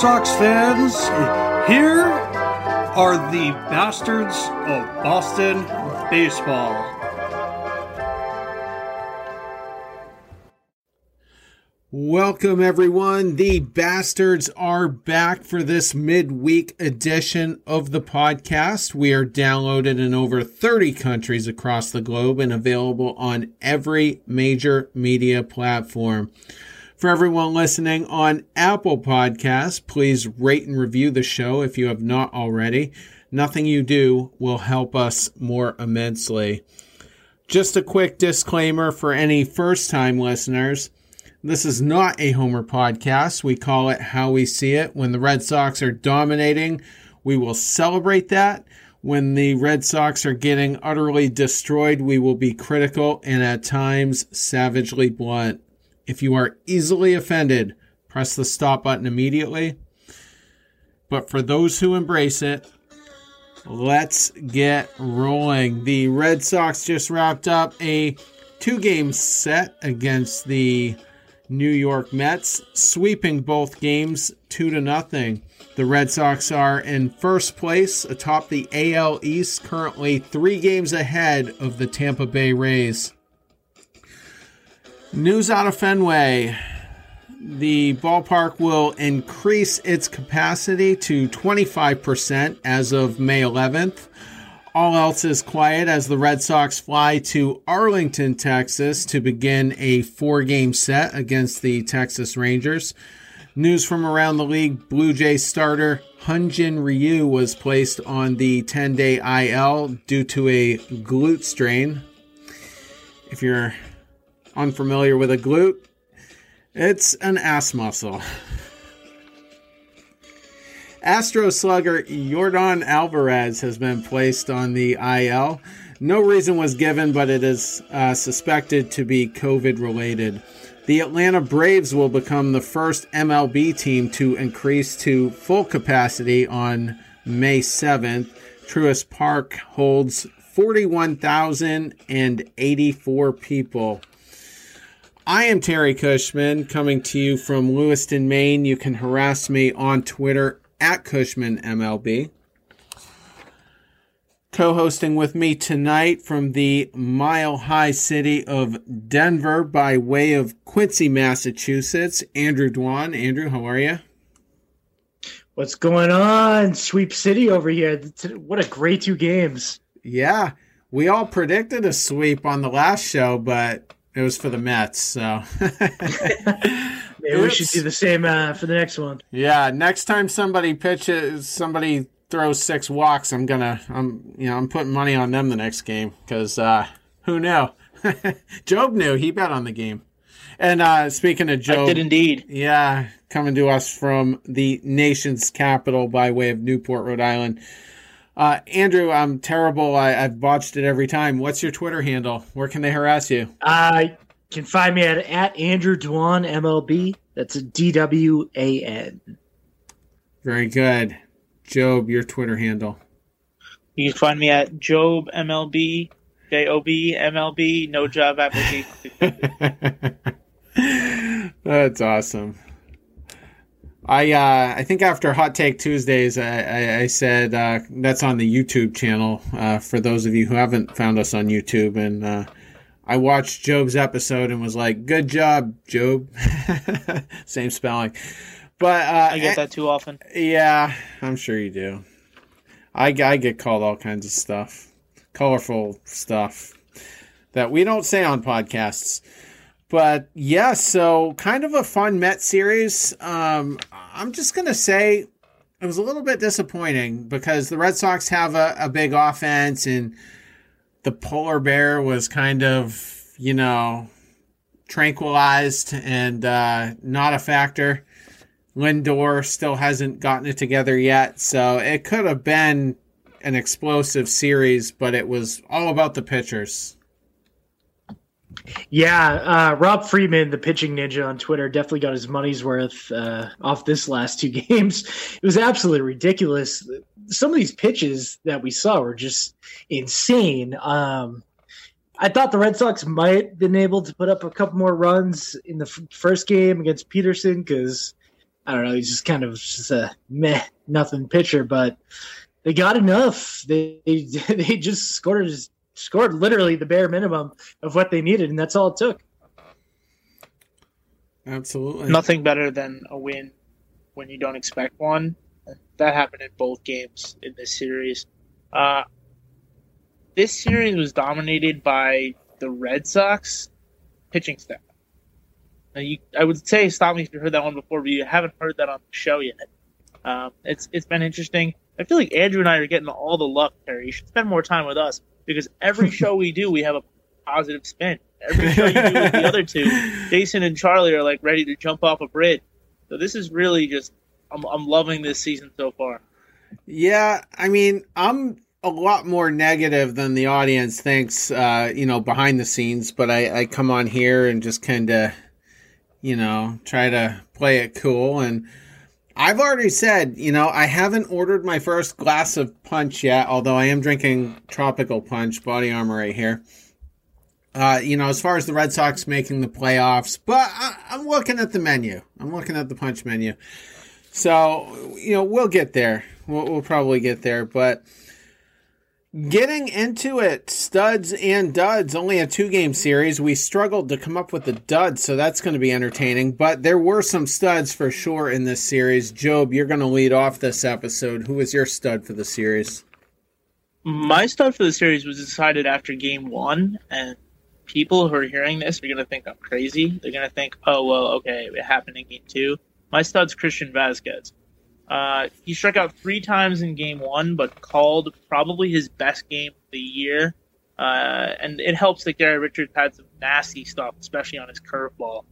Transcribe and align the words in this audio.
Sox 0.00 0.30
fans. 0.36 0.94
Here 1.68 2.04
are 2.04 3.16
the 3.32 3.50
bastards 3.68 4.36
of 4.36 5.02
Boston 5.02 5.64
baseball. 6.08 6.84
Welcome, 11.90 12.62
everyone. 12.62 13.34
The 13.34 13.58
bastards 13.58 14.48
are 14.50 14.86
back 14.86 15.42
for 15.42 15.64
this 15.64 15.96
midweek 15.96 16.80
edition 16.80 17.60
of 17.66 17.90
the 17.90 18.00
podcast. 18.00 18.94
We 18.94 19.12
are 19.12 19.26
downloaded 19.26 19.98
in 19.98 20.14
over 20.14 20.44
30 20.44 20.92
countries 20.92 21.48
across 21.48 21.90
the 21.90 22.02
globe 22.02 22.38
and 22.38 22.52
available 22.52 23.14
on 23.14 23.52
every 23.60 24.20
major 24.28 24.90
media 24.94 25.42
platform. 25.42 26.30
For 26.98 27.08
everyone 27.08 27.54
listening 27.54 28.06
on 28.06 28.44
Apple 28.56 28.98
Podcasts, 28.98 29.80
please 29.86 30.26
rate 30.26 30.66
and 30.66 30.76
review 30.76 31.12
the 31.12 31.22
show 31.22 31.62
if 31.62 31.78
you 31.78 31.86
have 31.86 32.02
not 32.02 32.34
already. 32.34 32.90
Nothing 33.30 33.66
you 33.66 33.84
do 33.84 34.32
will 34.40 34.58
help 34.58 34.96
us 34.96 35.30
more 35.38 35.76
immensely. 35.78 36.64
Just 37.46 37.76
a 37.76 37.82
quick 37.82 38.18
disclaimer 38.18 38.90
for 38.90 39.12
any 39.12 39.44
first 39.44 39.90
time 39.90 40.18
listeners. 40.18 40.90
This 41.40 41.64
is 41.64 41.80
not 41.80 42.20
a 42.20 42.32
Homer 42.32 42.64
podcast. 42.64 43.44
We 43.44 43.54
call 43.54 43.90
it 43.90 44.00
How 44.00 44.32
We 44.32 44.44
See 44.44 44.74
It. 44.74 44.96
When 44.96 45.12
the 45.12 45.20
Red 45.20 45.44
Sox 45.44 45.80
are 45.82 45.92
dominating, 45.92 46.80
we 47.22 47.36
will 47.36 47.54
celebrate 47.54 48.28
that. 48.30 48.66
When 49.02 49.34
the 49.34 49.54
Red 49.54 49.84
Sox 49.84 50.26
are 50.26 50.34
getting 50.34 50.80
utterly 50.82 51.28
destroyed, 51.28 52.00
we 52.00 52.18
will 52.18 52.34
be 52.34 52.54
critical 52.54 53.20
and 53.22 53.44
at 53.44 53.62
times 53.62 54.26
savagely 54.36 55.10
blunt. 55.10 55.60
If 56.08 56.22
you 56.22 56.34
are 56.34 56.56
easily 56.64 57.12
offended, 57.12 57.74
press 58.08 58.34
the 58.34 58.46
stop 58.46 58.82
button 58.82 59.04
immediately. 59.04 59.76
But 61.10 61.28
for 61.28 61.42
those 61.42 61.80
who 61.80 61.94
embrace 61.94 62.40
it, 62.40 62.66
let's 63.66 64.30
get 64.30 64.88
rolling. 64.98 65.84
The 65.84 66.08
Red 66.08 66.42
Sox 66.42 66.86
just 66.86 67.10
wrapped 67.10 67.46
up 67.46 67.74
a 67.82 68.16
two 68.58 68.80
game 68.80 69.12
set 69.12 69.76
against 69.82 70.46
the 70.46 70.96
New 71.50 71.68
York 71.68 72.10
Mets, 72.10 72.62
sweeping 72.72 73.40
both 73.40 73.78
games 73.78 74.32
2 74.48 74.70
to 74.70 74.80
nothing. 74.80 75.42
The 75.76 75.84
Red 75.84 76.10
Sox 76.10 76.50
are 76.50 76.80
in 76.80 77.10
first 77.10 77.58
place 77.58 78.06
atop 78.06 78.48
the 78.48 78.66
AL 78.72 79.20
East, 79.22 79.62
currently 79.62 80.20
3 80.20 80.58
games 80.58 80.94
ahead 80.94 81.54
of 81.60 81.76
the 81.76 81.86
Tampa 81.86 82.26
Bay 82.26 82.54
Rays. 82.54 83.12
News 85.12 85.50
out 85.50 85.66
of 85.66 85.74
Fenway. 85.74 86.56
The 87.40 87.94
ballpark 87.94 88.60
will 88.60 88.92
increase 88.92 89.78
its 89.80 90.06
capacity 90.06 90.94
to 90.96 91.28
25% 91.28 92.58
as 92.62 92.92
of 92.92 93.18
May 93.18 93.40
11th. 93.40 94.08
All 94.74 94.94
else 94.94 95.24
is 95.24 95.40
quiet 95.40 95.88
as 95.88 96.08
the 96.08 96.18
Red 96.18 96.42
Sox 96.42 96.78
fly 96.78 97.18
to 97.18 97.62
Arlington, 97.66 98.34
Texas 98.34 99.06
to 99.06 99.20
begin 99.20 99.74
a 99.78 100.02
four 100.02 100.42
game 100.42 100.74
set 100.74 101.14
against 101.14 101.62
the 101.62 101.82
Texas 101.82 102.36
Rangers. 102.36 102.92
News 103.56 103.84
from 103.84 104.04
around 104.04 104.36
the 104.36 104.44
league 104.44 104.88
Blue 104.90 105.14
Jays 105.14 105.44
starter 105.44 106.02
Hyun-Jin 106.22 106.80
Ryu 106.80 107.26
was 107.26 107.54
placed 107.56 108.00
on 108.02 108.36
the 108.36 108.62
10 108.62 108.94
day 108.94 109.16
IL 109.48 109.88
due 110.06 110.24
to 110.24 110.48
a 110.48 110.76
glute 110.76 111.44
strain. 111.44 112.02
If 113.30 113.42
you're 113.42 113.74
unfamiliar 114.58 115.16
with 115.16 115.30
a 115.30 115.38
glute, 115.38 115.78
it's 116.74 117.14
an 117.14 117.38
ass 117.38 117.72
muscle. 117.72 118.20
Astro 121.02 121.48
slugger 121.50 122.02
Yordan 122.02 122.84
Alvarez 122.84 123.62
has 123.62 123.78
been 123.78 124.02
placed 124.02 124.50
on 124.50 124.74
the 124.74 124.98
IL. 125.00 125.60
No 126.00 126.20
reason 126.20 126.56
was 126.56 126.74
given, 126.74 127.12
but 127.12 127.30
it 127.30 127.44
is 127.44 127.82
uh, 127.90 128.14
suspected 128.14 128.90
to 128.92 129.04
be 129.04 129.26
COVID 129.28 129.80
related. 129.80 130.42
The 130.86 131.00
Atlanta 131.00 131.40
Braves 131.40 131.92
will 131.94 132.08
become 132.08 132.52
the 132.52 132.60
first 132.60 133.10
MLB 133.12 133.78
team 133.78 134.10
to 134.12 134.36
increase 134.36 134.96
to 134.98 135.30
full 135.30 135.64
capacity 135.64 136.46
on 136.46 136.98
May 137.24 137.60
7th. 137.60 138.28
Truist 138.66 139.08
Park 139.08 139.54
holds 139.54 140.26
41,084 140.52 143.32
people. 143.32 144.00
I 145.28 145.44
am 145.44 145.60
Terry 145.60 145.94
Cushman 145.94 146.64
coming 146.64 147.02
to 147.02 147.18
you 147.18 147.36
from 147.36 147.74
Lewiston, 147.74 148.28
Maine. 148.28 148.64
You 148.64 148.78
can 148.78 148.94
harass 148.94 149.50
me 149.50 149.70
on 149.72 150.02
Twitter 150.02 150.58
at 150.80 151.04
Cushman 151.04 151.60
MLB. 151.60 152.30
Co 154.52 154.72
hosting 154.72 155.16
with 155.16 155.34
me 155.34 155.54
tonight 155.54 156.22
from 156.22 156.52
the 156.52 156.90
mile 156.94 157.58
high 157.58 157.90
city 157.90 158.42
of 158.46 158.78
Denver 159.06 159.64
by 159.64 159.98
way 159.98 160.32
of 160.32 160.54
Quincy, 160.64 161.10
Massachusetts, 161.10 162.24
Andrew 162.34 162.70
Dwan. 162.70 163.14
Andrew, 163.14 163.50
how 163.50 163.66
are 163.66 163.78
you? 163.78 163.98
What's 165.56 165.74
going 165.74 166.10
on? 166.10 166.72
Sweep 166.72 167.12
City 167.12 167.50
over 167.50 167.68
here. 167.68 168.00
What 168.34 168.64
a 168.64 168.68
great 168.70 169.02
two 169.02 169.14
games. 169.14 169.80
Yeah. 170.02 170.52
We 170.90 171.08
all 171.08 171.26
predicted 171.26 171.84
a 171.84 171.92
sweep 171.92 172.46
on 172.46 172.62
the 172.62 172.70
last 172.70 173.04
show, 173.04 173.36
but 173.36 173.92
it 174.14 174.22
was 174.22 174.36
for 174.36 174.50
the 174.50 174.58
Mets, 174.58 175.00
so 175.00 175.42
maybe 177.20 177.40
we 177.40 177.50
should 177.50 177.68
do 177.68 177.82
the 177.82 177.90
same 177.90 178.24
uh, 178.24 178.54
for 178.54 178.66
the 178.66 178.74
next 178.74 178.98
one. 178.98 179.20
Yeah, 179.30 179.70
next 179.70 180.06
time 180.06 180.28
somebody 180.28 180.74
pitches, 180.74 181.48
somebody 181.48 182.06
throws 182.30 182.62
six 182.62 182.90
walks, 182.90 183.32
I'm 183.32 183.46
gonna, 183.46 183.80
I'm, 183.88 184.34
you 184.36 184.48
know, 184.48 184.56
I'm 184.56 184.68
putting 184.68 184.92
money 184.92 185.14
on 185.14 185.30
them 185.30 185.48
the 185.48 185.56
next 185.56 185.82
game 185.82 186.14
because 186.24 186.58
uh, 186.58 186.86
who 187.22 187.40
knew? 187.40 187.68
Job 188.64 188.92
knew. 188.92 189.14
He 189.14 189.30
bet 189.30 189.50
on 189.50 189.64
the 189.64 189.72
game. 189.72 190.02
And 190.58 190.82
uh, 190.82 191.10
speaking 191.10 191.48
of 191.50 191.60
Job, 191.60 191.80
I 191.80 191.86
did 191.86 191.98
indeed. 191.98 192.46
Yeah, 192.48 193.08
coming 193.30 193.54
to 193.54 193.68
us 193.68 193.94
from 193.94 194.40
the 194.44 194.80
nation's 194.82 195.50
capital 195.50 196.08
by 196.08 196.30
way 196.32 196.50
of 196.50 196.58
Newport, 196.58 197.04
Rhode 197.04 197.20
Island. 197.20 197.60
Uh, 198.38 198.60
Andrew, 198.68 199.10
I'm 199.10 199.40
terrible. 199.40 199.96
I, 199.96 200.12
have 200.12 200.38
botched 200.38 200.76
it 200.76 200.84
every 200.84 201.08
time. 201.08 201.38
What's 201.38 201.60
your 201.60 201.72
Twitter 201.72 202.00
handle? 202.00 202.44
Where 202.54 202.68
can 202.68 202.82
they 202.82 202.92
harass 202.92 203.32
you? 203.32 203.52
Uh, 203.60 204.04
can 204.52 204.64
find 204.64 204.94
me 204.94 205.02
at, 205.02 205.18
at 205.26 205.58
Andrew 205.58 205.96
Dwan 205.96 206.48
MLB. 206.48 207.16
That's 207.34 207.56
a 207.56 207.62
D 207.62 207.90
W 207.90 208.48
A 208.54 208.84
N. 208.84 209.20
Very 210.44 210.68
good. 210.68 211.18
Job, 211.64 212.08
your 212.08 212.22
Twitter 212.22 212.56
handle. 212.56 212.96
You 213.96 214.12
can 214.12 214.18
find 214.18 214.38
me 214.38 214.50
at 214.50 214.78
Job 214.78 215.28
MLB, 215.34 216.08
J 216.48 216.68
O 216.68 216.80
B 216.80 217.16
MLB, 217.18 217.90
no 217.90 218.06
job 218.06 218.38
application. 218.38 218.86
That's 221.64 222.00
awesome. 222.00 222.56
I 224.08 224.32
uh, 224.32 224.74
I 224.74 224.84
think 224.84 225.02
after 225.02 225.34
Hot 225.34 225.54
Take 225.54 225.78
Tuesdays, 225.78 226.38
I, 226.38 226.60
I, 226.62 226.98
I 227.00 227.06
said 227.08 227.52
uh, 227.52 227.80
that's 227.90 228.22
on 228.22 228.38
the 228.38 228.54
YouTube 228.54 228.96
channel 228.96 229.42
uh, 229.52 229.78
for 229.80 230.00
those 230.00 230.24
of 230.24 230.34
you 230.34 230.46
who 230.46 230.54
haven't 230.54 230.96
found 230.96 231.18
us 231.18 231.34
on 231.34 231.48
YouTube. 231.48 231.96
And 231.98 232.24
uh, 232.24 232.46
I 233.06 233.18
watched 233.18 233.66
Job's 233.66 233.96
episode 233.96 234.50
and 234.50 234.62
was 234.62 234.74
like, 234.74 235.04
"Good 235.04 235.28
job, 235.28 235.74
Job." 235.86 236.26
Same 237.44 237.68
spelling, 237.68 238.16
but 238.78 239.06
uh, 239.06 239.28
I 239.32 239.38
get 239.40 239.56
that 239.56 239.70
too 239.72 239.90
often. 239.90 240.18
Yeah, 240.34 240.94
I'm 241.20 241.36
sure 241.36 241.58
you 241.58 241.70
do. 241.70 242.02
I 242.94 243.08
I 243.08 243.36
get 243.36 243.58
called 243.58 243.82
all 243.82 243.96
kinds 243.96 244.24
of 244.24 244.32
stuff, 244.32 244.90
colorful 245.34 246.00
stuff 246.04 246.72
that 247.52 247.70
we 247.70 247.84
don't 247.84 248.06
say 248.06 248.24
on 248.24 248.42
podcasts. 248.42 249.20
But 249.90 250.28
yeah, 250.34 250.74
so 250.74 251.32
kind 251.34 251.64
of 251.64 251.72
a 251.72 251.82
fun 251.82 252.18
Met 252.18 252.42
series. 252.42 253.14
Um, 253.20 253.78
I'm 254.18 254.32
just 254.32 254.52
gonna 254.52 254.74
say 254.74 255.26
it 255.80 255.86
was 255.86 255.96
a 255.96 256.02
little 256.02 256.22
bit 256.22 256.40
disappointing 256.40 257.28
because 257.28 257.68
the 257.68 257.78
Red 257.78 257.96
Sox 257.96 258.28
have 258.30 258.56
a, 258.56 258.74
a 258.76 258.88
big 258.88 259.12
offense 259.12 259.86
and 259.86 260.12
the 261.04 261.12
polar 261.12 261.60
bear 261.60 262.02
was 262.02 262.26
kind 262.26 262.64
of, 262.64 263.24
you 263.36 263.54
know, 263.54 264.10
tranquilized 264.88 265.94
and 265.94 266.44
uh, 266.44 266.94
not 267.00 267.32
a 267.32 267.38
factor. 267.38 268.04
Lindor 268.76 269.44
still 269.44 269.76
hasn't 269.76 270.18
gotten 270.18 270.46
it 270.46 270.56
together 270.56 270.98
yet, 270.98 271.38
so 271.38 271.78
it 271.78 272.02
could 272.02 272.26
have 272.26 272.42
been 272.42 272.96
an 273.42 273.54
explosive 273.54 274.28
series, 274.28 274.90
but 274.90 275.14
it 275.14 275.28
was 275.28 275.62
all 275.70 275.90
about 275.90 276.14
the 276.14 276.22
pitchers. 276.22 276.96
Yeah, 278.90 279.32
uh, 279.34 279.74
Rob 279.76 280.04
Friedman, 280.04 280.50
the 280.50 280.58
pitching 280.58 280.96
ninja 280.96 281.26
on 281.26 281.38
Twitter, 281.38 281.68
definitely 281.68 282.00
got 282.00 282.12
his 282.12 282.28
money's 282.28 282.64
worth 282.64 283.10
uh, 283.12 283.48
off 283.60 283.84
this 283.84 284.08
last 284.08 284.40
two 284.40 284.48
games. 284.68 285.04
It 285.42 285.46
was 285.46 285.58
absolutely 285.58 286.02
ridiculous. 286.02 286.88
Some 287.28 287.50
of 287.50 287.56
these 287.56 287.74
pitches 287.74 288.38
that 288.44 288.62
we 288.62 288.70
saw 288.70 289.00
were 289.00 289.14
just 289.14 289.56
insane. 289.90 290.76
Um, 290.80 291.42
I 292.18 292.28
thought 292.28 292.50
the 292.50 292.58
Red 292.58 292.76
Sox 292.76 293.06
might 293.06 293.50
have 293.50 293.58
been 293.58 293.76
able 293.76 294.02
to 294.02 294.14
put 294.14 294.28
up 294.28 294.42
a 294.42 294.50
couple 294.50 294.78
more 294.78 294.94
runs 294.94 295.54
in 295.64 295.78
the 295.78 295.86
f- 295.86 296.00
first 296.10 296.48
game 296.48 296.80
against 296.80 297.08
Peterson 297.08 297.62
because 297.62 298.14
I 298.66 298.74
don't 298.74 298.84
know. 298.84 298.92
He's 298.92 299.10
just 299.10 299.24
kind 299.24 299.44
of 299.44 299.54
just 299.54 299.90
a 299.92 300.14
meh, 300.28 300.62
nothing 300.88 301.28
pitcher, 301.28 301.62
but 301.62 301.96
they 302.64 302.74
got 302.74 302.96
enough. 302.96 303.62
They 303.62 304.00
they, 304.04 304.22
they 304.48 304.76
just 304.78 305.12
scored 305.12 305.48
scored 305.98 306.34
literally 306.34 306.76
the 306.76 306.86
bare 306.86 307.08
minimum 307.08 307.52
of 307.82 307.94
what 307.94 308.10
they 308.10 308.22
needed, 308.22 308.50
and 308.50 308.58
that's 308.58 308.76
all 308.76 308.88
it 308.88 308.96
took. 308.96 309.20
Absolutely, 311.46 312.10
nothing 312.10 312.42
better 312.42 312.70
than 312.70 313.02
a 313.10 313.18
win 313.18 313.52
when 314.14 314.28
you 314.28 314.38
don't 314.38 314.56
expect 314.56 314.98
one. 314.98 315.36
That 315.96 316.14
happened 316.14 316.42
in 316.42 316.50
both 316.56 316.84
games 316.84 317.36
in 317.42 317.54
this 317.56 317.76
series. 317.78 318.26
Uh, 318.72 319.02
this 320.36 320.62
series 320.62 320.94
was 320.94 321.12
dominated 321.12 321.82
by 321.82 322.34
the 322.60 322.70
Red 322.70 323.06
Sox 323.06 323.68
pitching 324.30 324.58
staff. 324.58 324.78
Now 325.94 326.02
you, 326.02 326.18
I 326.38 326.44
would 326.44 326.66
say, 326.66 326.88
stop 326.90 327.16
me 327.16 327.22
if 327.22 327.32
you 327.32 327.40
heard 327.40 327.52
that 327.52 327.64
one 327.64 327.74
before, 327.74 328.02
but 328.02 328.10
you 328.10 328.24
haven't 328.24 328.54
heard 328.60 328.76
that 328.78 328.88
on 328.88 329.00
the 329.00 329.16
show 329.16 329.40
yet. 329.40 329.56
Um, 330.24 330.52
it's 330.64 330.88
it's 330.92 331.06
been 331.06 331.22
interesting. 331.22 331.74
I 331.98 332.04
feel 332.04 332.16
like 332.16 332.34
Andrew 332.34 332.60
and 332.60 332.68
I 332.68 332.76
are 332.76 332.86
getting 332.86 333.08
all 333.08 333.36
the 333.38 333.48
luck, 333.48 333.74
Terry. 333.84 334.06
You 334.06 334.12
should 334.12 334.28
spend 334.28 334.48
more 334.48 334.62
time 334.62 334.86
with 334.86 334.96
us 334.96 335.20
because 335.46 335.68
every 335.80 336.10
show 336.12 336.36
we 336.36 336.52
do, 336.52 336.70
we 336.70 336.82
have 336.82 336.94
a 336.94 337.02
positive 337.46 337.86
spin. 337.86 338.18
Every 338.40 338.72
show 338.72 338.86
you 338.86 338.92
do 338.92 339.00
with 339.02 339.32
the 339.32 339.48
other 339.48 339.62
two, 339.64 339.84
Jason 340.30 340.62
and 340.62 340.76
Charlie 340.76 341.14
are 341.14 341.24
like 341.24 341.40
ready 341.42 341.64
to 341.66 341.76
jump 341.76 342.04
off 342.04 342.20
a 342.20 342.28
bridge. 342.28 342.60
So 343.08 343.18
this 343.18 343.34
is 343.34 343.50
really 343.50 343.88
just, 343.88 344.12
I'm, 344.50 344.64
I'm 344.64 344.86
loving 344.86 345.22
this 345.22 345.40
season 345.40 345.70
so 345.76 345.90
far. 345.90 346.20
Yeah, 346.86 347.42
I 347.56 347.68
mean, 347.68 348.04
I'm 348.14 348.58
a 348.82 348.90
lot 348.90 349.26
more 349.26 349.50
negative 349.50 350.14
than 350.14 350.34
the 350.34 350.46
audience 350.46 351.00
thinks, 351.00 351.50
uh, 351.50 351.92
you 351.94 352.06
know, 352.06 352.20
behind 352.20 352.60
the 352.60 352.64
scenes, 352.64 353.10
but 353.10 353.30
I, 353.30 353.60
I 353.60 353.66
come 353.66 353.90
on 353.90 354.06
here 354.06 354.46
and 354.46 354.62
just 354.62 354.82
kind 354.82 355.10
of, 355.10 355.32
you 356.20 356.36
know, 356.36 356.78
try 356.84 357.10
to 357.10 357.42
play 357.54 357.78
it 357.78 357.96
cool. 357.96 358.40
And 358.40 358.68
I've 359.40 359.60
already 359.60 359.88
said, 359.88 360.36
you 360.36 360.50
know, 360.50 360.68
I 360.68 360.86
haven't 360.86 361.30
ordered 361.30 361.64
my 361.64 361.78
first 361.78 362.16
glass 362.16 362.56
of 362.56 362.82
punch 362.82 363.22
yet, 363.22 363.46
although 363.46 363.76
I 363.76 363.84
am 363.84 364.00
drinking 364.00 364.56
tropical 364.66 365.20
punch, 365.20 365.62
body 365.62 365.92
armor 365.92 366.16
right 366.16 366.34
here. 366.34 366.60
Uh, 367.72 368.00
you 368.02 368.16
know, 368.16 368.26
as 368.26 368.42
far 368.42 368.56
as 368.56 368.66
the 368.66 368.72
Red 368.72 368.92
Sox 368.92 369.28
making 369.28 369.60
the 369.60 369.68
playoffs, 369.68 370.36
but 370.44 370.68
I, 370.74 370.96
I'm 371.10 371.28
looking 371.28 371.60
at 371.60 371.70
the 371.70 371.78
menu. 371.78 372.20
I'm 372.40 372.52
looking 372.52 372.74
at 372.74 372.88
the 372.88 372.96
punch 372.96 373.24
menu. 373.24 373.54
So, 374.32 375.14
you 375.16 375.34
know, 375.34 375.44
we'll 375.44 375.68
get 375.68 375.92
there. 375.92 376.24
We'll, 376.48 376.64
we'll 376.64 376.82
probably 376.82 377.20
get 377.20 377.42
there, 377.42 377.64
but 377.64 378.02
Getting 379.38 379.88
into 379.88 380.40
it, 380.40 380.70
studs 380.70 381.34
and 381.34 381.72
duds, 381.72 382.14
only 382.14 382.38
a 382.38 382.46
two 382.46 382.68
game 382.68 382.94
series. 382.94 383.40
We 383.40 383.54
struggled 383.54 384.08
to 384.08 384.16
come 384.16 384.36
up 384.36 384.52
with 384.52 384.64
the 384.64 384.72
duds, 384.72 385.22
so 385.22 385.36
that's 385.36 385.60
going 385.60 385.74
to 385.74 385.78
be 385.78 385.92
entertaining. 385.92 386.52
But 386.52 386.82
there 386.82 386.98
were 386.98 387.22
some 387.22 387.46
studs 387.46 387.92
for 387.92 388.10
sure 388.10 388.50
in 388.50 388.64
this 388.64 388.82
series. 388.82 389.30
Job, 389.30 389.72
you're 389.72 389.86
going 389.86 390.00
to 390.00 390.06
lead 390.06 390.32
off 390.32 390.58
this 390.58 390.82
episode. 390.82 391.46
Who 391.46 391.54
was 391.54 391.74
your 391.74 391.86
stud 391.86 392.24
for 392.24 392.32
the 392.32 392.44
series? 392.44 393.04
My 394.02 394.46
stud 394.46 394.74
for 394.74 394.84
the 394.84 394.92
series 394.92 395.26
was 395.26 395.36
decided 395.36 395.86
after 395.86 396.14
game 396.14 396.48
one, 396.48 396.98
and 397.10 397.36
people 397.84 398.28
who 398.28 398.34
are 398.34 398.42
hearing 398.42 398.78
this 398.78 398.98
are 399.02 399.06
going 399.06 399.18
to 399.18 399.24
think 399.24 399.46
I'm 399.46 399.56
crazy. 399.60 400.18
They're 400.20 400.32
going 400.32 400.48
to 400.48 400.54
think, 400.54 400.76
oh, 400.86 401.04
well, 401.04 401.26
okay, 401.34 401.68
it 401.72 401.84
happened 401.84 402.16
in 402.16 402.26
game 402.26 402.44
two. 402.48 402.78
My 403.12 403.22
stud's 403.22 403.54
Christian 403.54 403.92
Vazquez. 403.92 404.52
Uh, 405.08 405.48
he 405.64 405.74
struck 405.74 405.96
out 405.96 406.12
three 406.12 406.40
times 406.40 406.82
in 406.82 406.94
game 406.94 407.18
one, 407.18 407.56
but 407.56 407.80
called 407.80 408.34
probably 408.48 408.90
his 408.90 409.08
best 409.08 409.48
game 409.48 409.72
of 409.72 409.90
the 409.90 409.98
year. 409.98 410.54
Uh, 410.98 411.48
and 411.60 411.80
it 411.80 411.94
helps 411.94 412.24
that 412.24 412.36
Gary 412.36 412.58
Richards 412.58 412.92
had 412.94 413.14
some 413.14 413.26
nasty 413.40 413.84
stuff, 413.84 414.14
especially 414.20 414.58
on 414.58 414.68
his 414.68 414.80
curveball. 414.80 415.44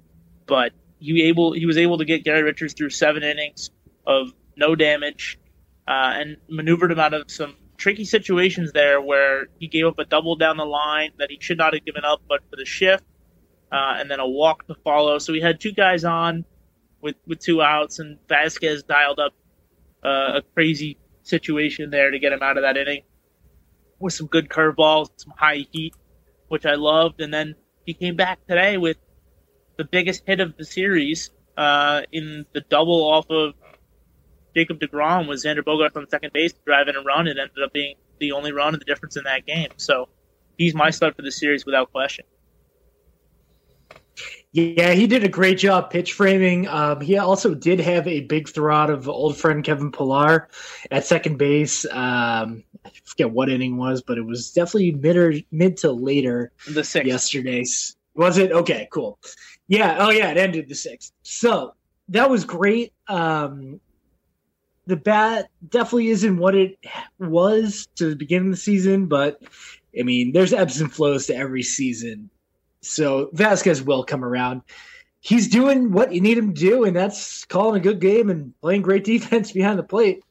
But 0.47 0.73
he 0.99 1.25
able 1.25 1.53
he 1.53 1.67
was 1.67 1.79
able 1.79 1.99
to 1.99 2.05
get 2.05 2.25
Gary 2.25 2.43
Richards 2.43 2.75
through 2.75 2.91
seven 2.91 3.23
innings 3.23 3.71
of 4.07 4.33
no 4.57 4.75
damage, 4.75 5.39
uh, 5.87 6.13
and 6.15 6.37
maneuvered 6.49 6.91
him 6.91 6.99
out 6.99 7.15
of 7.15 7.31
some 7.31 7.57
tricky 7.77 8.05
situations 8.05 8.73
there 8.73 9.01
where 9.01 9.47
he 9.59 9.69
gave 9.69 9.87
up 9.87 9.99
a 9.99 10.05
double 10.05 10.37
down 10.37 10.57
the 10.57 10.65
line 10.65 11.11
that 11.19 11.31
he 11.31 11.39
should 11.41 11.59
not 11.59 11.75
have 11.75 11.85
given 11.85 12.05
up, 12.05 12.23
but 12.29 12.41
for 12.51 12.57
the 12.57 12.65
shift, 12.65 13.05
uh, 13.71 13.95
and 13.99 14.11
then 14.11 14.19
a 14.19 14.27
walk 14.27 14.67
to 14.67 14.75
follow. 14.83 15.19
So 15.19 15.33
he 15.33 15.41
had 15.41 15.61
two 15.61 15.73
guys 15.73 16.05
on 16.05 16.45
with 17.01 17.17
with 17.27 17.39
two 17.39 17.63
outs, 17.63 17.99
and 17.99 18.19
Vazquez 18.29 18.87
dialed 18.87 19.21
up 19.21 19.33
uh, 20.05 20.39
a 20.39 20.43
crazy 20.55 20.99
situation 21.23 21.91
there 21.91 22.11
to 22.11 22.19
get 22.19 22.33
him 22.33 22.43
out 22.43 22.57
of 22.57 22.63
that 22.63 22.77
inning 22.77 23.03
with 23.99 24.13
some 24.13 24.27
good 24.27 24.49
curveballs, 24.49 25.09
some 25.17 25.33
high 25.37 25.67
heat, 25.71 25.95
which 26.49 26.67
I 26.67 26.75
loved. 26.75 27.21
And 27.21 27.33
then 27.33 27.55
he 27.85 27.95
came 27.95 28.17
back 28.17 28.47
today 28.47 28.77
with 28.77 28.97
the 29.77 29.85
biggest 29.85 30.23
hit 30.27 30.41
of 30.41 30.57
the 30.57 30.65
series 30.65 31.31
uh, 31.57 32.03
in 32.13 32.47
the 32.53 32.61
double 32.61 33.03
off 33.03 33.27
of 33.31 33.55
Jacob 34.55 34.81
DeGrom 34.81 35.29
was 35.29 35.45
Xander 35.45 35.63
Bogaerts 35.63 35.97
on 35.97 36.09
second 36.09 36.33
base 36.33 36.55
driving 36.65 36.95
a 36.97 37.03
run. 37.03 37.27
It 37.27 37.37
ended 37.39 37.63
up 37.63 37.73
being 37.73 37.97
the 38.19 38.33
only 38.33 38.53
run 38.53 38.75
of 38.75 38.81
the 38.81 38.87
difference 38.87 39.17
in 39.17 39.25
that 39.25 39.47
game. 39.47 39.69
So 39.77 40.09
he's 40.57 40.75
my 40.75 40.91
stud 40.91 41.15
for 41.15 41.23
the 41.23 41.33
series 41.33 41.67
without 41.67 41.93
question. 41.93 42.25
Yeah, 44.57 44.93
he 44.93 45.07
did 45.07 45.23
a 45.23 45.29
great 45.29 45.59
job 45.59 45.91
pitch 45.91 46.15
framing. 46.15 46.67
Um, 46.67 47.03
he 47.03 47.19
also 47.19 47.55
did 47.55 47.79
have 47.79 48.09
a 48.09 48.23
big 48.23 48.49
throw 48.49 48.75
out 48.75 48.89
of 48.89 49.07
old 49.07 49.37
friend 49.37 49.63
Kevin 49.63 49.93
Pillar 49.93 50.49
at 50.91 51.05
second 51.05 51.37
base. 51.37 51.85
Um, 51.85 52.65
I 52.83 52.91
forget 53.05 53.31
what 53.31 53.51
inning 53.51 53.77
was, 53.77 54.01
but 54.01 54.17
it 54.17 54.25
was 54.25 54.53
definitely 54.53 54.93
mid 54.93 55.19
or 55.19 55.35
mid 55.51 55.77
to 55.79 55.93
later. 55.93 56.53
The 56.73 56.85
sixth 56.85 57.07
yesterday's 57.07 57.99
was 58.15 58.39
it? 58.39 58.51
Okay, 58.51 58.89
cool. 58.91 59.19
Yeah. 59.69 59.99
Oh 60.01 60.09
yeah, 60.09 60.31
it 60.31 60.39
ended 60.39 60.71
the 60.71 60.75
sixth. 60.75 61.13
So 61.23 61.75
that 62.09 62.31
was 62.31 62.47
great. 62.47 62.95
Um, 63.09 63.79
the 64.87 64.97
bat 64.97 65.51
definitely 65.69 66.09
isn't 66.09 66.39
what 66.39 66.55
it 66.55 66.79
was 67.19 67.89
to 67.97 68.09
the 68.09 68.17
beginning 68.17 68.49
of 68.49 68.55
the 68.55 68.63
season, 68.63 69.05
but 69.05 69.39
I 69.99 70.03
mean, 70.03 70.33
there's 70.33 70.55
ebbs 70.55 70.81
and 70.81 70.91
flows 70.91 71.27
to 71.27 71.37
every 71.37 71.63
season. 71.63 72.31
So 72.89 73.31
Vazquez 73.35 73.85
will 73.85 74.05
come 74.05 74.25
around. 74.25 74.63
He's 75.21 75.49
doing 75.49 75.93
what 75.93 76.13
you 76.13 76.21
need 76.21 76.39
him 76.39 76.55
to 76.55 76.61
do, 76.61 76.85
and 76.85 76.95
that's 76.95 77.45
calling 77.47 77.81
a 77.81 77.83
good 77.83 78.01
game 78.01 78.31
and 78.31 78.59
playing 78.61 78.83
great 78.83 79.05
defense 79.13 79.53
behind 79.53 79.79
the 79.79 79.85
plate. 79.85 80.23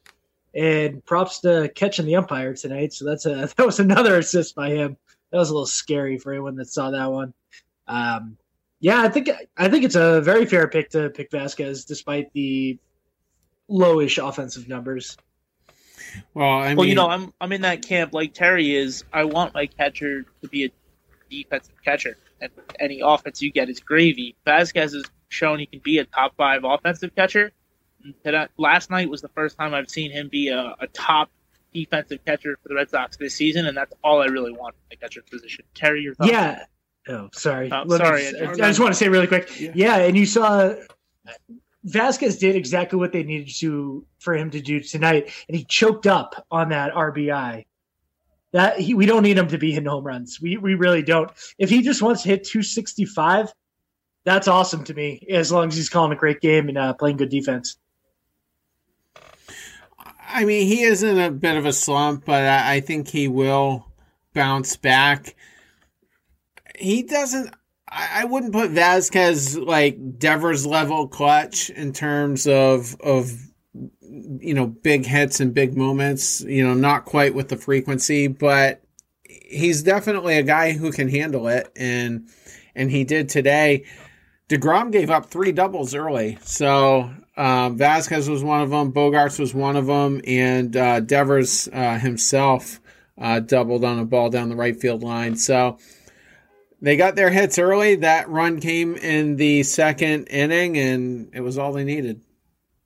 And 0.54 1.04
props 1.04 1.40
to 1.40 1.70
catching 1.74 2.06
the 2.06 2.16
umpire 2.16 2.54
tonight. 2.54 2.94
So 2.94 3.04
that's 3.04 3.26
a 3.26 3.50
that 3.56 3.66
was 3.66 3.78
another 3.78 4.16
assist 4.18 4.54
by 4.54 4.70
him. 4.70 4.96
That 5.30 5.38
was 5.38 5.50
a 5.50 5.52
little 5.52 5.66
scary 5.66 6.18
for 6.18 6.32
anyone 6.32 6.56
that 6.56 6.68
saw 6.68 6.92
that 6.92 7.12
one. 7.12 7.34
Um, 7.86 8.38
yeah, 8.80 9.02
I 9.02 9.08
think 9.08 9.28
I 9.56 9.68
think 9.68 9.84
it's 9.84 9.96
a 9.96 10.22
very 10.22 10.46
fair 10.46 10.66
pick 10.68 10.90
to 10.90 11.10
pick 11.10 11.30
Vazquez, 11.30 11.86
despite 11.86 12.32
the 12.32 12.78
lowish 13.68 14.26
offensive 14.26 14.66
numbers. 14.66 15.18
Well, 16.32 16.48
I 16.48 16.68
mean, 16.68 16.76
well, 16.76 16.86
you 16.86 16.94
know, 16.94 17.08
I'm 17.08 17.34
I'm 17.38 17.52
in 17.52 17.62
that 17.62 17.86
camp 17.86 18.14
like 18.14 18.32
Terry 18.32 18.74
is. 18.74 19.04
I 19.12 19.24
want 19.24 19.52
my 19.52 19.66
catcher 19.66 20.24
to 20.40 20.48
be 20.48 20.64
a 20.64 20.70
defensive 21.28 21.74
catcher 21.84 22.16
and 22.40 22.50
any 22.78 23.00
offense 23.00 23.42
you 23.42 23.50
get 23.50 23.68
is 23.68 23.80
gravy. 23.80 24.36
Vazquez 24.46 24.92
has 24.92 25.04
shown 25.28 25.58
he 25.58 25.66
can 25.66 25.80
be 25.80 25.98
a 25.98 26.04
top 26.04 26.36
five 26.36 26.62
offensive 26.64 27.14
catcher. 27.14 27.52
last 28.56 28.90
night 28.90 29.08
was 29.08 29.22
the 29.22 29.28
first 29.28 29.58
time 29.58 29.74
I've 29.74 29.90
seen 29.90 30.10
him 30.10 30.28
be 30.28 30.48
a, 30.48 30.76
a, 30.80 30.86
top 30.88 31.30
defensive 31.72 32.24
catcher 32.24 32.58
for 32.62 32.68
the 32.68 32.74
Red 32.74 32.90
Sox 32.90 33.16
this 33.16 33.34
season, 33.34 33.66
and 33.66 33.76
that's 33.76 33.92
all 34.02 34.22
I 34.22 34.26
really 34.26 34.52
want 34.52 34.74
in 34.74 34.80
the 34.90 34.96
catcher 34.96 35.22
position. 35.22 35.64
Terry, 35.74 36.02
your 36.02 36.14
thoughts? 36.14 36.30
Yeah. 36.30 36.64
Oh, 37.08 37.28
sorry. 37.32 37.70
Oh, 37.72 37.88
sorry. 37.96 38.32
Me, 38.32 38.40
I, 38.40 38.50
I 38.50 38.54
just 38.54 38.80
want 38.80 38.92
to 38.92 38.98
say 38.98 39.08
really 39.08 39.26
quick. 39.26 39.60
Yeah. 39.60 39.72
yeah, 39.74 39.96
and 39.98 40.16
you 40.16 40.26
saw 40.26 40.74
Vazquez 41.86 42.38
did 42.38 42.56
exactly 42.56 42.98
what 42.98 43.12
they 43.12 43.22
needed 43.22 43.54
to 43.56 44.04
for 44.18 44.34
him 44.34 44.50
to 44.50 44.60
do 44.60 44.80
tonight, 44.80 45.30
and 45.48 45.56
he 45.56 45.64
choked 45.64 46.06
up 46.06 46.46
on 46.50 46.70
that 46.70 46.92
RBI 46.92 47.66
that 48.56 48.80
he, 48.80 48.94
we 48.94 49.04
don't 49.04 49.22
need 49.22 49.36
him 49.36 49.48
to 49.48 49.58
be 49.58 49.70
hitting 49.70 49.86
home 49.86 50.02
runs. 50.02 50.40
We 50.40 50.56
we 50.56 50.74
really 50.74 51.02
don't. 51.02 51.30
If 51.58 51.68
he 51.68 51.82
just 51.82 52.00
wants 52.00 52.22
to 52.22 52.30
hit 52.30 52.44
265, 52.44 53.52
that's 54.24 54.48
awesome 54.48 54.84
to 54.84 54.94
me. 54.94 55.26
As 55.28 55.52
long 55.52 55.68
as 55.68 55.76
he's 55.76 55.90
calling 55.90 56.12
a 56.12 56.16
great 56.16 56.40
game 56.40 56.70
and 56.70 56.78
uh, 56.78 56.94
playing 56.94 57.18
good 57.18 57.28
defense. 57.28 57.76
I 60.26 60.46
mean, 60.46 60.66
he 60.66 60.82
is 60.82 61.02
in 61.02 61.18
a 61.18 61.30
bit 61.30 61.58
of 61.58 61.66
a 61.66 61.72
slump, 61.72 62.24
but 62.24 62.44
I, 62.44 62.76
I 62.76 62.80
think 62.80 63.08
he 63.08 63.28
will 63.28 63.86
bounce 64.32 64.76
back. 64.76 65.36
He 66.78 67.02
doesn't. 67.02 67.54
I, 67.86 68.22
I 68.22 68.24
wouldn't 68.24 68.54
put 68.54 68.70
Vazquez 68.70 69.62
like 69.62 70.18
Devers 70.18 70.64
level 70.66 71.08
clutch 71.08 71.68
in 71.68 71.92
terms 71.92 72.46
of 72.46 72.98
of 73.02 73.38
you 74.42 74.54
know, 74.54 74.66
big 74.66 75.06
hits 75.06 75.40
and 75.40 75.52
big 75.52 75.76
moments, 75.76 76.40
you 76.42 76.66
know, 76.66 76.74
not 76.74 77.04
quite 77.04 77.34
with 77.34 77.48
the 77.48 77.56
frequency, 77.56 78.28
but 78.28 78.82
he's 79.24 79.82
definitely 79.82 80.36
a 80.38 80.42
guy 80.42 80.72
who 80.72 80.92
can 80.92 81.08
handle 81.08 81.48
it. 81.48 81.70
And, 81.76 82.28
and 82.74 82.90
he 82.90 83.04
did 83.04 83.28
today. 83.28 83.84
DeGrom 84.48 84.92
gave 84.92 85.10
up 85.10 85.26
three 85.26 85.52
doubles 85.52 85.94
early. 85.94 86.38
So, 86.42 87.10
uh, 87.36 87.70
Vazquez 87.70 88.28
was 88.28 88.44
one 88.44 88.62
of 88.62 88.70
them. 88.70 88.92
Bogaerts 88.92 89.38
was 89.38 89.52
one 89.52 89.76
of 89.76 89.86
them. 89.86 90.20
And, 90.26 90.76
uh, 90.76 91.00
Devers, 91.00 91.68
uh, 91.72 91.98
himself, 91.98 92.80
uh, 93.18 93.40
doubled 93.40 93.84
on 93.84 93.98
a 93.98 94.04
ball 94.04 94.30
down 94.30 94.48
the 94.48 94.56
right 94.56 94.78
field 94.78 95.02
line. 95.02 95.36
So, 95.36 95.78
they 96.80 96.96
got 96.96 97.16
their 97.16 97.30
hits 97.30 97.58
early. 97.58 97.96
That 97.96 98.28
run 98.28 98.60
came 98.60 98.96
in 98.96 99.36
the 99.36 99.62
second 99.62 100.26
inning, 100.26 100.76
and 100.76 101.30
it 101.32 101.40
was 101.40 101.58
all 101.58 101.72
they 101.72 101.84
needed. 101.84 102.20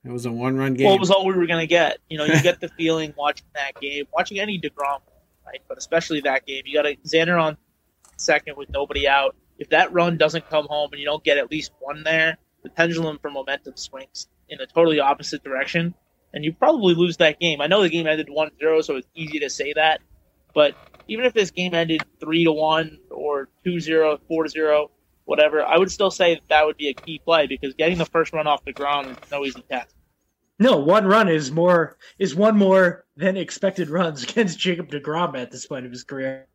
It 0.04 0.10
was 0.10 0.24
a 0.24 0.32
one-run 0.32 0.74
game. 0.74 0.86
Well, 0.86 0.94
it 0.94 1.00
was 1.00 1.10
all 1.10 1.26
we 1.26 1.34
were 1.34 1.46
going 1.46 1.60
to 1.60 1.66
get. 1.66 1.98
You 2.08 2.18
know, 2.18 2.24
you 2.24 2.40
get 2.42 2.60
the 2.60 2.68
feeling 2.78 3.12
watching 3.16 3.46
that 3.54 3.80
game, 3.80 4.06
watching 4.12 4.40
any 4.40 4.58
Degrom, 4.58 5.00
right? 5.46 5.60
But 5.68 5.78
especially 5.78 6.22
that 6.22 6.46
game, 6.46 6.62
you 6.64 6.74
got 6.74 6.86
a 6.86 6.96
Xander 7.06 7.40
on 7.40 7.58
second 8.16 8.56
with 8.56 8.70
nobody 8.70 9.06
out. 9.06 9.36
If 9.58 9.70
that 9.70 9.92
run 9.92 10.16
doesn't 10.16 10.48
come 10.48 10.66
home 10.68 10.90
and 10.92 11.00
you 11.00 11.04
don't 11.04 11.22
get 11.22 11.36
at 11.36 11.50
least 11.50 11.72
one 11.80 12.02
there, 12.02 12.38
the 12.62 12.70
pendulum 12.70 13.18
for 13.18 13.30
momentum 13.30 13.76
swings 13.76 14.26
in 14.48 14.60
a 14.60 14.66
totally 14.66 15.00
opposite 15.00 15.44
direction, 15.44 15.94
and 16.32 16.44
you 16.44 16.52
probably 16.52 16.94
lose 16.94 17.18
that 17.18 17.38
game. 17.38 17.60
I 17.60 17.66
know 17.66 17.82
the 17.82 17.90
game 17.90 18.06
ended 18.06 18.28
1-0, 18.28 18.84
so 18.84 18.96
it's 18.96 19.08
easy 19.14 19.40
to 19.40 19.50
say 19.50 19.74
that, 19.74 20.00
but 20.54 20.74
even 21.08 21.24
if 21.24 21.34
this 21.34 21.50
game 21.50 21.74
ended 21.74 22.02
three 22.20 22.44
to 22.44 22.52
one 22.52 22.98
or 23.10 23.48
2-0, 23.66 24.18
4-0, 24.30 24.88
whatever, 25.30 25.62
I 25.64 25.78
would 25.78 25.92
still 25.92 26.10
say 26.10 26.34
that, 26.34 26.42
that 26.48 26.66
would 26.66 26.76
be 26.76 26.88
a 26.88 26.92
key 26.92 27.20
play 27.24 27.46
because 27.46 27.74
getting 27.74 27.98
the 27.98 28.04
first 28.04 28.32
run 28.32 28.48
off 28.48 28.64
the 28.64 28.72
ground 28.72 29.10
is 29.12 29.30
no 29.30 29.44
easy 29.44 29.62
task. 29.62 29.94
No, 30.58 30.78
one 30.78 31.06
run 31.06 31.28
is 31.28 31.52
more 31.52 31.96
is 32.18 32.34
one 32.34 32.58
more 32.58 33.06
than 33.16 33.36
expected 33.36 33.88
runs 33.88 34.22
against 34.28 34.58
Jacob 34.58 34.90
Degrom 34.90 35.38
at 35.38 35.52
this 35.52 35.66
point 35.66 35.86
of 35.86 35.92
his 35.92 36.02
career. 36.02 36.48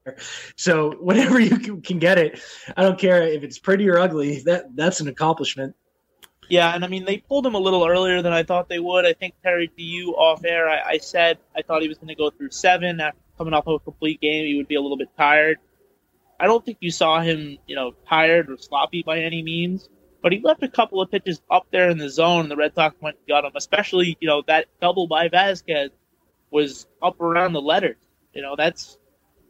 So 0.58 0.92
whenever 0.92 1.40
you 1.40 1.82
can 1.82 2.00
get 2.00 2.20
it, 2.20 2.40
I 2.76 2.84
don't 2.84 3.00
care 3.00 3.24
if 3.24 3.44
it's 3.44 3.58
pretty 3.58 3.90
or 3.90 3.98
ugly. 3.98 4.42
That 4.42 4.76
that's 4.76 5.00
an 5.00 5.08
accomplishment. 5.08 5.76
Yeah, 6.50 6.76
and 6.76 6.84
I 6.84 6.90
mean 6.90 7.06
they 7.06 7.18
pulled 7.18 7.46
him 7.46 7.56
a 7.56 7.60
little 7.60 7.88
earlier 7.88 8.22
than 8.22 8.34
I 8.34 8.44
thought 8.44 8.68
they 8.68 8.80
would. 8.80 9.06
I 9.06 9.14
think 9.14 9.36
Terry 9.42 9.70
to 9.70 9.82
you 9.82 10.12
off 10.12 10.44
air, 10.44 10.70
I, 10.70 10.82
I 10.82 10.98
said 10.98 11.38
I 11.56 11.62
thought 11.62 11.82
he 11.82 11.88
was 11.88 11.98
going 11.98 12.10
to 12.10 12.16
go 12.16 12.30
through 12.30 12.52
seven 12.52 13.00
after 13.00 13.20
coming 13.38 13.54
off 13.54 13.68
of 13.68 13.76
a 13.76 13.80
complete 13.80 14.20
game. 14.20 14.46
He 14.46 14.56
would 14.56 14.68
be 14.68 14.76
a 14.76 14.82
little 14.82 14.98
bit 14.98 15.10
tired. 15.18 15.60
I 16.40 16.46
don't 16.46 16.66
think 16.66 16.78
you 16.82 16.92
saw 16.92 17.22
him, 17.22 17.58
you 17.68 17.76
know, 17.76 17.94
tired 18.08 18.50
or 18.50 18.58
sloppy 18.58 19.04
by 19.04 19.20
any 19.20 19.42
means 19.44 19.90
but 20.26 20.32
he 20.32 20.42
left 20.44 20.64
a 20.64 20.68
couple 20.68 21.04
of 21.04 21.12
pitches 21.12 21.40
up 21.52 21.68
there 21.70 21.88
in 21.92 22.00
the 22.00 22.10
zone, 22.10 22.42
and 22.42 22.50
the 22.50 22.56
Red 22.56 22.74
Sox 22.74 22.96
went 23.00 23.18
and 23.18 23.28
got 23.28 23.46
him. 23.46 23.52
Especially, 23.54 24.18
you 24.20 24.28
know, 24.28 24.42
that 24.48 24.66
double 24.82 25.06
by 25.06 25.30
Vazquez 25.30 25.92
was 26.50 26.88
up 27.00 27.22
around 27.22 27.54
the 27.54 27.62
letters. 27.62 27.98
You 28.34 28.42
know, 28.42 28.56
that's 28.58 28.98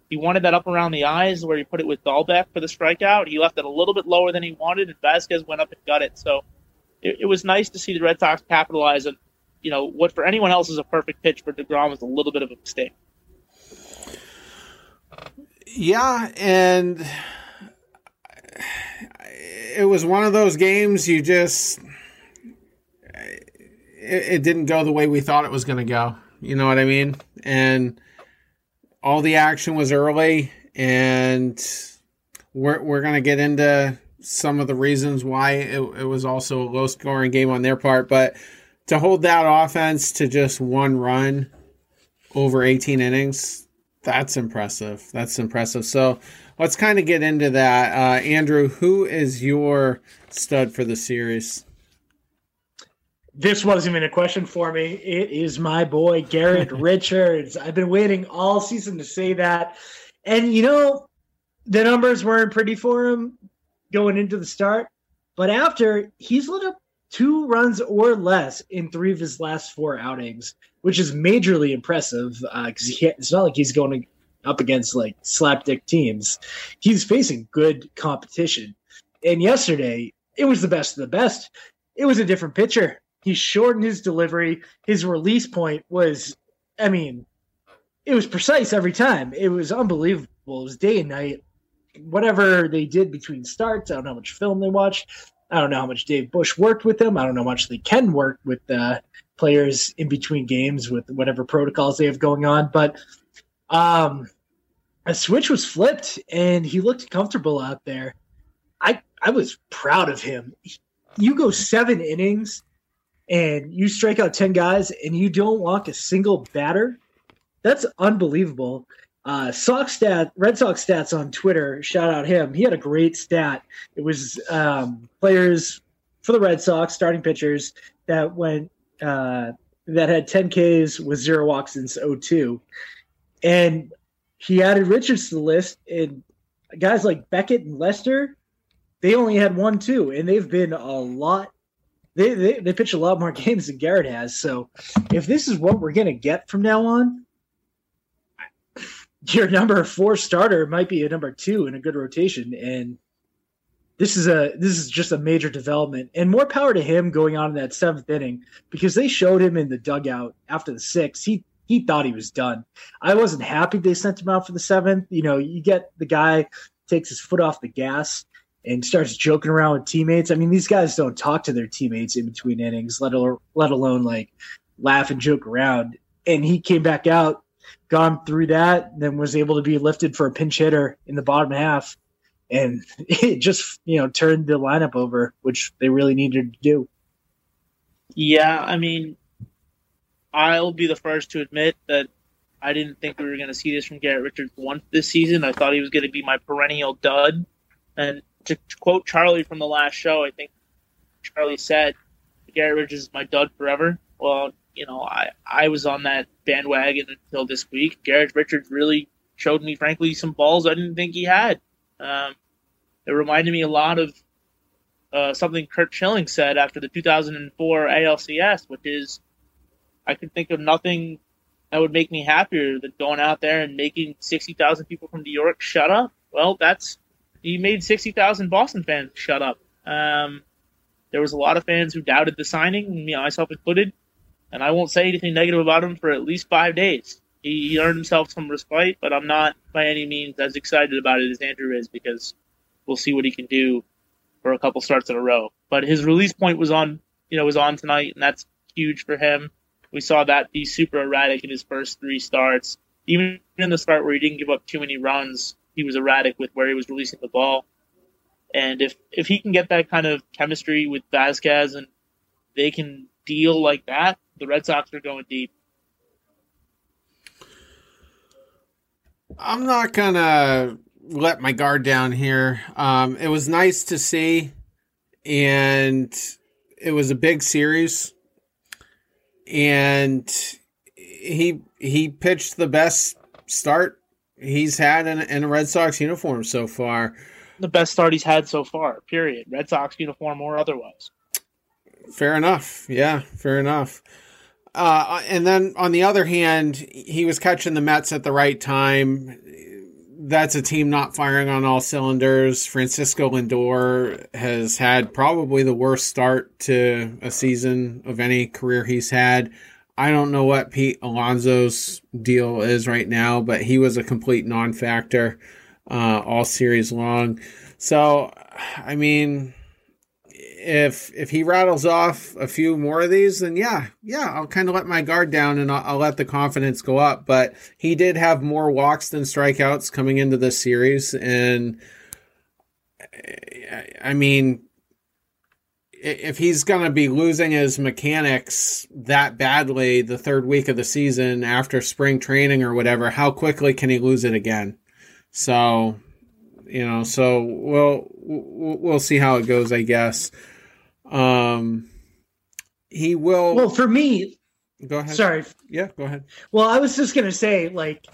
he 0.09 0.17
wanted 0.17 0.43
that 0.43 0.53
up 0.53 0.67
around 0.67 0.91
the 0.91 1.05
eyes 1.05 1.45
where 1.45 1.57
he 1.57 1.63
put 1.63 1.79
it 1.79 1.87
with 1.87 2.03
Dalbec 2.03 2.47
for 2.51 2.59
the 2.59 2.67
strikeout. 2.67 3.29
He 3.29 3.39
left 3.39 3.57
it 3.57 3.63
a 3.63 3.69
little 3.69 3.93
bit 3.93 4.05
lower 4.05 4.33
than 4.33 4.43
he 4.43 4.51
wanted, 4.51 4.89
and 4.89 4.99
Vazquez 4.99 5.47
went 5.47 5.61
up 5.61 5.71
and 5.71 5.79
got 5.87 6.01
it. 6.01 6.19
So 6.19 6.41
it, 7.01 7.19
it 7.21 7.25
was 7.25 7.45
nice 7.45 7.69
to 7.69 7.79
see 7.79 7.93
the 7.93 8.03
Red 8.03 8.19
Sox 8.19 8.43
capitalize 8.49 9.07
on, 9.07 9.15
you 9.61 9.71
know, 9.71 9.85
what 9.85 10.11
for 10.11 10.25
anyone 10.25 10.51
else 10.51 10.67
is 10.67 10.77
a 10.77 10.83
perfect 10.83 11.23
pitch 11.23 11.43
for 11.43 11.53
Degrom 11.53 11.89
was 11.89 12.01
a 12.01 12.05
little 12.05 12.33
bit 12.33 12.43
of 12.43 12.51
a 12.51 12.55
mistake. 12.57 12.91
Yeah, 15.67 16.31
and 16.37 17.05
it 19.75 19.85
was 19.85 20.05
one 20.05 20.23
of 20.23 20.33
those 20.33 20.55
games 20.57 21.07
you 21.07 21.21
just 21.21 21.79
it, 24.05 24.33
it 24.33 24.43
didn't 24.43 24.65
go 24.65 24.83
the 24.83 24.91
way 24.91 25.07
we 25.07 25.21
thought 25.21 25.45
it 25.45 25.51
was 25.51 25.65
going 25.65 25.77
to 25.77 25.83
go. 25.83 26.15
You 26.41 26.55
know 26.55 26.67
what 26.67 26.79
I 26.79 26.85
mean? 26.85 27.15
And 27.43 27.99
all 29.03 29.21
the 29.21 29.35
action 29.35 29.75
was 29.75 29.91
early, 29.91 30.51
and 30.75 31.59
we're 32.53 32.81
we're 32.81 33.01
going 33.01 33.15
to 33.15 33.21
get 33.21 33.39
into 33.39 33.97
some 34.21 34.59
of 34.59 34.67
the 34.67 34.75
reasons 34.75 35.23
why 35.23 35.51
it, 35.51 35.79
it 35.79 36.05
was 36.05 36.25
also 36.25 36.63
a 36.63 36.69
low 36.69 36.87
scoring 36.87 37.31
game 37.31 37.49
on 37.49 37.61
their 37.61 37.75
part, 37.75 38.09
but 38.09 38.35
to 38.87 38.99
hold 38.99 39.23
that 39.23 39.43
offense 39.45 40.11
to 40.13 40.27
just 40.27 40.59
one 40.59 40.97
run 40.97 41.49
over 42.33 42.63
18 42.63 43.01
innings, 43.01 43.64
that's 44.05 44.37
impressive. 44.37 45.03
That's 45.11 45.39
impressive. 45.39 45.83
So 45.85 46.19
let's 46.57 46.75
kind 46.75 46.99
of 46.99 47.05
get 47.05 47.23
into 47.23 47.49
that. 47.49 47.97
Uh, 47.97 48.23
Andrew, 48.23 48.69
who 48.69 49.03
is 49.05 49.43
your 49.43 49.99
stud 50.29 50.71
for 50.73 50.85
the 50.85 50.95
series? 50.95 51.65
This 53.33 53.65
wasn't 53.65 53.95
even 53.95 54.03
a 54.03 54.09
question 54.09 54.45
for 54.45 54.71
me. 54.71 54.93
It 54.93 55.31
is 55.31 55.59
my 55.59 55.83
boy 55.83 56.21
Garrett 56.21 56.71
Richards. 56.71 57.57
I've 57.57 57.75
been 57.75 57.89
waiting 57.89 58.25
all 58.27 58.61
season 58.61 58.99
to 58.99 59.03
say 59.03 59.33
that. 59.33 59.75
And 60.23 60.53
you 60.53 60.61
know, 60.61 61.07
the 61.65 61.83
numbers 61.83 62.23
weren't 62.23 62.53
pretty 62.53 62.75
for 62.75 63.09
him 63.09 63.37
going 63.91 64.17
into 64.17 64.37
the 64.37 64.45
start, 64.45 64.87
but 65.35 65.49
after 65.49 66.11
he's 66.17 66.47
lit 66.47 66.63
up 66.63 66.77
two 67.09 67.47
runs 67.47 67.81
or 67.81 68.15
less 68.15 68.61
in 68.69 68.89
three 68.89 69.11
of 69.11 69.19
his 69.19 69.39
last 69.39 69.73
four 69.73 69.97
outings, 69.97 70.55
which 70.85 70.99
is 70.99 71.15
majorly 71.15 71.71
impressive 71.71 72.33
because 72.39 73.01
uh, 73.01 73.07
it's 73.17 73.31
not 73.31 73.41
like 73.41 73.55
he's 73.55 73.71
going 73.71 74.05
up 74.45 74.59
against 74.59 74.93
like 74.93 75.19
slapdick 75.23 75.83
teams. 75.87 76.37
He's 76.79 77.03
facing 77.03 77.47
good 77.51 77.89
competition. 77.95 78.75
And 79.23 79.41
yesterday, 79.41 80.13
it 80.37 80.45
was 80.45 80.61
the 80.61 80.67
best 80.67 80.95
of 80.95 81.01
the 81.01 81.07
best. 81.07 81.49
It 81.95 82.05
was 82.05 82.19
a 82.19 82.23
different 82.23 82.53
pitcher. 82.53 83.01
He 83.23 83.33
shortened 83.33 83.83
his 83.83 84.03
delivery. 84.03 84.61
His 84.85 85.03
release 85.03 85.47
point 85.47 85.83
was, 85.89 86.37
I 86.77 86.89
mean, 86.89 87.25
it 88.05 88.13
was 88.13 88.27
precise 88.27 88.71
every 88.71 88.93
time. 88.93 89.33
It 89.33 89.49
was 89.49 89.71
unbelievable. 89.71 90.27
It 90.45 90.63
was 90.65 90.77
day 90.77 90.99
and 90.99 91.09
night. 91.09 91.43
Whatever 91.97 92.67
they 92.67 92.85
did 92.85 93.11
between 93.11 93.43
starts, 93.43 93.89
I 93.89 93.95
don't 93.95 94.03
know 94.03 94.11
how 94.11 94.17
much 94.17 94.33
film 94.33 94.59
they 94.59 94.69
watched. 94.69 95.09
I 95.49 95.61
don't 95.61 95.71
know 95.71 95.79
how 95.79 95.87
much 95.87 96.05
Dave 96.05 96.29
Bush 96.29 96.59
worked 96.59 96.85
with 96.85 96.99
them. 96.99 97.17
I 97.17 97.25
don't 97.25 97.33
know 97.33 97.41
how 97.41 97.49
much 97.49 97.69
they 97.69 97.79
can 97.79 98.13
work 98.13 98.39
with 98.45 98.59
uh, 98.69 98.99
players 99.37 99.93
in 99.97 100.07
between 100.07 100.45
games 100.45 100.89
with 100.89 101.09
whatever 101.09 101.43
protocols 101.43 101.97
they 101.97 102.05
have 102.05 102.19
going 102.19 102.45
on. 102.45 102.69
But 102.71 102.97
um, 103.69 104.27
a 105.05 105.13
switch 105.13 105.49
was 105.49 105.65
flipped 105.65 106.19
and 106.31 106.65
he 106.65 106.81
looked 106.81 107.09
comfortable 107.09 107.59
out 107.59 107.83
there. 107.85 108.15
I 108.81 109.01
I 109.21 109.31
was 109.31 109.57
proud 109.69 110.09
of 110.09 110.21
him. 110.21 110.53
You 111.17 111.35
go 111.35 111.51
seven 111.51 112.01
innings 112.01 112.63
and 113.29 113.73
you 113.73 113.87
strike 113.87 114.19
out 114.19 114.33
ten 114.33 114.53
guys 114.53 114.91
and 114.91 115.17
you 115.17 115.29
don't 115.29 115.59
walk 115.59 115.87
a 115.87 115.93
single 115.93 116.45
batter. 116.53 116.99
That's 117.61 117.85
unbelievable. 117.97 118.87
Uh, 119.23 119.51
Sox 119.51 119.93
stat, 119.93 120.31
Red 120.37 120.55
Sox 120.55 120.85
stats 120.85 121.17
on 121.17 121.31
Twitter. 121.31 121.81
Shout 121.81 122.13
out 122.13 122.27
him. 122.27 122.53
He 122.53 122.61
had 122.61 122.73
a 122.73 122.77
great 122.77 123.17
stat. 123.17 123.63
It 123.95 124.03
was 124.03 124.39
um, 124.51 125.09
players 125.19 125.81
for 126.21 126.31
the 126.31 126.39
Red 126.39 126.61
Sox, 126.61 126.93
starting 126.93 127.23
pitchers 127.23 127.73
that 128.05 128.35
went 128.35 128.71
uh, 129.01 129.51
that 129.87 130.09
had 130.09 130.27
10 130.27 130.49
Ks 130.49 130.99
with 130.99 131.19
zero 131.19 131.45
walks 131.45 131.73
since 131.73 131.97
02. 131.97 132.61
And 133.43 133.91
he 134.37 134.61
added 134.61 134.87
Richards 134.87 135.29
to 135.29 135.35
the 135.35 135.41
list, 135.41 135.79
and 135.89 136.23
guys 136.77 137.03
like 137.03 137.29
Beckett 137.29 137.63
and 137.63 137.79
Lester, 137.79 138.37
they 139.01 139.15
only 139.15 139.35
had 139.35 139.55
one 139.55 139.79
two, 139.79 140.11
and 140.11 140.27
they've 140.27 140.49
been 140.49 140.73
a 140.73 140.99
lot. 140.99 141.51
They, 142.15 142.33
they 142.33 142.59
they 142.59 142.73
pitch 142.73 142.93
a 142.93 142.97
lot 142.97 143.19
more 143.19 143.31
games 143.43 143.67
than 143.67 143.77
Garrett 143.77 144.05
has. 144.05 144.35
So 144.35 144.69
if 145.11 145.25
this 145.25 145.47
is 145.47 145.57
what 145.57 145.79
we're 145.79 145.93
gonna 145.93 146.13
get 146.13 146.49
from 146.49 146.61
now 146.61 146.85
on, 146.85 147.25
your 149.29 149.49
number 149.49 149.83
four 149.83 150.15
starter 150.15 150.67
might 150.67 150.89
be 150.89 151.03
a 151.03 151.09
number 151.09 151.31
two 151.31 151.67
in 151.67 151.75
a 151.75 151.79
good 151.79 151.95
rotation, 151.95 152.53
and 152.53 152.97
this 153.97 154.17
is 154.17 154.27
a 154.27 154.53
this 154.57 154.77
is 154.77 154.89
just 154.89 155.11
a 155.11 155.17
major 155.17 155.49
development 155.49 156.11
and 156.15 156.29
more 156.29 156.45
power 156.45 156.73
to 156.73 156.81
him 156.81 157.11
going 157.11 157.37
on 157.37 157.51
in 157.51 157.55
that 157.55 157.73
seventh 157.73 158.09
inning 158.09 158.43
because 158.69 158.95
they 158.95 159.07
showed 159.07 159.41
him 159.41 159.57
in 159.57 159.69
the 159.69 159.77
dugout 159.77 160.35
after 160.49 160.73
the 160.73 160.79
sixth. 160.79 161.23
He 161.23 161.43
he 161.67 161.85
thought 161.85 162.05
he 162.05 162.11
was 162.11 162.31
done. 162.31 162.65
I 163.01 163.15
wasn't 163.15 163.43
happy 163.43 163.77
they 163.77 163.93
sent 163.93 164.21
him 164.21 164.29
out 164.29 164.45
for 164.45 164.51
the 164.51 164.59
seventh. 164.59 165.07
You 165.09 165.23
know, 165.23 165.37
you 165.37 165.61
get 165.61 165.91
the 165.97 166.05
guy 166.05 166.47
takes 166.87 167.09
his 167.09 167.19
foot 167.19 167.39
off 167.39 167.61
the 167.61 167.67
gas 167.67 168.25
and 168.65 168.83
starts 168.83 169.15
joking 169.15 169.51
around 169.51 169.73
with 169.73 169.85
teammates. 169.85 170.31
I 170.31 170.35
mean, 170.35 170.49
these 170.49 170.67
guys 170.67 170.95
don't 170.95 171.17
talk 171.17 171.43
to 171.43 171.53
their 171.53 171.67
teammates 171.67 172.15
in 172.15 172.25
between 172.25 172.59
innings, 172.59 172.99
let 172.99 173.13
alone, 173.13 173.37
let 173.53 173.71
alone 173.71 174.03
like 174.03 174.31
laugh 174.79 175.11
and 175.11 175.21
joke 175.21 175.47
around. 175.47 175.97
And 176.25 176.43
he 176.43 176.59
came 176.59 176.83
back 176.83 177.07
out, 177.07 177.43
gone 177.89 178.25
through 178.25 178.47
that, 178.47 178.99
then 178.99 179.17
was 179.17 179.35
able 179.35 179.55
to 179.55 179.61
be 179.61 179.77
lifted 179.77 180.15
for 180.15 180.25
a 180.25 180.31
pinch 180.31 180.57
hitter 180.57 180.97
in 181.05 181.15
the 181.15 181.21
bottom 181.21 181.51
half. 181.51 181.95
And 182.49 182.83
it 182.99 183.39
just, 183.39 183.79
you 183.85 183.99
know, 183.99 184.09
turned 184.09 184.47
the 184.47 184.59
lineup 184.59 184.95
over, 184.95 185.33
which 185.41 185.73
they 185.79 185.89
really 185.89 186.15
needed 186.15 186.53
to 186.53 186.59
do. 186.61 186.89
Yeah, 188.13 188.59
I 188.59 188.77
mean, 188.77 189.17
I'll 190.33 190.73
be 190.73 190.87
the 190.87 190.95
first 190.95 191.31
to 191.31 191.41
admit 191.41 191.75
that 191.87 192.07
I 192.61 192.73
didn't 192.73 192.99
think 192.99 193.19
we 193.19 193.25
were 193.25 193.37
going 193.37 193.47
to 193.47 193.53
see 193.53 193.75
this 193.75 193.85
from 193.85 193.99
Garrett 193.99 194.23
Richards 194.23 194.51
once 194.55 194.83
this 194.91 195.07
season. 195.07 195.43
I 195.43 195.51
thought 195.51 195.73
he 195.73 195.81
was 195.81 195.89
going 195.89 196.03
to 196.03 196.11
be 196.11 196.23
my 196.23 196.37
perennial 196.37 196.93
dud. 196.95 197.45
And 197.97 198.21
to, 198.45 198.57
quote 198.79 199.05
Charlie 199.05 199.43
from 199.43 199.59
the 199.59 199.67
last 199.67 199.93
show, 199.93 200.23
I 200.25 200.31
think 200.31 200.51
Charlie 201.21 201.57
said, 201.57 201.95
Garrett 202.53 202.75
Richards 202.75 203.03
is 203.03 203.13
my 203.13 203.23
dud 203.23 203.51
forever. 203.57 203.99
Well, 204.19 204.51
you 204.73 204.85
know, 204.85 205.01
I, 205.01 205.29
I 205.45 205.69
was 205.69 205.85
on 205.85 206.03
that 206.03 206.27
bandwagon 206.45 207.07
until 207.09 207.45
this 207.45 207.69
week. 207.71 208.03
Garrett 208.03 208.35
Richards 208.35 208.69
really 208.69 209.09
showed 209.35 209.61
me, 209.61 209.75
frankly, 209.75 210.13
some 210.13 210.31
balls 210.31 210.65
I 210.65 210.73
didn't 210.73 210.95
think 210.95 211.13
he 211.13 211.23
had. 211.23 211.61
Um, 211.99 212.35
it 213.05 213.11
reminded 213.11 213.51
me 213.51 213.61
a 213.61 213.67
lot 213.67 213.99
of 213.99 214.13
uh, 215.13 215.33
something 215.33 215.67
Curt 215.67 215.93
Schilling 215.93 216.27
said 216.27 216.57
after 216.57 216.79
the 216.79 216.89
2004 216.89 217.87
ALCS, 217.87 218.65
which 218.67 218.81
is 218.85 219.19
I 220.05 220.15
could 220.15 220.33
think 220.33 220.51
of 220.51 220.59
nothing 220.59 221.19
that 221.71 221.79
would 221.79 221.93
make 221.93 222.11
me 222.11 222.23
happier 222.23 222.79
than 222.79 222.93
going 222.99 223.19
out 223.19 223.41
there 223.41 223.61
and 223.61 223.75
making 223.75 224.15
60,000 224.19 224.85
people 224.85 225.07
from 225.07 225.21
New 225.21 225.31
York 225.33 225.61
shut 225.61 225.89
up. 225.89 226.11
Well, 226.31 226.57
that's 226.59 226.97
he 227.41 227.57
made 227.57 227.83
60,000 227.83 228.49
Boston 228.49 228.83
fans 228.83 229.11
shut 229.13 229.41
up. 229.41 229.59
Um, 229.85 230.43
There 231.11 231.21
was 231.21 231.33
a 231.33 231.37
lot 231.37 231.57
of 231.57 231.63
fans 231.63 231.93
who 231.93 232.01
doubted 232.01 232.35
the 232.37 232.43
signing, 232.43 233.05
me 233.05 233.15
myself 233.15 233.51
included, 233.51 233.93
and 234.51 234.63
I 234.63 234.71
won't 234.71 234.91
say 234.91 235.07
anything 235.07 235.33
negative 235.33 235.61
about 235.61 235.83
him 235.83 235.95
for 235.95 236.11
at 236.11 236.23
least 236.23 236.49
five 236.49 236.75
days. 236.75 237.21
He, 237.45 237.77
earned 237.79 237.97
himself 237.97 238.31
some 238.31 238.49
respite, 238.49 238.97
but 238.99 239.13
I'm 239.13 239.27
not 239.27 239.55
by 239.71 239.85
any 239.85 240.07
means 240.07 240.39
as 240.39 240.55
excited 240.55 240.97
about 240.97 241.21
it 241.21 241.29
as 241.29 241.37
Andrew 241.41 241.77
is 241.77 241.87
because 241.87 242.33
we'll 242.87 242.97
see 242.97 243.13
what 243.13 243.23
he 243.23 243.29
can 243.29 243.45
do 243.45 243.83
for 244.41 244.53
a 244.53 244.57
couple 244.57 244.81
starts 244.81 245.11
in 245.11 245.15
a 245.15 245.21
row. 245.21 245.49
But 245.69 245.83
his 245.83 246.03
release 246.03 246.33
point 246.33 246.57
was 246.57 246.71
on, 246.71 247.01
you 247.29 247.37
know, 247.37 247.45
was 247.45 247.55
on 247.55 247.75
tonight, 247.75 248.13
and 248.15 248.23
that's 248.23 248.47
huge 248.75 249.05
for 249.05 249.15
him. 249.15 249.51
We 249.91 250.01
saw 250.01 250.23
that 250.23 250.51
be 250.51 250.65
super 250.65 250.99
erratic 250.99 251.43
in 251.43 251.51
his 251.51 251.61
first 251.61 251.99
three 251.99 252.17
starts. 252.17 252.79
Even 253.05 253.41
in 253.59 253.69
the 253.69 253.77
start 253.77 254.03
where 254.03 254.15
he 254.15 254.19
didn't 254.19 254.39
give 254.39 254.49
up 254.49 254.65
too 254.65 254.79
many 254.79 254.97
runs, 254.97 255.55
he 255.75 255.83
was 255.83 255.95
erratic 255.95 256.39
with 256.39 256.49
where 256.55 256.67
he 256.67 256.73
was 256.73 256.89
releasing 256.89 257.19
the 257.21 257.27
ball. 257.27 257.65
And 258.55 258.81
if 258.81 258.95
if 259.11 259.27
he 259.27 259.37
can 259.37 259.51
get 259.51 259.69
that 259.69 259.91
kind 259.91 260.07
of 260.07 260.23
chemistry 260.31 260.87
with 260.87 261.03
Vazquez 261.11 261.75
and 261.75 261.85
they 262.55 262.71
can 262.71 263.07
deal 263.27 263.61
like 263.61 263.85
that, 263.85 264.17
the 264.39 264.47
Red 264.47 264.65
Sox 264.65 264.91
are 264.95 264.99
going 264.99 265.25
deep. 265.29 265.51
I'm 269.37 269.65
not 269.65 269.93
gonna 269.93 270.77
let 271.01 271.41
my 271.41 271.51
guard 271.51 271.83
down 271.83 272.11
here. 272.11 272.61
Um, 272.75 273.17
it 273.17 273.27
was 273.27 273.49
nice 273.49 273.83
to 273.85 273.99
see, 273.99 274.51
and 275.25 276.13
it 276.77 276.91
was 276.91 277.11
a 277.11 277.15
big 277.15 277.43
series, 277.43 278.13
and 279.47 280.31
he 280.95 281.61
he 281.79 282.09
pitched 282.09 282.57
the 282.57 282.67
best 282.67 283.17
start 283.47 283.99
he's 284.39 284.77
had 284.77 285.07
in, 285.07 285.21
in 285.21 285.43
a 285.43 285.47
Red 285.47 285.67
Sox 285.67 285.99
uniform 285.99 286.43
so 286.43 286.67
far. 286.67 287.15
The 287.59 287.67
best 287.67 287.93
start 287.93 288.13
he's 288.13 288.23
had 288.23 288.47
so 288.47 288.63
far. 288.63 289.01
Period. 289.01 289.47
Red 289.49 289.69
Sox 289.69 289.95
uniform 289.99 290.41
or 290.41 290.57
otherwise. 290.57 291.11
Fair 292.11 292.35
enough. 292.35 292.85
Yeah, 292.89 293.21
fair 293.21 293.59
enough. 293.59 294.01
Uh, 294.75 295.21
and 295.29 295.47
then 295.47 295.73
on 295.77 295.93
the 295.93 296.03
other 296.03 296.25
hand, 296.25 296.75
he 296.75 297.25
was 297.25 297.39
catching 297.39 297.73
the 297.73 297.81
Mets 297.81 298.11
at 298.11 298.23
the 298.23 298.31
right 298.31 298.59
time. 298.59 299.39
That's 300.19 300.55
a 300.55 300.61
team 300.61 300.89
not 300.89 301.15
firing 301.15 301.49
on 301.49 301.63
all 301.63 301.79
cylinders. 301.79 302.65
Francisco 302.65 303.29
Lindor 303.29 304.27
has 304.35 304.77
had 304.77 305.13
probably 305.13 305.63
the 305.63 305.73
worst 305.73 306.07
start 306.07 306.59
to 306.59 307.17
a 307.21 307.31
season 307.31 308.03
of 308.05 308.19
any 308.19 308.47
career 308.47 308.83
he's 308.83 309.09
had. 309.09 309.51
I 309.97 310.11
don't 310.11 310.31
know 310.31 310.43
what 310.43 310.71
Pete 310.71 310.99
Alonso's 311.01 312.01
deal 312.21 312.61
is 312.61 312.85
right 312.85 313.07
now, 313.07 313.39
but 313.39 313.61
he 313.61 313.77
was 313.77 313.95
a 313.95 314.03
complete 314.03 314.45
non 314.45 314.73
factor 314.73 315.39
uh, 315.89 316.21
all 316.25 316.43
series 316.43 316.91
long. 316.91 317.39
So, 317.77 318.33
I 318.77 318.95
mean, 318.95 319.53
if 320.65 321.13
if 321.13 321.29
he 321.29 321.43
rattles 321.43 321.85
off 321.85 322.35
a 322.37 322.47
few 322.47 322.75
more 322.75 323.01
of 323.01 323.11
these, 323.11 323.39
then 323.39 323.55
yeah, 323.55 323.87
yeah, 324.01 324.31
I'll 324.33 324.47
kind 324.47 324.67
of 324.67 324.75
let 324.75 324.87
my 324.87 325.01
guard 325.01 325.29
down 325.29 325.59
and 325.59 325.71
I'll, 325.71 325.83
I'll, 325.85 325.97
let 325.97 326.17
the 326.17 326.25
confidence 326.25 326.81
go 326.81 326.97
up. 326.97 327.25
But 327.25 327.53
he 327.77 327.93
did 327.93 328.17
have 328.17 328.41
more 328.41 328.71
walks 328.71 329.09
than 329.09 329.23
strikeouts 329.23 329.91
coming 329.91 330.17
into 330.17 330.37
this 330.37 330.57
series, 330.57 331.13
and 331.13 331.79
I 334.03 334.13
mean, 334.13 334.63
if 335.93 336.37
he's 336.37 336.63
going 336.63 336.83
to 336.83 336.91
be 336.91 337.09
losing 337.09 337.51
his 337.51 337.77
mechanics 337.79 338.87
that 338.91 339.37
badly 339.37 340.01
the 340.01 340.17
third 340.17 340.45
week 340.45 340.67
of 340.67 340.75
the 340.75 340.83
season 340.83 341.43
after 341.43 341.81
spring 341.81 342.19
training 342.19 342.63
or 342.63 342.73
whatever, 342.73 343.11
how 343.11 343.31
quickly 343.31 343.73
can 343.73 343.89
he 343.89 343.99
lose 343.99 344.23
it 344.23 344.33
again? 344.33 344.77
So, 345.31 345.99
you 346.65 346.87
know, 346.87 347.03
so 347.03 347.43
we'll 347.43 348.07
we'll 348.17 348.99
see 348.99 349.17
how 349.19 349.37
it 349.37 349.45
goes, 349.45 349.71
I 349.71 349.83
guess. 349.83 350.31
Um, 351.09 351.89
he 352.89 353.15
will. 353.15 353.55
Well, 353.55 353.69
for 353.69 353.87
me, 353.87 354.39
go 354.87 354.99
ahead. 354.99 355.15
Sorry. 355.15 355.43
Yeah, 355.69 355.89
go 355.97 356.05
ahead. 356.05 356.25
Well, 356.51 356.69
I 356.69 356.79
was 356.79 356.95
just 356.95 357.15
gonna 357.15 357.31
say, 357.31 357.69
like, 357.69 358.05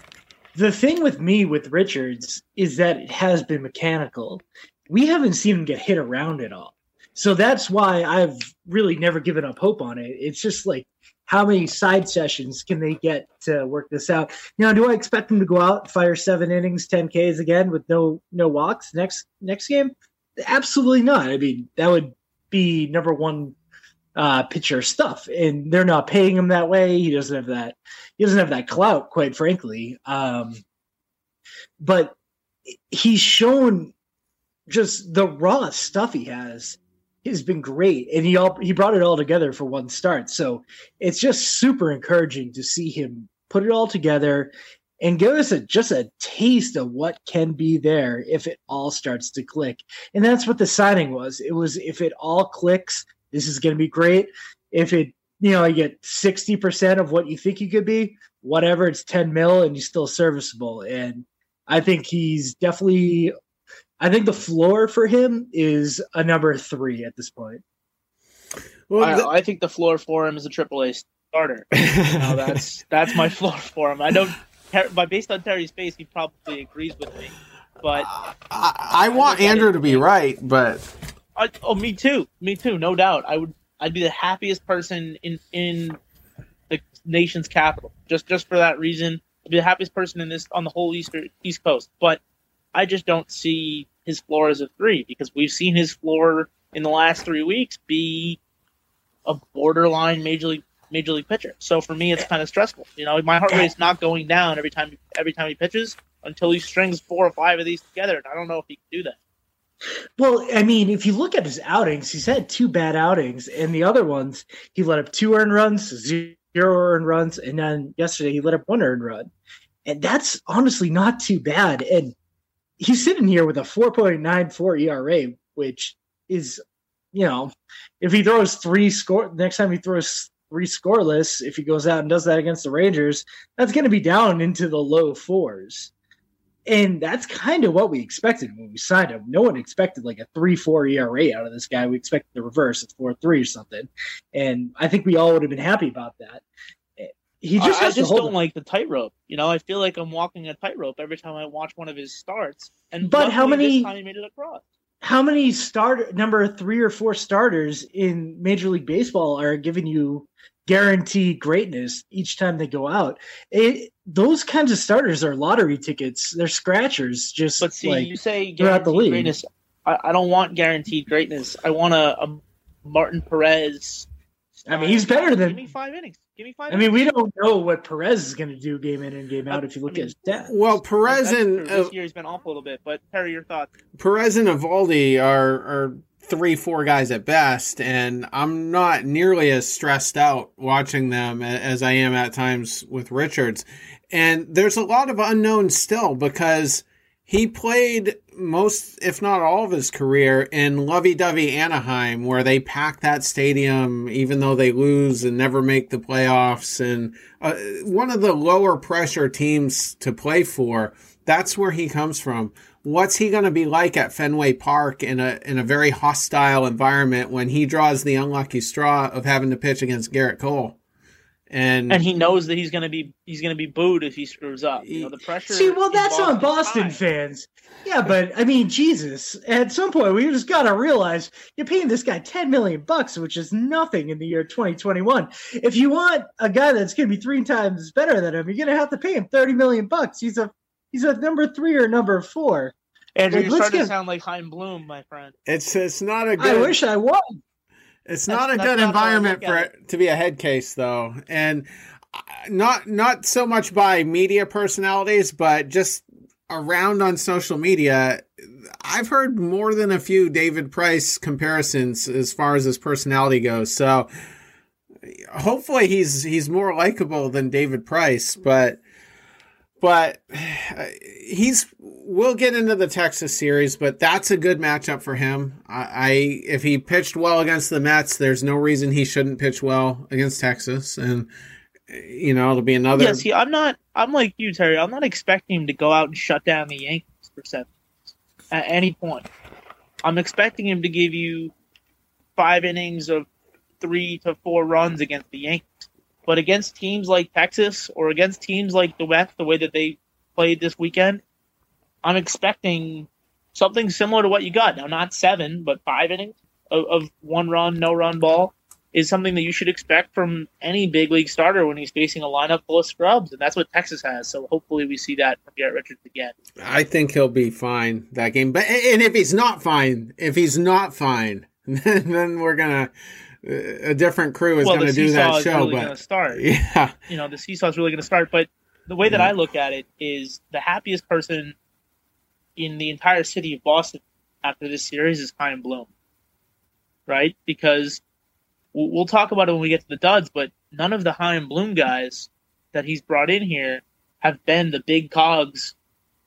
the 0.56 0.72
thing 0.72 1.02
with 1.02 1.20
me 1.20 1.44
with 1.44 1.72
Richards 1.72 2.42
is 2.56 2.76
that 2.76 2.98
it 2.98 3.10
has 3.10 3.42
been 3.42 3.62
mechanical. 3.62 4.40
We 4.88 5.06
haven't 5.06 5.34
seen 5.34 5.56
him 5.56 5.64
get 5.64 5.78
hit 5.78 5.98
around 5.98 6.42
at 6.42 6.52
all. 6.52 6.74
So 7.14 7.34
that's 7.34 7.68
why 7.68 8.04
I've 8.04 8.38
really 8.66 8.96
never 8.96 9.20
given 9.20 9.44
up 9.44 9.58
hope 9.58 9.82
on 9.82 9.98
it. 9.98 10.08
It's 10.08 10.40
just 10.40 10.66
like 10.66 10.86
how 11.24 11.46
many 11.46 11.66
side 11.66 12.08
sessions 12.08 12.62
can 12.62 12.80
they 12.80 12.94
get 12.94 13.26
to 13.42 13.66
work 13.66 13.88
this 13.90 14.10
out? 14.10 14.32
Now, 14.58 14.72
do 14.72 14.90
I 14.90 14.94
expect 14.94 15.28
them 15.28 15.38
to 15.40 15.46
go 15.46 15.60
out 15.60 15.90
fire 15.90 16.16
seven 16.16 16.50
innings, 16.50 16.86
ten 16.86 17.08
Ks 17.08 17.38
again 17.38 17.70
with 17.70 17.88
no 17.88 18.20
no 18.32 18.48
walks 18.48 18.92
next 18.94 19.26
next 19.40 19.68
game? 19.68 19.92
Absolutely 20.46 21.02
not. 21.02 21.28
I 21.28 21.36
mean, 21.36 21.68
that 21.76 21.90
would 21.90 22.12
be 22.52 22.86
number 22.86 23.12
one 23.12 23.56
uh, 24.14 24.44
pitcher 24.44 24.82
stuff, 24.82 25.28
and 25.28 25.72
they're 25.72 25.84
not 25.84 26.06
paying 26.06 26.36
him 26.36 26.48
that 26.48 26.68
way. 26.68 26.98
He 26.98 27.10
doesn't 27.10 27.34
have 27.34 27.46
that. 27.46 27.76
He 28.16 28.24
doesn't 28.24 28.38
have 28.38 28.50
that 28.50 28.68
clout, 28.68 29.10
quite 29.10 29.34
frankly. 29.34 29.98
Um, 30.06 30.54
but 31.80 32.14
he's 32.90 33.20
shown 33.20 33.92
just 34.68 35.12
the 35.12 35.26
raw 35.26 35.70
stuff 35.70 36.12
he 36.12 36.26
has 36.26 36.78
has 37.24 37.42
been 37.42 37.60
great, 37.60 38.08
and 38.14 38.24
he 38.24 38.36
all 38.36 38.56
he 38.60 38.72
brought 38.72 38.94
it 38.94 39.02
all 39.02 39.16
together 39.16 39.52
for 39.52 39.64
one 39.64 39.88
start. 39.88 40.30
So 40.30 40.64
it's 41.00 41.20
just 41.20 41.58
super 41.58 41.90
encouraging 41.90 42.52
to 42.54 42.62
see 42.62 42.90
him 42.90 43.28
put 43.48 43.64
it 43.64 43.70
all 43.70 43.86
together 43.86 44.52
and 45.02 45.18
give 45.18 45.32
us 45.32 45.50
a 45.50 45.60
just 45.60 45.90
a 45.90 46.08
taste 46.20 46.76
of 46.76 46.92
what 46.92 47.18
can 47.26 47.52
be 47.52 47.76
there 47.76 48.24
if 48.28 48.46
it 48.46 48.60
all 48.68 48.90
starts 48.90 49.30
to 49.32 49.42
click. 49.42 49.80
And 50.14 50.24
that's 50.24 50.46
what 50.46 50.58
the 50.58 50.66
signing 50.66 51.10
was. 51.10 51.40
It 51.40 51.54
was 51.54 51.76
if 51.76 52.00
it 52.00 52.12
all 52.18 52.46
clicks, 52.46 53.04
this 53.32 53.48
is 53.48 53.58
going 53.58 53.74
to 53.74 53.78
be 53.78 53.88
great. 53.88 54.28
If 54.70 54.92
it 54.92 55.12
you 55.40 55.50
know 55.50 55.64
you 55.64 55.74
get 55.74 55.98
sixty 56.02 56.56
percent 56.56 57.00
of 57.00 57.10
what 57.10 57.26
you 57.26 57.36
think 57.36 57.60
you 57.60 57.68
could 57.68 57.84
be, 57.84 58.16
whatever, 58.40 58.86
it's 58.86 59.04
ten 59.04 59.32
mil 59.32 59.62
and 59.62 59.76
you're 59.76 59.82
still 59.82 60.06
serviceable. 60.06 60.82
And 60.82 61.26
I 61.66 61.80
think 61.80 62.06
he's 62.06 62.54
definitely 62.54 63.32
I 63.98 64.08
think 64.08 64.26
the 64.26 64.32
floor 64.32 64.86
for 64.88 65.06
him 65.06 65.48
is 65.52 66.00
a 66.14 66.22
number 66.22 66.56
three 66.56 67.04
at 67.04 67.16
this 67.16 67.30
point. 67.30 67.62
Well, 68.88 69.04
I, 69.04 69.38
I 69.38 69.40
think 69.42 69.60
the 69.60 69.68
floor 69.68 69.98
for 69.98 70.26
him 70.26 70.36
is 70.36 70.46
a 70.46 70.50
triple 70.50 70.82
A 70.82 70.92
starter. 70.92 71.66
you 71.74 72.18
know, 72.18 72.36
that's 72.36 72.84
that's 72.88 73.16
my 73.16 73.28
floor 73.28 73.56
for 73.56 73.90
him. 73.90 74.02
I 74.02 74.10
don't, 74.10 74.30
but 74.94 75.08
based 75.08 75.30
on 75.30 75.42
Terry's 75.42 75.70
face, 75.70 75.94
he 75.96 76.04
probably 76.04 76.62
agrees 76.62 76.94
with 76.98 77.16
me. 77.16 77.28
But 77.82 78.04
I, 78.50 78.90
I 78.92 79.08
want 79.08 79.40
Andrew 79.40 79.72
to 79.72 79.80
be 79.80 79.96
right, 79.96 80.38
but 80.40 80.80
I, 81.36 81.50
oh, 81.62 81.74
me 81.74 81.92
too, 81.92 82.28
me 82.40 82.56
too, 82.56 82.78
no 82.78 82.94
doubt. 82.94 83.24
I 83.26 83.38
would, 83.38 83.54
I'd 83.80 83.94
be 83.94 84.02
the 84.02 84.10
happiest 84.10 84.66
person 84.66 85.18
in 85.22 85.38
in 85.52 85.96
the 86.68 86.80
nation's 87.04 87.48
capital 87.48 87.92
just 88.08 88.26
just 88.26 88.48
for 88.48 88.58
that 88.58 88.78
reason. 88.78 89.20
I'd 89.44 89.50
be 89.50 89.56
the 89.56 89.64
happiest 89.64 89.94
person 89.94 90.20
in 90.20 90.28
this 90.28 90.46
on 90.52 90.64
the 90.64 90.70
whole 90.70 90.94
East 90.94 91.10
East 91.42 91.64
Coast, 91.64 91.90
but 92.00 92.20
I 92.74 92.86
just 92.86 93.06
don't 93.06 93.30
see 93.30 93.88
his 94.04 94.20
floor 94.20 94.48
as 94.48 94.60
a 94.60 94.68
three 94.76 95.04
because 95.06 95.34
we've 95.34 95.50
seen 95.50 95.74
his 95.74 95.92
floor 95.92 96.48
in 96.72 96.82
the 96.82 96.90
last 96.90 97.24
three 97.24 97.42
weeks 97.42 97.78
be 97.86 98.40
a 99.26 99.34
borderline 99.52 100.22
major 100.22 100.48
league 100.48 100.64
major 100.92 101.12
league 101.12 101.28
pitcher. 101.28 101.54
So 101.58 101.80
for 101.80 101.94
me, 101.94 102.12
it's 102.12 102.24
kind 102.24 102.42
of 102.42 102.48
stressful. 102.48 102.86
You 102.96 103.06
know, 103.06 103.20
my 103.22 103.38
heart 103.38 103.52
rate's 103.52 103.78
not 103.78 104.00
going 104.00 104.28
down 104.28 104.58
every 104.58 104.70
time 104.70 104.96
every 105.16 105.32
time 105.32 105.48
he 105.48 105.54
pitches 105.54 105.96
until 106.22 106.50
he 106.50 106.60
strings 106.60 107.00
four 107.00 107.26
or 107.26 107.32
five 107.32 107.58
of 107.58 107.64
these 107.64 107.80
together, 107.80 108.16
and 108.16 108.26
I 108.30 108.34
don't 108.34 108.48
know 108.48 108.58
if 108.58 108.66
he 108.68 108.76
can 108.76 108.84
do 108.92 109.02
that. 109.04 109.14
Well, 110.18 110.46
I 110.54 110.62
mean, 110.62 110.90
if 110.90 111.06
you 111.06 111.12
look 111.12 111.34
at 111.34 111.44
his 111.44 111.60
outings, 111.64 112.12
he's 112.12 112.26
had 112.26 112.48
two 112.48 112.68
bad 112.68 112.94
outings, 112.94 113.48
and 113.48 113.74
the 113.74 113.84
other 113.84 114.04
ones 114.04 114.44
he 114.74 114.82
let 114.82 115.00
up 115.00 115.10
two 115.10 115.34
earned 115.34 115.52
runs, 115.52 115.88
zero 115.88 116.36
earned 116.54 117.06
runs, 117.06 117.38
and 117.38 117.58
then 117.58 117.94
yesterday 117.96 118.32
he 118.32 118.40
let 118.40 118.54
up 118.54 118.62
one 118.66 118.82
earned 118.82 119.02
run, 119.02 119.30
and 119.84 120.00
that's 120.00 120.40
honestly 120.46 120.90
not 120.90 121.18
too 121.18 121.40
bad. 121.40 121.82
And 121.82 122.14
he's 122.76 123.04
sitting 123.04 123.26
here 123.26 123.46
with 123.46 123.58
a 123.58 123.62
4.94 123.62 124.80
ERA, 124.82 125.32
which 125.54 125.96
is, 126.28 126.60
you 127.12 127.26
know, 127.26 127.50
if 128.00 128.12
he 128.12 128.22
throws 128.22 128.56
three 128.56 128.90
score 128.90 129.32
next 129.34 129.56
time 129.56 129.70
he 129.70 129.78
throws 129.78 130.30
three 130.52 130.66
scoreless, 130.66 131.40
if 131.40 131.56
he 131.56 131.62
goes 131.62 131.86
out 131.86 132.00
and 132.00 132.10
does 132.10 132.26
that 132.26 132.38
against 132.38 132.64
the 132.64 132.70
Rangers, 132.70 133.24
that's 133.56 133.72
going 133.72 133.84
to 133.84 133.90
be 133.90 134.00
down 134.00 134.42
into 134.42 134.68
the 134.68 134.76
low 134.78 135.14
fours. 135.14 135.92
And 136.66 137.00
that's 137.00 137.24
kind 137.24 137.64
of 137.64 137.72
what 137.72 137.88
we 137.88 138.00
expected 138.00 138.50
when 138.54 138.70
we 138.70 138.76
signed 138.76 139.10
him. 139.10 139.24
No 139.26 139.40
one 139.40 139.56
expected 139.56 140.04
like 140.04 140.18
a 140.18 140.26
3 140.34 140.54
4 140.54 140.86
ERA 140.88 141.36
out 141.36 141.46
of 141.46 141.52
this 141.52 141.66
guy. 141.68 141.86
We 141.86 141.96
expected 141.96 142.28
the 142.34 142.42
reverse, 142.42 142.82
it's 142.82 142.92
4 142.92 143.14
3 143.14 143.40
or 143.40 143.44
something. 143.46 143.88
And 144.34 144.72
I 144.76 144.88
think 144.88 145.06
we 145.06 145.16
all 145.16 145.32
would 145.32 145.42
have 145.42 145.50
been 145.50 145.58
happy 145.58 145.88
about 145.88 146.14
that. 146.20 146.42
He 147.40 147.58
just 147.58 147.82
I, 147.82 147.86
I 147.86 147.90
just 147.90 148.12
don't 148.12 148.28
it. 148.28 148.34
like 148.34 148.54
the 148.54 148.60
tightrope. 148.60 149.12
You 149.26 149.36
know, 149.36 149.50
I 149.50 149.58
feel 149.58 149.80
like 149.80 149.96
I'm 149.96 150.12
walking 150.12 150.48
a 150.48 150.54
tightrope 150.54 150.96
every 151.00 151.16
time 151.16 151.34
I 151.34 151.46
watch 151.46 151.72
one 151.74 151.88
of 151.88 151.96
his 151.96 152.16
starts. 152.16 152.70
And 152.92 153.10
but 153.10 153.32
how 153.32 153.48
many 153.48 153.82
time 153.82 153.96
he 153.96 154.04
made 154.04 154.16
it 154.16 154.24
across? 154.24 154.62
How 155.02 155.20
many 155.20 155.50
start 155.50 156.14
number 156.14 156.46
three 156.46 156.80
or 156.80 156.88
four 156.88 157.12
starters 157.12 157.82
in 157.82 158.40
Major 158.40 158.68
League 158.68 158.86
Baseball 158.86 159.40
are 159.40 159.56
giving 159.56 159.84
you 159.84 160.28
guaranteed 160.68 161.40
greatness 161.40 162.04
each 162.12 162.38
time 162.38 162.56
they 162.56 162.68
go 162.68 162.86
out? 162.86 163.18
It, 163.50 163.92
those 164.06 164.44
kinds 164.44 164.70
of 164.70 164.78
starters 164.78 165.24
are 165.24 165.34
lottery 165.34 165.76
tickets. 165.76 166.30
They're 166.30 166.46
scratchers. 166.46 167.32
Just 167.32 167.58
but 167.58 167.72
see, 167.72 167.88
like 167.88 168.06
you 168.06 168.16
say 168.16 168.52
guaranteed 168.52 169.10
greatness. 169.10 169.44
I, 169.84 169.98
I, 170.04 170.12
don't 170.12 170.30
want 170.30 170.54
guaranteed 170.54 171.08
greatness. 171.08 171.56
I 171.64 171.70
want 171.70 171.94
a, 171.94 172.22
a 172.22 172.38
Martin 172.84 173.22
Perez. 173.22 174.06
I 174.68 174.76
mean, 174.76 174.88
he's 174.90 175.04
better 175.04 175.34
than. 175.34 175.48
Give 175.48 175.56
me 175.56 175.66
five 175.66 175.92
innings. 175.94 176.16
Give 176.36 176.44
me 176.44 176.54
five. 176.56 176.72
I 176.72 176.76
mean, 176.76 176.92
we 176.92 177.04
don't 177.04 177.32
know 177.42 177.56
what 177.56 177.84
Perez 177.84 178.26
is 178.26 178.34
going 178.34 178.50
to 178.50 178.58
do 178.58 178.78
game 178.78 179.02
in 179.02 179.12
and 179.12 179.28
game 179.28 179.48
out. 179.48 179.64
If 179.64 179.74
you 179.76 179.82
look 179.82 179.92
I 179.92 179.94
mean, 179.94 180.02
at 180.02 180.04
his 180.04 180.14
stats, 180.26 180.46
Well, 180.50 180.80
Perez 180.80 181.30
That's 181.30 181.42
and 181.42 181.56
true. 181.58 181.66
this 181.66 181.86
uh, 181.88 181.90
year 181.90 182.02
he's 182.02 182.12
been 182.12 182.26
off 182.26 182.44
a 182.44 182.48
little 182.48 182.62
bit. 182.62 182.80
But 182.84 183.00
Terry, 183.10 183.32
your 183.32 183.44
thoughts? 183.44 183.72
Perez 183.98 184.36
and 184.36 184.48
Eovaldi 184.48 185.22
are 185.22 185.54
are 185.54 185.96
three, 186.20 186.54
four 186.54 186.84
guys 186.84 187.10
at 187.10 187.24
best, 187.24 187.80
and 187.80 188.26
I'm 188.32 188.70
not 188.70 189.04
nearly 189.04 189.50
as 189.50 189.70
stressed 189.70 190.16
out 190.16 190.52
watching 190.56 191.08
them 191.10 191.42
as 191.42 191.82
I 191.82 191.92
am 191.92 192.14
at 192.14 192.32
times 192.32 192.84
with 192.88 193.10
Richards. 193.10 193.64
And 194.10 194.46
there's 194.54 194.76
a 194.76 194.84
lot 194.84 195.10
of 195.10 195.18
unknowns 195.18 195.76
still 195.76 196.14
because 196.14 196.84
he 197.24 197.46
played 197.46 198.16
most, 198.36 198.98
if 199.02 199.20
not 199.22 199.40
all 199.40 199.64
of 199.64 199.70
his 199.70 199.90
career 199.90 200.42
in 200.42 200.86
lovey-dovey 200.86 201.56
Anaheim, 201.56 202.24
where 202.24 202.42
they 202.42 202.60
pack 202.60 203.00
that 203.00 203.24
stadium 203.24 204.08
even 204.08 204.40
though 204.40 204.54
they 204.54 204.72
lose 204.72 205.24
and 205.24 205.36
never 205.36 205.62
make 205.62 205.90
the 205.90 205.98
playoffs, 205.98 206.80
and 206.80 207.14
uh, 207.40 207.54
one 207.84 208.10
of 208.10 208.20
the 208.20 208.32
lower 208.32 208.76
pressure 208.76 209.28
teams 209.28 209.94
to 209.96 210.12
play 210.12 210.42
for. 210.42 210.92
That's 211.24 211.56
where 211.56 211.70
he 211.70 211.88
comes 211.88 212.18
from 212.18 212.52
what's 212.82 213.16
he 213.16 213.30
going 213.30 213.44
to 213.44 213.50
be 213.50 213.64
like 213.64 213.96
at 213.96 214.12
Fenway 214.12 214.52
Park 214.54 215.02
in 215.02 215.20
a 215.20 215.38
in 215.44 215.58
a 215.58 215.64
very 215.64 215.90
hostile 215.90 216.66
environment 216.66 217.30
when 217.30 217.48
he 217.48 217.66
draws 217.66 218.02
the 218.02 218.14
unlucky 218.14 218.60
straw 218.60 219.08
of 219.08 219.24
having 219.24 219.50
to 219.50 219.56
pitch 219.56 219.82
against 219.82 220.12
Gerrit 220.12 220.38
Cole? 220.38 220.78
And, 221.52 221.92
And 221.92 222.02
he 222.02 222.14
knows 222.14 222.46
that 222.46 222.56
he's 222.56 222.70
gonna 222.70 222.88
be 222.88 223.12
he's 223.26 223.42
gonna 223.42 223.54
be 223.54 223.66
booed 223.66 224.02
if 224.04 224.14
he 224.14 224.24
screws 224.24 224.64
up. 224.64 224.86
You 224.86 225.02
know 225.02 225.08
the 225.10 225.18
pressure. 225.18 225.52
see, 225.52 225.70
well, 225.70 225.86
in 225.86 225.92
that's 225.92 226.18
on 226.18 226.38
Boston 226.40 226.84
high. 226.84 226.88
fans. 226.90 227.46
Yeah, 227.84 228.00
but 228.00 228.32
I 228.38 228.44
mean, 228.44 228.68
Jesus, 228.68 229.36
at 229.46 229.70
some 229.72 229.90
point 229.92 230.14
we 230.14 230.24
just 230.30 230.48
got 230.48 230.62
to 230.62 230.74
realize 230.74 231.30
you're 231.56 231.66
paying 231.66 231.88
this 231.88 232.02
guy 232.02 232.20
10 232.20 232.50
million 232.50 232.80
bucks, 232.82 233.18
which 233.18 233.36
is 233.36 233.52
nothing 233.52 234.10
in 234.10 234.18
the 234.18 234.26
year 234.26 234.44
2021. 234.44 235.28
If 235.54 235.76
you 235.76 235.90
want 235.90 236.24
a 236.38 236.48
guy 236.48 236.72
that's 236.72 236.94
going 236.94 237.08
to 237.10 237.14
be 237.16 237.20
three 237.20 237.42
times 237.44 237.90
better 237.92 238.20
than 238.20 238.34
him, 238.34 238.48
you're 238.48 238.56
going 238.64 238.74
to 238.74 238.80
have 238.80 238.90
to 238.90 238.98
pay 238.98 239.14
him 239.14 239.26
30 239.26 239.52
million 239.54 239.86
bucks. 239.88 240.20
He's 240.20 240.38
a 240.38 240.50
he's 240.92 241.04
a 241.04 241.14
number 241.18 241.52
3 241.52 241.76
or 241.76 241.88
number 241.88 242.20
4. 242.22 242.72
Andrew, 243.16 243.40
Like, 243.40 243.48
you're 243.50 243.56
starting 243.58 243.78
get- 243.78 243.84
to 243.84 243.88
sound 243.88 244.08
like 244.08 244.22
Chaim 244.22 244.48
Bloom, 244.48 244.86
my 244.86 245.02
friend. 245.08 245.34
it's 245.44 245.74
it's 245.76 246.00
not 246.00 246.28
a 246.28 246.32
I 246.32 246.36
good 246.36 246.56
I 246.56 246.60
wish 246.60 246.82
I 246.82 246.96
was. 246.96 247.20
It's 248.04 248.26
That's- 248.26 248.48
not 248.48 248.54
a 248.54 248.58
good 248.58 248.78
not 248.78 248.88
environment 248.88 249.44
for 249.44 249.56
it 249.58 249.88
to 249.88 249.96
be 249.96 250.08
a 250.08 250.16
head 250.16 250.38
case 250.38 250.74
though, 250.74 251.14
and 251.28 251.66
uh, 252.12 252.20
not 252.48 252.86
not 252.86 253.26
so 253.26 253.46
much 253.46 253.72
by 253.72 254.04
media 254.04 254.46
personalities, 254.46 255.32
but 255.32 255.68
just 255.68 256.02
around 256.50 257.02
on 257.02 257.16
social 257.16 257.58
media. 257.58 258.22
I've 258.84 259.08
heard 259.08 259.38
more 259.38 259.74
than 259.74 259.90
a 259.90 260.00
few 260.00 260.28
David 260.28 260.72
Price 260.72 261.16
comparisons 261.16 262.08
as 262.08 262.32
far 262.32 262.56
as 262.56 262.64
his 262.64 262.78
personality 262.78 263.40
goes. 263.40 263.74
So 263.74 264.08
hopefully 265.32 265.88
he's 265.88 266.22
he's 266.22 266.48
more 266.50 266.74
likable 266.74 267.28
than 267.28 267.50
David 267.50 267.86
Price, 267.86 268.36
but 268.36 268.80
but 269.80 270.22
he's 271.24 271.66
we'll 272.12 272.34
get 272.34 272.54
into 272.54 272.76
the 272.76 272.86
Texas 272.86 273.36
series, 273.36 273.76
but 273.76 273.98
that's 273.98 274.30
a 274.30 274.36
good 274.36 274.60
matchup 274.60 275.02
for 275.02 275.14
him. 275.14 275.62
I, 275.66 275.82
I 275.82 276.10
if 276.44 276.62
he 276.62 276.78
pitched 276.78 277.16
well 277.16 277.40
against 277.40 277.70
the 277.70 277.80
Mets, 277.80 278.18
there's 278.18 278.42
no 278.42 278.54
reason 278.54 278.92
he 278.92 279.04
shouldn't 279.04 279.38
pitch 279.38 279.62
well 279.62 280.06
against 280.10 280.40
Texas, 280.40 280.98
and 280.98 281.28
you 281.88 282.34
know 282.34 282.50
it'll 282.50 282.62
be 282.62 282.74
another. 282.74 283.04
Yeah, 283.04 283.12
see, 283.14 283.32
I'm 283.32 283.50
not. 283.50 283.76
I'm 283.94 284.12
like 284.12 284.34
you, 284.36 284.52
Terry. 284.52 284.78
I'm 284.78 284.90
not 284.90 285.04
expecting 285.04 285.62
him 285.62 285.66
to 285.68 285.72
go 285.72 285.90
out 285.90 286.08
and 286.08 286.16
shut 286.16 286.44
down 286.44 286.68
the 286.68 286.76
Yankees 286.76 287.30
for 287.34 287.42
seven 287.44 287.66
at 288.50 288.64
any 288.68 288.92
point. 288.92 289.26
I'm 290.04 290.18
expecting 290.18 290.68
him 290.68 290.82
to 290.82 290.88
give 290.88 291.14
you 291.14 291.52
five 292.36 292.64
innings 292.64 293.08
of 293.08 293.26
three 293.80 294.18
to 294.18 294.36
four 294.44 294.64
runs 294.64 295.00
against 295.00 295.30
the 295.30 295.38
Yankees. 295.38 295.88
But 296.24 296.38
against 296.38 296.76
teams 296.76 297.08
like 297.08 297.32
Texas 297.32 297.90
or 297.96 298.10
against 298.10 298.42
teams 298.42 298.74
like 298.74 298.96
the 298.96 299.04
West, 299.04 299.36
the 299.36 299.44
way 299.44 299.56
that 299.56 299.72
they 299.72 299.98
played 300.36 300.60
this 300.60 300.78
weekend, 300.78 301.22
I'm 302.04 302.16
expecting 302.16 303.08
something 303.52 303.90
similar 303.90 304.22
to 304.22 304.28
what 304.28 304.42
you 304.42 304.50
got. 304.50 304.76
Now, 304.76 304.86
not 304.86 305.14
seven, 305.14 305.64
but 305.64 305.80
five 305.84 306.10
innings 306.10 306.34
of, 306.70 306.84
of 306.90 307.10
one 307.20 307.48
run, 307.50 307.74
no 307.74 307.92
run 307.92 308.18
ball 308.18 308.54
is 308.92 309.08
something 309.08 309.34
that 309.36 309.42
you 309.42 309.52
should 309.52 309.68
expect 309.68 310.14
from 310.14 310.48
any 310.60 310.86
big 310.86 311.10
league 311.10 311.28
starter 311.28 311.66
when 311.66 311.76
he's 311.78 311.90
facing 311.90 312.22
a 312.22 312.26
lineup 312.26 312.62
full 312.66 312.78
of 312.78 312.84
scrubs, 312.86 313.32
and 313.32 313.40
that's 313.40 313.56
what 313.56 313.72
Texas 313.72 314.02
has. 314.02 314.28
So 314.28 314.46
hopefully 314.50 314.86
we 314.86 314.98
see 314.98 315.16
that 315.16 315.38
from 315.44 315.54
Garrett 315.56 315.74
Richards 315.74 316.00
again. 316.04 316.32
I 316.62 316.84
think 316.84 317.12
he'll 317.12 317.28
be 317.28 317.50
fine 317.50 318.06
that 318.12 318.30
game. 318.30 318.52
But 318.52 318.66
and 318.66 319.00
if 319.00 319.14
he's 319.14 319.32
not 319.32 319.62
fine, 319.62 320.12
if 320.18 320.34
he's 320.34 320.58
not 320.58 320.94
fine, 320.94 321.46
then 321.66 322.40
we're 322.40 322.56
gonna 322.56 322.90
a 323.44 323.94
different 323.94 324.34
crew 324.34 324.60
is 324.60 324.66
well, 324.66 324.76
gonna 324.78 324.92
do 324.92 325.10
that 325.12 325.42
show. 325.42 325.66
really 325.66 325.74
But 325.74 325.98
start. 325.98 326.38
yeah, 326.40 326.92
You 327.08 327.16
know, 327.16 327.28
the 327.28 327.38
seesaw 327.38 327.68
is 327.68 327.78
really 327.78 327.90
going 327.90 328.00
to 328.00 328.06
start. 328.06 328.30
But 328.30 328.48
the 328.88 328.96
way 328.96 329.08
that 329.08 329.20
Yeah. 329.20 329.28
I 329.28 329.32
look 329.32 329.56
at 329.56 329.72
it 329.72 329.86
is 329.98 330.40
the 330.52 330.60
happiest 330.60 331.08
person 331.08 331.54
in 332.56 332.78
the 332.78 332.90
entire 332.90 333.24
city 333.24 333.54
of 333.54 333.62
Boston 333.62 334.00
after 334.42 334.68
this 334.68 334.84
series 334.84 335.20
is 335.20 335.32
Chaim 335.38 335.62
Bloom, 335.62 335.86
right? 337.06 337.36
Because 337.46 338.00
we'll, 338.72 339.06
talk 339.06 339.32
about 339.32 339.48
it 339.48 339.52
when 339.52 339.60
we 339.60 339.68
get 339.68 339.80
to 339.80 339.88
the 339.88 339.96
duds, 339.96 340.30
but 340.30 340.50
none 340.70 340.92
of 340.92 341.04
the 341.04 341.12
Chaim 341.12 341.48
Bloom 341.48 341.74
guys 341.74 342.28
that 342.72 342.84
he's 342.84 343.02
brought 343.02 343.30
in 343.30 343.42
here 343.42 343.82
have 344.18 344.44
been 344.44 344.70
the 344.70 344.82
big 344.86 345.10
cogs 345.10 345.74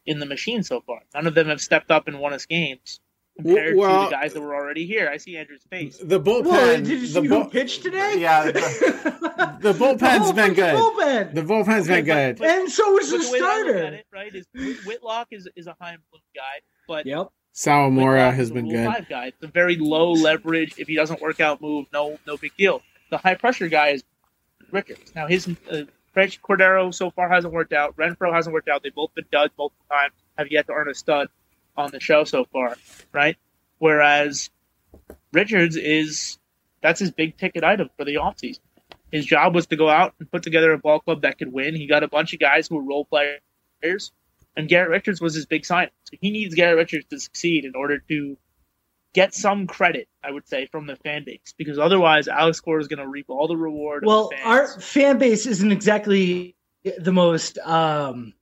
in 0.06 0.20
the 0.20 0.26
machine 0.26 0.64
so 0.64 0.82
far. 0.82 1.02
None 1.14 1.28
of 1.28 1.34
them 1.34 1.48
have 1.48 1.62
stepped 1.62 1.92
up 1.92 2.08
and 2.08 2.20
won 2.20 2.34
us 2.34 2.46
games 2.46 3.00
compared 3.38 3.76
Well- 3.78 4.06
to 4.06 4.10
the 4.10 4.16
guys 4.16 4.34
that 4.34 4.42
were 4.42 4.56
already 4.56 4.86
here. 4.86 5.10
I 5.10 5.18
see 5.18 5.38
Andrew's 5.38 5.64
face. 5.70 5.98
the 5.98 6.20
bullpen. 6.20 6.46
Well, 6.46 6.78
did 6.78 6.88
you 6.88 7.00
the 7.02 7.08
see 7.08 7.28
bull- 7.28 7.44
who 7.44 7.50
pitched 7.50 7.84
today? 7.84 8.16
Yeah, 8.18 8.46
the, 8.52 9.58
the 9.62 9.74
bullpen's 9.74 10.32
been 10.32 10.54
good. 10.54 10.76
Bullpen. 10.76 11.34
The 11.34 11.42
bullpen's 11.42 11.90
Okay, 11.90 12.02
been 12.02 12.06
but- 12.06 12.14
good. 12.14 12.38
but- 12.40 12.48
and 12.50 12.72
so 12.72 12.92
was 12.92 13.12
But 13.12 13.18
the 13.20 13.24
the 13.26 13.32
way 13.34 13.40
that 13.40 13.46
I 13.46 13.58
look 13.58 13.68
at 13.68 13.72
starter. 13.80 13.96
it, 13.96 14.06
right, 14.14 14.36
is 14.36 14.86
Whitlock 14.86 15.28
is 15.32 15.48
is 15.56 15.68
a 15.68 15.76
Chaim 15.80 16.00
Bloom 16.12 16.22
guy, 16.36 16.62
but 16.88 17.06
Yep. 17.06 17.28
Sawamura 17.54 17.96
Whitlock 17.96 18.34
has 18.36 18.52
been 18.52 18.70
good. 18.70 18.86
Five 18.86 19.08
guy. 19.10 19.28
It's 19.28 19.44
a 19.44 19.48
very 19.48 19.78
low 19.78 20.12
leverage. 20.12 20.76
If 20.78 20.88
he 20.88 20.96
doesn't 20.96 21.22
work 21.22 21.40
out, 21.40 21.62
move. 21.62 21.86
No, 21.94 22.20
no 22.28 22.36
big 22.38 22.52
deal. 22.58 22.82
The 23.12 23.18
high 23.18 23.36
pressure 23.36 23.70
guy 23.70 23.90
is 23.90 24.04
Richards. 24.72 25.14
Now 25.16 25.28
his 25.28 25.48
uh, 25.48 25.84
Franchy 26.16 26.40
Cordero 26.42 26.94
so 26.94 27.12
far 27.12 27.30
hasn't 27.30 27.54
worked 27.54 27.72
out. 27.74 27.96
Renfroe 27.98 28.34
hasn't 28.34 28.54
worked 28.54 28.68
out. 28.68 28.84
They've 28.84 28.94
both 28.96 29.14
been 29.16 29.26
duds 29.32 29.54
multiple 29.58 29.86
times. 29.90 30.14
Have 30.38 30.52
yet 30.52 30.68
to 30.68 30.74
earn 30.74 30.90
a 30.90 30.94
stud 30.94 31.30
on 31.78 31.92
the 31.92 32.00
show 32.00 32.24
so 32.24 32.46
far, 32.46 32.76
right? 33.12 33.38
Whereas 33.80 34.50
Richards 35.32 35.76
is 35.76 36.38
that's 36.82 37.00
his 37.00 37.12
big 37.12 37.38
ticket 37.38 37.64
item 37.64 37.90
for 37.98 38.06
the 38.06 38.16
offseason. 38.16 38.60
His 39.12 39.26
job 39.26 39.56
was 39.56 39.68
to 39.68 39.76
go 39.76 39.90
out 39.90 40.14
and 40.20 40.30
put 40.30 40.44
together 40.44 40.72
a 40.74 40.78
ball 40.78 41.00
club 41.00 41.22
that 41.22 41.38
could 41.38 41.52
win. 41.52 41.76
He 41.76 41.88
got 41.88 42.04
a 42.04 42.08
bunch 42.08 42.34
of 42.34 42.40
guys 42.40 42.68
who 42.68 42.76
were 42.76 42.84
role 42.84 43.06
players, 43.06 44.12
and 44.58 44.68
Garrett 44.68 44.90
Richards 44.90 45.22
was 45.22 45.36
his 45.36 45.46
big 45.46 45.66
sign. 45.66 45.90
So 46.04 46.18
he 46.20 46.32
needs 46.32 46.56
Garrett 46.56 46.78
Richards 46.78 47.06
to 47.10 47.20
succeed 47.20 47.66
in 47.66 47.76
order 47.76 48.00
to 48.00 48.38
get 49.14 49.34
some 49.34 49.68
credit, 49.68 50.10
I 50.24 50.32
would 50.32 50.48
say, 50.48 50.66
from 50.68 50.88
the 50.88 50.98
fan 50.98 51.24
base, 51.24 51.54
because 51.58 51.80
otherwise 51.80 52.28
Alex 52.28 52.60
Cora 52.60 52.82
is 52.82 52.88
going 52.88 53.00
to 53.00 53.08
reap 53.08 53.30
all 53.30 53.48
the 53.48 53.56
reward. 53.56 54.04
of 54.04 54.08
Well, 54.08 54.30
the 54.30 54.42
our 54.44 54.68
fan 54.68 55.18
base 55.18 55.46
isn't 55.46 55.72
exactly 55.72 56.56
the 56.98 57.14
most 57.14 57.58
um, 57.60 58.34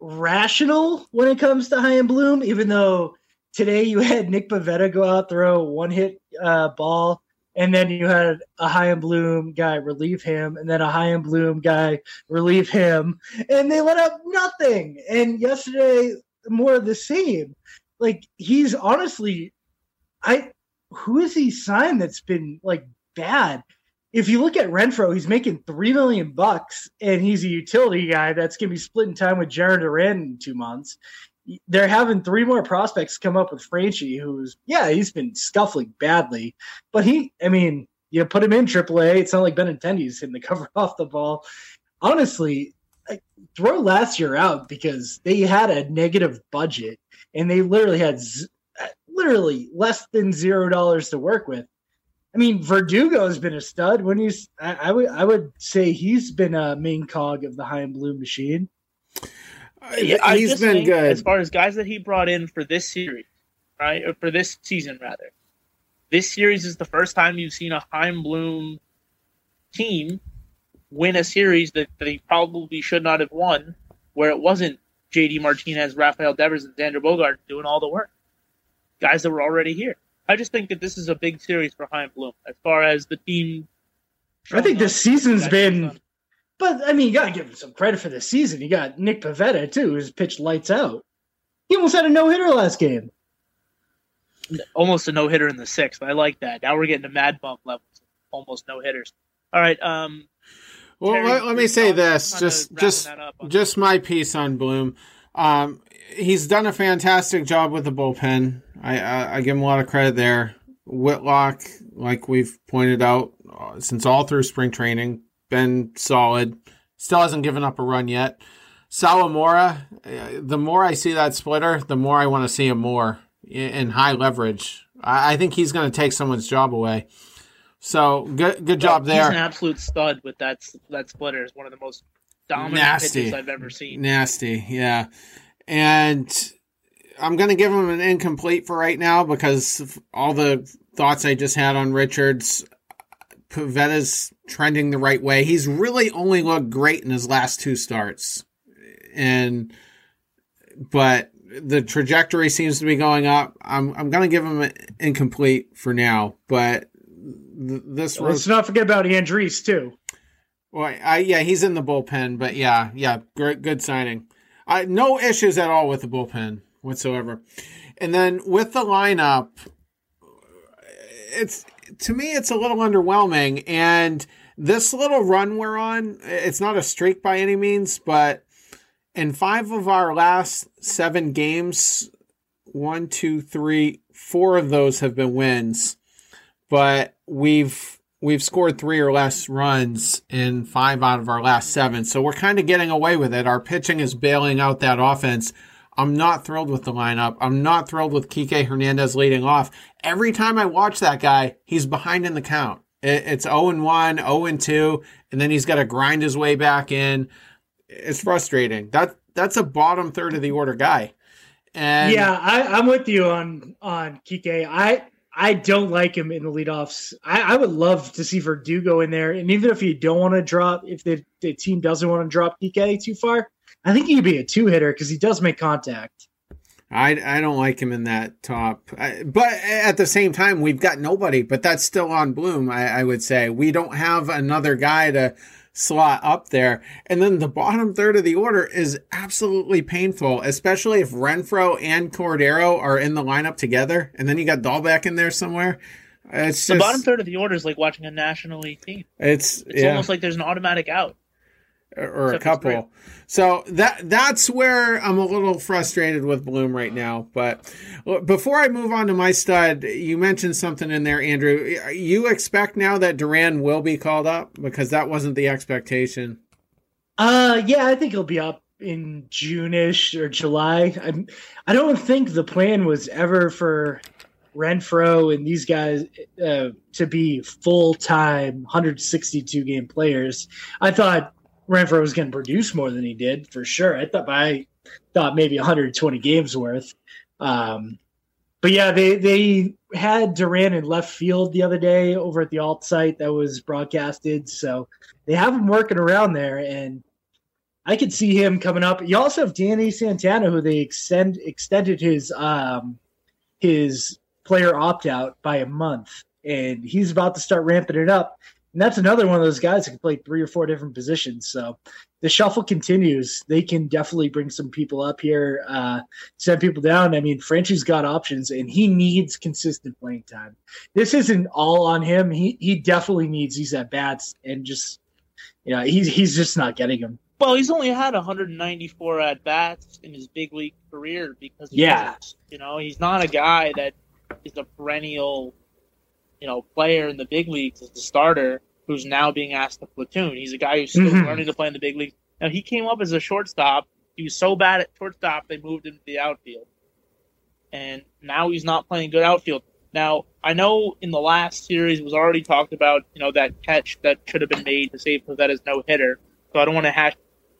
rational 0.00 1.06
when 1.10 1.28
it 1.28 1.38
comes 1.38 1.68
to 1.68 1.80
Chaim 1.80 2.06
Bloom, 2.06 2.42
even 2.42 2.68
though 2.68 3.14
today 3.52 3.82
you 3.84 3.98
had 4.00 4.30
Nick 4.30 4.48
Pivetta 4.48 4.92
go 4.92 5.04
out 5.04 5.28
throw 5.28 5.62
one 5.64 5.90
hit 5.90 6.20
uh, 6.42 6.68
ball, 6.70 7.22
and 7.54 7.74
then 7.74 7.90
you 7.90 8.06
had 8.06 8.38
a 8.58 8.68
Chaim 8.68 9.00
Bloom 9.00 9.52
guy 9.52 9.76
relieve 9.76 10.22
him, 10.22 10.56
and 10.56 10.68
then 10.68 10.80
a 10.80 10.90
Chaim 10.90 11.22
Bloom 11.22 11.60
guy 11.60 12.00
relieve 12.28 12.68
him, 12.68 13.18
and 13.48 13.70
they 13.70 13.80
let 13.80 13.98
up 13.98 14.20
nothing. 14.24 15.02
And 15.10 15.40
yesterday, 15.40 16.14
more 16.48 16.74
of 16.74 16.84
the 16.84 16.94
same. 16.94 17.54
Like 17.98 18.24
he's 18.36 18.74
honestly, 18.74 19.52
I 20.22 20.52
who 20.90 21.18
is 21.18 21.34
he 21.34 21.50
signed 21.50 22.00
that's 22.00 22.20
been 22.20 22.60
like 22.62 22.86
bad? 23.16 23.62
If 24.12 24.28
you 24.28 24.40
look 24.40 24.56
at 24.56 24.70
Renfroe, 24.70 25.12
he's 25.12 25.28
making 25.28 25.64
three 25.66 25.92
million 25.92 26.32
bucks, 26.32 26.88
and 27.00 27.20
he's 27.20 27.44
a 27.44 27.48
utility 27.48 28.06
guy 28.06 28.32
that's 28.32 28.56
going 28.56 28.70
to 28.70 28.74
be 28.74 28.78
splitting 28.78 29.14
time 29.14 29.38
with 29.38 29.50
Jarren 29.50 29.80
Duran 29.80 30.22
in 30.22 30.38
two 30.42 30.54
months. 30.54 30.96
They're 31.66 31.88
having 31.88 32.22
three 32.22 32.44
more 32.44 32.62
prospects 32.62 33.18
come 33.18 33.36
up 33.36 33.52
with 33.52 33.68
Franchy, 33.68 34.20
who's 34.20 34.56
yeah, 34.66 34.90
he's 34.90 35.12
been 35.12 35.34
scuffling 35.34 35.94
badly, 35.98 36.54
but 36.92 37.04
he, 37.04 37.32
I 37.42 37.48
mean, 37.48 37.86
you 38.10 38.24
put 38.24 38.44
him 38.44 38.52
in 38.52 38.66
AAA. 38.66 39.16
It's 39.16 39.32
not 39.32 39.42
like 39.42 39.56
Benintendi's 39.56 40.20
hitting 40.20 40.32
the 40.32 40.40
cover 40.40 40.70
off 40.76 40.96
the 40.96 41.06
ball. 41.06 41.44
Honestly, 42.00 42.74
throw 43.56 43.80
last 43.80 44.20
year 44.20 44.36
out 44.36 44.68
because 44.68 45.20
they 45.24 45.40
had 45.40 45.70
a 45.70 45.88
negative 45.90 46.40
budget 46.50 46.98
and 47.34 47.50
they 47.50 47.62
literally 47.62 47.98
had 47.98 48.20
z- 48.20 48.46
uh, 48.80 48.86
literally 49.08 49.68
less 49.74 50.06
than 50.12 50.32
zero 50.32 50.68
dollars 50.68 51.10
to 51.10 51.18
work 51.18 51.48
with. 51.48 51.66
I 52.34 52.38
mean, 52.38 52.62
Verdugo 52.62 53.26
has 53.26 53.38
been 53.38 53.54
a 53.54 53.60
stud. 53.60 54.02
When 54.02 54.18
he's, 54.18 54.48
I, 54.60 54.74
I 54.74 54.92
would, 54.92 55.08
I 55.08 55.24
would 55.24 55.52
say 55.58 55.92
he's 55.92 56.30
been 56.30 56.54
a 56.54 56.76
main 56.76 57.06
cog 57.06 57.44
of 57.44 57.56
the 57.56 57.64
Chaim 57.64 57.92
Bloom 57.92 58.18
machine. 58.20 58.68
Yeah, 59.96 60.18
I 60.22 60.36
He's 60.36 60.50
just 60.50 60.60
been 60.62 60.72
think 60.72 60.86
good. 60.86 61.10
as 61.12 61.22
far 61.22 61.38
as 61.38 61.50
guys 61.50 61.76
that 61.76 61.86
he 61.86 61.98
brought 61.98 62.28
in 62.28 62.46
for 62.48 62.64
this 62.64 62.88
series, 62.88 63.24
right, 63.80 64.04
or 64.04 64.14
for 64.14 64.30
this 64.30 64.58
season 64.62 64.98
rather. 65.00 65.30
this 66.10 66.30
series 66.30 66.64
is 66.66 66.76
the 66.76 66.84
first 66.84 67.14
time 67.16 67.38
you've 67.38 67.52
seen 67.54 67.72
a 67.72 67.82
Chaim 67.90 68.22
Bloom 68.22 68.78
team 69.72 70.20
win 70.90 71.16
a 71.16 71.24
series 71.24 71.70
that 71.72 71.88
they 71.98 72.18
probably 72.18 72.80
should 72.82 73.02
not 73.02 73.20
have 73.20 73.30
won, 73.32 73.74
where 74.14 74.30
it 74.30 74.38
wasn't 74.40 74.78
JD 75.12 75.40
Martinez, 75.40 75.96
Rafael 75.96 76.34
Devers, 76.34 76.64
and 76.64 76.76
Xander 76.76 77.02
Bogart 77.02 77.40
doing 77.48 77.64
all 77.64 77.80
the 77.80 77.88
work. 77.88 78.10
Guys 79.00 79.22
that 79.22 79.30
were 79.30 79.42
already 79.42 79.72
here. 79.74 79.96
I 80.28 80.36
just 80.36 80.52
think 80.52 80.68
that 80.68 80.80
this 80.80 80.98
is 80.98 81.08
a 81.08 81.14
big 81.14 81.40
series 81.40 81.72
for 81.74 81.88
Chaim 81.90 82.10
Bloom 82.14 82.32
as 82.46 82.54
far 82.62 82.82
as 82.82 83.06
the 83.06 83.16
team. 83.16 83.66
I 84.52 84.60
think 84.60 84.78
this 84.78 85.00
season's 85.00 85.48
been, 85.48 85.98
but 86.58 86.82
I 86.86 86.92
mean, 86.92 87.08
you 87.08 87.14
got 87.14 87.26
to 87.26 87.30
give 87.32 87.46
him 87.46 87.54
some 87.54 87.72
credit 87.72 88.00
for 88.00 88.08
the 88.08 88.20
season. 88.20 88.60
You 88.60 88.68
got 88.68 88.98
Nick 88.98 89.22
Pivetta 89.22 89.70
too, 89.70 89.90
who's 89.92 90.10
pitched 90.10 90.40
lights 90.40 90.70
out. 90.70 91.04
He 91.68 91.76
almost 91.76 91.94
had 91.94 92.04
a 92.06 92.08
no 92.10 92.28
hitter 92.28 92.48
last 92.48 92.78
game. 92.78 93.10
Almost 94.74 95.08
a 95.08 95.12
no 95.12 95.28
hitter 95.28 95.48
in 95.48 95.56
the 95.56 95.66
sixth. 95.66 96.02
I 96.02 96.12
like 96.12 96.40
that. 96.40 96.62
Now 96.62 96.76
we're 96.76 96.86
getting 96.86 97.02
to 97.02 97.08
mad 97.10 97.40
bump 97.40 97.60
levels. 97.64 97.82
Almost 98.30 98.66
no 98.68 98.80
hitters. 98.80 99.12
All 99.52 99.60
right. 99.60 99.80
Um, 99.82 100.28
well, 101.00 101.12
Terry, 101.12 101.28
let, 101.28 101.46
let 101.46 101.56
me 101.56 101.66
say 101.66 101.92
this, 101.92 102.38
just 102.40 102.74
just 102.76 103.04
that 103.04 103.18
up 103.20 103.34
on- 103.40 103.50
just 103.50 103.76
my 103.76 103.98
piece 103.98 104.34
on 104.34 104.56
Bloom. 104.56 104.96
Um, 105.34 105.82
he's 106.14 106.46
done 106.46 106.66
a 106.66 106.72
fantastic 106.72 107.44
job 107.44 107.70
with 107.72 107.84
the 107.84 107.92
bullpen. 107.92 108.62
I, 108.82 108.98
I 108.98 109.36
I 109.36 109.40
give 109.40 109.56
him 109.56 109.62
a 109.62 109.66
lot 109.66 109.80
of 109.80 109.86
credit 109.86 110.16
there. 110.16 110.54
Whitlock, 110.86 111.62
like 111.92 112.28
we've 112.28 112.58
pointed 112.66 113.02
out, 113.02 113.32
uh, 113.52 113.78
since 113.80 114.06
all 114.06 114.24
through 114.24 114.42
spring 114.44 114.70
training, 114.70 115.22
been 115.50 115.92
solid. 115.96 116.56
Still 116.96 117.20
hasn't 117.20 117.42
given 117.42 117.62
up 117.64 117.78
a 117.78 117.82
run 117.82 118.08
yet. 118.08 118.40
Sawamura, 118.90 119.86
uh, 120.04 120.40
the 120.40 120.58
more 120.58 120.82
I 120.82 120.94
see 120.94 121.12
that 121.12 121.34
splitter, 121.34 121.80
the 121.80 121.96
more 121.96 122.18
I 122.18 122.26
want 122.26 122.44
to 122.44 122.48
see 122.48 122.66
him 122.66 122.78
more 122.78 123.18
in, 123.44 123.70
in 123.70 123.90
high 123.90 124.12
leverage. 124.12 124.86
I, 125.00 125.34
I 125.34 125.36
think 125.36 125.54
he's 125.54 125.72
going 125.72 125.90
to 125.90 125.94
take 125.94 126.12
someone's 126.12 126.48
job 126.48 126.74
away. 126.74 127.06
So 127.80 128.22
good 128.24 128.64
good 128.64 128.80
job 128.80 129.02
He's 129.02 129.14
there. 129.14 129.24
He's 129.24 129.30
an 129.30 129.36
absolute 129.36 129.78
stud 129.78 130.20
with 130.24 130.38
that 130.38 130.62
that 130.90 131.10
splitter. 131.10 131.44
Is 131.44 131.52
one 131.54 131.66
of 131.66 131.72
the 131.72 131.78
most 131.80 132.02
dominant 132.48 132.74
Nasty. 132.74 133.20
pitches 133.20 133.34
I've 133.34 133.48
ever 133.48 133.70
seen. 133.70 134.00
Nasty, 134.00 134.64
yeah. 134.68 135.06
And 135.68 136.28
I'm 137.20 137.36
going 137.36 137.50
to 137.50 137.56
give 137.56 137.72
him 137.72 137.90
an 137.90 138.00
incomplete 138.00 138.66
for 138.66 138.76
right 138.76 138.98
now 138.98 139.24
because 139.24 139.98
all 140.12 140.34
the 140.34 140.68
thoughts 140.94 141.24
I 141.24 141.34
just 141.34 141.56
had 141.56 141.76
on 141.76 141.92
Richards. 141.92 142.64
Pivetta's 143.50 144.32
trending 144.46 144.90
the 144.90 144.98
right 144.98 145.22
way. 145.22 145.44
He's 145.44 145.66
really 145.66 146.10
only 146.10 146.42
looked 146.42 146.70
great 146.70 147.02
in 147.02 147.10
his 147.10 147.28
last 147.28 147.60
two 147.60 147.76
starts. 147.76 148.44
And 149.14 149.72
but 150.76 151.32
the 151.62 151.80
trajectory 151.80 152.50
seems 152.50 152.78
to 152.80 152.84
be 152.84 152.96
going 152.96 153.26
up. 153.26 153.56
I'm 153.62 153.94
I'm 153.94 154.10
going 154.10 154.22
to 154.22 154.28
give 154.28 154.44
him 154.44 154.60
an 154.60 154.72
incomplete 155.00 155.76
for 155.76 155.94
now, 155.94 156.36
but 156.46 156.90
th- 157.58 157.82
this 157.86 158.20
Let's 158.20 158.46
not 158.46 158.66
forget 158.66 158.82
about 158.82 159.06
Andriese 159.06 159.64
too. 159.64 159.94
well, 160.72 160.94
I, 161.02 161.18
yeah, 161.18 161.40
he's 161.40 161.62
in 161.62 161.74
the 161.74 161.82
bullpen, 161.82 162.38
but 162.38 162.54
yeah, 162.54 162.90
yeah, 162.94 163.20
great, 163.34 163.62
good 163.62 163.82
signing. 163.82 164.26
I 164.66 164.84
no 164.84 165.18
issues 165.18 165.56
at 165.56 165.70
all 165.70 165.88
with 165.88 166.02
the 166.02 166.08
bullpen 166.08 166.60
whatsoever. 166.82 167.40
And 167.98 168.14
then 168.14 168.40
with 168.46 168.72
the 168.72 168.84
lineup, 168.84 169.48
it's 171.30 171.64
to 172.00 172.14
me 172.14 172.32
it's 172.32 172.50
a 172.50 172.56
little 172.56 172.78
underwhelming. 172.78 173.64
And 173.66 174.26
this 174.56 174.92
little 174.92 175.22
run 175.22 175.56
we're 175.56 175.76
on, 175.76 176.18
it's 176.22 176.60
not 176.60 176.76
a 176.76 176.82
streak 176.82 177.22
by 177.22 177.38
any 177.38 177.56
means, 177.56 177.98
but 177.98 178.44
in 179.14 179.32
five 179.32 179.70
of 179.70 179.88
our 179.88 180.14
last 180.14 180.68
seven 180.80 181.32
games, 181.32 182.10
one, 182.64 183.08
two, 183.08 183.40
three, 183.40 184.00
four 184.12 184.56
of 184.56 184.68
those 184.68 185.00
have 185.00 185.14
been 185.14 185.34
wins, 185.34 185.96
but 186.68 187.16
we've 187.26 187.98
we've 188.20 188.42
scored 188.42 188.78
three 188.78 189.00
or 189.00 189.12
less 189.12 189.48
runs 189.48 190.22
in 190.28 190.64
five 190.64 191.02
out 191.02 191.20
of 191.20 191.28
our 191.28 191.42
last 191.42 191.70
seven. 191.70 192.04
So 192.04 192.20
we're 192.20 192.32
kind 192.32 192.58
of 192.58 192.66
getting 192.66 192.90
away 192.90 193.16
with 193.16 193.32
it. 193.32 193.46
Our 193.46 193.60
pitching 193.60 194.00
is 194.00 194.14
bailing 194.14 194.60
out 194.60 194.80
that 194.80 194.98
offense. 195.00 195.52
I'm 195.98 196.14
not 196.14 196.44
thrilled 196.44 196.70
with 196.70 196.84
the 196.84 196.92
lineup. 196.92 197.36
I'm 197.40 197.64
not 197.64 197.88
thrilled 197.88 198.12
with 198.12 198.28
Kike 198.28 198.66
Hernandez 198.66 199.16
leading 199.16 199.42
off. 199.42 199.72
Every 200.04 200.30
time 200.30 200.56
I 200.56 200.64
watch 200.64 201.00
that 201.00 201.18
guy, 201.18 201.56
he's 201.64 201.86
behind 201.86 202.24
in 202.24 202.34
the 202.34 202.40
count. 202.40 202.82
It's 203.02 203.42
0 203.42 203.70
and 203.70 203.82
1, 203.82 204.18
0 204.18 204.46
and 204.46 204.60
2, 204.60 205.02
and 205.32 205.40
then 205.40 205.50
he's 205.50 205.66
got 205.66 205.74
to 205.74 205.84
grind 205.84 206.22
his 206.22 206.36
way 206.36 206.54
back 206.54 206.92
in. 206.92 207.28
It's 207.88 208.22
frustrating. 208.22 208.90
That 208.90 209.16
that's 209.34 209.56
a 209.56 209.64
bottom 209.64 210.12
third 210.12 210.34
of 210.34 210.42
the 210.42 210.52
order 210.52 210.74
guy. 210.74 211.14
And 211.74 212.12
yeah, 212.12 212.32
I, 212.32 212.78
I'm 212.78 212.86
with 212.86 213.08
you 213.08 213.26
on 213.26 213.76
on 213.82 214.20
Kike. 214.24 214.66
I 214.68 215.04
I 215.34 215.54
don't 215.54 215.90
like 215.90 216.16
him 216.16 216.32
in 216.32 216.44
the 216.44 216.50
leadoffs. 216.50 217.14
I, 217.24 217.54
I 217.54 217.56
would 217.56 217.70
love 217.70 218.12
to 218.14 218.24
see 218.24 218.40
Verdugo 218.40 219.00
in 219.00 219.10
there, 219.10 219.32
and 219.32 219.50
even 219.50 219.70
if 219.70 219.82
you 219.82 219.94
don't 219.94 220.18
want 220.18 220.34
to 220.34 220.42
drop, 220.42 220.82
if 220.84 221.04
the, 221.04 221.24
the 221.40 221.54
team 221.54 221.80
doesn't 221.80 222.08
want 222.08 222.24
to 222.24 222.28
drop 222.28 222.56
Kike 222.60 223.02
too 223.02 223.14
far, 223.14 223.48
I 223.88 223.94
think 223.94 224.06
he 224.06 224.16
could 224.16 224.24
be 224.24 224.38
a 224.38 224.44
two 224.44 224.66
hitter 224.66 224.92
because 224.92 225.08
he 225.08 225.16
does 225.18 225.40
make 225.40 225.58
contact. 225.58 226.28
I, 226.90 227.20
I 227.22 227.40
don't 227.40 227.56
like 227.56 227.80
him 227.80 227.92
in 227.92 228.04
that 228.04 228.42
top. 228.42 228.90
I, 228.96 229.22
but 229.22 229.52
at 229.52 229.96
the 229.96 230.06
same 230.06 230.32
time, 230.32 230.60
we've 230.60 230.80
got 230.80 230.98
nobody, 230.98 231.42
but 231.42 231.62
that's 231.62 231.84
still 231.84 232.10
on 232.10 232.32
Bloom, 232.32 232.70
I, 232.70 233.00
I 233.00 233.04
would 233.04 233.22
say. 233.22 233.50
We 233.50 233.72
don't 233.72 233.94
have 233.94 234.28
another 234.28 234.74
guy 234.74 235.10
to 235.10 235.34
slot 235.74 236.20
up 236.22 236.48
there. 236.48 236.82
And 237.06 237.22
then 237.22 237.38
the 237.38 237.48
bottom 237.48 237.94
third 237.94 238.16
of 238.16 238.24
the 238.24 238.34
order 238.34 238.64
is 238.64 238.98
absolutely 239.12 239.82
painful, 239.82 240.40
especially 240.40 241.00
if 241.00 241.10
Renfroe 241.10 241.80
and 241.82 242.12
Cordero 242.12 242.78
are 242.78 242.98
in 242.98 243.14
the 243.14 243.22
lineup 243.22 243.56
together. 243.56 244.10
And 244.16 244.28
then 244.28 244.38
you 244.38 244.44
got 244.44 244.60
Dalbec 244.62 245.04
in 245.06 245.14
there 245.14 245.30
somewhere. 245.30 245.78
It's 246.30 246.66
The 246.66 246.74
just, 246.74 246.86
bottom 246.86 247.02
third 247.02 247.20
of 247.20 247.26
the 247.26 247.36
order 247.36 247.54
is 247.54 247.64
like 247.64 247.78
watching 247.78 248.06
a 248.06 248.10
National 248.10 248.60
League 248.60 248.80
team. 248.80 249.04
it's, 249.18 249.62
It's 249.62 249.82
yeah. 249.82 249.90
almost 249.90 250.08
like 250.08 250.20
there's 250.20 250.36
an 250.36 250.42
automatic 250.42 250.88
out. 250.88 251.16
Or 251.98 252.32
a 252.32 252.36
Except 252.36 252.64
it's 252.64 252.64
couple. 252.64 252.90
So 253.26 253.62
that 253.66 254.08
that's 254.08 254.48
where 254.48 254.98
I'm 255.02 255.18
a 255.18 255.24
little 255.24 255.58
frustrated 255.58 256.24
with 256.24 256.44
Bloom 256.44 256.74
right 256.74 256.92
now. 256.92 257.28
But 257.34 257.70
before 258.24 258.58
I 258.58 258.68
move 258.68 258.90
on 258.90 259.06
to 259.08 259.14
my 259.14 259.32
stud, 259.32 259.84
you 259.84 260.16
mentioned 260.16 260.56
something 260.56 260.90
in 260.90 261.04
there, 261.04 261.20
Andrew. 261.20 261.76
You 261.92 262.28
expect 262.28 262.76
now 262.76 262.96
that 262.98 263.18
Duran 263.18 263.60
will 263.60 263.82
be 263.82 263.98
called 263.98 264.26
up 264.26 264.54
because 264.60 264.90
that 264.90 265.08
wasn't 265.10 265.34
the 265.34 265.48
expectation. 265.48 266.38
Uh, 267.18 267.60
yeah, 267.66 267.86
I 267.86 267.96
think 267.96 268.12
he'll 268.12 268.24
be 268.24 268.40
up 268.40 268.62
in 268.80 269.26
June-ish 269.28 270.14
or 270.14 270.28
July. 270.28 270.96
I'm, 271.02 271.26
I 271.66 271.72
don't 271.72 271.98
think 271.98 272.32
the 272.32 272.44
plan 272.44 272.86
was 272.86 273.08
ever 273.08 273.50
for 273.50 274.00
Renfroe 274.54 275.34
and 275.34 275.46
these 275.46 275.64
guys 275.64 276.04
uh, 276.44 276.70
to 276.92 277.06
be 277.06 277.40
full-time 277.40 278.62
162 278.62 279.64
game 279.64 279.88
players. 279.88 280.48
I 280.80 280.92
thought 280.92 281.34
Renfroe 281.68 282.00
was 282.00 282.14
going 282.14 282.28
to 282.28 282.34
produce 282.34 282.74
more 282.74 282.90
than 282.90 283.04
he 283.04 283.14
did 283.14 283.52
for 283.52 283.64
sure. 283.64 283.96
I 283.96 284.06
thought 284.06 284.28
I 284.28 284.66
thought 285.14 285.34
maybe 285.34 285.58
120 285.58 286.18
games 286.18 286.56
worth. 286.56 286.94
Um, 287.40 287.98
but 288.60 288.72
yeah, 288.72 288.90
they 288.90 289.16
they 289.16 289.74
had 289.94 290.34
Duran 290.34 290.72
in 290.72 290.84
left 290.84 291.10
field 291.10 291.52
the 291.52 291.62
other 291.62 291.78
day 291.78 292.16
over 292.16 292.40
at 292.40 292.50
the 292.50 292.58
alt 292.58 292.84
site 292.84 293.18
that 293.18 293.32
was 293.32 293.60
broadcasted. 293.60 294.48
So 294.48 294.88
they 295.26 295.34
have 295.34 295.54
him 295.54 295.66
working 295.66 295.98
around 295.98 296.32
there, 296.32 296.58
and 296.58 297.04
I 297.86 297.96
could 297.96 298.12
see 298.12 298.34
him 298.34 298.58
coming 298.58 298.82
up. 298.82 299.06
You 299.06 299.16
also 299.16 299.42
have 299.42 299.54
Danny 299.54 299.90
Santana, 299.90 300.50
who 300.50 300.60
they 300.60 300.78
extend 300.78 301.38
extended 301.44 302.00
his 302.00 302.32
um 302.32 302.98
his 303.60 304.18
player 304.44 304.74
opt 304.74 305.06
out 305.06 305.36
by 305.42 305.58
a 305.58 305.66
month, 305.66 306.24
and 306.44 306.82
he's 306.82 307.12
about 307.12 307.34
to 307.36 307.40
start 307.40 307.64
ramping 307.64 307.96
it 307.96 308.08
up. 308.08 308.38
And 308.78 308.82
that's 308.84 308.96
another 308.98 309.26
one 309.26 309.34
of 309.34 309.42
those 309.44 309.58
guys 309.58 309.86
that 309.86 309.90
can 309.90 309.98
play 309.98 310.14
three 310.24 310.40
or 310.40 310.46
four 310.46 310.64
different 310.64 310.94
positions. 310.94 311.48
So 311.48 311.76
the 312.20 312.28
shuffle 312.28 312.62
continues. 312.62 313.42
They 313.48 313.60
can 313.60 313.88
definitely 313.88 314.28
bring 314.28 314.50
some 314.50 314.70
people 314.70 315.02
up 315.02 315.20
here, 315.20 315.64
uh, 315.66 316.02
send 316.36 316.60
people 316.60 316.80
down. 316.80 317.12
I 317.12 317.20
mean, 317.20 317.40
Franchy's 317.40 317.82
got 317.82 318.04
options, 318.04 318.52
and 318.52 318.70
he 318.70 318.86
needs 318.86 319.36
consistent 319.36 319.98
playing 319.98 320.22
time. 320.30 320.54
This 320.94 321.12
isn't 321.12 321.48
all 321.48 321.88
on 321.88 322.02
him. 322.02 322.30
He 322.30 322.56
he 322.60 322.76
definitely 322.76 323.26
needs 323.26 323.56
these 323.56 323.74
at 323.74 323.90
bats, 323.90 324.36
and 324.44 324.64
just 324.64 325.00
you 325.64 325.74
know, 325.74 325.82
he's 325.82 326.06
he's 326.06 326.36
just 326.36 326.56
not 326.56 326.76
getting 326.76 327.00
them. 327.00 327.18
Well, 327.40 327.54
he's 327.54 327.70
only 327.70 327.88
had 327.88 328.14
194 328.14 329.20
at 329.20 329.42
bats 329.42 329.98
in 330.04 330.14
his 330.14 330.28
big 330.28 330.52
league 330.52 330.74
career 330.92 331.36
because 331.40 331.72
Yeah. 331.72 332.14
you 332.48 332.58
know 332.58 332.78
he's 332.78 333.00
not 333.00 333.24
a 333.24 333.26
guy 333.26 333.72
that 333.74 333.94
is 334.44 334.52
a 334.56 334.62
perennial, 334.62 335.52
you 336.40 336.46
know, 336.46 336.62
player 336.62 337.08
in 337.08 337.16
the 337.16 337.26
big 337.26 337.48
leagues 337.48 337.82
as 337.82 337.90
a 337.90 337.96
starter 337.96 338.62
who's 338.88 339.04
now 339.04 339.30
being 339.30 339.52
asked 339.52 339.80
to 339.80 339.86
platoon. 339.86 340.34
He's 340.36 340.52
a 340.54 340.58
guy 340.58 340.80
who's 340.80 340.90
still 340.90 341.12
Mhm. 341.12 341.26
learning 341.26 341.46
to 341.46 341.52
play 341.54 341.68
in 341.68 341.74
the 341.74 341.78
big 341.78 341.96
leagues. 341.96 342.14
Now 342.40 342.48
he 342.48 342.62
came 342.62 342.86
up 342.86 343.00
as 343.00 343.12
a 343.12 343.20
shortstop. 343.20 343.86
He 344.16 344.24
was 344.24 344.34
so 344.34 344.56
bad 344.56 344.80
at 344.80 344.90
shortstop 344.98 345.46
they 345.48 345.58
moved 345.58 345.86
him 345.86 345.94
to 345.94 346.04
the 346.06 346.18
outfield, 346.18 346.66
and 347.72 348.02
now 348.22 348.50
he's 348.50 348.64
not 348.64 348.88
playing 348.88 349.10
good 349.10 349.22
outfield. 349.22 349.62
Now 349.92 350.24
I 350.42 350.54
know 350.54 350.96
in 351.00 351.10
the 351.10 351.20
last 351.20 351.66
series 351.66 352.00
it 352.00 352.04
was 352.04 352.14
already 352.14 352.42
talked 352.42 352.72
about, 352.72 353.02
you 353.14 353.20
know, 353.20 353.30
that 353.32 353.62
catch 353.62 354.00
that 354.02 354.18
should 354.26 354.40
have 354.40 354.50
been 354.50 354.64
made 354.64 354.90
to 354.92 354.98
save 354.98 355.26
Pivetta's 355.26 355.60
no 355.66 355.82
hitter. 355.86 356.18
So 356.52 356.58
I 356.60 356.64
don't 356.64 356.74
want 356.74 356.86
to 356.86 356.90
hash 356.90 357.14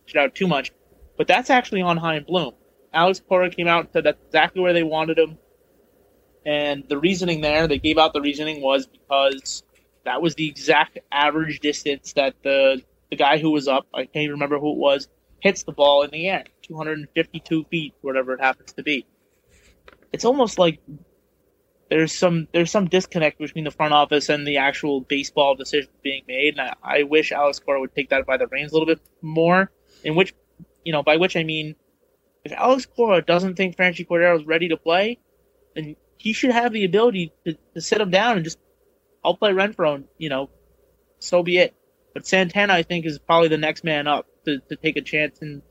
it 0.09 0.17
out 0.17 0.35
too 0.35 0.47
much, 0.49 0.73
but 1.19 1.27
that's 1.27 1.51
actually 1.51 1.83
on 1.83 1.99
Chaim 1.99 2.25
Bloom. 2.25 2.55
Alex 2.93 3.21
Cora 3.21 3.51
came 3.51 3.69
out 3.69 3.85
and 3.85 3.93
said 3.93 4.05
that's 4.05 4.23
exactly 4.27 4.63
where 4.63 4.73
they 4.73 4.83
wanted 4.83 5.19
him, 5.19 5.39
And 6.47 6.89
the 6.89 6.97
reasoning 6.97 7.43
there, 7.43 7.69
they 7.69 7.79
gave 7.79 7.99
out 7.99 8.15
the 8.15 8.23
reasoning 8.23 8.63
was 8.63 8.87
because 8.87 9.63
that 10.09 10.23
was 10.23 10.35
the 10.35 10.49
exact 10.49 10.99
average 11.13 11.61
distance 11.61 12.15
that 12.15 12.35
the 12.43 12.83
the 13.11 13.17
guy 13.17 13.37
who 13.37 13.51
was 13.51 13.69
up, 13.69 13.87
I 13.95 14.05
can't 14.05 14.25
even 14.25 14.33
remember 14.33 14.59
who 14.59 14.73
it 14.73 14.79
was, 14.79 15.07
hits 15.41 15.65
the 15.65 15.73
ball 15.73 16.03
in 16.03 16.11
the 16.11 16.29
air, 16.29 16.45
252 16.63 17.65
feet, 17.65 17.95
whatever 18.01 18.33
it 18.33 18.41
happens 18.41 18.73
to 18.73 18.83
be. 18.83 19.07
It's 20.11 20.25
almost 20.25 20.59
like 20.59 20.81
there's 21.91 22.13
some 22.13 22.49
there's 22.53 22.71
some 22.71 22.87
disconnect 22.89 23.39
between 23.39 23.65
the 23.65 23.71
front 23.71 23.93
office 23.93 24.31
and 24.31 24.47
the 24.47 24.57
actual 24.57 25.03
baseball 25.03 25.55
decision 25.57 25.91
being 26.03 26.23
made, 26.27 26.59
and 26.59 26.63
I, 26.83 27.01
I 27.01 27.03
wish 27.03 27.31
Alex 27.31 27.59
Cora 27.59 27.79
would 27.81 27.95
take 27.95 28.09
that 28.09 28.25
by 28.25 28.39
the 28.39 28.47
reins 28.47 28.73
a 28.73 28.75
little 28.75 28.87
bit 28.87 29.01
more. 29.21 29.71
In 30.05 30.15
which, 30.15 30.33
you 30.85 30.93
know, 30.93 31.03
by 31.03 31.19
which 31.19 31.37
I 31.37 31.45
mean, 31.45 31.77
if 32.45 32.53
Alex 32.53 32.87
Cora 32.87 33.21
doesn't 33.21 33.57
think 33.57 33.77
Franchy 33.77 34.07
Cordero 34.09 34.39
is 34.41 34.47
ready 34.47 34.69
to 34.69 34.79
play, 34.79 35.19
then 35.75 35.97
he 36.17 36.33
should 36.33 36.53
have 36.53 36.73
the 36.73 36.85
ability 36.85 37.33
to, 37.45 37.57
to 37.75 37.81
sit 37.81 38.01
him 38.01 38.11
down 38.11 38.37
and 38.37 38.45
just, 38.45 38.59
I'll 39.25 39.37
play 39.37 39.53
Renfroe, 39.53 39.97
and 39.97 40.05
you 40.19 40.29
know, 40.29 40.51
so 41.19 41.43
be 41.43 41.59
it. 41.59 41.75
But 42.15 42.27
Santana, 42.27 42.73
I 42.73 42.83
think, 42.83 43.07
is 43.07 43.19
probably 43.19 43.49
the 43.49 43.59
next 43.59 43.85
man 43.85 44.07
up 44.07 44.27
to, 44.45 44.59
to 44.69 44.77
take 44.77 44.97
a 44.97 45.03
chance 45.03 45.39
and 45.41 45.63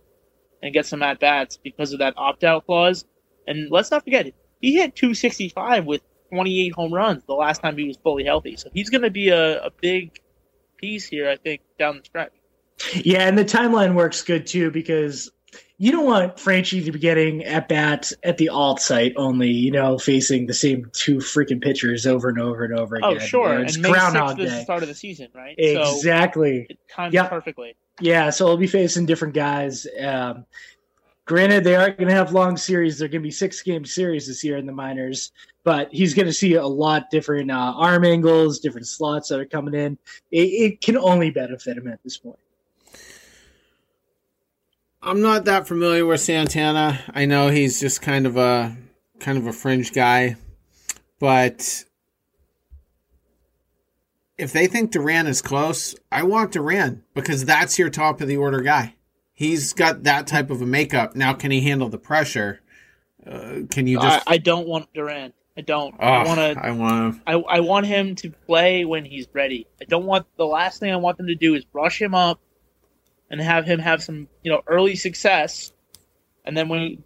and 0.62 0.74
get 0.74 0.86
some 0.86 1.04
at 1.04 1.20
bats 1.20 1.58
because 1.58 1.94
of 1.94 2.00
that 2.00 2.16
opt 2.18 2.44
out 2.44 2.66
clause. 2.66 3.06
And 3.46 3.70
let's 3.72 3.92
not 3.92 4.04
forget, 4.04 4.34
he 4.60 4.76
hit 4.76 4.96
265 4.96 5.86
with 5.86 6.02
28 6.30 6.74
home 6.74 6.94
runs 6.94 7.24
the 7.26 7.34
last 7.34 7.62
time 7.62 7.78
he 7.78 7.86
was 7.86 7.98
fully 7.98 8.24
healthy. 8.24 8.58
So 8.58 8.70
he's 8.74 8.90
going 8.90 9.04
to 9.04 9.12
be 9.12 9.30
a, 9.30 9.66
a 9.66 9.70
big 9.82 10.20
piece 10.78 11.06
here, 11.06 11.30
I 11.30 11.38
think, 11.38 11.62
down 11.80 11.98
the 11.98 12.04
stretch. 12.04 12.34
Yeah, 12.94 13.28
and 13.28 13.38
the 13.38 13.46
timeline 13.46 13.96
works 13.96 14.22
good 14.24 14.46
too 14.48 14.72
because 14.72 15.32
you 15.80 15.92
don't 15.92 16.06
want 16.06 16.38
Franchy 16.38 16.84
to 16.86 16.92
be 16.92 16.98
getting 17.00 17.44
at 17.44 17.68
bats 17.70 18.14
at 18.24 18.38
the 18.38 18.50
alt 18.50 18.82
site 18.82 19.14
only, 19.16 19.52
you 19.52 19.72
know, 19.72 19.98
facing 20.00 20.48
the 20.48 20.54
same 20.54 20.90
two 20.92 21.18
freaking 21.18 21.62
pitchers 21.62 22.08
over 22.08 22.30
and 22.30 22.40
over 22.40 22.64
and 22.64 22.78
over 22.78 22.96
again. 22.96 23.14
Oh, 23.16 23.20
sure. 23.20 23.50
You 23.50 23.56
know, 23.56 23.62
it's 23.62 23.76
and 23.76 23.84
May 23.84 23.90
Groundhog 23.92 24.38
6th 24.38 24.44
is 24.44 24.52
the 24.52 24.62
start 24.62 24.82
of 24.84 24.90
the 24.90 24.96
season, 24.96 25.28
right? 25.36 25.56
Exactly. 25.58 26.66
So 26.68 26.74
it 26.74 26.80
times 26.90 27.14
Yep. 27.14 27.30
perfectly. 27.30 27.76
Yeah, 28.00 28.30
so 28.32 28.48
he'll 28.48 28.58
be 28.58 28.68
facing 28.68 29.06
different 29.06 29.34
guys. 29.36 29.86
Um, 30.04 30.46
granted, 31.26 31.64
they 31.64 31.76
aren't 31.76 31.98
going 31.98 32.10
to 32.10 32.14
have 32.14 32.32
long 32.32 32.58
series. 32.58 32.98
They're 32.98 33.08
going 33.08 33.22
to 33.22 33.28
be 33.28 33.32
six 33.32 33.62
game 33.62 33.86
series 33.86 34.28
this 34.28 34.44
year 34.44 34.58
in 34.58 34.66
the 34.66 34.72
minors, 34.74 35.32
but 35.64 35.90
he's 35.92 36.14
going 36.16 36.28
to 36.28 36.34
see 36.34 36.56
a 36.56 36.66
lot 36.66 37.10
different 37.12 37.52
uh, 37.52 37.74
arm 37.76 38.04
angles, 38.04 38.60
different 38.60 38.88
slots 38.88 39.30
that 39.30 39.40
are 39.40 39.46
coming 39.46 39.76
in. 39.76 39.98
It, 40.32 40.48
it 40.48 40.82
can 40.82 40.98
only 40.98 41.30
benefit 41.30 41.78
him 41.78 41.88
at 41.88 42.02
this 42.04 42.18
point. 42.18 42.40
I'm 45.08 45.22
not 45.22 45.46
that 45.46 45.70
familiar 45.70 46.06
with 46.06 46.20
Santana. 46.20 47.00
I 47.14 47.26
know 47.26 47.48
he's 47.48 47.80
just 47.80 48.02
kind 48.02 48.28
of 48.28 48.36
a 48.36 48.76
kind 49.22 49.38
of 49.38 49.48
a 49.48 49.54
fringe 49.54 49.94
guy, 49.94 50.36
but 51.18 51.86
if 54.38 54.52
they 54.52 54.68
think 54.68 54.92
Duran 54.92 55.26
is 55.26 55.42
close, 55.42 55.96
I 56.12 56.24
want 56.24 56.52
Duran 56.52 57.06
because 57.14 57.46
that's 57.46 57.80
your 57.80 57.90
top 57.90 58.20
of 58.20 58.28
the 58.28 58.36
order 58.36 58.60
guy. 58.60 58.96
He's 59.32 59.72
got 59.72 60.04
that 60.04 60.28
type 60.28 60.50
of 60.50 60.62
a 60.62 60.66
makeup. 60.66 61.16
Now, 61.16 61.34
can 61.34 61.52
he 61.52 61.62
handle 61.62 61.88
the 61.88 61.98
pressure? 61.98 62.60
Uh, 63.26 63.62
can 63.72 63.88
you 63.88 64.02
just? 64.02 64.28
I 64.28 64.38
don't 64.40 64.68
want 64.68 64.94
Duran. 64.94 65.32
I 65.56 65.62
don't. 65.62 65.96
Oh, 65.98 66.06
I 66.06 66.26
want 66.26 66.40
to. 66.40 66.66
I 66.66 66.72
want 66.72 67.16
him. 67.16 67.22
I, 67.26 67.34
I 67.34 67.60
want 67.62 67.86
him 67.86 68.16
to 68.16 68.32
play 68.46 68.84
when 68.84 69.06
he's 69.06 69.28
ready. 69.32 69.68
I 69.82 69.86
don't 69.86 70.06
want 70.06 70.28
the 70.36 70.46
last 70.46 70.82
thing 70.82 70.92
I 70.92 70.98
want 70.98 71.16
them 71.18 71.28
to 71.28 71.36
do 71.36 71.56
is 71.56 71.66
rush 71.72 72.02
him 72.02 72.14
up 72.14 72.42
and 73.30 73.42
have 73.42 73.66
him 73.66 73.80
have 73.80 74.04
some 74.04 74.28
you 74.44 74.52
know 74.52 74.62
early 74.68 74.96
success, 74.96 75.72
and 76.46 76.56
then 76.56 76.70
when 76.70 77.04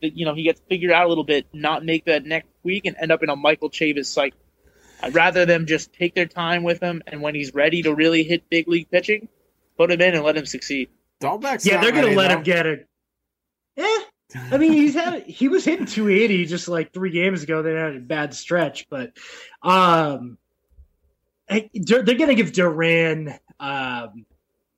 you 0.00 0.24
know 0.24 0.34
he 0.34 0.44
gets 0.44 0.60
figured 0.68 0.92
out 0.92 1.06
a 1.06 1.08
little 1.08 1.24
bit, 1.24 1.46
not 1.52 1.84
make 1.84 2.06
that 2.06 2.24
next 2.24 2.48
week 2.62 2.86
and 2.86 2.96
end 3.00 3.12
up 3.12 3.22
in 3.22 3.28
a 3.28 3.36
Michael 3.36 3.70
Chavis 3.70 4.06
cycle. 4.06 4.38
I'd 5.02 5.14
rather 5.14 5.46
them 5.46 5.66
just 5.66 5.92
take 5.92 6.14
their 6.14 6.26
time 6.26 6.62
with 6.62 6.80
him, 6.80 7.02
and 7.06 7.22
when 7.22 7.34
he's 7.34 7.54
ready 7.54 7.82
to 7.82 7.94
really 7.94 8.22
hit 8.22 8.50
big 8.50 8.68
league 8.68 8.90
pitching, 8.90 9.28
put 9.76 9.90
him 9.90 10.00
in 10.00 10.14
and 10.14 10.24
let 10.24 10.36
him 10.36 10.46
succeed. 10.46 10.90
Dalbec's 11.22 11.66
yeah, 11.66 11.80
they're 11.80 11.92
going 11.92 12.04
ready, 12.04 12.14
to 12.14 12.18
let 12.18 12.28
though. 12.28 12.36
him 12.36 12.42
get 12.42 12.66
it. 12.66 12.88
Eh. 13.76 14.00
I 14.52 14.58
mean, 14.58 14.72
he's 14.72 14.94
had 14.94 15.24
he 15.24 15.48
was 15.48 15.64
hitting 15.64 15.86
280 15.86 16.46
just 16.46 16.68
like 16.68 16.92
three 16.92 17.10
games 17.10 17.42
ago. 17.42 17.62
They 17.62 17.74
had 17.74 17.96
a 17.96 18.00
bad 18.00 18.32
stretch, 18.32 18.88
but 18.88 19.12
um, 19.62 20.38
they're, 21.48 22.02
they're 22.02 22.14
going 22.14 22.28
to 22.28 22.34
give 22.34 22.52
Duran 22.52 23.34
um, 23.58 24.26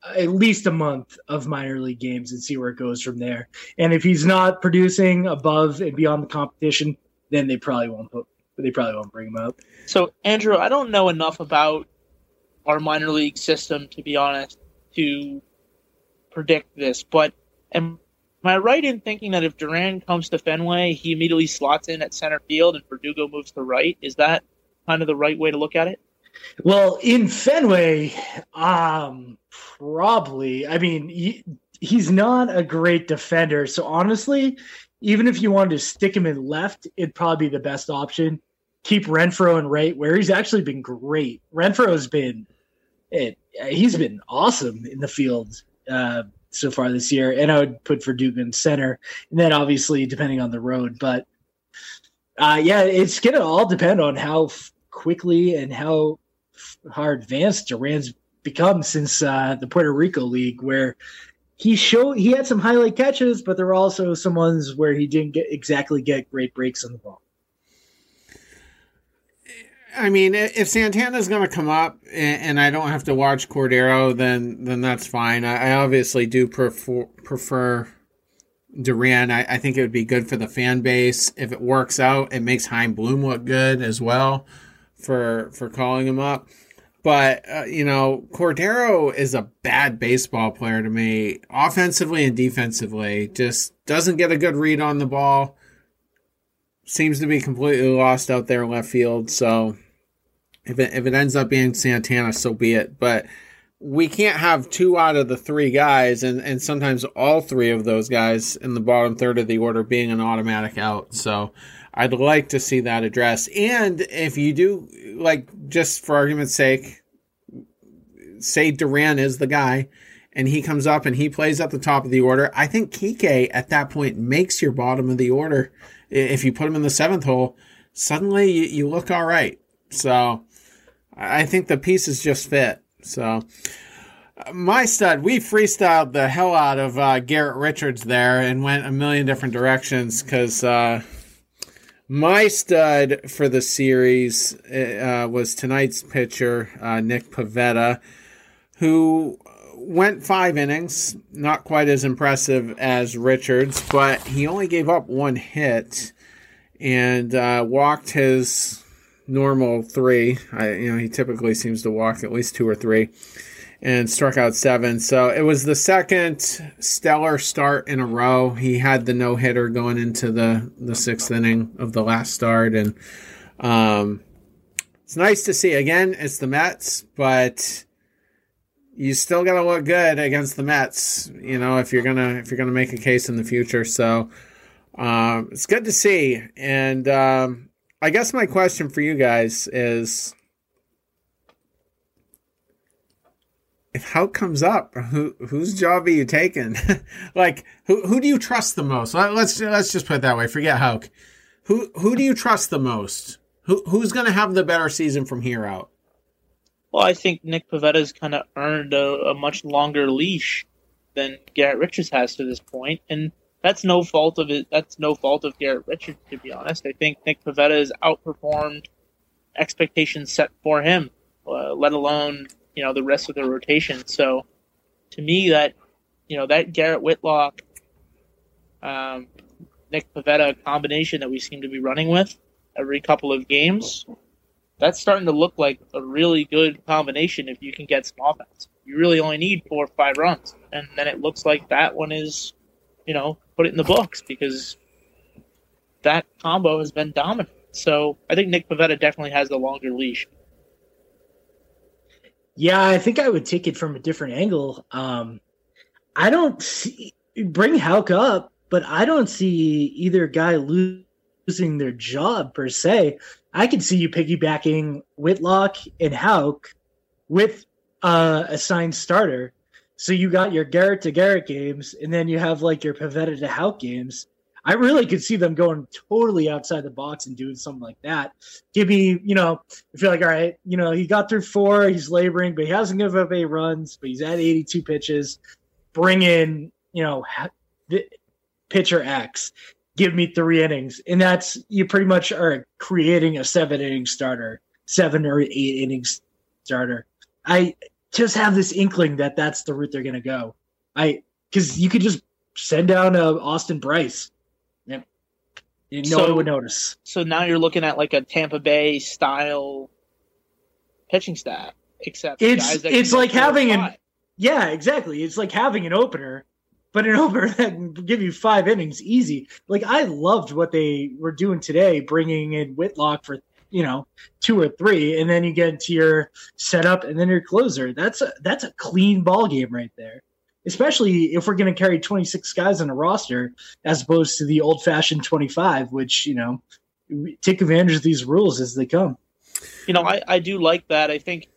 at 0.04 0.28
least 0.28 0.66
a 0.66 0.72
month 0.72 1.16
of 1.28 1.46
minor 1.46 1.80
league 1.80 2.00
games 2.00 2.32
and 2.32 2.42
see 2.42 2.56
where 2.56 2.70
it 2.70 2.76
goes 2.76 3.02
from 3.02 3.18
there. 3.18 3.48
And 3.78 3.92
if 3.92 4.02
he's 4.02 4.24
not 4.24 4.60
producing 4.60 5.26
above 5.26 5.80
and 5.80 5.94
beyond 5.94 6.24
the 6.24 6.26
competition, 6.26 6.96
then 7.30 7.46
they 7.46 7.56
probably 7.56 7.88
won't 7.88 8.10
put 8.10 8.26
they 8.58 8.70
probably 8.70 8.94
won't 8.94 9.12
bring 9.12 9.28
him 9.28 9.36
up. 9.36 9.60
So, 9.86 10.12
Andrew, 10.24 10.56
I 10.56 10.68
don't 10.68 10.90
know 10.90 11.08
enough 11.08 11.40
about 11.40 11.88
our 12.66 12.78
minor 12.78 13.08
league 13.08 13.38
system, 13.38 13.88
to 13.92 14.02
be 14.02 14.16
honest, 14.16 14.58
to 14.94 15.42
predict 16.30 16.76
this. 16.76 17.02
But 17.02 17.34
am, 17.72 17.98
am 18.44 18.50
I 18.50 18.58
right 18.58 18.84
in 18.84 19.00
thinking 19.00 19.32
that 19.32 19.42
if 19.42 19.56
Duran 19.56 20.00
comes 20.00 20.28
to 20.28 20.38
Fenway, 20.38 20.92
he 20.92 21.12
immediately 21.12 21.46
slots 21.46 21.88
in 21.88 22.02
at 22.02 22.14
center 22.14 22.40
field 22.48 22.76
and 22.76 22.84
Verdugo 22.88 23.26
moves 23.26 23.52
to 23.52 23.62
right? 23.62 23.96
Is 24.02 24.16
that 24.16 24.44
kind 24.86 25.02
of 25.02 25.06
the 25.06 25.16
right 25.16 25.38
way 25.38 25.50
to 25.50 25.58
look 25.58 25.74
at 25.74 25.88
it? 25.88 26.00
Well, 26.64 26.98
in 27.02 27.28
Fenway, 27.28 28.14
um, 28.54 29.38
probably. 29.50 30.66
I 30.66 30.78
mean, 30.78 31.08
he, 31.08 31.44
he's 31.80 32.10
not 32.10 32.54
a 32.54 32.62
great 32.62 33.08
defender, 33.08 33.66
so 33.66 33.84
honestly, 33.84 34.58
even 35.00 35.26
if 35.26 35.42
you 35.42 35.50
wanted 35.50 35.70
to 35.70 35.78
stick 35.78 36.16
him 36.16 36.26
in 36.26 36.46
left, 36.46 36.86
it'd 36.96 37.14
probably 37.14 37.48
be 37.48 37.56
the 37.56 37.62
best 37.62 37.90
option. 37.90 38.40
Keep 38.84 39.06
Renfroe 39.06 39.58
in 39.58 39.66
right, 39.66 39.96
where 39.96 40.16
he's 40.16 40.30
actually 40.30 40.62
been 40.62 40.82
great. 40.82 41.42
Renfroe's 41.54 42.06
been, 42.06 42.46
it, 43.10 43.38
he's 43.68 43.96
been 43.96 44.20
awesome 44.28 44.84
in 44.86 44.98
the 45.00 45.08
field 45.08 45.62
uh, 45.88 46.24
so 46.50 46.70
far 46.70 46.90
this 46.90 47.10
year, 47.10 47.32
and 47.32 47.50
I 47.50 47.60
would 47.60 47.84
put 47.84 48.04
Verdugo 48.04 48.40
in 48.40 48.52
center, 48.52 48.98
and 49.30 49.38
then 49.38 49.52
obviously 49.52 50.06
depending 50.06 50.40
on 50.40 50.50
the 50.50 50.60
road, 50.60 50.98
but 50.98 51.26
uh, 52.38 52.60
yeah, 52.62 52.82
it's 52.82 53.20
gonna 53.20 53.40
all 53.40 53.66
depend 53.68 54.00
on 54.00 54.16
how 54.16 54.48
quickly 54.90 55.54
and 55.56 55.72
how 55.72 56.18
how 56.90 57.10
advanced 57.10 57.68
Duran's 57.68 58.14
become 58.42 58.82
since 58.82 59.22
uh, 59.22 59.56
the 59.60 59.66
Puerto 59.66 59.92
Rico 59.92 60.22
League, 60.22 60.62
where 60.62 60.96
he 61.56 61.76
showed 61.76 62.18
he 62.18 62.32
had 62.32 62.46
some 62.46 62.58
highlight 62.58 62.96
catches, 62.96 63.42
but 63.42 63.56
there 63.56 63.66
were 63.66 63.74
also 63.74 64.14
some 64.14 64.34
ones 64.34 64.74
where 64.74 64.92
he 64.94 65.06
didn't 65.06 65.32
get 65.32 65.46
exactly 65.50 66.02
get 66.02 66.30
great 66.30 66.54
breaks 66.54 66.84
on 66.84 66.92
the 66.92 66.98
ball. 66.98 67.22
I 69.94 70.08
mean, 70.08 70.34
if 70.34 70.68
Santana's 70.68 71.28
going 71.28 71.42
to 71.42 71.54
come 71.54 71.68
up 71.68 71.98
and, 72.10 72.42
and 72.42 72.60
I 72.60 72.70
don't 72.70 72.88
have 72.88 73.04
to 73.04 73.14
watch 73.14 73.48
Cordero, 73.48 74.16
then 74.16 74.64
then 74.64 74.80
that's 74.80 75.06
fine. 75.06 75.44
I, 75.44 75.70
I 75.70 75.72
obviously 75.74 76.26
do 76.26 76.48
prefer 76.48 77.04
prefer 77.22 77.88
Duran. 78.80 79.30
I, 79.30 79.44
I 79.44 79.58
think 79.58 79.76
it 79.76 79.82
would 79.82 79.92
be 79.92 80.04
good 80.04 80.28
for 80.28 80.36
the 80.36 80.48
fan 80.48 80.80
base 80.80 81.32
if 81.36 81.52
it 81.52 81.60
works 81.60 82.00
out. 82.00 82.32
It 82.32 82.40
makes 82.40 82.66
Chaim 82.66 82.94
Bloom 82.94 83.24
look 83.24 83.44
good 83.44 83.82
as 83.82 84.00
well 84.00 84.46
for 85.02 85.50
for 85.52 85.68
calling 85.68 86.06
him 86.06 86.18
up. 86.18 86.48
But 87.02 87.44
uh, 87.50 87.64
you 87.64 87.84
know, 87.84 88.26
Cordero 88.32 89.12
is 89.12 89.34
a 89.34 89.48
bad 89.62 89.98
baseball 89.98 90.52
player 90.52 90.82
to 90.82 90.90
me, 90.90 91.40
offensively 91.50 92.24
and 92.24 92.36
defensively. 92.36 93.28
Just 93.28 93.74
doesn't 93.86 94.16
get 94.16 94.30
a 94.30 94.38
good 94.38 94.54
read 94.56 94.80
on 94.80 94.98
the 94.98 95.06
ball. 95.06 95.56
Seems 96.84 97.20
to 97.20 97.26
be 97.26 97.40
completely 97.40 97.88
lost 97.88 98.30
out 98.30 98.46
there 98.46 98.62
in 98.62 98.70
left 98.70 98.88
field. 98.88 99.30
So 99.30 99.76
if 100.64 100.78
it 100.78 100.92
if 100.94 101.06
it 101.06 101.14
ends 101.14 101.34
up 101.34 101.48
being 101.48 101.74
Santana, 101.74 102.32
so 102.32 102.54
be 102.54 102.74
it. 102.74 102.98
But 102.98 103.26
we 103.80 104.06
can't 104.06 104.38
have 104.38 104.70
two 104.70 104.96
out 104.96 105.16
of 105.16 105.26
the 105.26 105.36
three 105.36 105.70
guys, 105.72 106.22
and 106.22 106.40
and 106.40 106.62
sometimes 106.62 107.04
all 107.04 107.40
three 107.40 107.70
of 107.70 107.84
those 107.84 108.08
guys 108.08 108.54
in 108.56 108.74
the 108.74 108.80
bottom 108.80 109.16
third 109.16 109.38
of 109.38 109.48
the 109.48 109.58
order 109.58 109.82
being 109.82 110.12
an 110.12 110.20
automatic 110.20 110.78
out. 110.78 111.14
So 111.14 111.52
I'd 111.94 112.14
like 112.14 112.48
to 112.50 112.60
see 112.60 112.80
that 112.80 113.04
addressed. 113.04 113.50
And 113.54 114.00
if 114.00 114.38
you 114.38 114.52
do, 114.52 114.88
like, 115.16 115.68
just 115.68 116.04
for 116.04 116.16
argument's 116.16 116.54
sake, 116.54 117.02
say 118.38 118.70
Duran 118.70 119.18
is 119.18 119.38
the 119.38 119.46
guy, 119.46 119.88
and 120.32 120.48
he 120.48 120.62
comes 120.62 120.86
up 120.86 121.04
and 121.04 121.16
he 121.16 121.28
plays 121.28 121.60
at 121.60 121.70
the 121.70 121.78
top 121.78 122.04
of 122.04 122.10
the 122.10 122.20
order, 122.20 122.50
I 122.54 122.66
think 122.66 122.92
Kike 122.92 123.50
at 123.52 123.68
that 123.68 123.90
point 123.90 124.16
makes 124.16 124.62
your 124.62 124.72
bottom 124.72 125.10
of 125.10 125.18
the 125.18 125.30
order. 125.30 125.70
If 126.08 126.44
you 126.44 126.52
put 126.52 126.66
him 126.66 126.76
in 126.76 126.82
the 126.82 126.90
seventh 126.90 127.24
hole, 127.24 127.56
suddenly 127.92 128.50
you, 128.50 128.62
you 128.62 128.88
look 128.88 129.10
all 129.10 129.26
right. 129.26 129.60
So 129.90 130.44
I 131.14 131.44
think 131.44 131.68
the 131.68 131.76
pieces 131.76 132.22
just 132.22 132.48
fit. 132.48 132.82
So 133.02 133.42
my 134.52 134.86
stud, 134.86 135.22
we 135.22 135.38
freestyled 135.38 136.12
the 136.12 136.28
hell 136.28 136.54
out 136.54 136.78
of 136.78 136.98
uh, 136.98 137.20
Garrett 137.20 137.56
Richards 137.56 138.02
there 138.02 138.40
and 138.40 138.62
went 138.62 138.86
a 138.86 138.90
million 138.90 139.26
different 139.26 139.52
directions 139.52 140.22
because 140.22 140.64
uh, 140.64 141.02
my 142.12 142.46
stud 142.46 143.30
for 143.30 143.48
the 143.48 143.62
series 143.62 144.54
uh, 144.66 145.26
was 145.30 145.54
tonight's 145.54 146.02
pitcher, 146.02 146.68
uh, 146.78 147.00
Nick 147.00 147.30
Pivetta, 147.30 148.00
who 148.76 149.38
went 149.74 150.22
five 150.22 150.58
innings, 150.58 151.16
not 151.32 151.64
quite 151.64 151.88
as 151.88 152.04
impressive 152.04 152.78
as 152.78 153.16
Richards, 153.16 153.82
but 153.90 154.20
he 154.26 154.46
only 154.46 154.68
gave 154.68 154.90
up 154.90 155.08
one 155.08 155.36
hit. 155.36 156.12
and 156.78 157.34
uh, 157.34 157.64
walked 157.66 158.10
his 158.10 158.82
normal 159.26 159.82
three. 159.82 160.36
I, 160.52 160.72
you 160.72 160.92
know, 160.92 160.98
he 160.98 161.08
typically 161.08 161.54
seems 161.54 161.82
to 161.82 161.90
walk 161.90 162.22
at 162.22 162.32
least 162.32 162.54
two 162.54 162.68
or 162.68 162.74
three, 162.74 163.08
and 163.82 164.08
struck 164.08 164.38
out 164.38 164.54
seven. 164.54 165.00
So 165.00 165.28
it 165.28 165.42
was 165.42 165.64
the 165.64 165.74
second 165.74 166.40
stellar 166.78 167.36
start 167.38 167.88
in 167.88 167.98
a 167.98 168.06
row. 168.06 168.50
He 168.50 168.78
had 168.78 169.06
the 169.06 169.12
no 169.12 169.34
hitter 169.34 169.68
going 169.68 169.98
into 169.98 170.30
the 170.30 170.70
the 170.78 170.94
sixth 170.94 171.30
inning 171.30 171.74
of 171.78 171.92
the 171.92 172.02
last 172.02 172.32
start, 172.32 172.74
and 172.74 172.94
um, 173.58 174.22
it's 175.02 175.16
nice 175.16 175.42
to 175.44 175.54
see. 175.54 175.72
Again, 175.74 176.14
it's 176.16 176.38
the 176.38 176.46
Mets, 176.46 177.02
but 177.16 177.84
you 178.94 179.14
still 179.14 179.44
got 179.44 179.54
to 179.54 179.64
look 179.64 179.84
good 179.84 180.18
against 180.18 180.56
the 180.56 180.62
Mets. 180.62 181.30
You 181.40 181.58
know, 181.58 181.78
if 181.78 181.92
you're 181.92 182.04
gonna 182.04 182.34
if 182.34 182.50
you're 182.50 182.58
gonna 182.58 182.70
make 182.70 182.92
a 182.92 182.98
case 182.98 183.28
in 183.28 183.36
the 183.36 183.44
future. 183.44 183.84
So 183.84 184.30
um, 184.96 185.48
it's 185.50 185.66
good 185.66 185.84
to 185.86 185.92
see. 185.92 186.40
And 186.56 187.08
um, 187.08 187.70
I 188.00 188.10
guess 188.10 188.32
my 188.32 188.46
question 188.46 188.88
for 188.88 189.00
you 189.00 189.16
guys 189.16 189.66
is. 189.66 190.36
If 193.94 194.12
Houck 194.12 194.32
comes 194.32 194.62
up, 194.62 194.94
who 194.94 195.36
whose 195.48 195.78
job 195.78 196.06
are 196.06 196.10
you 196.10 196.24
taking? 196.24 196.76
like 197.34 197.64
who 197.86 198.06
who 198.06 198.20
do 198.20 198.28
you 198.28 198.38
trust 198.38 198.74
the 198.76 198.82
most? 198.82 199.12
Let, 199.12 199.34
let's 199.34 199.60
let's 199.60 199.92
just 199.92 200.06
put 200.06 200.16
it 200.16 200.22
that 200.22 200.36
way. 200.36 200.46
Forget 200.46 200.78
Houck. 200.78 201.10
Who 201.64 201.90
who 201.96 202.16
do 202.16 202.22
you 202.22 202.34
trust 202.34 202.70
the 202.70 202.78
most? 202.78 203.38
Who 203.64 203.82
who's 203.86 204.12
going 204.12 204.26
to 204.26 204.32
have 204.32 204.54
the 204.54 204.64
better 204.64 204.88
season 204.88 205.24
from 205.24 205.42
here 205.42 205.64
out? 205.64 205.90
Well, 206.90 207.04
I 207.04 207.14
think 207.14 207.42
Nick 207.42 207.70
Pivetta's 207.70 208.12
kind 208.12 208.34
of 208.34 208.42
earned 208.54 208.92
a, 208.92 209.30
a, 209.30 209.34
much 209.34 209.64
longer 209.64 210.10
leash 210.10 210.66
than 211.14 211.38
Garrett 211.54 211.78
Richards 211.78 212.10
has 212.10 212.36
to 212.36 212.44
this 212.44 212.60
point, 212.60 213.00
and 213.08 213.32
that's 213.62 213.82
no 213.82 214.02
fault 214.04 214.38
of 214.38 214.50
it. 214.50 214.66
That's 214.70 214.98
no 214.98 215.14
fault 215.14 215.44
of 215.44 215.58
Garrett 215.58 215.86
Richards, 215.86 216.18
to 216.30 216.36
be 216.36 216.52
honest. 216.52 216.84
I 216.84 216.92
think 216.92 217.18
Nick 217.24 217.42
Pavetta 217.44 217.78
has 217.78 217.92
outperformed 218.02 218.86
expectations 219.56 220.32
set 220.32 220.50
for 220.62 220.82
him, 220.82 221.10
uh, 221.46 221.72
let 221.72 221.92
alone 221.92 222.48
you 222.74 222.84
know 222.84 222.92
the 222.92 223.02
rest 223.02 223.28
of 223.28 223.34
the 223.34 223.44
rotation. 223.44 224.06
So, 224.06 224.46
to 225.10 225.22
me, 225.22 225.50
that 225.50 225.74
you 226.28 226.36
know 226.36 226.46
that 226.46 226.72
Garrett 226.72 227.02
Whitlock, 227.02 227.62
um, 228.82 229.26
Nick 229.90 230.12
Pivetta 230.14 230.56
combination 230.64 231.20
that 231.20 231.30
we 231.30 231.38
seem 231.38 231.62
to 231.62 231.68
be 231.68 231.80
running 231.80 232.08
with 232.08 232.36
every 232.76 233.00
couple 233.00 233.32
of 233.32 233.46
games 233.48 234.06
that's 234.82 234.98
starting 234.98 235.26
to 235.26 235.32
look 235.32 235.54
like 235.58 235.78
a 235.94 236.02
really 236.02 236.44
good 236.44 236.84
combination 236.86 237.48
if 237.48 237.62
you 237.62 237.72
can 237.72 237.86
get 237.86 238.04
some 238.04 238.16
offense. 238.20 238.66
You 238.84 238.98
really 238.98 239.20
only 239.20 239.38
need 239.38 239.62
four 239.68 239.84
or 239.84 239.86
five 239.86 240.16
runs, 240.18 240.56
and 240.72 240.88
then 240.96 241.06
it 241.06 241.20
looks 241.20 241.46
like 241.46 241.68
that 241.68 241.94
one 241.94 242.10
is, 242.10 242.52
you 243.06 243.14
know, 243.14 243.38
put 243.56 243.66
it 243.66 243.68
in 243.68 243.76
the 243.76 243.84
books 243.84 244.24
because 244.26 244.76
that 246.02 246.26
combo 246.42 246.80
has 246.80 246.90
been 246.90 247.12
dominant. 247.12 247.50
So 247.70 248.18
I 248.28 248.34
think 248.34 248.48
Nick 248.48 248.68
Pivetta 248.68 248.98
definitely 248.98 249.30
has 249.30 249.48
the 249.48 249.56
longer 249.56 249.92
leash. 249.92 250.26
Yeah, 252.54 252.86
I 252.86 252.98
think 252.98 253.18
I 253.18 253.28
would 253.28 253.46
take 253.46 253.66
it 253.66 253.76
from 253.76 253.96
a 253.96 254.00
different 254.00 254.34
angle. 254.34 254.84
Um, 254.90 255.40
I 256.14 256.30
don't 256.30 256.60
see, 256.60 257.14
bring 257.46 257.76
Houck 257.76 258.10
up, 258.10 258.52
but 258.68 258.84
I 258.84 259.04
don't 259.04 259.28
see 259.28 259.84
either 259.96 260.26
guy 260.26 260.56
losing 260.56 261.78
their 261.78 261.92
job 261.92 262.54
per 262.54 262.68
se. 262.68 263.18
I 263.54 263.66
can 263.66 263.80
see 263.80 263.96
you 263.96 264.08
piggybacking 264.08 265.02
Whitlock 265.16 265.76
and 266.00 266.14
Houck 266.14 266.74
with 267.28 267.64
uh, 268.02 268.44
a 268.48 268.58
signed 268.58 268.94
starter. 268.94 269.52
So 269.96 270.12
you 270.12 270.30
got 270.30 270.52
your 270.52 270.64
Garrett 270.64 271.02
to 271.02 271.10
Garrett 271.12 271.46
games, 271.46 271.94
and 271.94 272.12
then 272.12 272.28
you 272.28 272.38
have 272.38 272.60
like 272.60 272.82
your 272.84 272.94
Pivetta 272.94 273.38
to 273.38 273.48
Houck 273.48 273.78
games. 273.78 274.26
I 274.64 274.74
really 274.74 275.06
could 275.06 275.22
see 275.22 275.36
them 275.36 275.54
going 275.54 275.88
totally 276.08 276.48
outside 276.48 276.84
the 276.84 276.90
box 276.90 277.26
and 277.26 277.36
doing 277.36 277.56
something 277.56 277.82
like 277.82 278.00
that. 278.02 278.32
Give 278.72 278.88
me, 278.88 279.20
you 279.24 279.34
know, 279.34 279.60
I 279.94 279.98
feel 279.98 280.10
like, 280.10 280.22
all 280.22 280.28
right, 280.28 280.56
you 280.64 280.76
know, 280.76 280.92
he 280.92 281.06
got 281.06 281.28
through 281.28 281.42
four, 281.42 281.88
he's 281.88 282.10
laboring, 282.10 282.54
but 282.54 282.64
he 282.64 282.70
hasn't 282.70 283.00
given 283.00 283.20
up 283.20 283.32
eight 283.32 283.46
runs, 283.46 283.96
but 283.96 284.08
he's 284.08 284.22
at 284.22 284.38
82 284.38 284.82
pitches. 284.82 285.38
Bring 285.92 286.22
in, 286.22 286.70
you 286.92 287.02
know, 287.02 287.24
pitcher 288.68 289.02
X 289.02 289.52
give 289.96 290.14
me 290.14 290.26
three 290.26 290.62
innings. 290.62 291.00
And 291.06 291.20
that's 291.20 291.58
you 291.68 291.86
pretty 291.86 292.06
much 292.06 292.32
are 292.32 292.66
creating 292.78 293.38
a 293.38 293.44
seven 293.44 293.80
inning 293.80 294.06
starter, 294.06 294.60
seven 294.86 295.26
or 295.26 295.40
eight 295.40 295.82
innings 295.82 296.22
starter. 296.64 297.06
I 297.44 297.74
just 298.12 298.36
have 298.36 298.54
this 298.54 298.72
inkling 298.72 299.16
that 299.16 299.36
that's 299.36 299.62
the 299.62 299.74
route 299.74 299.92
they're 299.92 300.02
going 300.02 300.14
to 300.14 300.20
go. 300.20 300.54
I 300.96 301.22
because 301.50 301.78
you 301.78 301.88
could 301.88 302.02
just 302.02 302.22
send 302.56 302.88
down 302.88 303.16
a 303.16 303.32
uh, 303.32 303.38
Austin 303.38 303.78
Brice. 303.78 304.30
Yeah, 305.92 306.00
no 306.06 306.16
so, 306.16 306.22
one 306.28 306.36
would 306.36 306.46
notice. 306.46 306.96
So 307.04 307.22
now 307.22 307.44
you're 307.44 307.58
looking 307.58 307.84
at 307.84 307.98
like 307.98 308.14
a 308.14 308.22
Tampa 308.22 308.58
Bay 308.58 308.98
style 308.98 309.90
pitching 311.10 311.36
staff, 311.36 311.74
except 312.00 312.40
it's 312.40 312.82
it's 312.82 313.12
like 313.12 313.30
having 313.30 313.72
an 313.72 313.94
yeah 314.38 314.68
exactly. 314.68 315.22
It's 315.22 315.36
like 315.36 315.52
having 315.52 315.84
an 315.84 315.92
opener 315.92 316.46
but 316.92 317.06
an 317.06 317.16
opener 317.16 317.50
that 317.50 317.74
can 317.74 317.92
give 317.92 318.22
you 318.22 318.32
five 318.32 318.68
innings 318.68 319.02
easy. 319.02 319.48
Like 319.68 319.84
I 319.84 320.04
loved 320.04 320.52
what 320.52 320.72
they 320.72 321.10
were 321.18 321.32
doing 321.32 321.60
today, 321.60 322.00
bringing 322.00 322.54
in 322.54 322.74
Whitlock 322.74 323.26
for 323.26 323.40
you 323.68 323.82
know 323.82 324.06
two 324.40 324.58
or 324.58 324.70
three, 324.70 325.20
and 325.20 325.28
then 325.28 325.44
you 325.44 325.52
get 325.52 325.80
to 325.80 325.92
your 325.92 326.30
setup 326.56 327.04
and 327.04 327.18
then 327.18 327.28
your 327.28 327.42
closer. 327.42 327.92
That's 327.92 328.22
a 328.22 328.32
that's 328.40 328.64
a 328.64 328.72
clean 328.78 329.24
ball 329.24 329.46
game 329.46 329.68
right 329.70 329.92
there. 329.98 330.22
Especially 330.66 331.34
if 331.34 331.46
we're 331.46 331.54
going 331.54 331.72
to 331.72 331.78
carry 331.78 331.98
26 331.98 332.52
guys 332.52 332.80
on 332.80 332.88
a 332.88 332.94
roster 332.94 333.52
as 333.84 334.02
opposed 334.02 334.38
to 334.38 334.46
the 334.46 334.60
old 334.60 334.82
fashioned 334.84 335.24
25, 335.24 335.92
which 335.92 336.26
you 336.26 336.34
know 336.34 336.62
take 337.40 337.60
advantage 337.60 337.96
of 337.96 338.02
these 338.02 338.24
rules 338.24 338.60
as 338.60 338.74
they 338.74 338.86
come. 338.86 339.16
You 339.86 339.94
know, 339.94 340.02
I, 340.02 340.22
I 340.26 340.38
do 340.38 340.60
like 340.60 340.88
that. 340.88 341.10
I 341.10 341.18
think 341.18 341.48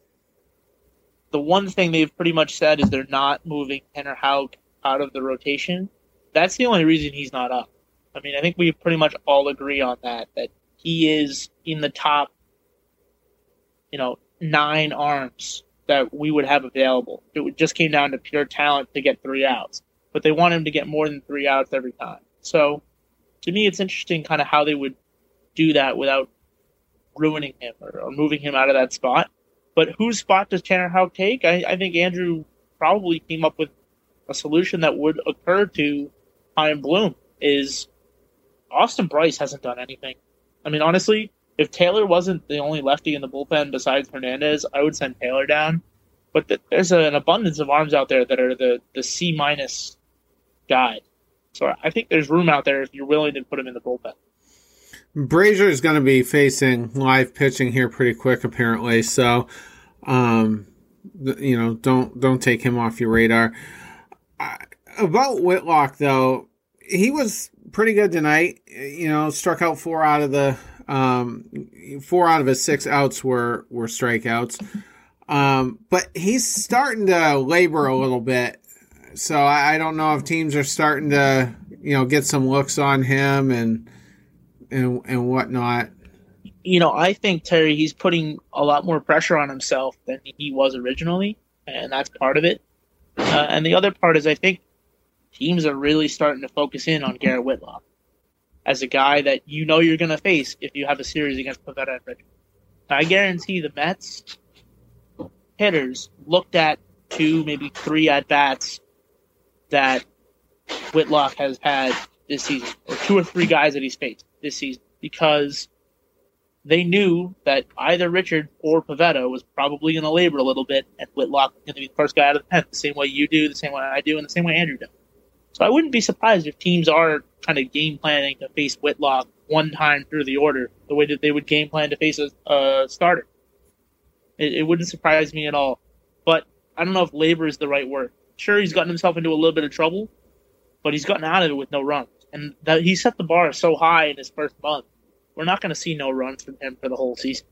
the 1.32 1.39
one 1.39 1.70
thing 1.70 1.91
they've 1.91 2.16
pretty 2.16 2.32
much 2.32 2.58
said 2.58 2.80
is 2.80 2.89
they're 2.89 3.06
not 3.08 3.45
moving 3.45 3.82
Tanner 3.93 4.16
Houck 4.16 4.56
out 4.86 5.01
of 5.01 5.12
the 5.12 5.22
rotation, 5.22 5.89
that's 6.34 6.56
the 6.56 6.68
only 6.68 6.86
reason 6.86 7.12
he's 7.12 7.34
not 7.34 7.51
up. 7.51 7.70
I 8.16 8.22
mean, 8.22 8.36
I 8.38 8.41
think 8.41 8.58
we 8.58 8.72
pretty 8.72 8.97
much 8.97 9.16
all 9.26 9.47
agree 9.47 9.82
on 9.82 9.97
that, 10.03 10.30
that 10.36 10.49
he 10.78 11.12
is 11.12 11.49
in 11.66 11.82
the 11.82 11.89
top, 11.89 12.32
you 13.91 13.97
know, 13.97 14.20
nine 14.39 14.93
arms 14.93 15.64
that 15.88 16.13
we 16.13 16.31
would 16.31 16.45
have 16.45 16.65
available. 16.65 17.23
It 17.33 17.57
just 17.57 17.75
came 17.75 17.91
down 17.91 18.11
to 18.11 18.17
pure 18.17 18.45
talent 18.45 18.93
to 18.93 19.01
get 19.01 19.21
three 19.21 19.45
outs, 19.45 19.81
but 20.13 20.23
they 20.23 20.31
want 20.31 20.53
him 20.53 20.65
to 20.65 20.71
get 20.71 20.88
more 20.88 21.07
than 21.07 21.21
three 21.21 21.47
outs 21.47 21.71
every 21.73 21.91
time. 21.91 22.19
So 22.41 22.81
to 23.43 23.51
me, 23.51 23.67
it's 23.67 23.79
interesting 23.79 24.23
kind 24.23 24.41
of 24.41 24.47
how 24.47 24.63
they 24.63 24.75
would 24.75 24.95
do 25.55 25.73
that 25.73 25.97
without 25.97 26.29
ruining 27.15 27.53
him 27.59 27.73
or, 27.79 27.99
or 28.01 28.11
moving 28.11 28.41
him 28.41 28.55
out 28.55 28.69
of 28.69 28.75
that 28.75 28.93
spot. 28.93 29.29
But 29.75 29.89
whose 29.97 30.19
spot 30.19 30.49
does 30.49 30.61
Tanner 30.61 30.89
Houck 30.89 31.13
take? 31.13 31.45
I, 31.45 31.63
I 31.67 31.77
think 31.77 31.95
Andrew 31.95 32.45
probably 32.77 33.19
came 33.19 33.45
up 33.45 33.57
with 33.59 33.69
a 34.27 34.33
solution 34.33 34.81
that 34.81 34.97
would 34.97 35.19
occur 35.25 35.65
to 35.65 36.11
Chaim 36.57 36.81
Bloom 36.81 37.15
is 37.39 37.88
Austin 38.71 39.07
Brice 39.07 39.38
hasn't 39.38 39.61
done 39.61 39.79
anything. 39.79 40.15
I 40.65 40.69
mean, 40.69 40.81
honestly, 40.81 41.31
if 41.58 41.72
Taylor 41.72 42.06
wasn't 42.06 42.47
the 42.47 42.60
only 42.60 42.82
lefty 42.82 43.16
in 43.16 43.22
the 43.22 43.30
bullpen 43.30 43.72
besides 43.72 44.10
Hernandez, 44.10 44.66
I 44.74 44.82
would 44.82 44.95
send 44.95 45.20
Taylor 45.20 45.45
down. 45.45 45.82
But 46.34 46.47
th- 46.47 46.62
there's 46.70 46.91
an 46.91 47.16
abundance 47.16 47.60
of 47.60 47.70
arms 47.70 47.93
out 47.93 48.10
there 48.10 48.26
that 48.26 48.39
are 48.39 48.56
the, 48.56 48.80
the 48.93 49.03
C 49.03 49.34
minus 49.36 49.97
guy. 50.68 50.99
So 51.53 51.74
I 51.82 51.89
think 51.89 52.10
there's 52.10 52.30
room 52.30 52.49
out 52.49 52.66
there 52.66 52.82
if 52.82 52.93
you're 52.93 53.06
willing 53.06 53.34
to 53.36 53.43
put 53.43 53.60
him 53.60 53.68
in 53.68 53.74
the 53.74 53.82
bullpen. 53.82 54.14
Brazier 55.16 55.70
is 55.70 55.80
going 55.80 55.95
to 55.95 56.01
be 56.01 56.24
facing 56.24 56.93
live 56.93 57.34
pitching 57.34 57.72
here 57.72 57.88
pretty 57.88 58.14
quick, 58.14 58.43
apparently. 58.43 59.01
So, 59.01 59.47
um, 60.06 60.68
you 61.38 61.58
know, 61.58 61.76
don't 61.76 62.20
don't 62.20 62.39
take 62.41 62.62
him 62.62 62.78
off 62.78 62.99
your 62.99 63.10
radar 63.12 63.53
about 64.97 65.41
Whitlock 65.41 65.97
though, 65.97 66.49
he 66.82 67.12
was 67.12 67.49
pretty 67.72 67.93
good 67.93 68.12
tonight. 68.12 68.62
You 68.68 69.10
know, 69.10 69.30
struck 69.30 69.62
out 69.62 69.80
four 69.80 70.03
out 70.03 70.22
of 70.22 70.32
the 70.32 70.58
um, 70.88 71.45
four 72.01 72.27
out 72.27 72.41
of 72.41 72.47
his 72.47 72.63
six 72.63 72.86
outs 72.88 73.23
were 73.23 73.65
were 73.69 73.88
strikeouts. 73.88 74.63
Um, 75.27 75.79
but 75.89 76.07
he's 76.13 76.45
starting 76.45 77.07
to 77.07 77.39
labor 77.39 77.88
a 77.88 77.97
little 77.97 78.21
bit. 78.21 78.61
So 79.15 79.36
I, 79.36 79.75
I, 79.75 79.77
don't 79.79 79.97
know 79.97 80.15
if 80.15 80.23
teams 80.23 80.55
are 80.55 80.63
starting 80.63 81.09
to, 81.11 81.55
you 81.81 81.93
know, 81.93 82.05
get 82.05 82.25
some 82.25 82.47
looks 82.47 82.77
on 82.77 83.01
him 83.01 83.49
and 83.49 83.89
and 84.69 85.01
and 85.05 85.27
whatnot. 85.27 85.89
You 86.63 86.79
know, 86.79 86.91
I 86.91 87.13
think 87.13 87.43
Terry 87.43 87.75
he's 87.75 87.93
putting 87.93 88.38
a 88.53 88.63
lot 88.63 88.86
more 88.86 88.99
pressure 88.99 89.38
on 89.38 89.49
himself 89.49 89.95
than 90.05 90.19
he 90.23 90.51
was 90.51 90.75
originally, 90.75 91.38
and 91.65 91.91
that's 91.91 92.09
part 92.09 92.38
of 92.38 92.43
it. 92.43 92.61
Uh, 93.17 93.47
and 93.49 93.65
the 93.65 93.75
other 93.75 93.91
part 93.91 94.17
is 94.17 94.27
I 94.27 94.36
think 94.36 94.59
teams 95.31 95.65
are 95.65 95.75
really 95.75 96.07
starting 96.07 96.41
to 96.41 96.49
focus 96.49 96.88
in 96.88 97.03
on 97.03 97.15
Garrett 97.15 97.43
Whitlock 97.43 97.83
as 98.66 98.82
a 98.82 98.88
guy 98.88 99.22
that 99.22 99.41
you 99.45 99.66
know 99.66 99.80
you're 99.80 99.97
going 99.97 100.09
to 100.09 100.18
face 100.18 100.57
if 100.59 100.72
you 100.76 100.88
have 100.88 100.99
a 100.99 101.03
series 101.03 101.38
against 101.38 101.63
Pivetta 101.66 101.93
and 101.93 102.01
Richards. 102.05 102.30
I 102.89 103.03
guarantee 103.03 103.61
the 103.61 103.72
Mets 103.76 104.24
hitters 105.57 106.09
looked 106.26 106.55
at 106.55 106.80
two, 107.09 107.43
maybe 107.43 107.70
three 107.70 108.09
at 108.09 108.28
bats 108.28 108.80
that 109.70 110.05
Whitlock 110.93 111.36
has 111.36 111.59
had 111.61 111.93
this 112.28 112.43
season, 112.43 112.70
or 112.88 112.95
two 112.95 113.18
or 113.18 113.24
three 113.24 113.45
guys 113.45 113.74
that 113.74 113.84
he's 113.84 113.95
faced 113.95 114.26
this 114.41 114.57
season. 114.57 114.82
because 115.01 115.68
they 116.68 116.84
knew 116.84 117.36
that 117.45 117.66
either 117.78 118.09
Richard 118.09 118.49
or 118.59 118.82
Pivetta 118.82 119.30
was 119.30 119.43
probably 119.43 119.93
going 119.93 120.03
to 120.03 120.09
labor 120.09 120.39
a 120.39 120.43
little 120.43 120.66
bit, 120.66 120.88
and 120.97 121.07
Whitlock 121.13 121.53
was 121.53 121.63
going 121.63 121.76
to 121.76 121.82
be 121.82 121.88
the 121.88 121.93
first 121.93 122.16
guy 122.16 122.28
out 122.28 122.36
of 122.36 122.41
the 122.41 122.47
pen, 122.47 122.66
the 122.70 122.76
same 122.76 122.95
way 122.95 123.05
you 123.05 123.28
do, 123.28 123.47
the 123.47 123.55
same 123.55 123.72
way 123.72 123.82
I 123.82 124.01
do, 124.01 124.18
and 124.18 124.26
the 124.26 124.32
same 124.32 124.45
way 124.45 124.55
Andrew 124.55 124.78
does. 124.78 124.89
So 125.53 125.63
I 125.63 125.70
wouldn't 125.70 125.93
be 125.93 126.01
surprised 126.01 126.47
if 126.47 126.57
teams 126.57 126.89
are 126.89 127.24
kind 127.45 127.57
of 127.57 127.71
game 127.71 127.97
planning 127.97 128.37
to 128.39 128.49
face 128.49 128.75
Whitlock 128.75 129.27
one 129.47 129.71
time 129.71 130.05
through 130.09 130.25
the 130.25 130.37
order, 130.37 130.71
the 130.87 130.95
way 130.95 131.05
that 131.05 131.21
they 131.21 131.31
would 131.31 131.45
game 131.45 131.69
plan 131.69 131.91
to 131.91 131.97
face 131.97 132.19
a, 132.19 132.29
a 132.51 132.85
starter. 132.89 133.27
It, 134.37 134.53
it 134.53 134.63
wouldn't 134.63 134.89
surprise 134.89 135.33
me 135.33 135.47
at 135.47 135.53
all. 135.53 135.79
But 136.25 136.45
I 136.75 136.83
don't 136.83 136.93
know 136.93 137.03
if 137.03 137.13
labor 137.13 137.47
is 137.47 137.57
the 137.57 137.67
right 137.67 137.87
word. 137.87 138.11
Sure, 138.37 138.59
he's 138.59 138.73
gotten 138.73 138.89
himself 138.89 139.17
into 139.17 139.29
a 139.29 139.35
little 139.35 139.53
bit 139.53 139.63
of 139.63 139.71
trouble, 139.71 140.09
but 140.83 140.93
he's 140.93 141.05
gotten 141.05 141.23
out 141.23 141.43
of 141.43 141.51
it 141.51 141.53
with 141.53 141.71
no 141.71 141.81
runs. 141.81 142.09
And 142.33 142.55
that 142.63 142.81
he 142.81 142.95
set 142.95 143.17
the 143.17 143.23
bar 143.23 143.53
so 143.53 143.75
high 143.75 144.07
in 144.07 144.17
his 144.17 144.29
first 144.29 144.55
month. 144.61 144.85
We're 145.35 145.45
not 145.45 145.61
going 145.61 145.69
to 145.69 145.75
see 145.75 145.95
no 145.95 146.09
runs 146.09 146.43
from 146.43 146.57
him 146.61 146.77
for 146.81 146.89
the 146.89 146.95
whole 146.95 147.15
season. 147.15 147.47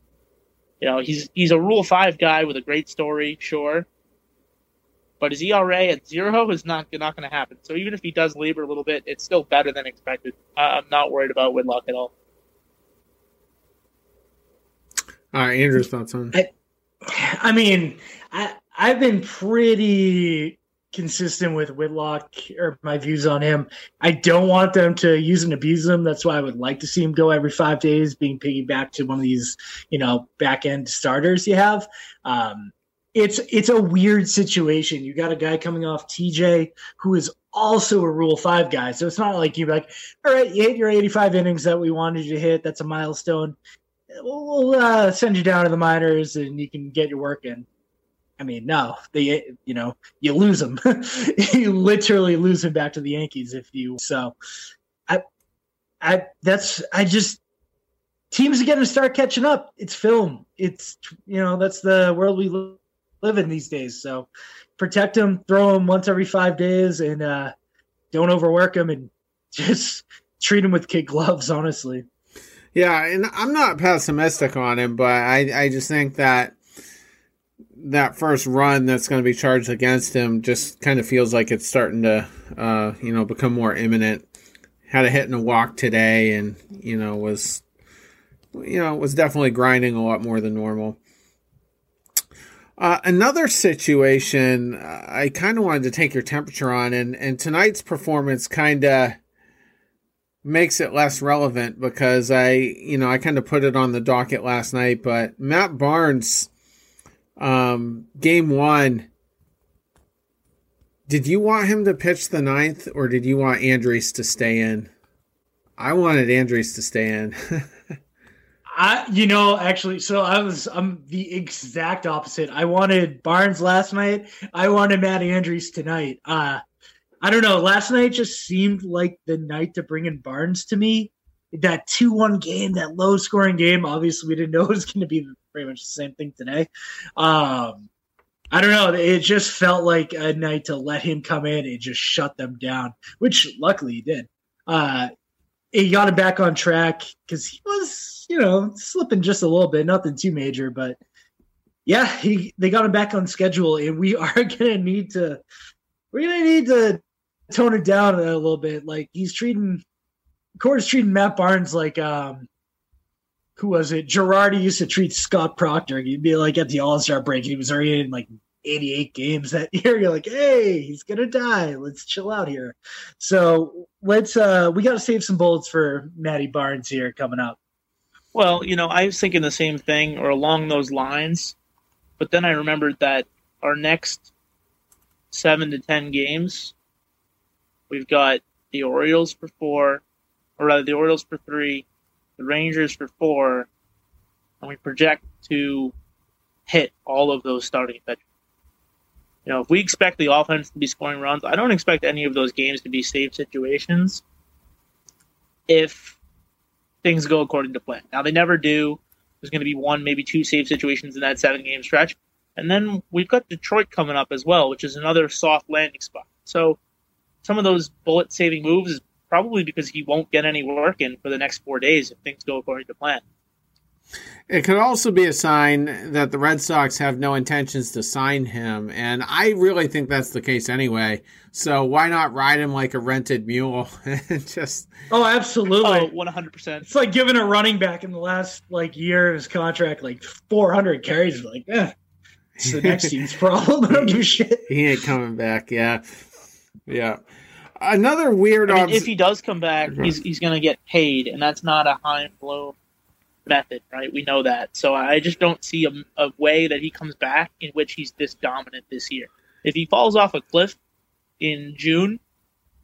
You 0.81 0.89
know, 0.89 0.99
he's 0.99 1.29
he's 1.33 1.51
a 1.51 1.59
Rule 1.59 1.83
Five 1.83 2.17
guy 2.17 2.43
with 2.43 2.57
a 2.57 2.61
great 2.61 2.89
story, 2.89 3.37
sure, 3.39 3.87
but 5.23 5.31
his 5.31 5.41
ERA 5.41 5.85
at 5.85 6.05
zero 6.05 6.51
is 6.51 6.65
not 6.65 6.85
not 6.91 7.15
going 7.15 7.23
to 7.23 7.33
happen. 7.33 7.55
So 7.61 7.75
even 7.75 7.93
if 7.93 8.01
he 8.03 8.11
does 8.11 8.35
labor 8.35 8.63
a 8.63 8.67
little 8.67 8.83
bit, 8.83 9.03
it's 9.05 9.23
still 9.23 9.45
better 9.45 9.71
than 9.71 9.85
expected. 9.85 10.33
I'm 10.57 10.83
not 10.91 11.13
worried 11.13 11.31
about 11.31 11.53
Whitlock 11.53 11.85
at 11.87 11.95
all. 11.95 12.11
All 15.33 15.47
right, 15.47 15.61
Andrew's 15.61 15.87
thoughts 15.87 16.13
on. 16.13 16.31
I, 16.33 16.49
I 17.39 17.53
mean, 17.53 17.99
I 18.33 18.55
I've 18.77 18.99
been 18.99 19.21
pretty 19.21 20.59
consistent 20.91 21.55
with 21.55 21.69
Whitlock 21.69 22.33
or 22.59 22.77
my 22.81 22.97
views 22.97 23.25
on 23.25 23.41
him. 23.41 23.69
I 24.01 24.11
don't 24.11 24.49
want 24.49 24.73
them 24.73 24.93
to 24.95 25.17
use 25.17 25.45
and 25.45 25.53
abuse 25.53 25.87
him. 25.87 26.03
That's 26.03 26.25
why 26.25 26.35
I 26.37 26.41
would 26.41 26.57
like 26.57 26.81
to 26.81 26.87
see 26.87 27.01
him 27.01 27.13
go 27.13 27.29
every 27.29 27.49
five 27.49 27.79
days, 27.79 28.13
being 28.13 28.39
piggybacked 28.39 28.91
to 28.95 29.03
one 29.03 29.19
of 29.19 29.23
these, 29.23 29.55
you 29.89 29.99
know, 29.99 30.27
back 30.37 30.65
end 30.65 30.89
starters 30.89 31.47
you 31.47 31.55
have. 31.55 31.87
Um, 32.25 32.73
it's 33.13 33.39
it's 33.51 33.69
a 33.69 33.79
weird 33.79 34.27
situation. 34.27 35.03
You 35.03 35.13
got 35.13 35.31
a 35.31 35.35
guy 35.35 35.57
coming 35.57 35.85
off 35.85 36.07
TJ 36.07 36.71
who 36.97 37.15
is 37.15 37.31
also 37.51 38.01
a 38.01 38.11
Rule 38.11 38.35
Five 38.35 38.71
guy, 38.71 38.91
so 38.91 39.05
it's 39.05 39.19
not 39.19 39.35
like 39.35 39.57
you're 39.57 39.69
like, 39.69 39.89
all 40.25 40.33
right, 40.33 40.53
you 40.53 40.63
hit 40.63 40.77
your 40.77 40.89
85 40.89 41.35
innings 41.35 41.63
that 41.63 41.79
we 41.79 41.91
wanted 41.91 42.25
you 42.25 42.33
to 42.33 42.39
hit. 42.39 42.63
That's 42.63 42.81
a 42.81 42.85
milestone. 42.85 43.55
We'll, 44.21 44.75
uh, 44.75 45.11
send 45.11 45.37
you 45.37 45.43
down 45.43 45.63
to 45.63 45.69
the 45.69 45.77
minors 45.77 46.35
and 46.35 46.59
you 46.59 46.69
can 46.69 46.91
get 46.91 47.09
your 47.09 47.19
work 47.19 47.45
in. 47.45 47.65
I 48.39 48.43
mean, 48.43 48.65
no, 48.65 48.95
they, 49.11 49.55
you 49.65 49.73
know, 49.73 49.95
you 50.19 50.33
lose 50.33 50.59
them. 50.59 50.79
you 51.53 51.71
literally 51.71 52.35
lose 52.35 52.63
him 52.63 52.73
back 52.73 52.93
to 52.93 53.01
the 53.01 53.11
Yankees 53.11 53.53
if 53.53 53.69
you. 53.73 53.97
So, 53.99 54.35
I, 55.07 55.23
I, 56.01 56.27
that's, 56.41 56.83
I 56.91 57.05
just, 57.05 57.41
teams 58.29 58.61
are 58.61 58.65
going 58.65 58.79
to 58.79 58.85
start 58.85 59.15
catching 59.15 59.45
up. 59.45 59.73
It's 59.77 59.95
film. 59.95 60.45
It's, 60.57 60.97
you 61.25 61.37
know, 61.37 61.57
that's 61.57 61.81
the 61.81 62.13
world 62.15 62.37
we 62.37 62.49
live 62.49 62.77
in 63.23 63.49
these 63.49 63.69
days. 63.69 64.01
So, 64.01 64.27
protect 64.77 65.15
them, 65.15 65.43
throw 65.47 65.73
them 65.73 65.87
once 65.87 66.07
every 66.07 66.25
five 66.25 66.57
days, 66.57 66.99
and 66.99 67.21
uh, 67.21 67.53
don't 68.11 68.29
overwork 68.29 68.73
them, 68.73 68.89
and 68.89 69.09
just 69.51 70.03
treat 70.41 70.61
them 70.61 70.71
with 70.71 70.87
kid 70.87 71.03
gloves. 71.03 71.49
Honestly. 71.49 72.05
Yeah, 72.73 73.05
and 73.05 73.25
I'm 73.33 73.53
not 73.53 73.77
pessimistic 73.77 74.57
on 74.57 74.79
him, 74.79 74.95
but 74.95 75.11
I, 75.11 75.65
I 75.65 75.69
just 75.69 75.87
think 75.87 76.15
that 76.15 76.55
that 77.85 78.15
first 78.15 78.47
run 78.47 78.85
that's 78.85 79.07
going 79.07 79.19
to 79.19 79.23
be 79.23 79.33
charged 79.33 79.69
against 79.69 80.15
him 80.15 80.41
just 80.41 80.79
kind 80.79 80.99
of 80.99 81.05
feels 81.05 81.33
like 81.33 81.51
it's 81.51 81.67
starting 81.67 82.01
to, 82.03 82.27
uh, 82.57 82.93
you 83.01 83.13
know, 83.13 83.25
become 83.25 83.53
more 83.53 83.75
imminent. 83.75 84.27
Had 84.87 85.05
a 85.05 85.09
hit 85.09 85.25
and 85.25 85.35
a 85.35 85.39
walk 85.39 85.77
today, 85.77 86.33
and 86.35 86.55
you 86.69 86.97
know 86.97 87.15
was, 87.15 87.63
you 88.53 88.79
know, 88.79 88.95
was 88.95 89.15
definitely 89.15 89.49
grinding 89.49 89.95
a 89.95 90.03
lot 90.03 90.21
more 90.21 90.39
than 90.39 90.53
normal. 90.53 90.97
Uh, 92.77 92.99
another 93.03 93.47
situation 93.47 94.73
uh, 94.73 95.05
I 95.07 95.29
kind 95.29 95.57
of 95.57 95.63
wanted 95.63 95.83
to 95.83 95.91
take 95.91 96.13
your 96.13 96.23
temperature 96.23 96.71
on, 96.71 96.93
and 96.93 97.15
and 97.15 97.39
tonight's 97.39 97.81
performance 97.81 98.47
kind 98.47 98.83
of 98.83 99.13
makes 100.43 100.81
it 100.81 100.93
less 100.93 101.21
relevant 101.21 101.79
because 101.79 102.29
I, 102.29 102.51
you 102.51 102.97
know, 102.97 103.09
I 103.09 103.17
kind 103.17 103.37
of 103.37 103.45
put 103.45 103.63
it 103.63 103.75
on 103.75 103.91
the 103.91 104.01
docket 104.01 104.43
last 104.43 104.73
night, 104.73 105.01
but 105.01 105.39
Matt 105.39 105.77
Barnes 105.77 106.49
um, 107.37 108.07
game 108.19 108.49
one, 108.49 109.09
did 111.07 111.27
you 111.27 111.39
want 111.39 111.67
him 111.67 111.85
to 111.85 111.93
pitch 111.93 112.29
the 112.29 112.41
ninth 112.41 112.87
or 112.93 113.07
did 113.07 113.25
you 113.25 113.37
want 113.37 113.61
Andriese 113.61 114.13
to 114.15 114.23
stay 114.23 114.59
in? 114.59 114.89
I 115.77 115.93
wanted 115.93 116.27
Andriese 116.27 116.75
to 116.75 116.81
stay 116.81 117.07
in. 117.07 117.35
I, 118.83 119.09
you 119.13 119.27
know, 119.27 119.57
actually, 119.57 119.99
so 119.99 120.23
I 120.23 120.39
was, 120.39 120.67
I'm 120.67 121.05
the 121.07 121.33
exact 121.33 122.05
opposite. 122.05 122.49
I 122.49 122.65
wanted 122.65 123.23
Barnes 123.23 123.61
last 123.61 123.93
night. 123.93 124.27
I 124.53 124.67
wanted 124.67 124.99
Matt 124.99 125.21
Andriese 125.21 125.73
tonight. 125.73 126.19
Uh, 126.25 126.59
I 127.21 127.29
don't 127.29 127.43
know. 127.43 127.59
Last 127.59 127.91
night 127.91 128.11
just 128.11 128.45
seemed 128.45 128.83
like 128.83 129.21
the 129.25 129.37
night 129.37 129.75
to 129.75 129.83
bring 129.83 130.05
in 130.05 130.17
Barnes 130.17 130.65
to 130.65 130.75
me. 130.75 131.13
That 131.53 131.87
2 131.87 132.11
1 132.11 132.39
game, 132.39 132.73
that 132.73 132.97
low 132.97 133.15
scoring 133.15 133.55
game, 133.55 133.85
obviously, 133.85 134.27
we 134.27 134.35
didn't 134.35 134.51
know 134.51 134.63
it 134.63 134.69
was 134.69 134.83
going 134.83 134.99
to 134.99 135.07
be 135.07 135.29
pretty 135.53 135.69
much 135.69 135.79
the 135.79 135.85
same 135.85 136.13
thing 136.15 136.33
today. 136.37 136.67
Um, 137.15 137.87
I 138.51 138.59
don't 138.59 138.71
know. 138.71 138.93
It 138.93 139.19
just 139.19 139.51
felt 139.51 139.85
like 139.85 140.11
a 140.11 140.33
night 140.33 140.65
to 140.65 140.75
let 140.75 141.03
him 141.03 141.21
come 141.21 141.45
in 141.45 141.65
and 141.65 141.79
just 141.79 142.01
shut 142.01 142.35
them 142.35 142.57
down, 142.59 142.95
which 143.19 143.47
luckily 143.57 143.93
he 143.93 144.01
did. 144.01 144.27
Uh, 144.67 145.07
he 145.71 145.89
got 145.89 146.07
him 146.07 146.15
back 146.15 146.39
on 146.39 146.53
track 146.53 147.03
because 147.25 147.47
he 147.47 147.59
was, 147.65 148.22
you 148.33 148.39
know, 148.39 148.71
slipping 148.73 149.21
just 149.21 149.43
a 149.43 149.47
little 149.47 149.67
bit, 149.67 149.85
nothing 149.85 150.15
too 150.15 150.31
major, 150.31 150.71
but 150.71 150.97
yeah, 151.85 152.07
he 152.17 152.51
they 152.57 152.71
got 152.71 152.83
him 152.83 152.91
back 152.91 153.13
on 153.13 153.27
schedule, 153.27 153.77
and 153.77 153.99
we 153.99 154.15
are 154.15 154.43
gonna 154.43 154.79
need 154.79 155.11
to, 155.11 155.39
we're 156.11 156.27
gonna 156.27 156.43
need 156.43 156.65
to 156.65 156.99
tone 157.51 157.75
it 157.75 157.85
down 157.85 158.15
a 158.15 158.33
little 158.33 158.57
bit. 158.57 158.87
Like 158.87 159.11
he's 159.13 159.33
treating, 159.33 159.83
Cora's 160.57 160.87
treating 160.87 161.13
Matt 161.13 161.37
Barnes 161.37 161.75
like 161.75 161.99
um 161.99 162.47
who 163.57 163.67
was 163.67 163.91
it? 163.91 164.07
Girardi 164.07 164.59
used 164.59 164.79
to 164.79 164.87
treat 164.87 165.13
Scott 165.13 165.55
Proctor. 165.55 166.01
He'd 166.01 166.23
be 166.23 166.35
like 166.35 166.57
at 166.57 166.69
the 166.69 166.79
All 166.79 166.99
Star 166.99 167.21
break, 167.21 167.45
he 167.45 167.55
was 167.55 167.71
already 167.71 167.99
in 167.99 168.09
like 168.09 168.27
88 168.65 169.13
games 169.13 169.51
that 169.51 169.69
year. 169.73 169.99
You're 169.99 170.09
like, 170.09 170.25
hey, 170.25 170.81
he's 170.81 171.03
gonna 171.03 171.27
die. 171.27 171.75
Let's 171.75 172.03
chill 172.03 172.31
out 172.31 172.47
here. 172.47 172.75
So 173.19 173.87
let's 174.01 174.35
uh 174.35 174.71
we 174.73 174.81
gotta 174.81 174.99
save 174.99 175.23
some 175.23 175.37
bullets 175.37 175.67
for 175.69 176.09
Matty 176.17 176.47
Barnes 176.47 176.89
here 176.89 177.13
coming 177.13 177.39
up. 177.39 177.59
Well, 178.33 178.65
you 178.65 178.75
know, 178.75 178.87
I 178.87 179.05
was 179.05 179.19
thinking 179.19 179.43
the 179.43 179.51
same 179.51 179.77
thing 179.77 180.17
or 180.17 180.29
along 180.29 180.67
those 180.67 180.91
lines, 180.91 181.55
but 182.17 182.31
then 182.31 182.45
I 182.45 182.51
remembered 182.51 182.97
that 182.99 183.27
our 183.61 183.75
next 183.75 184.33
seven 185.29 185.71
to 185.71 185.79
ten 185.79 186.09
games, 186.11 186.73
we've 187.89 188.07
got 188.07 188.39
the 188.71 188.83
Orioles 188.83 189.33
for 189.33 189.47
four, 189.59 190.01
or 190.57 190.65
rather 190.65 190.83
the 190.83 190.93
Orioles 190.93 191.23
for 191.23 191.37
three, 191.37 191.85
the 192.37 192.43
Rangers 192.43 192.95
for 192.95 193.07
four, 193.07 193.67
and 194.61 194.69
we 194.69 194.77
project 194.77 195.23
to 195.49 195.93
hit 196.65 196.91
all 197.05 197.31
of 197.31 197.43
those 197.43 197.65
starting 197.65 197.99
pitchers. 198.05 198.23
You 199.45 199.53
know, 199.53 199.61
if 199.61 199.69
we 199.69 199.79
expect 199.79 200.17
the 200.17 200.33
offense 200.33 200.71
to 200.71 200.79
be 200.79 200.87
scoring 200.87 201.19
runs, 201.19 201.43
I 201.43 201.55
don't 201.55 201.71
expect 201.71 202.03
any 202.03 202.23
of 202.23 202.33
those 202.33 202.53
games 202.53 202.81
to 202.81 202.89
be 202.89 203.03
safe 203.03 203.35
situations 203.35 204.23
if 205.67 206.17
things 207.03 207.27
go 207.27 207.41
according 207.41 207.73
to 207.73 207.79
plan. 207.79 208.01
Now, 208.11 208.21
they 208.21 208.31
never 208.31 208.57
do. 208.57 208.99
There's 209.41 209.49
going 209.49 209.61
to 209.61 209.65
be 209.65 209.75
one, 209.75 210.03
maybe 210.03 210.23
two 210.23 210.43
safe 210.43 210.67
situations 210.67 211.15
in 211.15 211.21
that 211.21 211.39
seven 211.39 211.63
game 211.63 211.83
stretch. 211.83 212.15
And 212.55 212.69
then 212.69 213.03
we've 213.11 213.27
got 213.27 213.49
Detroit 213.49 213.89
coming 213.89 214.15
up 214.15 214.27
as 214.31 214.45
well, 214.45 214.69
which 214.69 214.83
is 214.83 214.95
another 214.95 215.27
soft 215.27 215.69
landing 215.69 216.01
spot. 216.01 216.27
So 216.45 216.79
some 217.41 217.57
of 217.57 217.63
those 217.63 217.89
bullet 217.89 218.31
saving 218.31 218.63
moves 218.63 218.91
is 218.91 219.01
probably 219.29 219.63
because 219.63 219.89
he 219.89 220.03
won't 220.03 220.31
get 220.31 220.45
any 220.45 220.63
work 220.63 221.01
in 221.01 221.17
for 221.17 221.29
the 221.29 221.37
next 221.37 221.63
four 221.63 221.79
days 221.79 222.11
if 222.11 222.17
things 222.19 222.43
go 222.43 222.57
according 222.57 222.87
to 222.87 222.93
plan. 222.93 223.21
It 224.49 224.63
could 224.63 224.77
also 224.77 225.09
be 225.09 225.25
a 225.25 225.33
sign 225.33 226.11
that 226.11 226.31
the 226.31 226.37
Red 226.37 226.59
Sox 226.59 226.97
have 226.97 227.17
no 227.17 227.33
intentions 227.33 227.91
to 227.93 228.03
sign 228.03 228.45
him, 228.45 228.89
and 228.91 229.23
I 229.25 229.51
really 229.51 229.87
think 229.87 230.09
that's 230.09 230.31
the 230.31 230.41
case 230.41 230.67
anyway. 230.67 231.21
So 231.51 231.85
why 231.85 232.09
not 232.09 232.33
ride 232.33 232.59
him 232.59 232.73
like 232.73 232.93
a 232.93 232.99
rented 232.99 233.47
mule 233.47 233.87
and 234.05 234.45
just? 234.45 234.89
Oh, 235.11 235.25
absolutely, 235.25 235.99
oh, 236.01 236.05
one 236.07 236.27
hundred 236.27 236.51
percent. 236.51 236.83
It's 236.83 236.95
like 236.95 237.13
giving 237.13 237.37
a 237.37 237.45
running 237.45 237.79
back 237.79 238.03
in 238.03 238.11
the 238.11 238.19
last 238.19 238.63
like 238.69 238.97
year 238.97 239.29
of 239.29 239.35
his 239.35 239.47
contract 239.47 240.03
like 240.03 240.21
four 240.49 240.73
hundred 240.73 241.03
carries. 241.03 241.43
Like, 241.43 241.63
eh, 241.69 241.93
it's 242.55 242.73
the 242.73 242.81
next 242.81 243.09
team's 243.09 243.33
problem. 243.33 243.85
I 243.85 243.87
don't 243.93 244.05
give 244.07 244.19
a 244.19 244.23
shit. 244.23 244.59
He 244.67 244.85
ain't 244.87 245.03
coming 245.03 245.37
back. 245.37 245.71
Yeah, 245.71 246.03
yeah 246.85 247.19
another 247.81 248.31
weird. 248.31 248.71
I 248.71 248.75
mean, 248.75 248.83
obs- 248.83 248.93
if 248.93 249.05
he 249.05 249.15
does 249.15 249.41
come 249.41 249.59
back, 249.59 249.91
he's 249.93 250.21
he's 250.21 250.39
going 250.39 250.53
to 250.53 250.59
get 250.59 250.83
paid, 250.85 251.27
and 251.27 251.41
that's 251.41 251.63
not 251.63 251.87
a 251.87 251.97
high 252.03 252.29
flow 252.39 252.75
method, 253.45 253.81
right? 253.91 254.11
We 254.11 254.23
know 254.23 254.43
that. 254.43 254.75
So 254.75 254.93
I 254.93 255.19
just 255.19 255.39
don't 255.39 255.63
see 255.63 255.85
a, 255.85 255.91
a 256.17 256.31
way 256.37 256.67
that 256.67 256.79
he 256.79 256.89
comes 256.89 257.15
back 257.15 257.51
in 257.59 257.71
which 257.71 257.93
he's 257.93 258.11
this 258.11 258.33
dominant 258.35 258.85
this 258.89 259.11
year. 259.11 259.27
If 259.63 259.75
he 259.75 259.85
falls 259.85 260.15
off 260.15 260.33
a 260.33 260.41
cliff 260.41 260.77
in 261.39 261.75
June, 261.77 262.19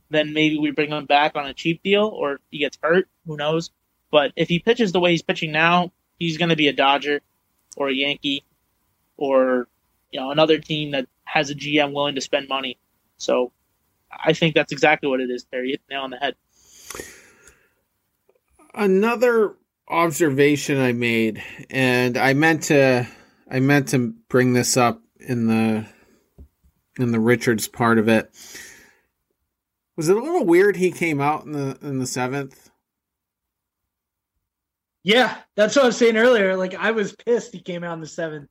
then 0.09 0.33
maybe 0.33 0.57
we 0.57 0.71
bring 0.71 0.91
him 0.91 1.05
back 1.05 1.35
on 1.35 1.45
a 1.45 1.53
cheap 1.53 1.83
deal, 1.83 2.05
or 2.05 2.39
he 2.51 2.59
gets 2.59 2.77
hurt. 2.81 3.07
Who 3.25 3.37
knows? 3.37 3.71
But 4.11 4.31
if 4.35 4.47
he 4.47 4.59
pitches 4.59 4.91
the 4.91 4.99
way 4.99 5.11
he's 5.11 5.21
pitching 5.21 5.51
now, 5.51 5.91
he's 6.17 6.37
going 6.37 6.49
to 6.49 6.55
be 6.55 6.67
a 6.67 6.73
Dodger 6.73 7.21
or 7.77 7.89
a 7.89 7.93
Yankee 7.93 8.43
or 9.17 9.67
you 10.11 10.19
know 10.19 10.31
another 10.31 10.57
team 10.57 10.91
that 10.91 11.07
has 11.23 11.49
a 11.49 11.55
GM 11.55 11.93
willing 11.93 12.15
to 12.15 12.21
spend 12.21 12.49
money. 12.49 12.77
So 13.17 13.51
I 14.11 14.33
think 14.33 14.55
that's 14.55 14.71
exactly 14.71 15.09
what 15.09 15.19
it 15.19 15.29
is. 15.29 15.45
There, 15.51 15.63
you 15.63 15.73
hit 15.73 15.81
nail 15.89 16.01
on 16.01 16.09
the 16.09 16.17
head. 16.17 16.35
Another 18.73 19.55
observation 19.89 20.79
I 20.79 20.93
made, 20.93 21.43
and 21.69 22.17
I 22.17 22.33
meant 22.33 22.63
to, 22.63 23.07
I 23.49 23.59
meant 23.59 23.89
to 23.89 24.13
bring 24.29 24.53
this 24.53 24.77
up 24.77 25.01
in 25.19 25.47
the, 25.47 25.85
in 26.99 27.11
the 27.11 27.19
Richards 27.19 27.67
part 27.67 27.97
of 27.97 28.07
it. 28.07 28.31
Was 29.99 30.07
it 30.07 30.15
a 30.15 30.21
little 30.21 30.45
weird 30.45 30.77
he 30.77 30.91
came 30.91 31.19
out 31.19 31.43
in 31.43 31.51
the 31.51 31.77
in 31.81 31.99
the 31.99 32.07
seventh? 32.07 32.69
Yeah, 35.03 35.35
that's 35.57 35.75
what 35.75 35.83
I 35.83 35.87
was 35.87 35.97
saying 35.97 36.15
earlier. 36.15 36.55
Like 36.55 36.73
I 36.73 36.91
was 36.91 37.13
pissed 37.13 37.51
he 37.51 37.59
came 37.59 37.83
out 37.83 37.95
in 37.95 37.99
the 37.99 38.07
seventh. 38.07 38.47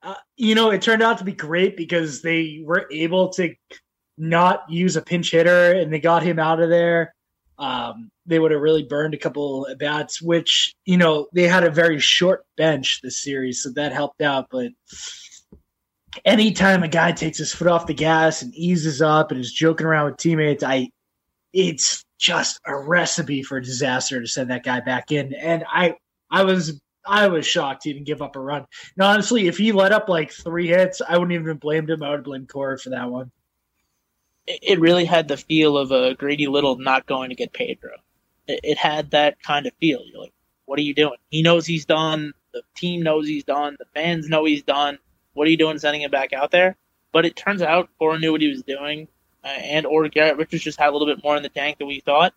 Uh, 0.00 0.14
you 0.36 0.54
know, 0.54 0.70
it 0.70 0.80
turned 0.80 1.02
out 1.02 1.18
to 1.18 1.24
be 1.24 1.32
great 1.32 1.76
because 1.76 2.22
they 2.22 2.62
were 2.64 2.86
able 2.92 3.30
to 3.30 3.52
not 4.16 4.62
use 4.70 4.94
a 4.94 5.02
pinch 5.02 5.32
hitter 5.32 5.72
and 5.72 5.92
they 5.92 5.98
got 5.98 6.22
him 6.22 6.38
out 6.38 6.60
of 6.60 6.70
there. 6.70 7.16
Um, 7.58 8.11
they 8.26 8.38
would 8.38 8.52
have 8.52 8.60
really 8.60 8.84
burned 8.84 9.14
a 9.14 9.18
couple 9.18 9.66
of 9.66 9.78
bats, 9.78 10.22
which, 10.22 10.74
you 10.84 10.96
know, 10.96 11.28
they 11.32 11.48
had 11.48 11.64
a 11.64 11.70
very 11.70 11.98
short 11.98 12.44
bench 12.56 13.00
this 13.02 13.22
series, 13.22 13.62
so 13.62 13.70
that 13.70 13.92
helped 13.92 14.22
out. 14.22 14.46
But 14.50 14.72
anytime 16.24 16.82
a 16.82 16.88
guy 16.88 17.12
takes 17.12 17.38
his 17.38 17.52
foot 17.52 17.68
off 17.68 17.86
the 17.86 17.94
gas 17.94 18.42
and 18.42 18.54
eases 18.54 19.02
up 19.02 19.30
and 19.30 19.40
is 19.40 19.52
joking 19.52 19.86
around 19.86 20.06
with 20.06 20.18
teammates, 20.18 20.62
I 20.62 20.90
it's 21.52 22.04
just 22.18 22.60
a 22.66 22.78
recipe 22.78 23.42
for 23.42 23.60
disaster 23.60 24.20
to 24.20 24.26
send 24.26 24.50
that 24.50 24.64
guy 24.64 24.80
back 24.80 25.12
in. 25.12 25.34
And 25.34 25.64
I 25.68 25.96
I 26.30 26.44
was 26.44 26.80
I 27.04 27.28
was 27.28 27.46
shocked 27.46 27.84
he 27.84 27.92
didn't 27.92 28.06
give 28.06 28.22
up 28.22 28.36
a 28.36 28.40
run. 28.40 28.64
And 28.96 29.04
honestly, 29.04 29.48
if 29.48 29.58
he 29.58 29.72
let 29.72 29.92
up 29.92 30.08
like 30.08 30.30
three 30.32 30.68
hits, 30.68 31.02
I 31.06 31.14
wouldn't 31.14 31.32
even 31.32 31.48
have 31.48 31.60
blamed 31.60 31.90
him. 31.90 32.02
I 32.02 32.10
would 32.10 32.24
blame 32.24 32.46
Cora 32.46 32.78
for 32.78 32.90
that 32.90 33.10
one. 33.10 33.30
It 34.46 34.80
really 34.80 35.04
had 35.04 35.28
the 35.28 35.36
feel 35.36 35.76
of 35.76 35.92
a 35.92 36.14
Grady 36.14 36.46
Little 36.46 36.76
not 36.76 37.06
going 37.06 37.30
to 37.30 37.36
get 37.36 37.52
Pedro. 37.52 37.92
It 38.62 38.78
had 38.78 39.12
that 39.12 39.42
kind 39.42 39.66
of 39.66 39.72
feel. 39.80 40.00
You're 40.04 40.20
like, 40.20 40.32
what 40.64 40.78
are 40.78 40.82
you 40.82 40.94
doing? 40.94 41.16
He 41.30 41.42
knows 41.42 41.66
he's 41.66 41.84
done. 41.84 42.32
The 42.52 42.62
team 42.76 43.02
knows 43.02 43.26
he's 43.26 43.44
done. 43.44 43.76
The 43.78 43.86
fans 43.94 44.28
know 44.28 44.44
he's 44.44 44.62
done. 44.62 44.98
What 45.34 45.46
are 45.46 45.50
you 45.50 45.56
doing 45.56 45.78
sending 45.78 46.02
him 46.02 46.10
back 46.10 46.32
out 46.32 46.50
there? 46.50 46.76
But 47.12 47.26
it 47.26 47.36
turns 47.36 47.62
out 47.62 47.90
Cora 47.98 48.18
knew 48.18 48.32
what 48.32 48.40
he 48.40 48.48
was 48.48 48.62
doing, 48.62 49.08
uh, 49.44 49.48
and 49.48 49.86
or 49.86 50.08
Garrett 50.08 50.36
Richards 50.36 50.62
just 50.62 50.78
had 50.78 50.90
a 50.90 50.92
little 50.92 51.06
bit 51.06 51.22
more 51.22 51.36
in 51.36 51.42
the 51.42 51.48
tank 51.48 51.78
than 51.78 51.86
we 51.86 52.00
thought. 52.00 52.34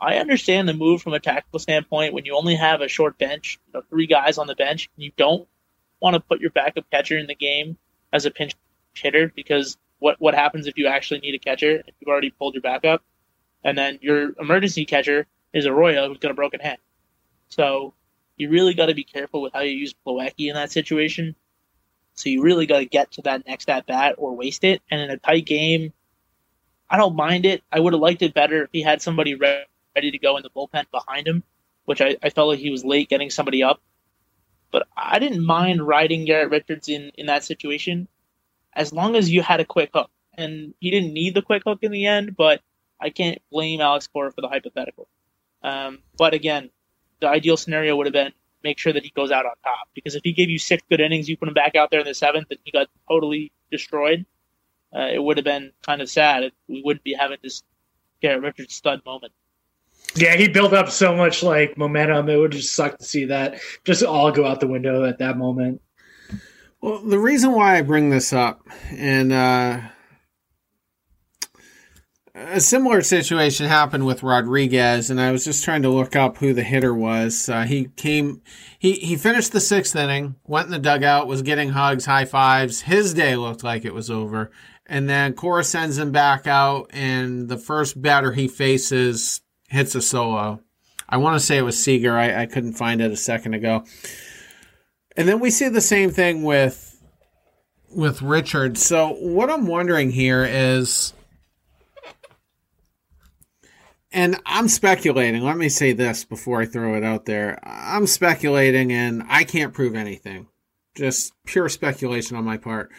I 0.00 0.16
understand 0.16 0.68
the 0.68 0.74
move 0.74 1.02
from 1.02 1.12
a 1.12 1.20
tactical 1.20 1.58
standpoint 1.58 2.14
when 2.14 2.24
you 2.24 2.34
only 2.34 2.54
have 2.54 2.80
a 2.80 2.88
short 2.88 3.18
bench, 3.18 3.58
you 3.66 3.72
know, 3.74 3.82
three 3.90 4.06
guys 4.06 4.38
on 4.38 4.46
the 4.46 4.54
bench, 4.54 4.88
you 4.96 5.12
don't 5.16 5.46
want 6.00 6.14
to 6.14 6.20
put 6.20 6.40
your 6.40 6.50
backup 6.50 6.90
catcher 6.90 7.18
in 7.18 7.26
the 7.26 7.34
game 7.34 7.76
as 8.12 8.24
a 8.24 8.30
pinch 8.30 8.54
hitter 8.94 9.30
because 9.34 9.76
what 9.98 10.16
what 10.18 10.34
happens 10.34 10.66
if 10.66 10.78
you 10.78 10.86
actually 10.86 11.20
need 11.20 11.34
a 11.34 11.38
catcher 11.38 11.76
and 11.76 11.92
you've 12.00 12.08
already 12.08 12.30
pulled 12.30 12.54
your 12.54 12.62
backup, 12.62 13.02
and 13.62 13.76
then 13.76 13.98
your 14.00 14.32
emergency 14.38 14.86
catcher 14.86 15.26
is 15.52 15.66
Arroyo 15.66 16.08
who's 16.08 16.18
got 16.18 16.30
a 16.30 16.34
broken 16.34 16.60
hand. 16.60 16.78
So 17.48 17.94
you 18.36 18.50
really 18.50 18.74
got 18.74 18.86
to 18.86 18.94
be 18.94 19.04
careful 19.04 19.42
with 19.42 19.52
how 19.52 19.60
you 19.60 19.72
use 19.72 19.94
Plawecki 20.06 20.48
in 20.48 20.54
that 20.54 20.72
situation. 20.72 21.34
So 22.14 22.28
you 22.28 22.42
really 22.42 22.66
got 22.66 22.78
to 22.78 22.86
get 22.86 23.12
to 23.12 23.22
that 23.22 23.46
next 23.46 23.68
at 23.68 23.86
bat 23.86 24.16
or 24.18 24.34
waste 24.36 24.64
it. 24.64 24.82
And 24.90 25.00
in 25.00 25.10
a 25.10 25.16
tight 25.16 25.46
game, 25.46 25.92
I 26.88 26.96
don't 26.96 27.16
mind 27.16 27.46
it. 27.46 27.62
I 27.70 27.80
would 27.80 27.92
have 27.92 28.00
liked 28.00 28.22
it 28.22 28.34
better 28.34 28.64
if 28.64 28.70
he 28.72 28.82
had 28.82 29.02
somebody 29.02 29.34
ready 29.34 29.64
ready 29.94 30.10
to 30.12 30.18
go 30.18 30.36
in 30.36 30.42
the 30.42 30.50
bullpen 30.50 30.84
behind 30.90 31.26
him, 31.26 31.42
which 31.84 32.00
I, 32.00 32.16
I 32.22 32.30
felt 32.30 32.48
like 32.48 32.58
he 32.58 32.70
was 32.70 32.84
late 32.84 33.08
getting 33.08 33.30
somebody 33.30 33.62
up. 33.62 33.80
But 34.70 34.86
I 34.96 35.18
didn't 35.18 35.44
mind 35.44 35.86
riding 35.86 36.24
Garrett 36.24 36.50
Richards 36.50 36.88
in, 36.88 37.10
in 37.16 37.26
that 37.26 37.44
situation 37.44 38.08
as 38.72 38.92
long 38.92 39.16
as 39.16 39.30
you 39.30 39.42
had 39.42 39.60
a 39.60 39.64
quick 39.64 39.90
hook. 39.92 40.10
And 40.34 40.74
he 40.78 40.90
didn't 40.90 41.12
need 41.12 41.34
the 41.34 41.42
quick 41.42 41.64
hook 41.66 41.80
in 41.82 41.90
the 41.90 42.06
end, 42.06 42.36
but 42.36 42.62
I 43.00 43.10
can't 43.10 43.42
blame 43.50 43.80
Alex 43.80 44.06
Cora 44.06 44.30
for 44.30 44.40
the 44.40 44.48
hypothetical. 44.48 45.08
Um, 45.62 45.98
but 46.16 46.34
again, 46.34 46.70
the 47.20 47.28
ideal 47.28 47.56
scenario 47.56 47.96
would 47.96 48.06
have 48.06 48.12
been 48.12 48.32
make 48.62 48.78
sure 48.78 48.92
that 48.92 49.02
he 49.02 49.10
goes 49.10 49.30
out 49.30 49.46
on 49.46 49.52
top. 49.62 49.88
Because 49.94 50.14
if 50.14 50.22
he 50.24 50.32
gave 50.32 50.50
you 50.50 50.58
six 50.58 50.82
good 50.88 51.00
innings, 51.00 51.28
you 51.28 51.36
put 51.36 51.48
him 51.48 51.54
back 51.54 51.74
out 51.76 51.90
there 51.90 52.00
in 52.00 52.06
the 52.06 52.14
seventh, 52.14 52.46
and 52.50 52.58
he 52.64 52.70
got 52.70 52.88
totally 53.08 53.52
destroyed, 53.70 54.26
uh, 54.94 55.08
it 55.12 55.22
would 55.22 55.36
have 55.36 55.44
been 55.44 55.72
kind 55.82 56.02
of 56.02 56.10
sad. 56.10 56.52
We 56.68 56.82
wouldn't 56.84 57.04
be 57.04 57.14
having 57.14 57.38
this 57.42 57.62
Garrett 58.20 58.42
Richards 58.42 58.74
stud 58.74 59.04
moment. 59.04 59.32
Yeah, 60.16 60.34
he 60.36 60.48
built 60.48 60.72
up 60.72 60.90
so 60.90 61.14
much 61.14 61.42
like 61.42 61.78
momentum. 61.78 62.28
It 62.28 62.36
would 62.36 62.52
just 62.52 62.74
suck 62.74 62.98
to 62.98 63.04
see 63.04 63.26
that 63.26 63.60
just 63.84 64.02
all 64.02 64.32
go 64.32 64.44
out 64.44 64.60
the 64.60 64.66
window 64.66 65.04
at 65.04 65.18
that 65.18 65.36
moment. 65.36 65.80
Well, 66.80 66.98
the 66.98 67.18
reason 67.18 67.52
why 67.52 67.76
I 67.76 67.82
bring 67.82 68.10
this 68.10 68.32
up, 68.32 68.66
and 68.90 69.32
uh, 69.32 69.80
a 72.34 72.60
similar 72.60 73.02
situation 73.02 73.66
happened 73.66 74.06
with 74.06 74.22
Rodriguez, 74.22 75.10
and 75.10 75.20
I 75.20 75.32
was 75.32 75.44
just 75.44 75.64
trying 75.64 75.82
to 75.82 75.90
look 75.90 76.14
up 76.14 76.38
who 76.38 76.52
the 76.52 76.62
hitter 76.62 76.94
was. 76.94 77.48
Uh, 77.48 77.62
he 77.62 77.86
came, 77.96 78.42
he 78.78 78.94
he 78.94 79.16
finished 79.16 79.52
the 79.52 79.60
sixth 79.60 79.96
inning, 79.96 80.36
went 80.46 80.66
in 80.66 80.72
the 80.72 80.78
dugout, 80.78 81.26
was 81.26 81.42
getting 81.42 81.70
hugs, 81.70 82.06
high 82.06 82.24
fives. 82.24 82.82
His 82.82 83.14
day 83.14 83.36
looked 83.36 83.64
like 83.64 83.84
it 83.84 83.94
was 83.94 84.10
over, 84.10 84.50
and 84.86 85.08
then 85.08 85.34
Cora 85.34 85.64
sends 85.64 85.98
him 85.98 86.12
back 86.12 86.46
out, 86.46 86.90
and 86.90 87.48
the 87.48 87.58
first 87.58 88.00
batter 88.00 88.32
he 88.32 88.48
faces 88.48 89.40
hits 89.68 89.94
a 89.94 90.02
solo. 90.02 90.60
I 91.08 91.16
want 91.16 91.38
to 91.38 91.44
say 91.44 91.58
it 91.58 91.62
was 91.62 91.82
Seager. 91.82 92.16
I, 92.16 92.42
I 92.42 92.46
couldn't 92.46 92.74
find 92.74 93.00
it 93.00 93.10
a 93.10 93.16
second 93.16 93.54
ago. 93.54 93.84
And 95.16 95.28
then 95.28 95.40
we 95.40 95.50
see 95.50 95.68
the 95.68 95.80
same 95.80 96.10
thing 96.10 96.44
with 96.44 96.86
with 97.92 98.22
Richard. 98.22 98.78
So 98.78 99.14
what 99.14 99.50
I'm 99.50 99.66
wondering 99.66 100.12
here 100.12 100.44
is 100.44 101.12
and 104.12 104.36
I'm 104.44 104.68
speculating. 104.68 105.42
Let 105.42 105.56
me 105.56 105.68
say 105.68 105.92
this 105.92 106.24
before 106.24 106.60
I 106.60 106.66
throw 106.66 106.94
it 106.94 107.04
out 107.04 107.26
there. 107.26 107.58
I'm 107.62 108.06
speculating 108.06 108.92
and 108.92 109.22
I 109.28 109.44
can't 109.44 109.74
prove 109.74 109.94
anything. 109.94 110.48
Just 110.96 111.32
pure 111.46 111.68
speculation 111.68 112.36
on 112.36 112.44
my 112.44 112.56
part. 112.56 112.90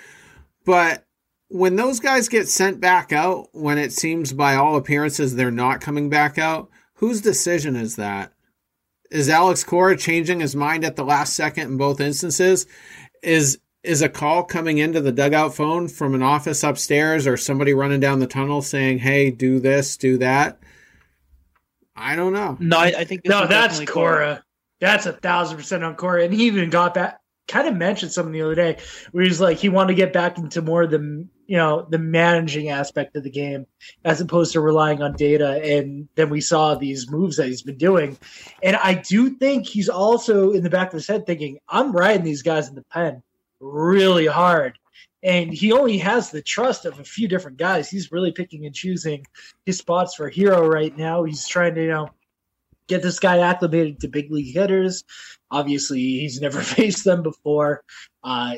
But 0.66 1.05
when 1.49 1.76
those 1.76 1.99
guys 1.99 2.30
get 2.30 2.47
sent 2.47 2.80
back 2.80 3.12
out, 3.12 3.49
when 3.51 3.78
it 3.78 3.91
seems 3.91 4.32
by 4.32 4.55
all 4.55 4.78
appearances 4.78 5.36
they're 5.36 5.51
not 5.51 5.82
coming 5.82 6.09
back 6.09 6.38
out, 6.38 6.70
whose 6.95 7.20
decision 7.20 7.76
is 7.76 7.97
that? 7.97 8.32
Is 9.09 9.28
Alex 9.28 9.66
Cora 9.66 9.97
changing 9.97 10.39
his 10.39 10.55
mind 10.55 10.86
at 10.86 10.95
the 10.95 11.03
last 11.03 11.34
second 11.36 11.72
in 11.72 11.78
both 11.78 11.99
instances? 11.99 12.66
Is 13.22 13.59
is 13.84 14.01
a 14.01 14.07
call 14.07 14.43
coming 14.43 14.78
into 14.78 15.01
the 15.01 15.12
dugout 15.12 15.55
phone 15.55 15.88
from 15.88 16.14
an 16.14 16.22
office 16.22 16.64
upstairs 16.64 17.26
or 17.26 17.36
somebody 17.36 17.74
running 17.74 17.99
down 17.99 18.20
the 18.20 18.28
tunnel 18.28 18.62
saying, 18.62 18.99
"Hey, 18.99 19.32
do 19.32 19.59
this, 19.59 19.97
do 19.97 20.18
that"? 20.20 20.59
I 21.96 22.16
don't 22.16 22.34
know. 22.34 22.58
No, 22.60 22.78
I, 22.78 22.94
I 22.98 23.04
think 23.06 23.22
no, 23.26 23.48
that's 23.48 23.78
Cora. 23.80 23.86
Cora. 23.86 24.44
That's 24.80 25.06
a 25.06 25.14
thousand 25.14 25.58
percent 25.58 25.84
on 25.84 25.96
Cora, 25.96 26.24
and 26.24 26.34
he 26.34 26.48
even 26.48 26.70
got 26.70 26.96
that 26.96 27.22
kind 27.48 27.68
of 27.68 27.76
mentioned 27.76 28.12
something 28.12 28.32
the 28.32 28.42
other 28.42 28.56
day 28.56 28.78
where 29.12 29.24
he's 29.24 29.42
like 29.42 29.58
he 29.58 29.70
wanted 29.70 29.89
to 29.89 29.94
get 29.96 30.14
back 30.14 30.38
into 30.38 30.62
more 30.62 30.84
of 30.84 30.92
the 30.92 31.28
you 31.48 31.58
know 31.58 31.86
the 31.89 31.98
managing 31.98 32.70
aspect 32.70 33.16
of 33.18 33.24
the 33.24 33.30
game 33.30 33.68
as 34.06 34.22
opposed 34.22 34.54
to 34.54 34.62
relying 34.62 35.02
on 35.02 35.14
data 35.14 35.62
and 35.62 36.08
then 36.16 36.30
we 36.30 36.39
saw 36.39 36.76
these 36.76 37.10
moves 37.12 37.36
that 37.38 37.48
he's 37.48 37.62
been 37.62 37.78
doing 37.78 38.18
and 38.64 38.78
i 38.78 38.94
do 38.94 39.32
think 39.32 39.68
he's 39.68 39.89
also 39.89 40.52
in 40.52 40.64
the 40.64 40.70
back 40.70 40.88
of 40.88 40.94
his 40.94 41.08
head 41.08 41.26
thinking 41.26 41.60
i'm 41.68 41.92
riding 41.92 42.24
these 42.24 42.42
guys 42.42 42.70
in 42.70 42.76
the 42.76 42.84
pen 42.84 43.22
really 43.60 44.28
hard 44.28 44.78
and 45.24 45.53
he 45.53 45.72
only 45.72 45.97
has 45.99 46.32
the 46.32 46.41
trust 46.41 46.86
of 46.86 46.99
a 46.99 47.03
few 47.03 47.28
different 47.28 47.57
guys. 47.57 47.89
He's 47.89 48.11
really 48.11 48.32
picking 48.32 48.65
and 48.65 48.74
choosing 48.74 49.26
his 49.65 49.78
spots 49.78 50.15
for 50.15 50.30
hero 50.30 50.67
right 50.67 50.95
now. 50.97 51.24
He's 51.24 51.47
trying 51.47 51.76
to 51.76 51.82
you 51.82 51.89
know 51.89 52.09
get 52.88 53.01
this 53.01 53.19
guy 53.19 53.39
acclimated 53.39 54.01
to 54.01 54.07
big 54.07 54.32
league 54.32 54.53
hitters. 54.53 55.03
Obviously, 55.49 55.99
he's 55.99 56.41
never 56.41 56.61
faced 56.61 57.05
them 57.05 57.24
before. 57.24 57.84
Uh, 58.24 58.55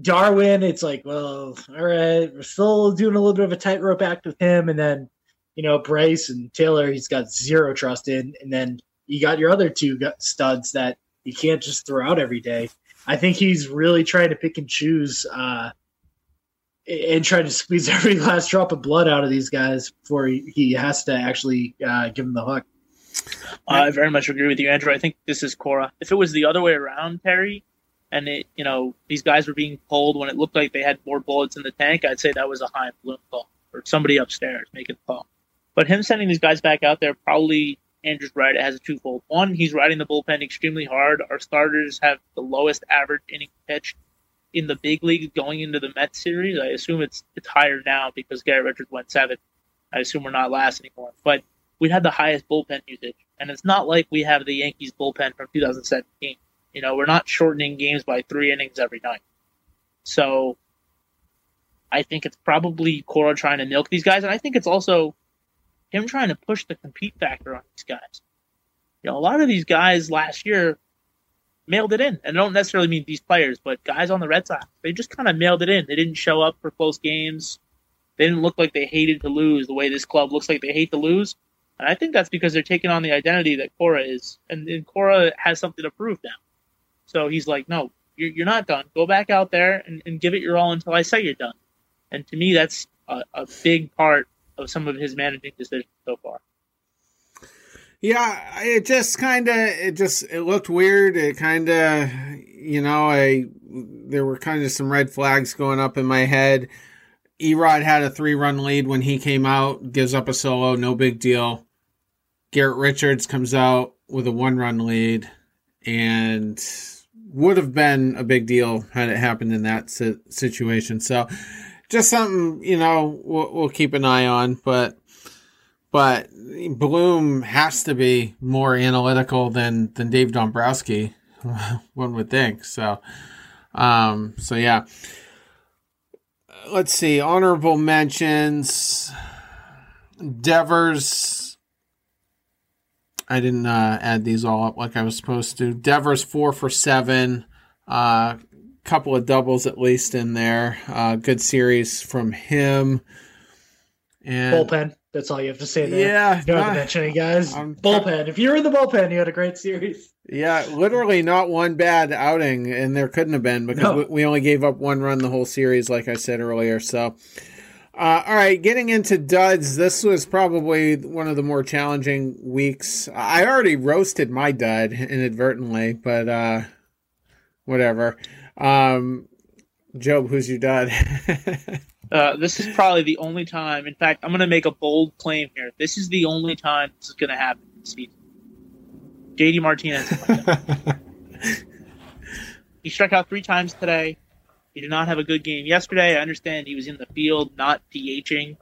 Darwin, 0.00 0.62
it's 0.62 0.82
like, 0.82 1.02
well, 1.04 1.56
all 1.68 1.84
right, 1.84 2.32
we're 2.32 2.42
still 2.42 2.92
doing 2.92 3.14
a 3.14 3.18
little 3.18 3.34
bit 3.34 3.44
of 3.44 3.52
a 3.52 3.56
tightrope 3.56 4.00
act 4.00 4.24
with 4.24 4.40
him, 4.40 4.68
and 4.68 4.78
then 4.78 5.10
you 5.54 5.62
know 5.62 5.78
Brice 5.78 6.30
and 6.30 6.52
Taylor, 6.54 6.90
he's 6.90 7.08
got 7.08 7.30
zero 7.30 7.74
trust 7.74 8.08
in, 8.08 8.34
and 8.40 8.52
then 8.52 8.80
you 9.06 9.20
got 9.20 9.38
your 9.38 9.50
other 9.50 9.68
two 9.68 9.98
studs 10.18 10.72
that 10.72 10.96
you 11.24 11.34
can't 11.34 11.62
just 11.62 11.86
throw 11.86 12.08
out 12.08 12.18
every 12.18 12.40
day. 12.40 12.70
I 13.06 13.16
think 13.16 13.36
he's 13.36 13.68
really 13.68 14.04
trying 14.04 14.30
to 14.30 14.36
pick 14.36 14.58
and 14.58 14.68
choose 14.68 15.26
uh, 15.30 15.70
and 16.86 17.24
try 17.24 17.42
to 17.42 17.50
squeeze 17.50 17.88
every 17.88 18.18
last 18.18 18.50
drop 18.50 18.72
of 18.72 18.82
blood 18.82 19.08
out 19.08 19.24
of 19.24 19.30
these 19.30 19.50
guys 19.50 19.90
before 19.90 20.26
he, 20.26 20.72
has 20.72 21.04
to 21.04 21.14
actually 21.14 21.74
uh, 21.86 22.08
give 22.08 22.24
them 22.24 22.34
the 22.34 22.44
hook. 22.44 22.64
I 23.68 23.90
very 23.90 24.10
much 24.10 24.28
agree 24.28 24.48
with 24.48 24.58
you, 24.58 24.70
Andrew. 24.70 24.92
I 24.92 24.98
think 24.98 25.16
this 25.26 25.42
is 25.42 25.54
Cora. 25.54 25.92
If 26.00 26.10
it 26.10 26.14
was 26.14 26.32
the 26.32 26.46
other 26.46 26.60
way 26.60 26.72
around, 26.72 27.22
Perry, 27.22 27.62
and 28.10 28.26
it, 28.28 28.46
you 28.56 28.64
know, 28.64 28.94
these 29.08 29.22
guys 29.22 29.46
were 29.46 29.54
being 29.54 29.78
pulled 29.88 30.16
when 30.18 30.28
it 30.28 30.36
looked 30.36 30.56
like 30.56 30.72
they 30.72 30.82
had 30.82 30.98
more 31.06 31.20
bullets 31.20 31.56
in 31.56 31.62
the 31.62 31.70
tank, 31.70 32.04
I'd 32.04 32.20
say 32.20 32.32
that 32.32 32.48
was 32.48 32.62
a 32.62 32.68
Chaim 32.74 32.92
Bloom 33.04 33.18
call 33.30 33.48
or 33.72 33.82
somebody 33.84 34.16
upstairs 34.16 34.68
making 34.72 34.96
the 34.96 35.12
call. 35.12 35.26
But 35.74 35.86
him 35.86 36.02
sending 36.02 36.28
these 36.28 36.38
guys 36.38 36.60
back 36.60 36.82
out 36.82 37.00
there 37.00 37.14
probably 37.14 37.78
Andrew's 38.04 38.32
right. 38.34 38.54
It 38.54 38.62
has 38.62 38.74
a 38.74 38.78
twofold. 38.78 39.22
One, 39.28 39.54
he's 39.54 39.72
riding 39.72 39.98
the 39.98 40.06
bullpen 40.06 40.42
extremely 40.42 40.84
hard. 40.84 41.22
Our 41.30 41.38
starters 41.38 42.00
have 42.02 42.18
the 42.34 42.42
lowest 42.42 42.84
average 42.90 43.22
inning 43.28 43.48
pitched 43.68 43.96
in 44.52 44.66
the 44.66 44.76
big 44.76 45.02
league 45.02 45.34
going 45.34 45.60
into 45.60 45.80
the 45.80 45.92
Mets 45.94 46.22
series. 46.22 46.58
I 46.58 46.66
assume 46.68 47.02
it's 47.02 47.24
it's 47.36 47.48
higher 47.48 47.80
now 47.84 48.10
because 48.14 48.42
Garrett 48.42 48.64
Richards 48.64 48.90
went 48.90 49.10
seven. 49.10 49.38
I 49.92 50.00
assume 50.00 50.22
we're 50.24 50.30
not 50.30 50.50
last 50.50 50.80
anymore. 50.80 51.12
But 51.24 51.42
we 51.78 51.88
had 51.88 52.02
the 52.02 52.10
highest 52.10 52.48
bullpen 52.48 52.82
usage, 52.86 53.16
and 53.38 53.50
it's 53.50 53.64
not 53.64 53.88
like 53.88 54.06
we 54.10 54.22
have 54.22 54.44
the 54.44 54.54
Yankees 54.54 54.92
bullpen 54.98 55.36
from 55.36 55.48
2017. 55.52 56.36
You 56.72 56.82
know, 56.82 56.96
we're 56.96 57.06
not 57.06 57.28
shortening 57.28 57.76
games 57.76 58.04
by 58.04 58.22
three 58.22 58.52
innings 58.52 58.78
every 58.78 59.00
night. 59.02 59.22
So 60.04 60.56
I 61.90 62.02
think 62.02 62.24
it's 62.24 62.36
probably 62.44 63.02
Cora 63.02 63.34
trying 63.34 63.58
to 63.58 63.66
milk 63.66 63.90
these 63.90 64.04
guys, 64.04 64.24
and 64.24 64.32
I 64.32 64.38
think 64.38 64.56
it's 64.56 64.66
also 64.66 65.14
him 65.90 66.06
trying 66.06 66.28
to 66.28 66.36
push 66.36 66.64
the 66.64 66.74
compete 66.74 67.14
factor 67.20 67.54
on 67.54 67.62
these 67.76 67.84
guys. 67.84 68.22
You 69.02 69.10
know, 69.10 69.18
a 69.18 69.20
lot 69.20 69.40
of 69.40 69.48
these 69.48 69.64
guys 69.64 70.10
last 70.10 70.46
year 70.46 70.78
mailed 71.72 71.94
it 71.94 72.02
in, 72.02 72.20
and 72.22 72.38
I 72.38 72.42
don't 72.42 72.52
necessarily 72.52 72.86
mean 72.86 73.04
these 73.06 73.22
players, 73.22 73.58
but 73.58 73.82
guys 73.82 74.10
on 74.10 74.20
the 74.20 74.28
Red 74.28 74.46
Sox, 74.46 74.66
they 74.82 74.92
just 74.92 75.08
kind 75.08 75.26
of 75.26 75.36
mailed 75.36 75.62
it 75.62 75.70
in. 75.70 75.86
They 75.88 75.96
didn't 75.96 76.14
show 76.14 76.42
up 76.42 76.56
for 76.60 76.70
close 76.70 76.98
games. 76.98 77.58
They 78.18 78.26
didn't 78.26 78.42
look 78.42 78.58
like 78.58 78.74
they 78.74 78.84
hated 78.84 79.22
to 79.22 79.30
lose 79.30 79.66
the 79.66 79.72
way 79.72 79.88
this 79.88 80.04
club 80.04 80.32
looks 80.32 80.50
like 80.50 80.60
they 80.60 80.74
hate 80.74 80.90
to 80.90 80.98
lose. 80.98 81.34
And 81.78 81.88
I 81.88 81.94
think 81.94 82.12
that's 82.12 82.28
because 82.28 82.52
they're 82.52 82.62
taking 82.62 82.90
on 82.90 83.02
the 83.02 83.12
identity 83.12 83.56
that 83.56 83.70
Cora 83.78 84.02
is, 84.02 84.38
and, 84.50 84.68
and 84.68 84.86
Cora 84.86 85.32
has 85.38 85.58
something 85.58 85.82
to 85.82 85.90
prove 85.90 86.18
now. 86.22 86.38
So 87.06 87.28
he's 87.28 87.48
like, 87.48 87.70
no, 87.70 87.90
you're, 88.16 88.30
you're 88.30 88.46
not 88.46 88.66
done. 88.66 88.84
Go 88.94 89.06
back 89.06 89.30
out 89.30 89.50
there 89.50 89.82
and, 89.86 90.02
and 90.04 90.20
give 90.20 90.34
it 90.34 90.42
your 90.42 90.58
all 90.58 90.72
until 90.72 90.92
I 90.92 91.02
say 91.02 91.22
you're 91.22 91.34
done. 91.34 91.54
And 92.10 92.26
to 92.28 92.36
me, 92.36 92.52
that's 92.52 92.86
a, 93.08 93.22
a 93.32 93.46
big 93.62 93.96
part 93.96 94.28
of 94.58 94.68
some 94.68 94.88
of 94.88 94.96
his 94.96 95.16
managing 95.16 95.52
decisions 95.56 95.90
so 96.04 96.16
far. 96.22 96.38
Yeah, 98.02 98.62
it 98.62 98.84
just 98.84 99.16
kind 99.16 99.46
of 99.46 99.54
it 99.56 99.92
just 99.92 100.24
it 100.24 100.42
looked 100.42 100.68
weird. 100.68 101.16
It 101.16 101.36
kind 101.36 101.68
of 101.68 102.10
you 102.44 102.82
know 102.82 103.08
I 103.08 103.44
there 103.64 104.24
were 104.24 104.38
kind 104.38 104.62
of 104.64 104.72
some 104.72 104.90
red 104.90 105.08
flags 105.08 105.54
going 105.54 105.78
up 105.78 105.96
in 105.96 106.04
my 106.04 106.26
head. 106.26 106.68
Erod 107.40 107.82
had 107.82 108.02
a 108.02 108.10
three 108.10 108.34
run 108.34 108.64
lead 108.64 108.88
when 108.88 109.02
he 109.02 109.18
came 109.18 109.46
out, 109.46 109.92
gives 109.92 110.14
up 110.14 110.28
a 110.28 110.34
solo, 110.34 110.74
no 110.74 110.96
big 110.96 111.20
deal. 111.20 111.64
Garrett 112.50 112.76
Richards 112.76 113.26
comes 113.26 113.54
out 113.54 113.94
with 114.08 114.26
a 114.26 114.32
one 114.32 114.56
run 114.56 114.84
lead 114.84 115.30
and 115.86 116.62
would 117.32 117.56
have 117.56 117.72
been 117.72 118.16
a 118.16 118.24
big 118.24 118.46
deal 118.46 118.84
had 118.92 119.10
it 119.10 119.16
happened 119.16 119.52
in 119.52 119.62
that 119.62 119.90
situation. 119.90 121.00
So 121.00 121.28
just 121.88 122.10
something, 122.10 122.62
you 122.64 122.78
know, 122.78 123.20
we'll, 123.24 123.52
we'll 123.52 123.68
keep 123.68 123.94
an 123.94 124.04
eye 124.04 124.26
on, 124.26 124.54
but 124.54 124.98
but 125.92 126.28
Bloom 126.78 127.42
has 127.42 127.84
to 127.84 127.94
be 127.94 128.34
more 128.40 128.74
analytical 128.74 129.50
than 129.50 129.92
than 129.94 130.10
Dave 130.10 130.32
Dombrowski, 130.32 131.14
one 131.94 132.14
would 132.14 132.30
think. 132.30 132.64
So, 132.64 133.00
um, 133.74 134.34
so 134.38 134.56
yeah. 134.56 134.86
Let's 136.68 136.94
see. 136.94 137.20
Honorable 137.20 137.76
mentions. 137.76 139.12
Devers. 140.40 141.58
I 143.28 143.40
didn't 143.40 143.66
uh, 143.66 143.98
add 144.00 144.24
these 144.24 144.44
all 144.44 144.64
up 144.64 144.76
like 144.76 144.96
I 144.96 145.02
was 145.02 145.16
supposed 145.16 145.58
to. 145.58 145.74
Devers 145.74 146.24
four 146.24 146.52
for 146.52 146.70
seven. 146.70 147.44
Uh, 147.86 148.36
couple 148.84 149.14
of 149.14 149.26
doubles 149.26 149.66
at 149.66 149.78
least 149.78 150.14
in 150.14 150.34
there. 150.34 150.78
Uh, 150.88 151.16
good 151.16 151.40
series 151.40 152.00
from 152.00 152.32
him. 152.32 153.00
And 154.24 154.68
bullpen. 154.68 154.94
That's 155.12 155.30
all 155.30 155.40
you 155.40 155.48
have 155.48 155.58
to 155.58 155.66
say 155.66 155.86
there. 155.86 156.08
Yeah. 156.08 156.42
Don't 156.44 156.56
not, 156.56 156.74
mention 156.74 157.04
any 157.04 157.12
guys. 157.12 157.54
I'm 157.54 157.74
bullpen. 157.74 158.28
If 158.28 158.38
you're 158.38 158.56
in 158.56 158.62
the 158.62 158.70
bullpen, 158.70 159.10
you 159.12 159.18
had 159.18 159.28
a 159.28 159.32
great 159.32 159.58
series. 159.58 160.10
Yeah, 160.26 160.64
literally 160.70 161.20
not 161.22 161.50
one 161.50 161.74
bad 161.74 162.12
outing, 162.12 162.72
and 162.72 162.96
there 162.96 163.08
couldn't 163.08 163.34
have 163.34 163.42
been 163.42 163.66
because 163.66 163.82
no. 163.82 163.96
we, 163.96 164.04
we 164.04 164.24
only 164.24 164.40
gave 164.40 164.64
up 164.64 164.78
one 164.78 165.00
run 165.00 165.18
the 165.18 165.28
whole 165.28 165.44
series, 165.44 165.90
like 165.90 166.08
I 166.08 166.14
said 166.14 166.40
earlier. 166.40 166.80
So, 166.80 167.16
uh, 167.92 168.22
all 168.26 168.34
right, 168.34 168.60
getting 168.60 168.88
into 168.88 169.18
duds. 169.18 169.76
This 169.76 170.02
was 170.02 170.24
probably 170.24 170.96
one 170.96 171.28
of 171.28 171.36
the 171.36 171.42
more 171.42 171.62
challenging 171.62 172.38
weeks. 172.42 173.08
I 173.14 173.44
already 173.44 173.76
roasted 173.76 174.30
my 174.30 174.52
dud 174.52 174.92
inadvertently, 174.92 175.92
but 175.92 176.28
uh, 176.28 176.62
whatever. 177.66 178.16
Um, 178.56 179.28
Job, 179.98 180.28
who's 180.28 180.48
your 180.48 180.58
dud? 180.58 180.90
Uh, 182.12 182.36
this 182.36 182.60
is 182.60 182.74
probably 182.74 183.02
the 183.02 183.16
only 183.16 183.46
time. 183.46 183.86
In 183.86 183.94
fact, 183.94 184.22
I'm 184.22 184.30
going 184.30 184.40
to 184.40 184.46
make 184.46 184.66
a 184.66 184.70
bold 184.70 185.16
claim 185.16 185.48
here. 185.56 185.70
This 185.78 185.96
is 185.96 186.10
the 186.10 186.26
only 186.26 186.56
time 186.56 186.90
this 187.00 187.08
is 187.08 187.14
going 187.14 187.30
to 187.30 187.36
happen 187.36 187.62
this 187.80 187.92
season. 187.92 188.18
JD 189.36 189.62
Martinez. 189.62 190.10
he 192.82 192.90
struck 192.90 193.14
out 193.14 193.30
three 193.30 193.40
times 193.40 193.72
today. 193.72 194.18
He 194.74 194.82
did 194.82 194.90
not 194.90 195.08
have 195.08 195.16
a 195.16 195.24
good 195.24 195.42
game 195.42 195.64
yesterday. 195.64 196.14
I 196.14 196.20
understand 196.20 196.66
he 196.66 196.74
was 196.74 196.86
in 196.86 196.98
the 196.98 197.06
field, 197.06 197.56
not 197.56 197.80
DHing, 197.94 198.58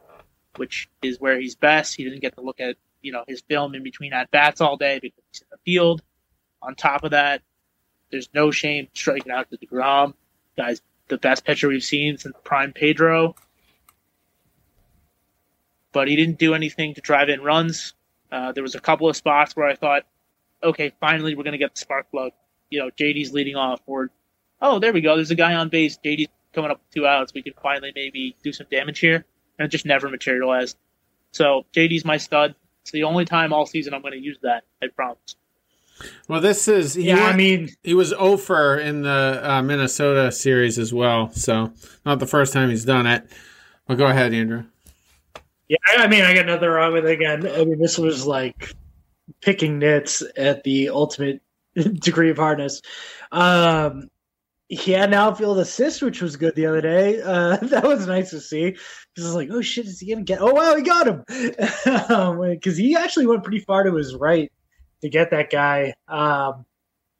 which 0.54 0.88
is 1.02 1.20
where 1.20 1.40
he's 1.40 1.56
best. 1.56 1.96
He 1.96 2.04
didn't 2.04 2.20
get 2.20 2.36
to 2.36 2.42
look 2.42 2.60
at 2.60 2.76
you 3.02 3.10
know 3.10 3.24
his 3.26 3.40
film 3.40 3.74
in 3.74 3.82
between 3.82 4.12
at 4.12 4.30
bats 4.30 4.60
all 4.60 4.76
day 4.76 5.00
because 5.00 5.24
he's 5.32 5.42
in 5.42 5.48
the 5.50 5.58
field. 5.64 6.02
On 6.62 6.76
top 6.76 7.02
of 7.02 7.12
that, 7.12 7.42
there's 8.12 8.28
no 8.32 8.52
shame 8.52 8.86
striking 8.92 9.32
out 9.32 9.50
to 9.50 9.58
deGrom. 9.58 10.14
Guys 10.56 10.82
the 11.10 11.18
best 11.18 11.44
pitcher 11.44 11.68
we've 11.68 11.84
seen 11.84 12.16
since 12.16 12.34
Prime 12.42 12.72
Pedro. 12.72 13.34
But 15.92 16.08
he 16.08 16.16
didn't 16.16 16.38
do 16.38 16.54
anything 16.54 16.94
to 16.94 17.00
drive 17.00 17.28
in 17.28 17.42
runs. 17.42 17.94
Uh, 18.32 18.52
there 18.52 18.62
was 18.62 18.74
a 18.76 18.80
couple 18.80 19.08
of 19.08 19.16
spots 19.16 19.54
where 19.54 19.66
I 19.66 19.74
thought, 19.74 20.04
okay, 20.62 20.92
finally 21.00 21.34
we're 21.34 21.42
going 21.42 21.52
to 21.52 21.58
get 21.58 21.74
the 21.74 21.80
spark 21.80 22.10
plug. 22.10 22.32
You 22.70 22.78
know, 22.78 22.90
JD's 22.90 23.32
leading 23.32 23.56
off, 23.56 23.80
or 23.86 24.10
oh, 24.62 24.78
there 24.78 24.92
we 24.92 25.00
go. 25.00 25.16
There's 25.16 25.32
a 25.32 25.36
guy 25.36 25.54
on 25.54 25.68
base. 25.68 25.98
JD's 26.02 26.28
coming 26.52 26.70
up 26.70 26.80
two 26.94 27.06
outs. 27.06 27.34
We 27.34 27.42
can 27.42 27.54
finally 27.60 27.92
maybe 27.94 28.36
do 28.42 28.52
some 28.52 28.68
damage 28.70 29.00
here, 29.00 29.24
and 29.58 29.66
it 29.66 29.68
just 29.68 29.84
never 29.84 30.08
materialized. 30.08 30.76
So 31.32 31.66
JD's 31.74 32.04
my 32.04 32.18
stud. 32.18 32.54
It's 32.82 32.92
the 32.92 33.04
only 33.04 33.24
time 33.24 33.52
all 33.52 33.66
season 33.66 33.92
I'm 33.92 34.02
going 34.02 34.14
to 34.14 34.20
use 34.20 34.38
that. 34.42 34.64
I 34.80 34.86
promise. 34.86 35.36
Well, 36.28 36.40
this 36.40 36.68
is 36.68 36.96
yeah. 36.96 37.16
Went, 37.16 37.34
I 37.34 37.36
mean, 37.36 37.68
he 37.82 37.94
was 37.94 38.12
over 38.14 38.78
in 38.78 39.02
the 39.02 39.40
uh, 39.42 39.62
Minnesota 39.62 40.32
series 40.32 40.78
as 40.78 40.92
well, 40.92 41.30
so 41.32 41.72
not 42.04 42.18
the 42.18 42.26
first 42.26 42.52
time 42.52 42.70
he's 42.70 42.84
done 42.84 43.06
it. 43.06 43.28
Well, 43.88 43.98
go 43.98 44.06
ahead, 44.06 44.32
Andrew. 44.32 44.64
Yeah, 45.68 45.76
I 45.98 46.06
mean, 46.08 46.24
I 46.24 46.34
got 46.34 46.46
nothing 46.46 46.68
wrong 46.68 46.92
with 46.92 47.06
it 47.06 47.12
again. 47.12 47.46
I 47.46 47.64
mean, 47.64 47.78
this 47.78 47.98
was 47.98 48.26
like 48.26 48.74
picking 49.40 49.78
nits 49.78 50.22
at 50.36 50.64
the 50.64 50.90
ultimate 50.90 51.42
degree 51.74 52.30
of 52.30 52.38
hardness. 52.38 52.82
Um, 53.32 54.08
he 54.68 54.92
had 54.92 55.08
an 55.08 55.14
outfield 55.14 55.58
assist, 55.58 56.00
which 56.00 56.22
was 56.22 56.36
good 56.36 56.54
the 56.54 56.66
other 56.66 56.80
day. 56.80 57.20
Uh, 57.20 57.56
that 57.62 57.84
was 57.84 58.06
nice 58.06 58.30
to 58.30 58.40
see. 58.40 58.70
Because 58.70 59.24
was 59.24 59.34
like, 59.34 59.50
oh 59.50 59.62
shit, 59.62 59.86
is 59.86 60.00
he 60.00 60.12
gonna 60.12 60.24
get? 60.24 60.40
Oh 60.40 60.54
wow, 60.54 60.76
he 60.76 60.82
got 60.82 61.08
him. 61.08 61.24
Because 61.26 62.08
um, 62.10 62.74
he 62.74 62.96
actually 62.96 63.26
went 63.26 63.42
pretty 63.42 63.60
far 63.60 63.82
to 63.82 63.94
his 63.94 64.14
right 64.14 64.50
to 65.02 65.08
get 65.08 65.30
that 65.30 65.50
guy. 65.50 65.94
Um, 66.08 66.64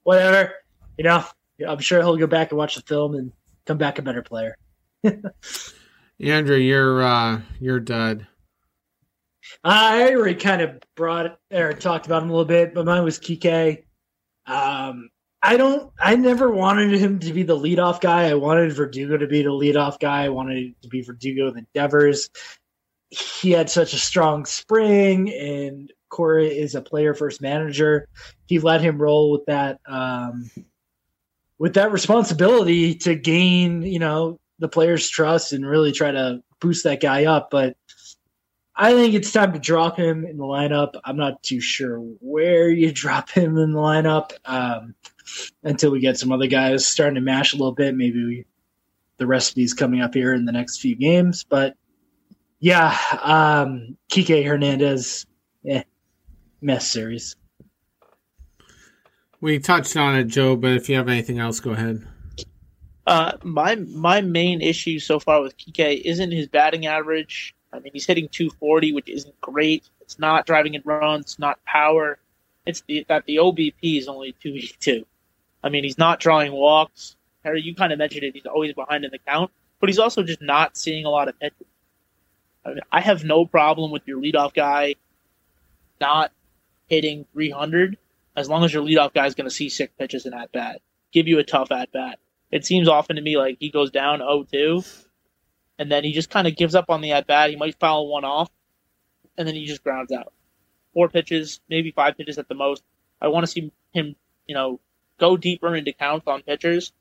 whatever, 0.03 0.53
you 0.97 1.03
know, 1.03 1.23
I'm 1.67 1.79
sure 1.79 2.01
he'll 2.01 2.17
go 2.17 2.27
back 2.27 2.51
and 2.51 2.57
watch 2.57 2.75
the 2.75 2.81
film 2.81 3.15
and 3.15 3.31
come 3.65 3.77
back 3.77 3.99
a 3.99 4.01
better 4.01 4.21
player. 4.21 4.57
Andrew, 6.19 6.57
you're 6.57 7.03
uh, 7.03 7.41
you're 7.59 7.79
dud. 7.79 8.27
I 9.63 10.13
already 10.13 10.35
kind 10.35 10.61
of 10.61 10.81
brought 10.95 11.39
or 11.51 11.73
talked 11.73 12.05
about 12.05 12.23
him 12.23 12.29
a 12.29 12.31
little 12.31 12.45
bit, 12.45 12.73
but 12.73 12.85
mine 12.85 13.03
was 13.03 13.19
Kike. 13.19 13.83
Um, 14.45 15.09
I 15.41 15.57
don't. 15.57 15.91
I 15.99 16.15
never 16.15 16.49
wanted 16.49 16.93
him 16.93 17.19
to 17.19 17.33
be 17.33 17.43
the 17.43 17.57
leadoff 17.57 18.01
guy. 18.01 18.29
I 18.29 18.35
wanted 18.35 18.73
Verdugo 18.73 19.17
to 19.17 19.27
be 19.27 19.41
the 19.41 19.49
leadoff 19.49 19.99
guy. 19.99 20.25
I 20.25 20.29
wanted 20.29 20.57
it 20.57 20.81
to 20.83 20.87
be 20.87 21.01
Verdugo 21.01 21.51
the 21.51 21.65
Devers. 21.73 22.29
He 23.09 23.51
had 23.51 23.69
such 23.69 23.93
a 23.93 23.97
strong 23.97 24.45
spring, 24.45 25.31
and 25.33 25.91
Cora 26.11 26.43
is 26.43 26.75
a 26.75 26.81
player 26.81 27.15
first 27.15 27.41
manager. 27.41 28.07
He 28.45 28.59
let 28.59 28.81
him 28.81 29.01
roll 29.01 29.31
with 29.31 29.45
that 29.47 29.79
um, 29.87 30.51
with 31.57 31.75
that 31.75 31.91
responsibility 31.91 32.95
to 32.95 33.15
gain, 33.15 33.81
you 33.83 33.99
know, 33.99 34.39
the 34.59 34.67
player's 34.67 35.09
trust 35.09 35.53
and 35.53 35.65
really 35.65 35.91
try 35.91 36.11
to 36.11 36.43
boost 36.59 36.83
that 36.83 37.01
guy 37.01 37.25
up. 37.25 37.49
But 37.49 37.77
I 38.75 38.93
think 38.93 39.13
it's 39.13 39.31
time 39.31 39.53
to 39.53 39.59
drop 39.59 39.97
him 39.97 40.25
in 40.25 40.37
the 40.37 40.43
lineup. 40.43 40.99
I'm 41.03 41.17
not 41.17 41.43
too 41.43 41.61
sure 41.61 41.97
where 41.97 42.69
you 42.69 42.91
drop 42.91 43.29
him 43.29 43.57
in 43.57 43.73
the 43.73 43.79
lineup 43.79 44.31
um, 44.45 44.95
until 45.63 45.91
we 45.91 45.99
get 45.99 46.17
some 46.17 46.31
other 46.31 46.47
guys 46.47 46.87
starting 46.87 47.15
to 47.15 47.21
mash 47.21 47.53
a 47.53 47.57
little 47.57 47.73
bit. 47.73 47.95
Maybe 47.95 48.25
we, 48.25 48.45
the 49.17 49.27
recipe's 49.27 49.73
coming 49.73 50.01
up 50.01 50.13
here 50.13 50.33
in 50.33 50.45
the 50.45 50.51
next 50.51 50.79
few 50.79 50.95
games. 50.95 51.43
But 51.43 51.75
yeah, 52.59 52.97
um, 53.21 53.97
Kike 54.11 54.45
Hernandez, 54.45 55.25
eh, 55.67 55.83
mess 56.61 56.87
series. 56.87 57.35
We 59.39 59.59
touched 59.59 59.97
on 59.97 60.15
it, 60.15 60.25
Joe, 60.25 60.55
but 60.55 60.73
if 60.73 60.87
you 60.87 60.95
have 60.95 61.09
anything 61.09 61.39
else, 61.39 61.59
go 61.59 61.71
ahead. 61.71 62.05
Uh, 63.07 63.33
my 63.43 63.75
my 63.75 64.21
main 64.21 64.61
issue 64.61 64.99
so 64.99 65.19
far 65.19 65.41
with 65.41 65.57
Kike 65.57 66.01
isn't 66.01 66.31
his 66.31 66.47
batting 66.47 66.85
average. 66.85 67.55
I 67.73 67.79
mean, 67.79 67.91
he's 67.93 68.05
hitting 68.05 68.27
240, 68.29 68.93
which 68.93 69.09
isn't 69.09 69.39
great. 69.41 69.89
It's 70.01 70.19
not 70.19 70.45
driving 70.45 70.75
in 70.75 70.83
runs, 70.85 71.25
it's 71.25 71.39
not 71.39 71.63
power. 71.65 72.19
It's 72.65 72.81
the, 72.81 73.05
that 73.09 73.25
the 73.25 73.37
OBP 73.37 73.97
is 73.97 74.07
only 74.07 74.33
282. 74.33 75.05
I 75.63 75.69
mean, 75.69 75.83
he's 75.83 75.97
not 75.97 76.19
drawing 76.19 76.51
walks. 76.51 77.15
Harry, 77.43 77.61
you 77.61 77.73
kind 77.73 77.91
of 77.91 77.97
mentioned 77.97 78.23
it. 78.23 78.35
He's 78.35 78.45
always 78.45 78.73
behind 78.73 79.03
in 79.03 79.09
the 79.09 79.17
count, 79.17 79.49
but 79.79 79.89
he's 79.89 79.97
also 79.97 80.21
just 80.21 80.41
not 80.41 80.77
seeing 80.77 81.05
a 81.05 81.09
lot 81.09 81.27
of 81.27 81.39
pitches. 81.39 81.65
I, 82.63 82.69
mean, 82.69 82.81
I 82.91 83.01
have 83.01 83.23
no 83.23 83.47
problem 83.47 83.89
with 83.89 84.03
your 84.05 84.21
leadoff 84.21 84.53
guy 84.53 84.95
not 86.01 86.31
hitting 86.91 87.25
300 87.31 87.97
as 88.35 88.49
long 88.49 88.65
as 88.65 88.73
your 88.73 88.83
leadoff 88.83 89.13
guy 89.13 89.25
is 89.25 89.33
going 89.33 89.47
to 89.47 89.55
see 89.55 89.69
six 89.69 89.93
pitches 89.97 90.25
in 90.25 90.33
at 90.33 90.51
bat, 90.51 90.81
give 91.13 91.25
you 91.25 91.39
a 91.39 91.43
tough 91.43 91.71
at 91.71 91.89
bat. 91.93 92.19
It 92.51 92.65
seems 92.65 92.89
often 92.89 93.15
to 93.15 93.21
me 93.21 93.37
like 93.37 93.57
he 93.61 93.69
goes 93.69 93.91
down 93.91 94.19
0 94.19 94.45
2, 94.51 94.83
and 95.79 95.89
then 95.89 96.03
he 96.03 96.11
just 96.11 96.29
kind 96.29 96.47
of 96.47 96.55
gives 96.57 96.75
up 96.75 96.89
on 96.89 96.99
the 96.99 97.13
at 97.13 97.27
bat. 97.27 97.49
He 97.49 97.55
might 97.55 97.79
foul 97.79 98.09
one 98.09 98.25
off, 98.25 98.49
and 99.37 99.47
then 99.47 99.55
he 99.55 99.65
just 99.65 99.85
grounds 99.85 100.11
out. 100.11 100.33
Four 100.93 101.07
pitches, 101.07 101.61
maybe 101.69 101.91
five 101.91 102.17
pitches 102.17 102.37
at 102.37 102.49
the 102.49 102.55
most. 102.55 102.83
I 103.21 103.29
want 103.29 103.45
to 103.45 103.51
see 103.51 103.71
him, 103.93 104.15
you 104.45 104.53
know, 104.53 104.81
go 105.17 105.37
deeper 105.37 105.73
into 105.73 105.93
counts 105.93 106.27
on 106.27 106.41
pitchers 106.41 106.91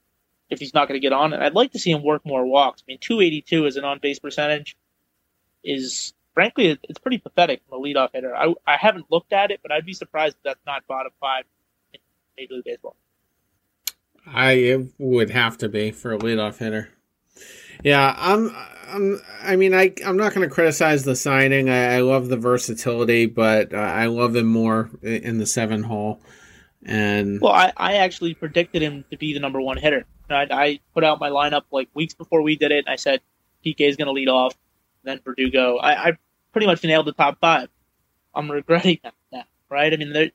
if 0.51 0.61
he's 0.61 0.73
not 0.73 0.87
going 0.87 1.01
to 1.01 1.05
get 1.05 1.13
on. 1.13 1.33
And 1.33 1.43
I'd 1.43 1.55
like 1.55 1.73
to 1.73 1.81
see 1.81 1.91
him 1.91 2.05
work 2.05 2.25
more 2.25 2.47
walks. 2.47 2.83
I 2.83 2.85
mean, 2.87 2.99
282 3.01 3.67
as 3.67 3.77
an 3.77 3.85
on 3.85 3.99
base 3.99 4.21
percentage 4.21 4.77
is 5.65 6.15
frankly, 6.35 6.79
it's 6.83 6.99
pretty 6.99 7.19
pathetic 7.19 7.63
from 7.69 7.81
a 7.81 7.83
leadoff 7.83 8.11
hitter. 8.13 8.35
I, 8.35 8.55
I 8.67 8.77
haven't 8.77 9.07
looked 9.11 9.33
at 9.33 9.51
it, 9.51 9.61
but 9.63 9.73
I'd 9.73 9.87
be 9.87 9.93
surprised 9.93 10.37
if 10.37 10.43
that's 10.43 10.67
not 10.67 10.87
bottom 10.87 11.13
five 11.21 11.45
in 11.93 12.01
Major 12.37 12.55
League 12.55 12.65
Baseball. 12.65 12.97
I 14.27 14.87
would 14.99 15.31
have 15.31 15.59
to 15.59 15.69
be 15.69 15.91
for 15.91 16.13
a 16.13 16.19
leadoff 16.19 16.59
hitter. 16.59 16.91
Yeah, 17.83 18.15
I'm. 18.19 18.55
I'm. 18.89 19.21
I 19.43 19.57
mean, 19.57 19.75
I. 19.75 19.95
I'm 20.05 20.17
not 20.17 20.35
going 20.35 20.47
to 20.47 20.55
criticize 20.55 21.05
the 21.05 21.17
signing. 21.17 21.71
I, 21.71 21.97
I, 21.97 22.01
love 22.01 22.29
the 22.29 22.37
versatility, 22.37 23.25
but 23.25 23.73
uh, 23.73 23.79
I 23.79 24.07
love 24.07 24.37
him 24.37 24.47
more 24.47 24.91
in 25.03 25.39
the 25.39 25.47
seven 25.47 25.83
hole. 25.83 26.21
And 26.85 27.41
well, 27.41 27.53
I, 27.53 27.73
I 27.77 27.97
actually 27.97 28.35
predicted 28.35 28.83
him 28.83 29.05
to 29.11 29.17
be 29.17 29.33
the 29.33 29.41
number 29.41 29.61
one 29.61 29.79
hitter. 29.79 30.05
I, 30.29 30.47
I 30.51 30.81
put 30.95 31.05
out 31.05 31.21
my 31.21 31.31
lineup 31.31 31.63
like 31.71 31.89
weeks 31.95 32.15
before 32.15 32.43
we 32.43 32.57
did 32.57 32.73
it. 32.73 32.85
I 32.87 32.97
said 32.97 33.21
PK 33.65 33.81
is 33.81 33.97
going 33.97 34.07
to 34.07 34.13
lead 34.13 34.29
off 34.29 34.55
then 35.05 35.21
Verdugo. 35.25 35.77
I, 35.77 36.09
I 36.09 36.13
pretty 36.53 36.67
much 36.67 36.83
nailed 36.83 37.07
the 37.07 37.13
top 37.13 37.39
five. 37.41 37.69
I'm 38.35 38.51
regretting 38.51 38.99
that 39.03 39.15
now, 39.33 39.45
right? 39.69 39.93
I 39.93 39.97
mean, 39.97 40.31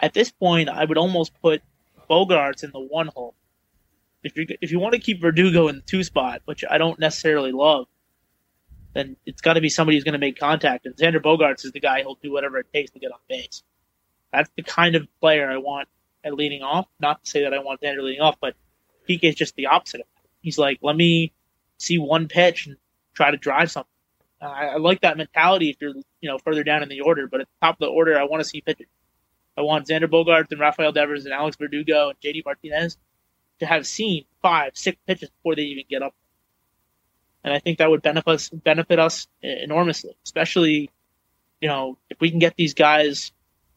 at 0.00 0.14
this 0.14 0.30
point, 0.30 0.68
I 0.68 0.84
would 0.84 0.98
almost 0.98 1.32
put 1.40 1.62
Bogaerts 2.08 2.64
in 2.64 2.70
the 2.70 2.80
one 2.80 3.08
hole. 3.08 3.34
If 4.22 4.36
you 4.36 4.46
if 4.60 4.72
you 4.72 4.80
want 4.80 4.94
to 4.94 5.00
keep 5.00 5.20
Verdugo 5.20 5.68
in 5.68 5.76
the 5.76 5.82
two 5.82 6.02
spot, 6.02 6.42
which 6.44 6.64
I 6.68 6.78
don't 6.78 6.98
necessarily 6.98 7.52
love, 7.52 7.86
then 8.94 9.16
it's 9.26 9.42
got 9.42 9.54
to 9.54 9.60
be 9.60 9.68
somebody 9.68 9.96
who's 9.96 10.04
going 10.04 10.14
to 10.14 10.18
make 10.18 10.38
contact. 10.38 10.86
And 10.86 10.96
Xander 10.96 11.22
Bogaerts 11.22 11.64
is 11.64 11.72
the 11.72 11.80
guy 11.80 12.02
who'll 12.02 12.18
do 12.22 12.32
whatever 12.32 12.58
it 12.58 12.66
takes 12.72 12.90
to 12.92 12.98
get 12.98 13.12
on 13.12 13.18
base. 13.28 13.62
That's 14.32 14.50
the 14.56 14.62
kind 14.62 14.96
of 14.96 15.06
player 15.20 15.50
I 15.50 15.58
want 15.58 15.88
at 16.24 16.34
leading 16.34 16.62
off. 16.62 16.86
Not 16.98 17.22
to 17.24 17.30
say 17.30 17.42
that 17.42 17.54
I 17.54 17.58
want 17.58 17.80
Xander 17.82 18.02
leading 18.02 18.22
off, 18.22 18.36
but 18.40 18.54
PK 19.08 19.24
is 19.24 19.34
just 19.34 19.54
the 19.54 19.66
opposite 19.66 20.00
of 20.00 20.06
that. 20.14 20.28
He's 20.40 20.58
like, 20.58 20.78
let 20.82 20.96
me 20.96 21.32
see 21.78 21.98
one 21.98 22.28
pitch 22.28 22.66
and 22.66 22.76
try 23.14 23.30
to 23.30 23.36
drive 23.36 23.70
something. 23.70 23.90
I, 24.40 24.66
I, 24.66 24.76
like 24.76 25.00
that 25.00 25.16
mentality 25.16 25.70
if 25.70 25.76
you're 25.80 25.94
you 26.20 26.28
know 26.28 26.38
further 26.38 26.64
down 26.64 26.82
in 26.82 26.88
the 26.88 27.00
order, 27.00 27.26
but 27.26 27.40
at 27.40 27.46
the 27.46 27.66
top 27.66 27.76
of 27.76 27.78
the 27.80 27.86
order, 27.86 28.18
I 28.18 28.24
want 28.24 28.42
to 28.42 28.48
see 28.48 28.60
pitchers. 28.60 28.88
I 29.56 29.62
want 29.62 29.86
Xander 29.86 30.08
Bogaerts 30.08 30.50
and 30.50 30.60
Rafael 30.60 30.92
Devers 30.92 31.24
and 31.24 31.32
Alex 31.32 31.56
Verdugo 31.56 32.10
and 32.10 32.20
JD 32.20 32.44
Martinez 32.44 32.98
to 33.60 33.66
have 33.66 33.86
seen 33.86 34.26
five, 34.42 34.72
six 34.74 34.98
pitches 35.06 35.30
before 35.30 35.56
they 35.56 35.62
even 35.62 35.84
get 35.88 36.02
up. 36.02 36.14
And 37.42 37.54
I 37.54 37.58
think 37.58 37.78
that 37.78 37.88
would 37.88 38.02
benefit 38.02 38.28
us, 38.28 38.48
benefit 38.50 38.98
us 38.98 39.28
enormously, 39.40 40.16
especially, 40.24 40.90
you 41.60 41.68
know, 41.68 41.96
if 42.10 42.20
we 42.20 42.30
can 42.30 42.38
get 42.38 42.56
these 42.56 42.74
guys 42.74 43.32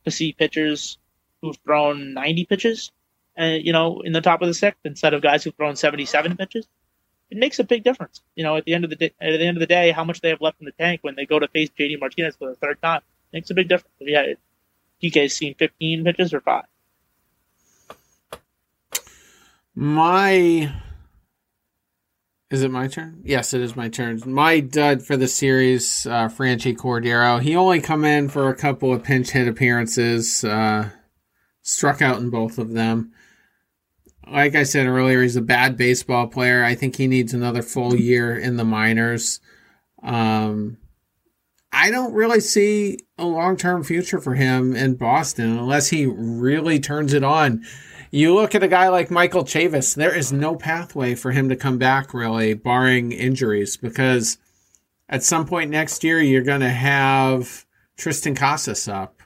to 0.05 0.11
see 0.11 0.33
pitchers 0.33 0.97
who've 1.41 1.57
thrown 1.63 2.13
90 2.13 2.45
pitches, 2.45 2.91
and 3.37 3.53
uh, 3.53 3.63
you 3.63 3.71
know, 3.71 4.01
in 4.01 4.11
the 4.11 4.21
top 4.21 4.41
of 4.41 4.47
the 4.47 4.53
sixth 4.53 4.79
instead 4.83 5.13
of 5.13 5.21
guys 5.21 5.43
who've 5.43 5.55
thrown 5.55 5.77
77 5.77 6.35
pitches 6.35 6.67
it 7.29 7.37
makes 7.37 7.59
a 7.59 7.63
big 7.63 7.83
difference. 7.83 8.21
You 8.35 8.43
know, 8.43 8.55
at 8.55 8.65
the 8.65 8.73
end 8.73 8.83
of 8.83 8.89
the 8.89 8.95
day, 8.95 9.13
at 9.21 9.37
the 9.37 9.45
end 9.45 9.57
of 9.57 9.61
the 9.61 9.67
day, 9.67 9.91
how 9.91 10.03
much 10.03 10.21
they 10.21 10.29
have 10.29 10.41
left 10.41 10.59
in 10.59 10.65
the 10.65 10.71
tank 10.71 10.99
when 11.03 11.15
they 11.15 11.25
go 11.25 11.39
to 11.39 11.47
face 11.47 11.69
JD 11.77 11.99
Martinez 11.99 12.35
for 12.35 12.49
the 12.49 12.55
third 12.55 12.81
time 12.81 13.01
it 13.31 13.37
makes 13.37 13.49
a 13.49 13.53
big 13.53 13.67
difference. 13.67 13.95
Yeah, 13.99 14.33
PK's 15.03 15.35
seen 15.35 15.55
15 15.55 16.03
pitches 16.03 16.33
or 16.33 16.41
five. 16.41 16.65
My 19.75 20.73
is 22.49 22.63
it 22.63 22.71
my 22.71 22.87
turn? 22.87 23.21
Yes, 23.23 23.53
it 23.53 23.61
is 23.61 23.75
my 23.75 23.89
turn. 23.89 24.21
My 24.25 24.59
dud 24.59 25.03
for 25.03 25.15
the 25.15 25.27
series, 25.27 26.07
uh, 26.07 26.29
Franchy 26.29 26.75
Cordero. 26.75 27.39
He 27.39 27.55
only 27.55 27.79
come 27.79 28.03
in 28.03 28.27
for 28.27 28.49
a 28.49 28.55
couple 28.55 28.91
of 28.91 29.03
pinch 29.03 29.29
hit 29.29 29.47
appearances, 29.47 30.43
uh, 30.43 30.89
struck 31.61 32.01
out 32.01 32.17
in 32.17 32.31
both 32.31 32.57
of 32.57 32.71
them 32.71 33.13
like 34.31 34.55
I 34.55 34.63
said 34.63 34.87
earlier, 34.87 35.21
he's 35.21 35.35
a 35.35 35.41
bad 35.41 35.77
baseball 35.77 36.27
player. 36.27 36.63
I 36.63 36.75
think 36.75 36.95
he 36.95 37.07
needs 37.07 37.33
another 37.33 37.61
full 37.61 37.95
year 37.95 38.37
in 38.37 38.57
the 38.57 38.63
minors. 38.63 39.39
Um, 40.03 40.77
I 41.71 41.91
don't 41.91 42.13
really 42.13 42.39
see 42.39 42.99
a 43.17 43.25
long 43.25 43.57
term 43.57 43.83
future 43.83 44.19
for 44.19 44.35
him 44.35 44.75
in 44.75 44.95
Boston 44.95 45.57
unless 45.57 45.89
he 45.89 46.05
really 46.05 46.79
turns 46.79 47.13
it 47.13 47.23
on. 47.23 47.63
You 48.11 48.33
look 48.33 48.55
at 48.55 48.63
a 48.63 48.67
guy 48.67 48.89
like 48.89 49.11
Michael 49.11 49.43
Chavis, 49.43 49.95
there 49.95 50.15
is 50.15 50.31
no 50.33 50.55
pathway 50.55 51.13
for 51.13 51.31
him 51.31 51.47
to 51.49 51.55
come 51.55 51.77
back, 51.77 52.11
really, 52.11 52.55
barring 52.55 53.11
injuries, 53.11 53.77
because 53.77 54.39
at 55.07 55.23
some 55.23 55.45
point 55.45 55.69
next 55.69 56.03
year, 56.03 56.19
you're 56.19 56.41
going 56.41 56.61
to 56.61 56.69
have 56.69 57.65
Triston 57.97 58.35
Casas 58.35 58.87
up 58.87 59.18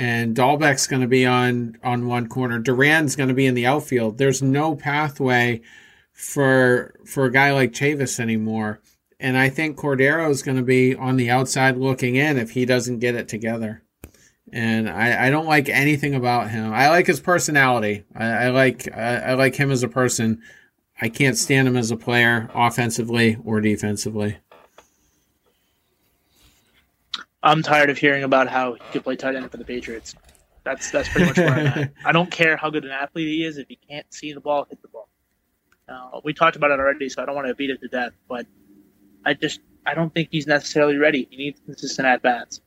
and 0.00 0.34
Dalbec's 0.34 0.86
going 0.86 1.02
to 1.02 1.08
be 1.08 1.26
on 1.26 1.76
on 1.84 2.06
one 2.06 2.26
corner. 2.26 2.58
Duran's 2.58 3.16
going 3.16 3.28
to 3.28 3.34
be 3.34 3.44
in 3.44 3.54
the 3.54 3.66
outfield. 3.66 4.16
There's 4.16 4.40
no 4.40 4.74
pathway 4.74 5.60
for 6.14 6.94
for 7.04 7.26
a 7.26 7.30
guy 7.30 7.52
like 7.52 7.72
Chavis 7.72 8.18
anymore. 8.18 8.80
And 9.18 9.36
I 9.36 9.50
think 9.50 9.76
Cordero 9.76 10.30
is 10.30 10.42
going 10.42 10.56
to 10.56 10.62
be 10.62 10.94
on 10.94 11.18
the 11.18 11.28
outside 11.28 11.76
looking 11.76 12.16
in 12.16 12.38
if 12.38 12.52
he 12.52 12.64
doesn't 12.64 13.00
get 13.00 13.14
it 13.14 13.28
together. 13.28 13.82
And 14.50 14.88
I, 14.88 15.26
I 15.26 15.30
don't 15.30 15.46
like 15.46 15.68
anything 15.68 16.14
about 16.14 16.50
him. 16.50 16.72
I 16.72 16.88
like 16.88 17.06
his 17.06 17.20
personality. 17.20 18.04
I, 18.14 18.24
I 18.24 18.48
like 18.48 18.88
I, 18.96 19.16
I 19.16 19.34
like 19.34 19.56
him 19.56 19.70
as 19.70 19.82
a 19.82 19.88
person. 19.88 20.40
I 20.98 21.10
can't 21.10 21.36
stand 21.36 21.68
him 21.68 21.76
as 21.76 21.90
a 21.90 21.96
player, 21.96 22.50
offensively 22.54 23.36
or 23.44 23.60
defensively. 23.60 24.38
I'm 27.42 27.62
tired 27.62 27.90
of 27.90 27.98
hearing 27.98 28.22
about 28.22 28.48
how 28.48 28.74
he 28.74 28.80
could 28.92 29.04
play 29.04 29.16
tight 29.16 29.34
end 29.34 29.50
for 29.50 29.56
the 29.56 29.64
Patriots. 29.64 30.14
That's 30.64 30.90
that's 30.90 31.08
pretty 31.08 31.26
much 31.26 31.38
where 31.38 31.48
I'm 31.48 31.66
at. 31.66 31.92
I 32.04 32.12
don't 32.12 32.30
care 32.30 32.56
how 32.56 32.70
good 32.70 32.84
an 32.84 32.90
athlete 32.90 33.28
he 33.28 33.44
is 33.44 33.56
if 33.56 33.68
he 33.68 33.76
can't 33.76 34.06
see 34.12 34.32
the 34.32 34.40
ball, 34.40 34.66
hit 34.68 34.82
the 34.82 34.88
ball. 34.88 35.08
Uh, 35.88 36.20
we 36.22 36.34
talked 36.34 36.56
about 36.56 36.70
it 36.70 36.78
already, 36.78 37.08
so 37.08 37.22
I 37.22 37.26
don't 37.26 37.34
want 37.34 37.48
to 37.48 37.54
beat 37.54 37.70
it 37.70 37.80
to 37.80 37.88
death. 37.88 38.12
But 38.28 38.46
I 39.24 39.34
just 39.34 39.60
I 39.86 39.94
don't 39.94 40.12
think 40.12 40.28
he's 40.30 40.46
necessarily 40.46 40.96
ready. 40.96 41.26
He 41.30 41.36
needs 41.36 41.60
consistent 41.64 42.06
at 42.06 42.22
bats. 42.22 42.60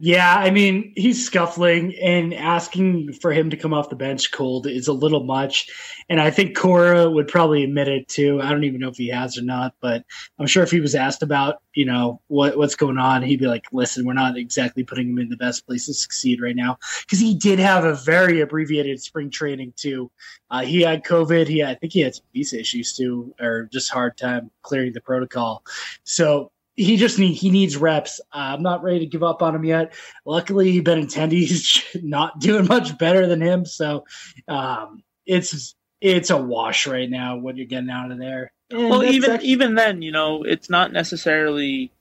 Yeah, 0.00 0.36
I 0.36 0.50
mean, 0.50 0.92
he's 0.96 1.24
scuffling 1.24 1.94
and 2.02 2.34
asking 2.34 3.12
for 3.12 3.32
him 3.32 3.50
to 3.50 3.56
come 3.56 3.72
off 3.72 3.90
the 3.90 3.96
bench 3.96 4.32
cold 4.32 4.66
is 4.66 4.88
a 4.88 4.92
little 4.92 5.22
much. 5.22 5.70
And 6.08 6.20
I 6.20 6.32
think 6.32 6.56
Cora 6.56 7.08
would 7.08 7.28
probably 7.28 7.62
admit 7.62 7.86
it 7.86 8.08
too. 8.08 8.40
I 8.42 8.50
don't 8.50 8.64
even 8.64 8.80
know 8.80 8.88
if 8.88 8.96
he 8.96 9.08
has 9.08 9.38
or 9.38 9.42
not, 9.42 9.74
but 9.80 10.04
I'm 10.38 10.48
sure 10.48 10.64
if 10.64 10.72
he 10.72 10.80
was 10.80 10.96
asked 10.96 11.22
about, 11.22 11.62
you 11.74 11.86
know, 11.86 12.20
what 12.26 12.58
what's 12.58 12.74
going 12.74 12.98
on, 12.98 13.22
he'd 13.22 13.38
be 13.38 13.46
like, 13.46 13.66
listen, 13.72 14.04
we're 14.04 14.14
not 14.14 14.36
exactly 14.36 14.82
putting 14.82 15.10
him 15.10 15.18
in 15.20 15.28
the 15.28 15.36
best 15.36 15.64
place 15.64 15.86
to 15.86 15.94
succeed 15.94 16.42
right 16.42 16.56
now. 16.56 16.76
Because 17.02 17.20
he 17.20 17.36
did 17.36 17.60
have 17.60 17.84
a 17.84 17.94
very 17.94 18.40
abbreviated 18.40 19.00
spring 19.00 19.30
training 19.30 19.74
too. 19.76 20.10
Uh, 20.50 20.62
he 20.62 20.80
had 20.82 21.04
COVID. 21.04 21.46
He 21.46 21.60
had, 21.60 21.70
I 21.70 21.74
think 21.76 21.92
he 21.92 22.00
had 22.00 22.16
some 22.16 22.26
visa 22.34 22.58
issues 22.58 22.96
too, 22.96 23.32
or 23.40 23.68
just 23.72 23.90
hard 23.90 24.16
time 24.16 24.50
clearing 24.62 24.92
the 24.92 25.00
protocol. 25.00 25.62
So 26.02 26.50
he 26.76 26.96
just 26.96 27.18
need 27.18 27.34
he 27.34 27.50
needs 27.50 27.76
reps. 27.76 28.20
Uh, 28.32 28.54
I'm 28.54 28.62
not 28.62 28.82
ready 28.82 29.00
to 29.00 29.06
give 29.06 29.22
up 29.22 29.42
on 29.42 29.54
him 29.54 29.64
yet. 29.64 29.94
Luckily, 30.24 30.82
Benintendi's 30.82 31.82
not 32.02 32.40
doing 32.40 32.66
much 32.66 32.98
better 32.98 33.26
than 33.26 33.40
him, 33.40 33.64
so 33.64 34.04
um, 34.48 35.02
it's 35.24 35.74
it's 36.00 36.30
a 36.30 36.36
wash 36.36 36.86
right 36.86 37.08
now 37.08 37.36
what 37.36 37.56
you're 37.56 37.66
getting 37.66 37.90
out 37.90 38.10
of 38.10 38.18
there. 38.18 38.52
And 38.70 38.90
well, 38.90 39.04
even 39.04 39.30
actually- 39.30 39.48
even 39.48 39.74
then, 39.74 40.02
you 40.02 40.12
know, 40.12 40.42
it's 40.42 40.68
not 40.68 40.92
necessarily 40.92 41.92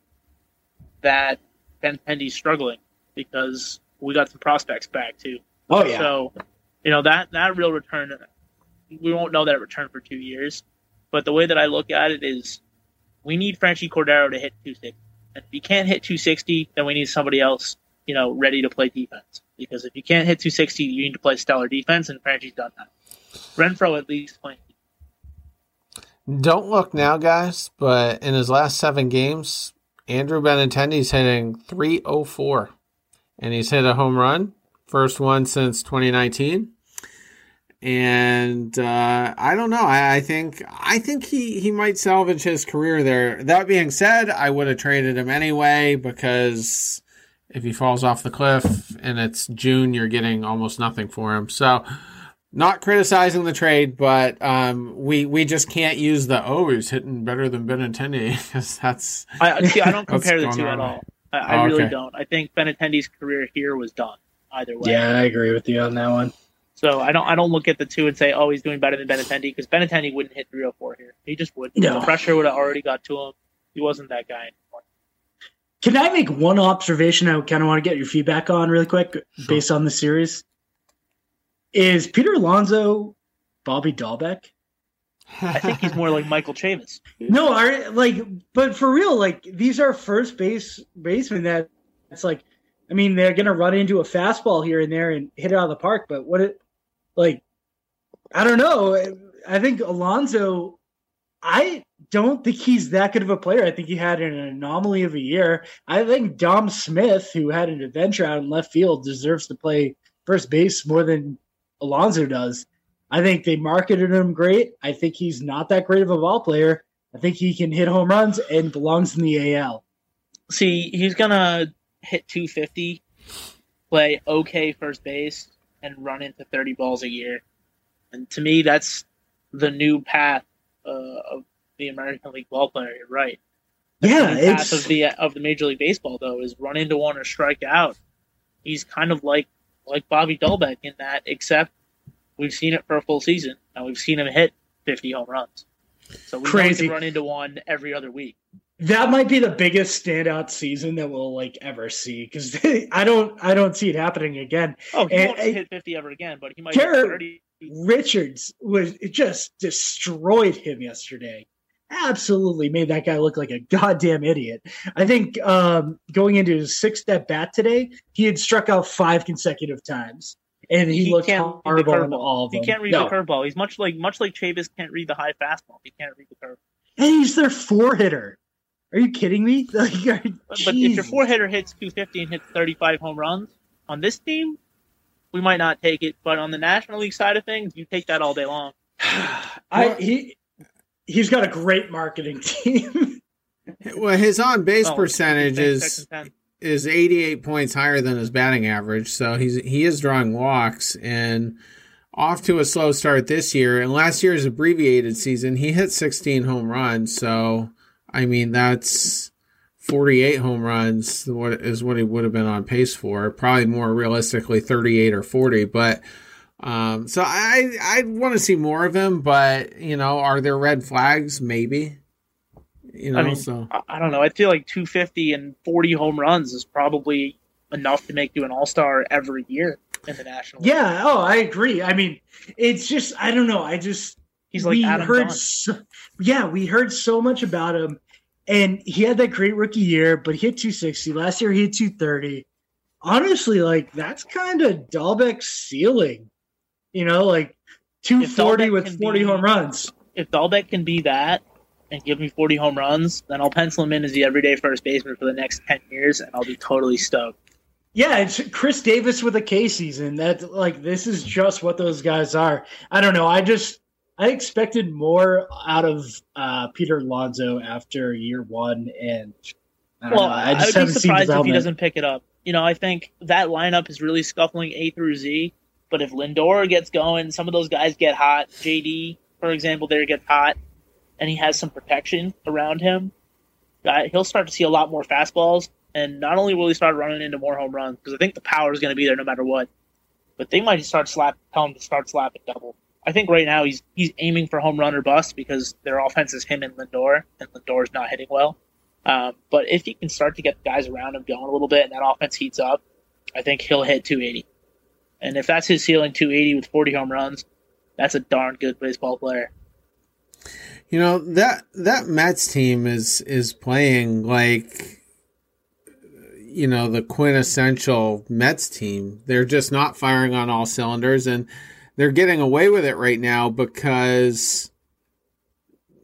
that 1.01 1.39
Benintendi's 1.83 2.33
struggling 2.33 2.79
because 3.13 3.79
we 3.99 4.13
got 4.13 4.29
some 4.29 4.39
prospects 4.39 4.87
back 4.87 5.17
too. 5.17 5.37
Oh 5.69 5.85
yeah. 5.85 5.99
So 5.99 6.33
you 6.83 6.89
know 6.91 7.03
that 7.03 7.31
that 7.31 7.57
real 7.57 7.71
return, 7.71 8.11
we 9.01 9.13
won't 9.13 9.33
know 9.33 9.45
that 9.45 9.61
return 9.61 9.89
for 9.89 9.99
two 9.99 10.17
years. 10.17 10.63
But 11.11 11.25
the 11.25 11.33
way 11.33 11.45
that 11.45 11.59
I 11.59 11.67
look 11.67 11.91
at 11.91 12.09
it 12.09 12.23
is 12.23 12.59
we 13.23 13.37
need 13.37 13.59
Franchy 13.59 13.89
Cordero 13.89 14.31
to 14.31 14.39
hit 14.39 14.53
260. 14.63 14.95
And 15.35 15.43
if 15.43 15.51
he 15.51 15.59
can't 15.59 15.87
hit 15.87 16.03
260, 16.03 16.69
then 16.75 16.85
we 16.85 16.93
need 16.93 17.05
somebody 17.05 17.39
else, 17.39 17.77
you 18.05 18.13
know, 18.13 18.31
ready 18.31 18.61
to 18.61 18.69
play 18.69 18.89
defense. 18.89 19.41
Because 19.57 19.85
if 19.85 19.95
you 19.95 20.03
can't 20.03 20.27
hit 20.27 20.39
260, 20.39 20.83
you 20.83 21.03
need 21.03 21.13
to 21.13 21.19
play 21.19 21.35
stellar 21.35 21.67
defense, 21.67 22.09
and 22.09 22.21
Franchy's 22.21 22.53
done 22.53 22.71
that. 22.77 22.89
Renfroe 23.55 23.97
at 23.97 24.09
least 24.09 24.41
playing. 24.41 24.57
Don't 26.39 26.69
look 26.69 26.93
now, 26.93 27.17
guys, 27.17 27.69
but 27.77 28.23
in 28.23 28.33
his 28.33 28.49
last 28.49 28.77
seven 28.77 29.09
games, 29.09 29.73
Andrew 30.07 30.41
Benintendi's 30.41 31.11
hitting 31.11 31.55
304, 31.55 32.69
and 33.39 33.53
he's 33.53 33.71
hit 33.71 33.85
a 33.85 33.95
home 33.95 34.17
run, 34.17 34.53
first 34.87 35.19
one 35.19 35.45
since 35.45 35.83
2019. 35.83 36.72
And 37.83 38.79
uh, 38.79 39.35
I 39.37 39.55
don't 39.55 39.69
know. 39.69 39.83
I, 39.83 40.15
I, 40.15 40.19
think 40.21 40.63
I 40.71 40.99
think 40.99 41.25
he, 41.25 41.59
he 41.59 41.69
might 41.69 41.97
salvage 41.97 42.41
his 42.41 42.63
career 42.63 43.03
there. 43.03 43.43
That 43.43 43.67
being 43.67 43.91
said, 43.91 44.29
I 44.29 44.51
would 44.51 44.67
have 44.67 44.77
traded 44.77 45.17
him 45.17 45.29
anyway 45.29 45.95
because 45.95 47.01
if 47.49 47.63
he 47.63 47.73
falls 47.73 48.01
off 48.01 48.23
the 48.23 48.31
cliff 48.31 48.95
and 49.01 49.19
it's 49.19 49.47
June, 49.47 49.93
you're 49.93 50.07
getting 50.07 50.45
almost 50.45 50.79
nothing 50.79 51.09
for 51.09 51.35
him. 51.35 51.49
So 51.49 51.83
not 52.53 52.79
criticizing 52.79 53.43
the 53.43 53.51
trade, 53.51 53.97
but 53.97 54.41
um, 54.41 54.93
we 54.95 55.25
we 55.25 55.43
just 55.43 55.69
can't 55.69 55.97
use 55.97 56.27
the 56.27 56.45
oh 56.47 56.69
he's 56.69 56.89
hitting 56.89 57.25
better 57.25 57.49
than 57.49 57.67
Benintendi 57.67 58.31
because 58.45 58.77
that's. 58.77 59.25
I 59.41 59.61
see. 59.65 59.81
I 59.81 59.91
don't 59.91 60.07
compare 60.07 60.39
the 60.39 60.51
two 60.51 60.67
at 60.69 60.79
all. 60.79 61.01
I, 61.33 61.37
I 61.37 61.57
oh, 61.57 61.65
really 61.65 61.89
don't. 61.89 62.15
I 62.15 62.23
think 62.23 62.53
Benintendi's 62.55 63.09
career 63.09 63.49
here 63.53 63.75
was 63.75 63.91
done 63.91 64.17
either 64.53 64.79
way. 64.79 64.91
Yeah, 64.91 65.17
I 65.17 65.23
agree 65.23 65.51
with 65.51 65.67
you 65.67 65.81
on 65.81 65.95
that 65.95 66.09
one. 66.09 66.31
So 66.83 66.99
I 66.99 67.13
don't 67.13 67.25
I 67.25 67.35
don't 67.35 67.51
look 67.51 67.69
at 67.69 67.77
the 67.77 67.85
two 67.85 68.07
and 68.07 68.17
say 68.17 68.33
oh 68.33 68.49
he's 68.49 68.61
doing 68.61 68.79
better 68.79 68.97
than 68.97 69.07
Benintendi 69.07 69.43
because 69.43 69.67
Benintendi 69.67 70.13
wouldn't 70.13 70.35
hit 70.35 70.49
304 70.51 70.95
here. 70.99 71.13
He 71.25 71.37
just 71.37 71.55
wouldn't. 71.55 71.77
No. 71.77 71.99
The 71.99 72.05
pressure 72.05 72.35
would 72.35 72.45
have 72.45 72.55
already 72.55 72.81
got 72.81 73.05
to 73.05 73.19
him. 73.19 73.31
He 73.73 73.79
wasn't 73.79 74.09
that 74.09 74.27
guy 74.27 74.41
anymore. 74.41 74.83
Can 75.81 75.95
I 75.95 76.09
make 76.09 76.29
one 76.29 76.59
observation 76.59 77.29
I 77.29 77.39
kind 77.39 77.63
of 77.63 77.67
want 77.67 77.81
to 77.81 77.89
get 77.89 77.97
your 77.97 78.05
feedback 78.05 78.49
on 78.49 78.69
really 78.69 78.85
quick 78.85 79.13
sure. 79.13 79.45
based 79.47 79.71
on 79.71 79.85
the 79.85 79.91
series? 79.91 80.43
Is 81.71 82.05
Peter 82.05 82.33
Alonso 82.33 83.15
Bobby 83.63 83.93
Dalbec? 83.93 84.39
I 85.41 85.59
think 85.59 85.79
he's 85.79 85.95
more 85.95 86.09
like 86.09 86.27
Michael 86.27 86.53
Chavis. 86.53 86.99
No, 87.17 87.53
are 87.53 87.91
like, 87.91 88.25
but 88.53 88.75
for 88.75 88.91
real, 88.91 89.15
like 89.17 89.43
these 89.43 89.79
are 89.79 89.93
first 89.93 90.35
base 90.35 90.81
basemen 91.01 91.43
that 91.43 91.69
it's 92.11 92.25
like, 92.25 92.43
I 92.91 92.93
mean, 92.93 93.15
they're 93.15 93.33
gonna 93.33 93.53
run 93.53 93.73
into 93.73 94.01
a 94.01 94.03
fastball 94.03 94.65
here 94.65 94.81
and 94.81 94.91
there 94.91 95.11
and 95.11 95.31
hit 95.37 95.53
it 95.53 95.55
out 95.55 95.63
of 95.63 95.69
the 95.69 95.77
park. 95.77 96.07
But 96.09 96.25
what 96.25 96.41
it, 96.41 96.59
like, 97.15 97.43
I 98.33 98.43
don't 98.43 98.57
know. 98.57 98.95
I 99.47 99.59
think 99.59 99.81
Alonso, 99.81 100.79
I 101.41 101.83
don't 102.09 102.43
think 102.43 102.57
he's 102.57 102.91
that 102.91 103.13
good 103.13 103.21
of 103.23 103.29
a 103.29 103.37
player. 103.37 103.65
I 103.65 103.71
think 103.71 103.87
he 103.87 103.95
had 103.95 104.21
an 104.21 104.37
anomaly 104.37 105.03
of 105.03 105.15
a 105.15 105.19
year. 105.19 105.65
I 105.87 106.03
think 106.05 106.37
Dom 106.37 106.69
Smith, 106.69 107.31
who 107.33 107.49
had 107.49 107.69
an 107.69 107.81
adventure 107.81 108.25
out 108.25 108.39
in 108.39 108.49
left 108.49 108.71
field, 108.71 109.03
deserves 109.03 109.47
to 109.47 109.55
play 109.55 109.95
first 110.25 110.49
base 110.49 110.85
more 110.85 111.03
than 111.03 111.37
Alonso 111.81 112.25
does. 112.25 112.65
I 113.11 113.21
think 113.21 113.43
they 113.43 113.57
marketed 113.57 114.11
him 114.11 114.33
great. 114.33 114.73
I 114.81 114.93
think 114.93 115.15
he's 115.15 115.41
not 115.41 115.69
that 115.69 115.85
great 115.85 116.01
of 116.01 116.09
a 116.09 116.17
ball 116.17 116.39
player. 116.39 116.83
I 117.13 117.19
think 117.19 117.35
he 117.35 117.53
can 117.53 117.71
hit 117.71 117.87
home 117.87 118.09
runs 118.09 118.39
and 118.39 118.71
belongs 118.71 119.15
in 119.15 119.23
the 119.23 119.55
AL. 119.55 119.83
See, 120.49 120.89
he's 120.89 121.13
gonna 121.13 121.67
hit 122.01 122.27
250, 122.27 123.03
play 123.89 124.21
okay 124.27 124.71
first 124.71 125.03
base, 125.03 125.47
and 125.83 126.03
run 126.03 126.23
into 126.23 126.45
30 126.45 126.73
balls 126.73 127.03
a 127.03 127.09
year. 127.09 127.43
And 128.11 128.27
to 128.31 128.41
me, 128.41 128.63
that's 128.63 129.05
the 129.51 129.69
new 129.69 130.01
path 130.01 130.43
uh, 130.85 130.89
of 130.89 131.43
the 131.77 131.89
American 131.89 132.31
League 132.31 132.49
ball 132.49 132.69
player. 132.69 132.95
You're 132.97 133.07
right. 133.07 133.39
That's 133.99 134.13
yeah, 134.13 134.33
the 134.33 134.51
it's 134.51 134.69
path 134.69 134.79
of 134.79 134.87
the 134.87 135.05
of 135.05 135.33
the 135.33 135.39
Major 135.39 135.65
League 135.67 135.79
Baseball 135.79 136.17
though 136.19 136.41
is 136.41 136.55
run 136.59 136.77
into 136.77 136.97
one 136.97 137.17
or 137.17 137.23
strike 137.23 137.63
out. 137.63 137.97
He's 138.63 138.83
kind 138.83 139.11
of 139.11 139.23
like 139.23 139.47
like 139.85 140.07
Bobby 140.09 140.37
Dalbec 140.37 140.77
in 140.83 140.93
that, 140.99 141.23
except 141.25 141.71
we've 142.37 142.53
seen 142.53 142.73
it 142.73 142.85
for 142.85 142.97
a 142.97 143.01
full 143.01 143.21
season 143.21 143.55
and 143.75 143.85
we've 143.85 143.97
seen 143.97 144.19
him 144.19 144.27
hit 144.27 144.53
50 144.85 145.11
home 145.11 145.29
runs. 145.29 145.65
So 146.27 146.39
we 146.39 146.45
Crazy. 146.45 146.89
run 146.89 147.03
into 147.03 147.23
one 147.23 147.59
every 147.67 147.93
other 147.93 148.11
week. 148.11 148.35
That 148.79 149.11
might 149.11 149.29
be 149.29 149.39
the 149.39 149.49
biggest 149.49 150.03
standout 150.03 150.49
season 150.49 150.95
that 150.95 151.09
we'll 151.09 151.35
like 151.35 151.57
ever 151.61 151.89
see 151.89 152.25
because 152.25 152.57
I 152.91 153.03
don't 153.03 153.41
I 153.43 153.53
don't 153.53 153.75
see 153.75 153.89
it 153.89 153.95
happening 153.95 154.39
again. 154.39 154.75
Oh, 154.93 155.07
he 155.07 155.15
and, 155.15 155.29
won't 155.29 155.39
hit 155.39 155.67
50 155.69 155.95
ever 155.95 156.09
again, 156.09 156.37
but 156.41 156.53
he 156.55 156.61
might 156.61 156.73
30. 156.73 157.41
Richards 157.71 158.53
was 158.59 158.93
it 158.99 159.13
just 159.13 159.53
destroyed 159.59 160.55
him 160.55 160.81
yesterday 160.81 161.47
absolutely 161.93 162.69
made 162.69 162.89
that 162.89 163.05
guy 163.05 163.17
look 163.17 163.37
like 163.37 163.51
a 163.51 163.59
goddamn 163.59 164.23
idiot. 164.23 164.61
I 164.95 165.05
think 165.05 165.39
um, 165.41 165.99
going 166.11 166.35
into 166.35 166.55
his 166.55 166.79
sixth 166.79 167.07
at 167.09 167.27
bat 167.27 167.53
today, 167.53 167.91
he 168.13 168.25
had 168.25 168.39
struck 168.39 168.69
out 168.69 168.87
five 168.87 169.25
consecutive 169.25 169.83
times, 169.83 170.37
and 170.69 170.89
he, 170.89 171.05
he 171.05 171.11
looked 171.11 171.29
horrible 171.29 172.15
all 172.15 172.45
of 172.45 172.51
them. 172.51 172.61
He 172.61 172.65
can't 172.65 172.81
read 172.81 172.91
no. 172.91 173.07
the 173.07 173.09
curveball. 173.09 173.45
He's 173.45 173.55
much 173.55 173.79
like 173.79 173.95
much 173.95 174.19
like 174.19 174.33
Chavis 174.33 174.69
can't 174.77 174.91
read 174.91 175.07
the 175.07 175.15
high 175.15 175.33
fastball. 175.41 175.77
He 175.83 175.93
can't 175.99 176.13
read 176.17 176.27
the 176.29 176.35
curve. 176.45 176.57
And 176.97 177.07
he's 177.07 177.35
their 177.35 177.49
four 177.49 177.95
hitter. 177.95 178.37
Are 178.93 178.99
you 178.99 179.11
kidding 179.11 179.43
me? 179.43 179.67
Like, 179.73 179.91
but, 180.03 180.59
but 180.65 180.75
if 180.75 180.95
your 180.95 181.03
four 181.03 181.25
hitter 181.25 181.47
hits 181.47 181.73
250 181.73 182.21
and 182.21 182.31
hits 182.31 182.45
35 182.53 182.99
home 182.99 183.17
runs 183.17 183.49
on 183.89 184.01
this 184.01 184.19
team, 184.19 184.57
we 185.31 185.41
might 185.41 185.57
not 185.57 185.81
take 185.81 186.03
it. 186.03 186.15
But 186.23 186.37
on 186.37 186.51
the 186.51 186.57
National 186.57 186.99
League 186.99 187.13
side 187.13 187.35
of 187.35 187.43
things, 187.43 187.75
you 187.75 187.85
take 187.85 188.07
that 188.07 188.21
all 188.21 188.33
day 188.33 188.45
long. 188.45 188.73
I 189.71 189.95
he 189.99 190.37
he's 191.07 191.29
got 191.29 191.43
a 191.43 191.47
great 191.47 191.91
marketing 191.91 192.39
team. 192.39 193.19
well, 193.97 194.17
his 194.17 194.39
on 194.39 194.63
base 194.63 194.87
oh, 194.87 194.95
percentage 194.95 195.57
is 195.57 196.07
is 196.61 196.87
88 196.87 197.43
points 197.43 197.73
higher 197.73 197.99
than 197.99 198.17
his 198.17 198.29
batting 198.29 198.67
average, 198.67 199.09
so 199.09 199.37
he's 199.37 199.55
he 199.55 199.83
is 199.83 199.99
drawing 199.99 200.33
walks 200.33 200.95
and 200.97 201.57
off 202.13 202.43
to 202.43 202.59
a 202.59 202.65
slow 202.65 202.91
start 202.91 203.25
this 203.25 203.55
year. 203.55 203.81
And 203.81 203.91
last 203.91 204.21
year's 204.21 204.45
abbreviated 204.45 205.17
season, 205.17 205.55
he 205.55 205.71
hit 205.71 205.91
16 205.91 206.43
home 206.43 206.69
runs, 206.69 207.15
so 207.15 207.71
I 208.13 208.25
mean 208.25 208.51
that's 208.51 209.31
48 209.77 210.37
home 210.37 210.61
runs 210.61 211.25
what 211.25 211.53
is 211.53 211.83
what 211.83 211.97
he 211.97 212.03
would 212.03 212.23
have 212.23 212.33
been 212.33 212.45
on 212.45 212.63
pace 212.63 212.95
for. 212.95 213.29
Probably 213.31 213.65
more 213.65 213.93
realistically 213.93 214.59
38 214.59 215.13
or 215.13 215.23
40, 215.23 215.65
but 215.65 216.01
um, 216.63 217.09
so 217.09 217.21
I 217.25 217.77
I 217.81 218.03
want 218.03 218.33
to 218.33 218.39
see 218.39 218.55
more 218.55 218.85
of 218.85 218.95
him, 218.95 219.21
but 219.21 219.77
you 219.79 219.97
know, 219.97 220.19
are 220.19 220.39
there 220.39 220.57
red 220.57 220.83
flags? 220.83 221.41
Maybe. 221.41 221.99
You 222.93 223.11
know, 223.11 223.19
I 223.19 223.23
mean, 223.23 223.35
so 223.35 223.67
I 223.89 223.99
don't 223.99 224.11
know. 224.11 224.21
I 224.21 224.29
feel 224.29 224.49
like 224.49 224.67
250 224.67 225.33
and 225.33 225.55
40 225.65 225.93
home 225.93 226.19
runs 226.19 226.53
is 226.53 226.63
probably 226.63 227.39
enough 227.73 228.07
to 228.07 228.13
make 228.13 228.31
you 228.35 228.45
an 228.45 228.51
All 228.51 228.65
Star 228.65 229.05
every 229.11 229.45
year 229.49 229.77
in 230.07 230.15
the 230.15 230.23
National. 230.23 230.65
Yeah. 230.65 231.01
Oh, 231.03 231.19
I 231.19 231.37
agree. 231.37 231.81
I 231.81 231.93
mean, 231.93 232.21
it's 232.55 232.87
just 232.87 233.13
I 233.19 233.31
don't 233.31 233.47
know. 233.47 233.63
I 233.63 233.77
just 233.77 234.17
he's 234.53 234.65
like 234.65 234.81
Adam 234.83 235.05
heard. 235.05 235.31
So, 235.33 235.77
yeah, 236.19 236.47
we 236.47 236.65
heard 236.65 236.93
so 236.93 237.21
much 237.21 237.43
about 237.43 237.75
him, 237.75 237.99
and 238.47 238.81
he 238.85 239.03
had 239.03 239.17
that 239.17 239.31
great 239.31 239.55
rookie 239.57 239.81
year, 239.81 240.15
but 240.15 240.35
he 240.35 240.47
hit 240.47 240.57
260 240.57 241.11
last 241.11 241.41
year. 241.41 241.51
He 241.51 241.63
hit 241.63 241.73
230. 241.73 242.45
Honestly, 243.01 243.61
like 243.61 243.91
that's 243.91 244.23
kind 244.23 244.61
of 244.61 244.89
Dalbec's 244.89 245.47
ceiling 245.49 246.29
you 246.93 247.05
know, 247.05 247.25
like 247.25 247.57
240 248.03 248.69
with 248.69 249.01
40 249.01 249.19
be, 249.19 249.25
home 249.25 249.41
runs. 249.41 249.91
If 250.15 250.29
Dalbec 250.31 250.69
can 250.69 250.83
be 250.83 251.01
that 251.01 251.41
and 251.91 252.03
give 252.03 252.19
me 252.19 252.29
40 252.29 252.55
home 252.55 252.77
runs, 252.77 253.23
then 253.27 253.41
I'll 253.41 253.49
pencil 253.49 253.83
him 253.83 253.93
in 253.93 254.05
as 254.05 254.13
the 254.13 254.23
everyday 254.23 254.55
first 254.55 254.83
baseman 254.83 255.15
for 255.17 255.25
the 255.25 255.33
next 255.33 255.63
10 255.67 255.81
years, 255.89 256.21
and 256.21 256.29
I'll 256.33 256.43
be 256.43 256.55
totally 256.55 256.97
stoked. 256.97 257.39
Yeah, 257.95 258.19
it's 258.19 258.41
Chris 258.49 258.81
Davis 258.81 259.21
with 259.21 259.35
a 259.35 259.41
K 259.41 259.67
season. 259.67 260.15
That 260.15 260.51
like 260.51 260.81
this 260.81 261.05
is 261.05 261.23
just 261.23 261.61
what 261.61 261.77
those 261.77 262.01
guys 262.01 262.33
are. 262.33 262.65
I 262.89 263.01
don't 263.01 263.13
know. 263.13 263.27
I 263.27 263.41
just 263.41 263.79
I 264.17 264.29
expected 264.29 264.91
more 264.91 265.47
out 265.65 265.85
of 265.85 266.05
uh, 266.35 266.67
Peter 266.69 266.99
Alonso 266.99 267.59
after 267.59 268.13
year 268.13 268.41
one, 268.41 268.89
and 268.99 269.33
I 270.01 270.11
well, 270.11 270.29
know, 270.29 270.35
I, 270.35 270.53
just 270.53 270.77
I 270.77 270.79
would 270.81 270.87
be 270.87 270.93
surprised 270.93 271.29
if 271.31 271.45
he 271.45 271.51
doesn't 271.51 271.77
pick 271.77 271.93
it 271.95 272.03
up. 272.03 272.23
You 272.45 272.53
know, 272.53 272.63
I 272.63 272.73
think 272.73 273.11
that 273.21 273.47
lineup 273.47 273.89
is 273.89 274.01
really 274.01 274.21
scuffling 274.21 274.71
A 274.73 274.91
through 274.91 275.15
Z. 275.15 275.53
But 275.89 276.01
if 276.01 276.11
Lindor 276.11 276.67
gets 276.67 276.89
going, 276.89 277.29
some 277.29 277.47
of 277.47 277.51
those 277.51 277.69
guys 277.69 277.95
get 277.97 278.15
hot. 278.15 278.49
JD, 278.49 279.19
for 279.39 279.51
example, 279.51 279.87
there 279.87 280.05
gets 280.07 280.25
hot, 280.25 280.57
and 281.19 281.29
he 281.29 281.35
has 281.35 281.57
some 281.57 281.69
protection 281.69 282.33
around 282.47 282.81
him. 282.81 283.11
He'll 284.11 284.23
start 284.23 284.47
to 284.47 284.53
see 284.53 284.63
a 284.63 284.69
lot 284.69 284.89
more 284.89 285.03
fastballs, 285.03 285.69
and 285.93 286.19
not 286.19 286.39
only 286.39 286.55
will 286.55 286.67
he 286.67 286.73
start 286.73 286.95
running 286.95 287.21
into 287.21 287.37
more 287.37 287.55
home 287.57 287.75
runs 287.75 287.97
because 287.97 288.13
I 288.13 288.17
think 288.17 288.33
the 288.33 288.41
power 288.41 288.73
is 288.73 288.79
going 288.79 288.89
to 288.89 288.95
be 288.95 289.05
there 289.05 289.15
no 289.15 289.23
matter 289.23 289.43
what, 289.43 289.69
but 290.35 290.49
they 290.49 290.61
might 290.61 290.83
start 290.83 291.07
slap 291.07 291.37
tell 291.53 291.65
him 291.65 291.75
to 291.75 291.79
start 291.79 292.09
slapping 292.09 292.41
double. 292.47 292.75
I 293.05 293.11
think 293.11 293.29
right 293.29 293.45
now 293.45 293.63
he's 293.63 293.83
he's 293.95 294.11
aiming 294.17 294.47
for 294.47 294.59
home 294.59 294.79
run 294.79 294.95
or 294.95 295.01
bust 295.01 295.35
because 295.35 295.75
their 295.83 295.99
offense 295.99 296.33
is 296.33 296.43
him 296.43 296.63
and 296.63 296.75
Lindor, 296.75 297.23
and 297.39 297.51
Lindor's 297.53 297.93
not 297.93 298.09
hitting 298.09 298.27
well. 298.29 298.57
Um, 299.05 299.33
but 299.49 299.67
if 299.67 299.83
he 299.83 299.95
can 299.95 300.09
start 300.09 300.37
to 300.37 300.41
get 300.41 300.63
guys 300.63 300.87
around 300.87 301.15
him 301.15 301.25
going 301.27 301.43
a 301.43 301.51
little 301.51 301.67
bit 301.67 301.83
and 301.83 301.91
that 301.91 302.05
offense 302.05 302.35
heats 302.35 302.59
up, 302.59 302.81
I 303.35 303.41
think 303.41 303.61
he'll 303.61 303.83
hit 303.83 304.05
280. 304.05 304.45
And 305.21 305.35
if 305.35 305.45
that's 305.45 305.67
his 305.67 305.83
ceiling 305.83 306.13
280 306.13 306.55
with 306.55 306.67
40 306.67 306.93
home 306.93 307.11
runs, 307.11 307.43
that's 307.97 308.15
a 308.15 308.21
darn 308.21 308.55
good 308.55 308.79
baseball 308.79 309.17
player. 309.17 309.51
You 310.89 310.99
know, 310.99 311.19
that 311.19 311.65
that 311.73 312.07
Mets 312.07 312.51
team 312.51 312.87
is 312.87 313.21
is 313.21 313.51
playing 313.51 314.23
like 314.23 315.01
you 316.53 316.67
know, 316.67 316.87
the 316.87 317.01
quintessential 317.01 318.25
Mets 318.29 318.69
team. 318.69 319.21
They're 319.25 319.45
just 319.45 319.71
not 319.71 319.97
firing 319.97 320.35
on 320.35 320.49
all 320.49 320.67
cylinders 320.67 321.25
and 321.25 321.47
they're 321.95 322.11
getting 322.11 322.41
away 322.41 322.69
with 322.69 322.85
it 322.85 322.97
right 322.97 323.19
now 323.19 323.49
because 323.49 324.71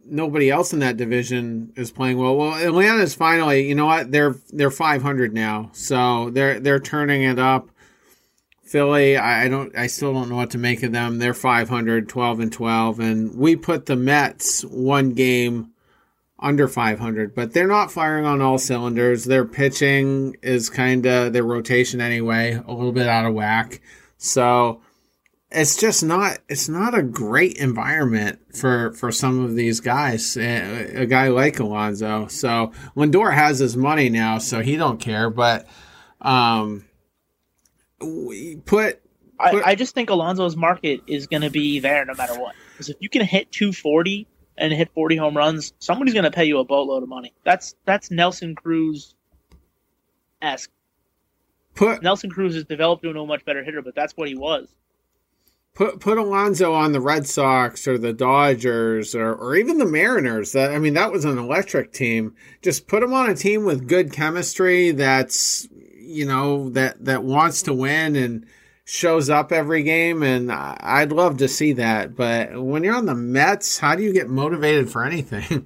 nobody 0.06 0.50
else 0.50 0.74
in 0.74 0.80
that 0.80 0.98
division 0.98 1.74
is 1.76 1.92
playing 1.92 2.18
well. 2.18 2.36
Well, 2.36 2.54
Atlanta's 2.54 3.14
finally, 3.14 3.68
you 3.68 3.76
know 3.76 3.86
what? 3.86 4.12
They're 4.12 4.36
they're 4.52 4.72
500 4.72 5.34
now, 5.34 5.70
so 5.74 6.30
they're 6.30 6.60
they're 6.60 6.80
turning 6.80 7.24
it 7.24 7.40
up. 7.40 7.70
Philly, 8.64 9.18
I 9.18 9.48
don't, 9.48 9.76
I 9.76 9.88
still 9.88 10.14
don't 10.14 10.30
know 10.30 10.36
what 10.36 10.52
to 10.52 10.60
make 10.60 10.84
of 10.84 10.92
them. 10.92 11.18
They're 11.18 11.34
500, 11.34 12.08
12 12.08 12.40
and 12.40 12.54
12, 12.54 13.00
and 13.00 13.36
we 13.36 13.56
put 13.56 13.88
the 13.88 13.96
Mets 13.96 14.62
one 14.64 15.14
game 15.14 15.72
under 16.38 16.68
500, 16.68 17.34
but 17.34 17.52
they're 17.52 17.68
not 17.68 17.92
firing 17.92 18.26
on 18.26 18.42
all 18.42 18.60
cylinders. 18.60 19.26
Their 19.26 19.44
pitching 19.44 20.38
is 20.44 20.70
kind 20.70 21.08
of 21.08 21.34
their 21.34 21.44
rotation 21.44 22.00
anyway, 22.00 22.54
a 22.54 22.72
little 22.72 22.92
bit 22.92 23.08
out 23.08 23.26
of 23.26 23.34
whack. 23.34 23.82
So 24.18 24.82
it's 25.52 25.76
just 25.78 26.04
not 26.04 26.40
it's 26.48 26.70
not 26.70 26.98
a 26.98 27.02
great 27.02 27.58
environment 27.58 28.40
for 28.56 28.92
for 28.94 29.12
some 29.12 29.44
of 29.44 29.56
these 29.56 29.80
guys. 29.80 30.38
A, 30.38 31.02
a 31.02 31.06
guy 31.06 31.30
like 31.30 31.60
Alonso 31.60 32.28
So 32.28 32.72
Lindor 32.96 33.34
has 33.34 33.60
his 33.60 33.76
money 33.76 34.10
now, 34.10 34.38
so 34.38 34.62
he 34.62 34.76
don't 34.76 35.00
care. 35.00 35.30
But 35.30 35.68
um, 36.22 36.86
we 38.00 38.58
put. 38.58 39.02
put 39.40 39.66
I, 39.66 39.72
I 39.72 39.76
just 39.76 39.96
think 39.96 40.10
Alonso's 40.10 40.56
market 40.56 41.02
is 41.08 41.28
going 41.28 41.42
to 41.42 41.50
be 41.50 41.80
there 41.80 42.06
no 42.06 42.14
matter 42.14 42.40
what. 42.40 42.56
Because 42.74 42.90
if 42.90 42.98
you 43.00 43.10
can 43.10 43.26
hit 43.26 43.52
240 43.52 44.28
and 44.58 44.72
hit 44.72 44.94
40 44.94 45.16
home 45.16 45.36
runs, 45.36 45.74
somebody's 45.80 46.14
going 46.14 46.26
to 46.26 46.32
pay 46.32 46.46
you 46.46 46.60
a 46.60 46.64
boatload 46.64 47.04
of 47.04 47.10
money. 47.10 47.34
That's 47.44 47.76
that's 47.86 48.12
Nelson 48.12 48.56
Cruz 48.56 49.16
esque. 50.42 50.70
Put 51.74 52.04
Nelson 52.04 52.30
Cruz 52.30 52.54
has 52.54 52.66
developed 52.66 53.04
into 53.04 53.20
a 53.20 53.26
much 53.26 53.46
better 53.46 53.64
hitter, 53.64 53.82
but 53.82 53.96
that's 53.96 54.16
what 54.16 54.28
he 54.28 54.36
was. 54.36 54.68
Put 55.80 56.02
put 56.02 56.18
Alonso 56.18 56.74
on 56.74 56.92
the 56.92 57.00
Red 57.00 57.26
Sox 57.26 57.88
or 57.88 57.98
the 57.98 58.12
Dodgers 58.12 59.16
or, 59.16 59.34
or 59.34 59.56
even 59.56 59.78
the 59.78 59.86
Mariners. 59.86 60.52
That 60.52 60.72
I 60.72 60.78
mean, 60.78 60.94
that 60.96 61.10
was 61.10 61.24
an 61.24 61.38
electric 61.38 61.94
team. 61.94 62.36
Just 62.62 62.86
put 62.86 63.02
him 63.02 63.14
on 63.14 63.30
a 63.30 63.34
team 63.34 63.64
with 63.64 63.88
good 63.88 64.12
chemistry. 64.12 64.92
That's 64.92 65.70
you 66.02 66.26
know 66.26 66.70
that 66.72 67.06
that 67.06 67.24
wants 67.24 67.62
to 67.62 67.74
win 67.74 68.18
and 68.18 68.46
shows 68.84 69.30
up 69.30 69.54
every 69.54 69.84
game, 69.84 70.22
and 70.22 70.52
I'd 70.52 71.14
love 71.14 71.38
to 71.38 71.48
see 71.48 71.72
that. 71.72 72.14
But 72.14 72.62
when 72.62 72.84
you're 72.84 72.98
on 72.98 73.06
the 73.06 73.16
Mets, 73.16 73.80
how 73.80 73.96
do 73.96 74.04
you 74.04 74.12
get 74.12 74.28
motivated 74.28 74.92
for 74.92 75.06
anything? 75.06 75.66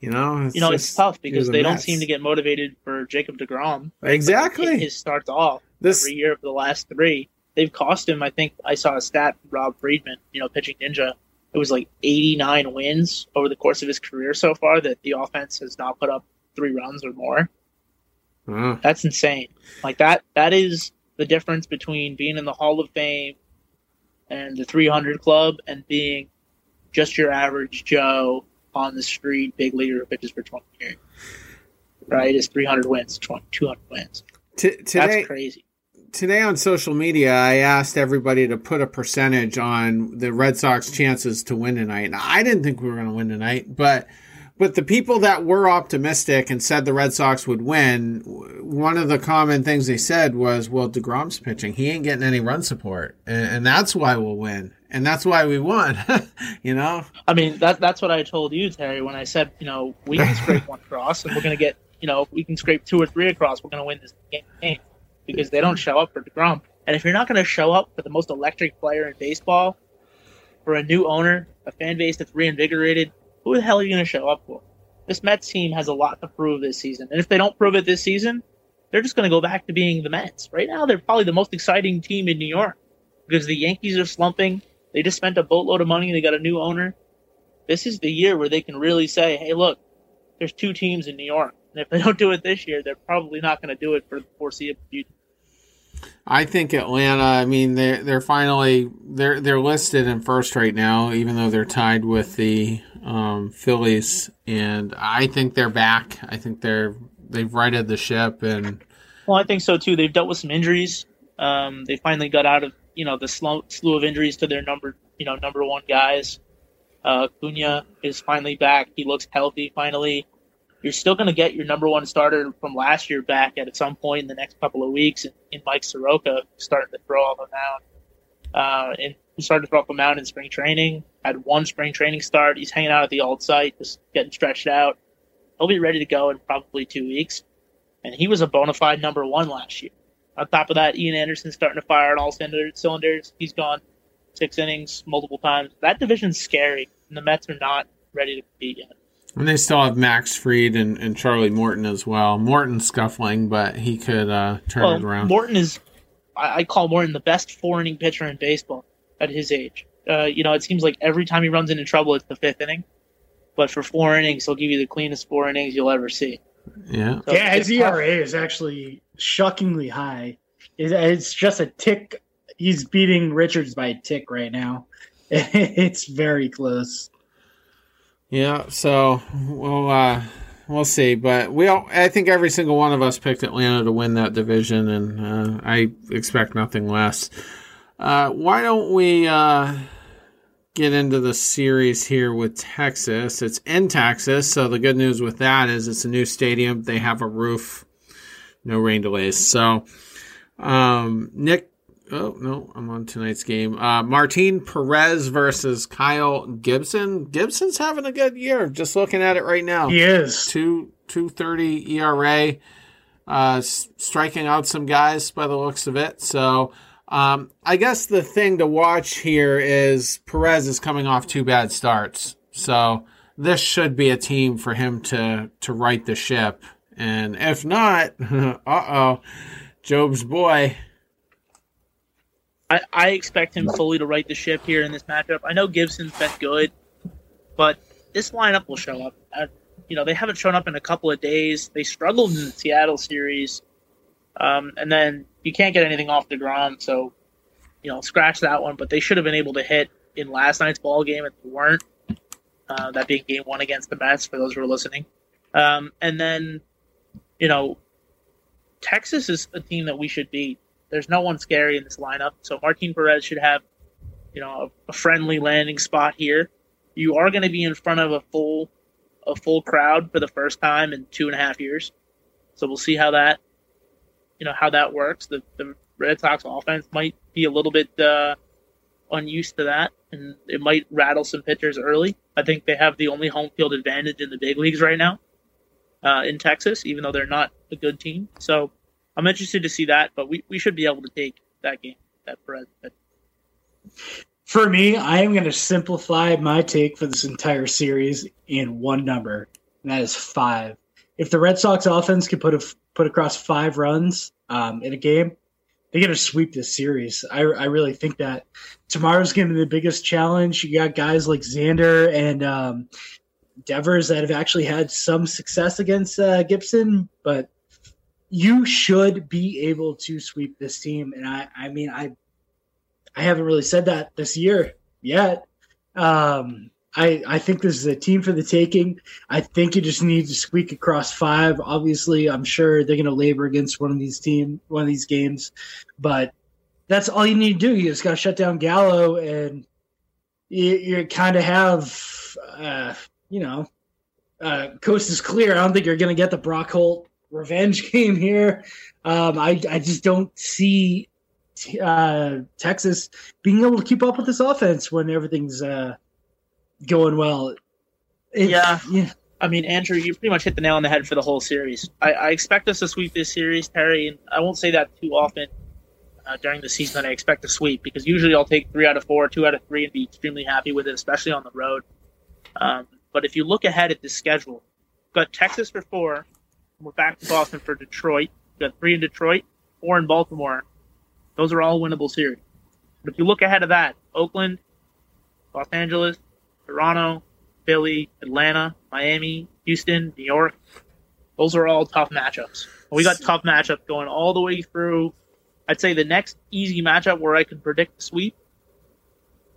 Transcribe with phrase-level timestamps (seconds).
[0.00, 3.36] you know, you know, it's tough because they don't seem to get motivated for Jacob
[3.36, 3.90] deGrom.
[4.02, 7.28] Exactly, his starts off this, every year for the last three.
[7.54, 8.22] They've cost him.
[8.22, 11.12] I think I saw a stat Rob Friedman, you know, pitching ninja.
[11.52, 15.16] It was like 89 wins over the course of his career so far that the
[15.18, 16.24] offense has not put up
[16.54, 17.48] three runs or more.
[18.46, 18.80] Mm.
[18.82, 19.48] That's insane.
[19.82, 23.34] Like that that is the difference between being in the Hall of Fame
[24.28, 26.28] and the 300 club and being
[26.92, 28.44] just your average Joe
[28.74, 30.96] on the street big leaguer who pitches for 20 years.
[32.06, 32.34] Right?
[32.34, 34.24] Is 300 wins, 20, 200 wins.
[34.56, 35.64] T- today, That's crazy.
[36.12, 40.90] Today on social media, I asked everybody to put a percentage on the Red Sox
[40.90, 42.10] chances to win tonight.
[42.10, 44.08] Now, I didn't think we were going to win tonight, but
[44.58, 48.20] but the people that were optimistic and said the Red Sox would win,
[48.60, 52.40] one of the common things they said was, "Well, deGrom's pitching; he ain't getting any
[52.40, 55.96] run support, and, and that's why we'll win, and that's why we won."
[56.62, 57.04] you know.
[57.28, 60.18] I mean, that that's what I told you, Terry, when I said, you know, we
[60.18, 63.00] can scrape one across, and we're going to get, you know, we can scrape two
[63.00, 64.12] or three across, we're going to win this
[64.60, 64.80] game
[65.32, 66.62] because they don't show up for deGrom.
[66.86, 69.76] And if you're not going to show up for the most electric player in baseball,
[70.64, 73.12] for a new owner, a fan base that's reinvigorated,
[73.44, 74.62] who the hell are you going to show up for?
[75.06, 77.08] This Mets team has a lot to prove this season.
[77.10, 78.42] And if they don't prove it this season,
[78.90, 80.50] they're just going to go back to being the Mets.
[80.52, 82.76] Right now, they're probably the most exciting team in New York
[83.28, 84.62] because the Yankees are slumping.
[84.92, 86.12] They just spent a boatload of money.
[86.12, 86.94] They got a new owner.
[87.68, 89.78] This is the year where they can really say, hey, look,
[90.38, 91.54] there's two teams in New York.
[91.72, 94.06] And if they don't do it this year, they're probably not going to do it
[94.08, 95.10] for the foreseeable future.
[96.26, 97.22] I think Atlanta.
[97.22, 101.64] I mean, they're they're finally they're they're listed in first right now, even though they're
[101.64, 106.18] tied with the um, Phillies, and I think they're back.
[106.22, 106.94] I think they're
[107.28, 108.84] they've righted the ship, and
[109.26, 109.96] well, I think so too.
[109.96, 111.06] They've dealt with some injuries.
[111.38, 114.62] Um, they finally got out of you know the slew, slew of injuries to their
[114.62, 116.38] number you know number one guys.
[117.04, 118.90] Uh, Cunha is finally back.
[118.94, 120.26] He looks healthy finally
[120.82, 123.96] you're still going to get your number one starter from last year back at some
[123.96, 127.38] point in the next couple of weeks in, in Mike Soroka starting to throw off
[127.38, 127.82] a mound.
[128.52, 132.20] Uh, and started to throw off a mound in spring training, had one spring training
[132.20, 132.58] start.
[132.58, 134.98] He's hanging out at the old site, just getting stretched out.
[135.58, 137.42] He'll be ready to go in probably two weeks.
[138.02, 139.92] And he was a bona fide number one last year.
[140.36, 143.32] On top of that, Ian Anderson starting to fire on all cylinders.
[143.38, 143.80] He's gone
[144.34, 145.72] six innings multiple times.
[145.82, 148.92] That division's scary, and the Mets are not ready to compete yet.
[149.36, 152.38] And they still have Max Fried and, and Charlie Morton as well.
[152.38, 155.28] Morton scuffling, but he could uh, turn well, it around.
[155.28, 155.78] Morton is,
[156.36, 158.84] I, I, call Morton the best four inning pitcher in baseball
[159.20, 159.86] at his age.
[160.08, 162.60] Uh, you know, it seems like every time he runs into trouble, it's the fifth
[162.60, 162.84] inning.
[163.56, 166.40] But for four innings, he'll give you the cleanest four innings you'll ever see.
[166.86, 167.20] Yeah.
[167.26, 170.38] So yeah, his ERA is actually shockingly high.
[170.78, 172.22] It's just a tick.
[172.56, 174.86] He's beating Richards by a tick right now.
[175.30, 177.10] It's very close.
[178.30, 180.22] Yeah, so we'll uh,
[180.68, 183.90] we'll see, but we all, I think every single one of us picked Atlanta to
[183.90, 187.28] win that division, and uh, I expect nothing less.
[187.98, 189.76] Uh, why don't we uh,
[190.74, 193.42] get into the series here with Texas?
[193.42, 196.84] It's in Texas, so the good news with that is it's a new stadium.
[196.84, 197.84] They have a roof,
[198.64, 199.44] no rain delays.
[199.44, 199.86] So,
[200.56, 201.69] um, Nick
[202.12, 203.78] Oh no, I'm on tonight's game.
[203.78, 207.24] Uh, Martin Perez versus Kyle Gibson.
[207.24, 208.68] Gibson's having a good year.
[208.68, 209.88] Just looking at it right now.
[209.88, 212.56] He is two two thirty ERA.
[213.26, 216.20] Uh, striking out some guys by the looks of it.
[216.20, 216.72] So
[217.08, 221.70] um, I guess the thing to watch here is Perez is coming off two bad
[221.70, 222.36] starts.
[222.50, 223.06] So
[223.38, 226.62] this should be a team for him to to right the ship.
[226.96, 229.20] And if not, uh oh,
[229.82, 230.76] Job's boy.
[232.70, 235.40] I, I expect him fully to right the ship here in this matchup.
[235.44, 236.72] I know Gibson's been good,
[237.56, 237.78] but
[238.12, 239.14] this lineup will show up.
[239.36, 239.46] Uh,
[239.88, 241.70] you know, they haven't shown up in a couple of days.
[241.74, 243.62] They struggled in the Seattle series.
[244.36, 247.12] Um, and then you can't get anything off the ground, so
[247.82, 248.76] you know, scratch that one.
[248.76, 251.50] But they should have been able to hit in last night's ball game, and they
[251.50, 251.82] weren't.
[252.68, 255.04] Uh, that being game one against the Mets, for those who are listening.
[255.54, 256.60] Um, and then,
[257.40, 257.78] you know,
[258.80, 260.60] Texas is a team that we should beat.
[260.90, 263.62] There's no one scary in this lineup, so Martin Perez should have,
[264.34, 266.50] you know, a, a friendly landing spot here.
[266.94, 268.70] You are going to be in front of a full,
[269.26, 271.92] a full crowd for the first time in two and a half years,
[272.54, 273.38] so we'll see how that,
[274.38, 275.26] you know, how that works.
[275.26, 278.34] The the Red Sox offense might be a little bit uh,
[279.12, 282.16] unused to that, and it might rattle some pitchers early.
[282.36, 285.20] I think they have the only home field advantage in the big leagues right now
[286.02, 288.28] uh, in Texas, even though they're not a good team.
[288.38, 288.72] So
[289.16, 291.96] I'm interested to see that, but we, we should be able to take that game,
[292.26, 292.66] that Perez.
[294.44, 299.04] For me, I am going to simplify my take for this entire series in one
[299.04, 299.48] number,
[299.82, 300.76] and that is five.
[301.18, 304.96] If the Red Sox offense can put a, put across five runs um, in a
[304.96, 305.36] game,
[305.92, 307.24] they're going to sweep this series.
[307.30, 308.46] I, I really think that
[308.88, 310.64] tomorrow's going to be the biggest challenge.
[310.64, 312.88] You got guys like Xander and um,
[313.64, 317.50] Devers that have actually had some success against uh, Gibson, but
[318.30, 321.12] you should be able to sweep this team.
[321.14, 322.12] And I, I mean, I,
[323.14, 325.44] I haven't really said that this year yet.
[325.96, 329.00] Um, I, I think this is a team for the taking.
[329.28, 331.60] I think you just need to squeak across five.
[331.60, 335.06] Obviously, I'm sure they're going to labor against one of these team, one of these
[335.06, 335.52] games,
[335.98, 336.32] but
[336.88, 337.76] that's all you need to do.
[337.76, 339.66] You just got to shut down Gallo, and
[340.48, 342.94] you, you kind of have, uh,
[343.28, 343.66] you know,
[344.40, 345.52] uh, coast is clear.
[345.52, 348.64] I don't think you're going to get the Brock Holt revenge game here.
[349.04, 351.08] Um, I I just don't see
[351.82, 353.10] uh, Texas
[353.42, 355.62] being able to keep up with this offense when everything's.
[355.62, 355.96] Uh,
[356.86, 357.54] going well.
[358.32, 358.80] It, yeah.
[358.90, 359.12] yeah.
[359.40, 361.40] I mean, Andrew, you pretty much hit the nail on the head for the whole
[361.40, 361.88] series.
[362.00, 365.10] I, I expect us to sweep this series, Terry, and I won't say that too
[365.10, 365.46] often
[366.26, 368.98] uh, during the season that I expect to sweep because usually I'll take three out
[368.98, 371.50] of four, two out of three, and be extremely happy with it, especially on the
[371.54, 371.84] road.
[372.56, 374.62] Um, but if you look ahead at this schedule,
[375.14, 376.26] got Texas for four,
[376.80, 378.30] we're back to Boston for Detroit.
[378.58, 379.44] We've got three in Detroit,
[379.80, 380.64] four in Baltimore.
[381.36, 382.38] Those are all winnable series.
[383.04, 384.58] But if you look ahead of that, Oakland,
[385.54, 386.16] Los Angeles,
[386.66, 387.22] Toronto,
[387.66, 390.54] Philly, Atlanta, Miami, Houston, New York.
[391.36, 392.66] Those are all tough matchups.
[392.90, 395.12] We got tough matchups going all the way through.
[395.68, 398.36] I'd say the next easy matchup where I can predict the sweep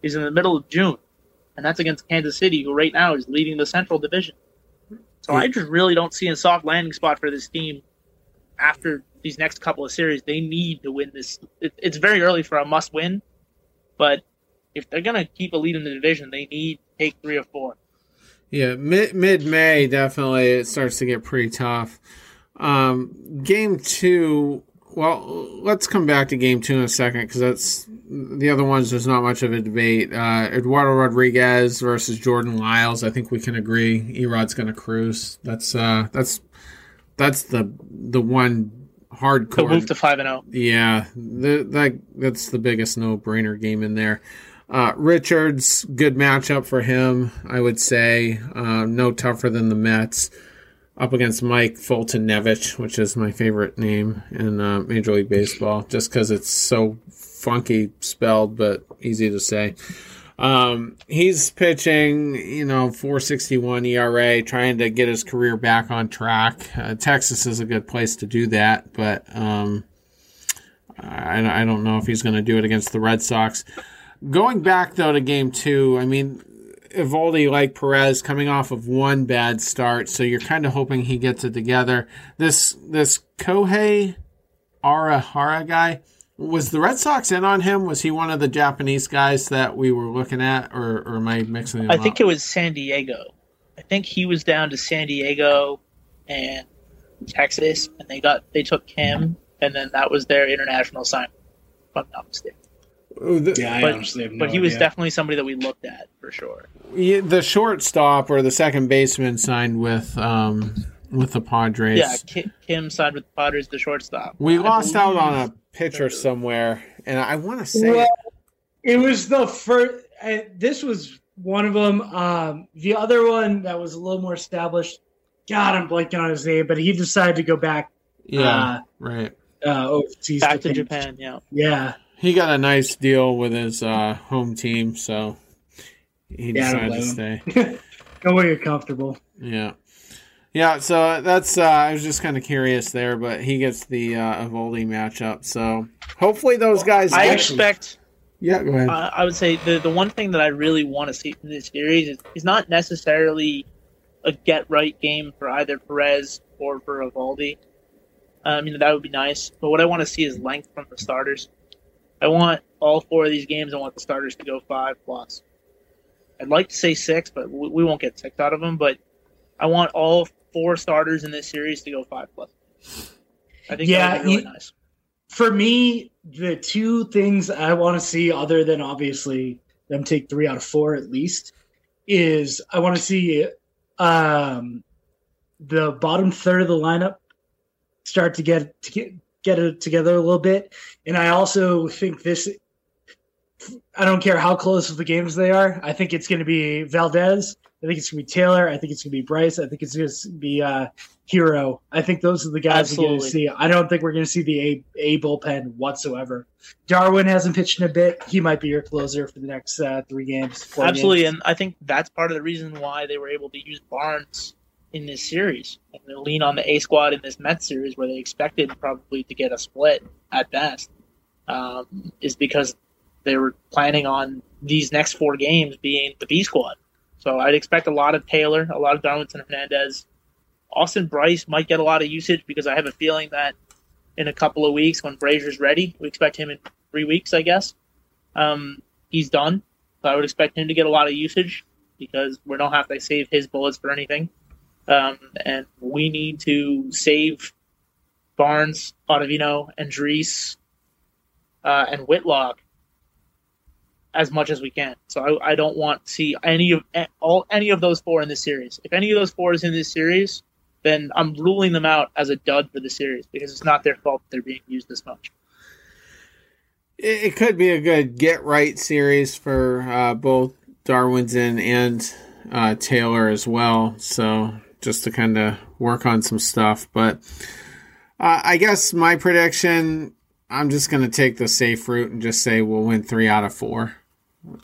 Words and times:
is 0.02 0.16
in 0.16 0.24
the 0.24 0.32
middle 0.32 0.58
of 0.58 0.68
June, 0.70 0.98
and 1.56 1.66
that's 1.66 1.80
against 1.80 2.08
Kansas 2.08 2.38
City, 2.38 2.64
who 2.64 2.74
right 2.74 2.94
now 2.94 3.16
is 3.16 3.28
leading 3.28 3.58
the 3.58 3.66
Central 3.66 3.98
Division. 3.98 4.36
So 5.24 5.34
I 5.34 5.48
just 5.48 5.70
really 5.70 5.96
don't 5.96 6.14
see 6.14 6.28
a 6.28 6.36
soft 6.36 6.66
landing 6.66 6.94
spot 6.94 7.20
for 7.20 7.32
this 7.32 7.48
team 7.48 7.82
after 8.60 9.04
these 9.24 9.40
next 9.40 9.60
couple 9.60 9.86
of 9.86 9.92
series. 9.92 10.22
They 10.24 10.42
need 10.42 10.84
to 10.84 10.92
win 10.92 11.12
this. 11.14 11.40
it's 11.62 11.98
very 11.98 12.22
early 12.22 12.44
for 12.44 12.58
a 12.58 12.66
must 12.66 12.94
win, 12.94 13.22
but 13.98 14.22
if 14.76 14.90
they're 14.90 15.02
gonna 15.02 15.26
keep 15.26 15.54
a 15.54 15.58
lead 15.58 15.76
in 15.76 15.84
the 15.86 15.94
division, 15.94 16.30
they 16.30 16.46
need 16.48 16.76
to 16.76 17.06
take 17.06 17.16
three 17.22 17.38
or 17.38 17.44
four. 17.44 17.78
Yeah, 18.52 18.76
mid 18.76 19.16
mid 19.16 19.46
May 19.46 19.88
definitely 19.88 20.52
it 20.52 20.68
starts 20.68 20.98
to 21.00 21.06
get 21.06 21.24
pretty 21.24 21.50
tough. 21.50 22.00
Um, 22.58 23.42
game 23.44 23.80
two. 23.80 24.64
Well, 24.96 25.26
let's 25.64 25.88
come 25.88 26.06
back 26.06 26.28
to 26.30 26.38
game 26.38 26.62
two 26.62 26.76
in 26.76 26.84
a 26.84 26.88
second 26.88 27.22
because 27.22 27.40
that's 27.42 27.88
the 28.14 28.50
other 28.50 28.64
ones. 28.64 28.92
There's 28.92 29.08
not 29.08 29.24
much 29.24 29.44
of 29.44 29.54
a 29.54 29.62
debate. 29.62 30.14
Uh, 30.14 30.50
Eduardo 30.52 30.92
Rodriguez 30.92 31.82
versus 31.82 32.20
Jordan 32.20 32.58
Lyles. 32.58 33.04
I 33.04 33.10
think 33.10 33.32
we 33.32 33.40
can 33.40 33.56
agree. 33.56 34.16
Erod's 34.20 34.54
going 34.54 34.68
to 34.68 34.74
cruise. 34.74 35.40
That's 35.44 35.74
uh, 35.74 36.08
that's 36.12 36.42
that's 37.18 37.44
the 37.44 37.72
the 37.90 38.22
one 38.22 38.90
hardcore. 39.12 39.56
The 39.56 39.68
move 39.68 39.86
to 39.88 39.96
five 39.96 40.20
and 40.20 40.28
zero. 40.28 40.44
Oh. 40.46 40.50
Yeah, 40.52 41.06
the, 41.16 41.64
that 41.72 42.00
that's 42.16 42.50
the 42.50 42.60
biggest 42.60 42.98
no 42.98 43.18
brainer 43.18 43.60
game 43.60 43.84
in 43.84 43.96
there. 43.96 44.22
Uh, 44.70 44.94
Richards, 44.96 45.86
good 45.86 46.16
matchup 46.16 46.66
for 46.66 46.82
him, 46.82 47.32
I 47.48 47.60
would 47.60 47.80
say. 47.80 48.40
Uh, 48.56 48.86
no 48.86 49.12
tougher 49.12 49.50
than 49.50 49.70
the 49.70 49.76
Mets. 49.76 50.30
Up 50.96 51.12
against 51.12 51.42
Mike 51.42 51.74
Foltynewicz, 51.74 52.78
which 52.78 53.00
is 53.00 53.18
my 53.18 53.32
favorite 53.32 53.80
name 53.80 54.22
in 54.30 54.62
uh, 54.62 54.82
Major 54.82 55.14
League 55.14 55.28
Baseball, 55.28 55.82
just 55.84 56.12
because 56.12 56.30
it's 56.30 56.50
so 56.50 57.00
funky 57.44 57.92
spelled, 58.00 58.56
but 58.56 58.86
easy 59.02 59.30
to 59.30 59.40
say. 59.40 59.76
Um, 60.40 60.98
he's 61.08 61.52
pitching, 61.52 62.36
you 62.36 62.66
know, 62.66 62.92
461 62.92 63.86
ERA, 63.86 64.42
trying 64.42 64.80
to 64.80 64.90
get 64.90 65.08
his 65.08 65.24
career 65.24 65.58
back 65.58 65.92
on 65.92 66.10
track. 66.10 66.70
Uh, 66.76 66.96
Texas 66.96 67.46
is 67.46 67.60
a 67.60 67.66
good 67.66 67.88
place 67.88 68.16
to 68.18 68.26
do 68.26 68.48
that, 68.48 68.94
but 68.94 69.24
um, 69.36 69.84
I, 71.00 71.62
I 71.62 71.66
don't 71.66 71.84
know 71.84 71.98
if 71.98 72.08
he's 72.08 72.24
going 72.24 72.36
to 72.36 72.42
do 72.42 72.58
it 72.58 72.66
against 72.66 72.92
the 72.92 73.00
Red 73.00 73.22
Sox. 73.22 73.64
Going 74.30 74.62
back 74.62 74.96
though 74.96 75.12
to 75.12 75.22
game 75.22 75.52
two, 75.52 76.00
I 76.00 76.06
mean, 76.06 76.42
Eovaldi 76.96 77.50
like 77.50 77.76
Perez 77.76 78.22
coming 78.22 78.48
off 78.48 78.72
of 78.72 78.88
one 78.88 79.26
bad 79.26 79.62
start, 79.62 80.08
so 80.08 80.24
you're 80.24 80.40
kind 80.40 80.66
of 80.66 80.74
hoping 80.74 81.02
he 81.02 81.18
gets 81.18 81.44
it 81.44 81.54
together. 81.54 82.08
This 82.38 82.78
this 82.88 83.20
Kohei 83.38 84.16
Arihara 84.84 85.68
guy 85.68 86.02
was 86.38 86.72
the 86.72 86.80
Red 86.80 86.98
Sox 86.98 87.32
in 87.32 87.44
on 87.46 87.62
him? 87.62 87.86
Was 87.86 88.02
he 88.02 88.12
one 88.12 88.32
of 88.32 88.40
the 88.40 88.48
Japanese 88.48 89.08
guys 89.08 89.50
that 89.50 89.78
we 89.78 89.92
were 89.92 90.08
looking 90.08 90.42
at, 90.42 90.74
or, 90.74 91.00
or 91.00 91.18
am 91.18 91.28
I 91.28 91.44
mixing? 91.44 91.82
them 91.82 91.92
I 91.92 91.98
think 91.98 92.16
up? 92.16 92.22
it 92.22 92.26
was 92.26 92.44
San 92.44 92.74
Diego. 92.74 93.36
I 93.78 93.82
think 93.82 94.06
he 94.06 94.26
was 94.26 94.44
down 94.44 94.70
to 94.72 94.78
San 94.78 95.08
Diego 95.08 95.80
and 96.28 96.66
Texas, 97.28 97.90
and 98.00 98.08
they 98.08 98.20
got 98.22 98.44
they 98.54 98.64
took 98.64 98.90
him, 98.90 99.38
and 99.62 99.76
then 99.76 99.90
that 99.94 100.12
was 100.12 100.26
their 100.26 100.50
international 100.50 101.06
sign. 101.06 101.28
If 101.90 101.98
I'm 101.98 102.06
not 102.14 102.28
mistaken. 102.28 102.58
Oh, 103.22 103.38
the, 103.38 103.54
yeah, 103.60 103.80
but, 103.80 103.90
I 103.92 103.94
honestly 103.94 104.24
have 104.24 104.32
no 104.32 104.40
But 104.40 104.52
he 104.52 104.60
was 104.60 104.74
idea. 104.74 104.80
definitely 104.80 105.10
somebody 105.12 105.36
that 105.36 105.46
we 105.46 105.54
looked 105.54 105.86
at 105.86 106.08
for 106.20 106.32
sure. 106.32 106.68
Yeah, 106.96 107.22
the 107.22 107.44
shortstop 107.44 108.32
or 108.32 108.42
the 108.42 108.50
second 108.50 108.88
baseman 108.88 109.38
signed 109.38 109.80
with 109.80 110.18
um, 110.18 110.74
with 111.14 111.32
the 111.32 111.42
Padres. 111.42 112.00
Yeah, 112.00 112.16
Kim, 112.26 112.52
Kim 112.66 112.90
signed 112.90 113.16
with 113.16 113.26
the 113.26 113.32
Padres, 113.36 113.68
the 113.68 113.78
shortstop. 113.78 114.36
We 114.40 114.58
I 114.58 114.62
lost 114.62 114.96
out 114.96 115.16
on 115.16 115.34
a 115.34 115.54
pitcher 115.72 116.10
somewhere, 116.10 116.84
and 117.06 117.20
I 117.20 117.36
want 117.36 117.60
to 117.60 117.66
say 117.66 117.92
well, 117.92 118.08
it 118.84 118.98
was 118.98 119.30
the 119.30 119.48
first. 119.48 120.06
Uh, 120.22 120.40
this 120.56 120.84
was 120.84 121.20
one 121.36 121.66
of 121.66 121.74
them. 121.74 122.02
Um, 122.02 122.68
the 122.74 122.96
other 122.96 123.28
one 123.28 123.64
that 123.64 123.80
was 123.80 123.94
a 123.94 124.00
little 124.00 124.22
more 124.22 124.34
established. 124.34 125.00
God, 125.48 125.76
I'm 125.76 125.88
blanking 125.88 126.20
on 126.20 126.30
his 126.30 126.46
name, 126.46 126.68
but 126.68 126.78
he 126.78 126.94
decided 126.94 127.36
to 127.38 127.44
go 127.44 127.58
back. 127.58 127.92
Yeah, 128.26 128.50
uh, 128.50 128.80
right. 129.00 129.32
Uh, 129.66 129.90
overseas 129.90 130.42
back 130.42 130.62
to 130.62 130.74
Japan. 130.74 131.18
Yeah, 131.20 131.40
yeah. 131.52 131.94
He 132.18 132.34
got 132.34 132.50
a 132.50 132.58
nice 132.58 132.96
deal 132.96 133.38
with 133.38 133.52
his 133.52 133.84
uh, 133.84 134.14
home 134.14 134.56
team, 134.56 134.96
so 134.96 135.38
he 136.30 136.54
decided 136.54 136.94
to 136.94 137.02
stay. 137.02 137.42
go 138.22 138.34
where 138.34 138.48
you're 138.48 138.58
comfortable. 138.58 139.18
Yeah. 139.40 139.74
Yeah, 140.54 140.78
so 140.78 141.20
that's 141.22 141.58
uh, 141.58 141.64
I 141.64 141.94
was 141.94 142.04
just 142.04 142.22
kind 142.22 142.38
of 142.38 142.44
curious 142.44 142.92
there, 142.92 143.18
but 143.18 143.42
he 143.42 143.58
gets 143.58 143.86
the 143.86 144.16
uh, 144.16 144.46
Eovaldi 144.46 144.86
matchup. 144.86 145.44
So 145.44 145.88
hopefully 146.20 146.58
those 146.58 146.84
guys. 146.84 147.12
I 147.12 147.26
expect. 147.26 147.98
Yeah, 148.40 148.62
go 148.62 148.72
ahead. 148.72 148.90
Uh, 148.90 149.10
I 149.14 149.26
would 149.26 149.36
say 149.36 149.56
the 149.56 149.80
the 149.80 149.90
one 149.90 150.12
thing 150.12 150.32
that 150.32 150.42
I 150.42 150.48
really 150.48 150.84
want 150.84 151.08
to 151.08 151.14
see 151.14 151.32
from 151.32 151.50
this 151.50 151.68
series 151.68 152.08
is, 152.08 152.18
is 152.36 152.44
not 152.44 152.70
necessarily 152.70 153.66
a 154.24 154.32
get 154.32 154.70
right 154.70 155.00
game 155.02 155.34
for 155.40 155.50
either 155.50 155.80
Perez 155.80 156.42
or 156.60 156.80
for 156.82 157.04
Eovaldi. 157.04 157.58
I 158.46 158.62
mean 158.62 158.78
that 158.78 158.94
would 158.94 159.02
be 159.02 159.10
nice, 159.10 159.50
but 159.50 159.70
what 159.70 159.82
I 159.82 159.86
want 159.86 160.02
to 160.02 160.06
see 160.06 160.24
is 160.24 160.38
length 160.38 160.70
from 160.76 160.86
the 160.90 160.98
starters. 160.98 161.50
I 162.22 162.28
want 162.28 162.62
all 162.80 163.02
four 163.02 163.26
of 163.26 163.32
these 163.32 163.48
games. 163.48 163.74
I 163.74 163.78
want 163.78 163.96
the 163.96 164.02
starters 164.02 164.36
to 164.36 164.46
go 164.46 164.60
five 164.68 164.98
plus. 165.04 165.42
I'd 166.40 166.48
like 166.48 166.70
to 166.70 166.76
say 166.76 166.94
six, 166.94 167.32
but 167.32 167.50
we, 167.50 167.70
we 167.70 167.84
won't 167.84 168.02
get 168.02 168.20
six 168.20 168.40
out 168.40 168.54
of 168.54 168.62
them. 168.62 168.78
But 168.78 168.98
I 169.60 169.66
want 169.66 169.92
all 169.94 170.28
four 170.54 170.78
starters 170.78 171.24
in 171.24 171.32
this 171.32 171.50
series 171.50 171.82
to 171.84 171.92
go 171.92 172.04
five 172.04 172.34
plus. 172.34 172.52
I 173.70 173.76
think 173.76 173.90
yeah, 173.90 174.22
really 174.22 174.32
you, 174.34 174.42
nice. 174.44 174.72
For 175.30 175.52
me, 175.52 176.12
the 176.24 176.56
two 176.56 177.06
things 177.06 177.50
I 177.50 177.74
want 177.74 178.00
to 178.00 178.06
see, 178.06 178.32
other 178.32 178.64
than 178.64 178.82
obviously 178.82 179.60
them 179.90 180.04
take 180.04 180.30
three 180.30 180.48
out 180.48 180.58
of 180.58 180.64
four 180.64 180.96
at 180.96 181.10
least, 181.10 181.54
is 182.08 182.62
I 182.72 182.80
want 182.80 182.96
to 182.96 183.02
see 183.02 183.48
um, 183.98 184.84
the 185.60 185.92
bottom 185.92 186.32
third 186.32 186.62
of 186.62 186.68
the 186.68 186.76
lineup 186.76 187.16
start 188.04 188.36
to 188.36 188.44
get 188.44 188.80
to 188.84 188.92
get 188.92 189.14
get 189.44 189.60
it 189.60 189.82
together 189.82 190.16
a 190.16 190.22
little 190.22 190.40
bit, 190.40 190.74
and 191.06 191.18
I 191.18 191.30
also 191.30 191.88
think 191.88 192.24
this. 192.24 192.50
I 193.96 194.06
don't 194.06 194.22
care 194.22 194.38
how 194.38 194.56
close 194.56 194.90
of 194.90 194.98
the 194.98 195.06
games 195.06 195.36
they 195.36 195.52
are. 195.52 195.80
I 195.84 195.94
think 195.94 196.14
it's 196.14 196.28
going 196.28 196.40
to 196.40 196.46
be 196.46 196.84
Valdez 196.84 197.56
I 197.84 197.86
think 197.86 197.98
it's 197.98 198.10
gonna 198.10 198.24
be 198.24 198.28
Taylor. 198.28 198.70
I 198.70 198.78
think 198.78 198.94
it's 198.94 199.04
gonna 199.04 199.12
be 199.12 199.22
Brice. 199.22 199.60
I 199.60 199.68
think 199.68 199.82
it's 199.82 199.96
gonna 199.96 200.38
be 200.38 200.62
uh, 200.62 200.88
Herro. 201.30 201.80
I 201.92 202.02
think 202.02 202.22
those 202.22 202.48
are 202.48 202.52
the 202.52 202.62
guys 202.62 202.92
Absolutely. 202.92 203.16
we're 203.16 203.20
gonna 203.20 203.30
see. 203.30 203.50
I 203.50 203.68
don't 203.68 203.90
think 203.90 204.02
we're 204.02 204.14
gonna 204.14 204.26
see 204.26 204.42
the 204.42 204.62
A, 204.62 204.84
A 204.96 205.20
bullpen 205.20 205.76
whatsoever. 205.76 206.48
Darwin 206.88 207.28
hasn't 207.28 207.56
pitched 207.56 207.82
in 207.82 207.86
a 207.86 207.92
bit. 207.92 208.24
He 208.26 208.40
might 208.40 208.62
be 208.62 208.70
your 208.70 208.84
closer 208.84 209.28
for 209.28 209.38
the 209.40 209.48
next 209.48 209.82
uh, 209.82 210.02
three 210.08 210.24
games. 210.24 210.66
Absolutely, 210.78 211.24
games. 211.24 211.34
and 211.34 211.42
I 211.44 211.56
think 211.56 211.76
that's 211.82 212.10
part 212.10 212.32
of 212.32 212.36
the 212.36 212.42
reason 212.42 212.80
why 212.80 213.06
they 213.06 213.18
were 213.18 213.30
able 213.30 213.50
to 213.50 213.58
use 213.58 213.82
Barnes 213.82 214.56
in 214.94 215.06
this 215.06 215.30
series 215.30 215.80
and 215.94 216.02
lean 216.20 216.42
on 216.42 216.56
the 216.56 216.72
A 216.72 216.80
squad 216.80 217.12
in 217.12 217.20
this 217.22 217.38
Mets 217.38 217.68
series, 217.68 217.98
where 217.98 218.08
they 218.08 218.18
expected 218.18 218.72
probably 218.80 219.24
to 219.24 219.36
get 219.36 219.52
a 219.52 219.58
split 219.58 220.06
at 220.32 220.50
best, 220.52 220.90
um, 221.50 222.14
is 222.22 222.38
because 222.38 222.78
they 223.24 223.38
were 223.38 223.56
planning 223.72 224.06
on 224.06 224.42
these 224.62 224.92
next 224.92 225.14
four 225.14 225.36
games 225.36 225.76
being 225.78 226.14
the 226.20 226.26
B 226.26 226.44
squad 226.44 226.76
so 227.24 227.40
I'd 227.40 227.56
expect 227.56 227.88
a 227.88 227.92
lot 227.92 228.16
of 228.16 228.28
Taylor, 228.28 228.68
a 228.70 228.78
lot 228.78 228.98
of 228.98 229.02
Darwinzon 229.02 229.48
Hernandez. 229.48 230.06
Austin 230.70 231.08
Brice 231.08 231.48
might 231.48 231.70
get 231.70 231.80
a 231.80 231.84
lot 231.84 232.02
of 232.02 232.10
usage 232.10 232.44
because 232.46 232.68
I 232.68 232.76
have 232.76 232.86
a 232.86 232.92
feeling 232.92 233.30
that 233.32 233.56
in 234.18 234.28
a 234.28 234.34
couple 234.34 234.66
of 234.66 234.74
weeks 234.74 235.02
when 235.02 235.16
Brasier's 235.16 235.58
ready, 235.58 235.96
we 236.00 236.10
expect 236.10 236.36
him 236.36 236.50
in 236.50 236.60
three 236.92 237.06
weeks, 237.06 237.34
I 237.34 237.42
guess. 237.42 237.76
Um, 238.36 238.82
he's 239.08 239.30
done. 239.30 239.64
So 240.02 240.10
I 240.10 240.16
would 240.16 240.26
expect 240.26 240.58
him 240.58 240.68
to 240.68 240.74
get 240.74 240.86
a 240.86 240.90
lot 240.90 241.08
of 241.08 241.14
usage 241.14 241.66
because 241.98 242.38
we 242.46 242.58
don't 242.58 242.74
have 242.74 242.90
to 242.90 243.00
save 243.00 243.30
his 243.32 243.48
bullets 243.48 243.78
for 243.78 243.90
anything. 243.90 244.28
Um, 244.90 245.18
and 245.46 245.66
we 245.80 246.10
need 246.10 246.42
to 246.42 246.92
save 246.92 247.54
Barnes, 248.36 248.94
Ottavino, 249.10 249.70
Andriese, 249.80 250.58
uh, 251.64 251.86
and 251.90 252.02
Whitlock 252.02 252.62
as 254.14 254.32
much 254.32 254.50
as 254.50 254.62
we 254.62 254.70
can. 254.70 254.96
So 255.08 255.22
I, 255.22 255.52
I, 255.52 255.56
don't 255.56 255.76
want 255.76 256.06
to 256.06 256.12
see 256.12 256.36
any 256.44 256.72
of 256.72 256.84
all 257.20 257.46
any 257.50 257.72
of 257.72 257.82
those 257.82 258.02
four 258.02 258.22
in 258.22 258.30
this 258.30 258.42
series. 258.42 258.80
If 258.84 258.94
any 258.94 259.12
of 259.12 259.18
those 259.18 259.32
four 259.32 259.54
is 259.54 259.64
in 259.64 259.72
this 259.72 259.92
series, 259.92 260.44
then 260.84 261.12
I'm 261.16 261.34
ruling 261.34 261.72
them 261.72 261.86
out 261.86 262.12
as 262.16 262.30
a 262.30 262.36
dud 262.36 262.70
for 262.72 262.80
the 262.80 262.90
series 262.90 263.26
because 263.26 263.52
it's 263.52 263.64
not 263.64 263.84
their 263.84 263.96
fault 263.96 264.22
they're 264.30 264.42
being 264.42 264.62
used 264.68 264.88
this 264.88 265.06
much. 265.06 265.32
It 266.98 267.36
could 267.36 267.58
be 267.58 267.70
a 267.70 267.82
good 267.82 268.18
get 268.18 268.44
right 268.44 268.78
series 268.78 269.36
for 269.36 269.82
uh, 269.82 270.14
both 270.14 270.54
Darwinzon 270.86 271.60
and 271.60 272.14
uh, 272.52 272.76
Taylor 272.76 273.30
as 273.30 273.48
well. 273.48 273.96
So 273.98 274.54
just 274.80 275.04
to 275.06 275.12
kind 275.12 275.38
of 275.38 275.58
work 275.80 276.06
on 276.06 276.22
some 276.22 276.40
stuff, 276.40 276.88
but 276.94 277.20
uh, 278.20 278.42
I 278.44 278.58
guess 278.58 278.94
my 278.94 279.16
prediction. 279.16 280.16
I'm 280.50 280.70
just 280.70 280.92
going 280.92 281.02
to 281.02 281.10
take 281.10 281.38
the 281.38 281.48
safe 281.48 281.90
route 281.90 282.12
and 282.12 282.22
just 282.22 282.44
say 282.44 282.62
we'll 282.62 282.84
win 282.84 283.02
three 283.02 283.28
out 283.28 283.44
of 283.44 283.56
four 283.56 283.96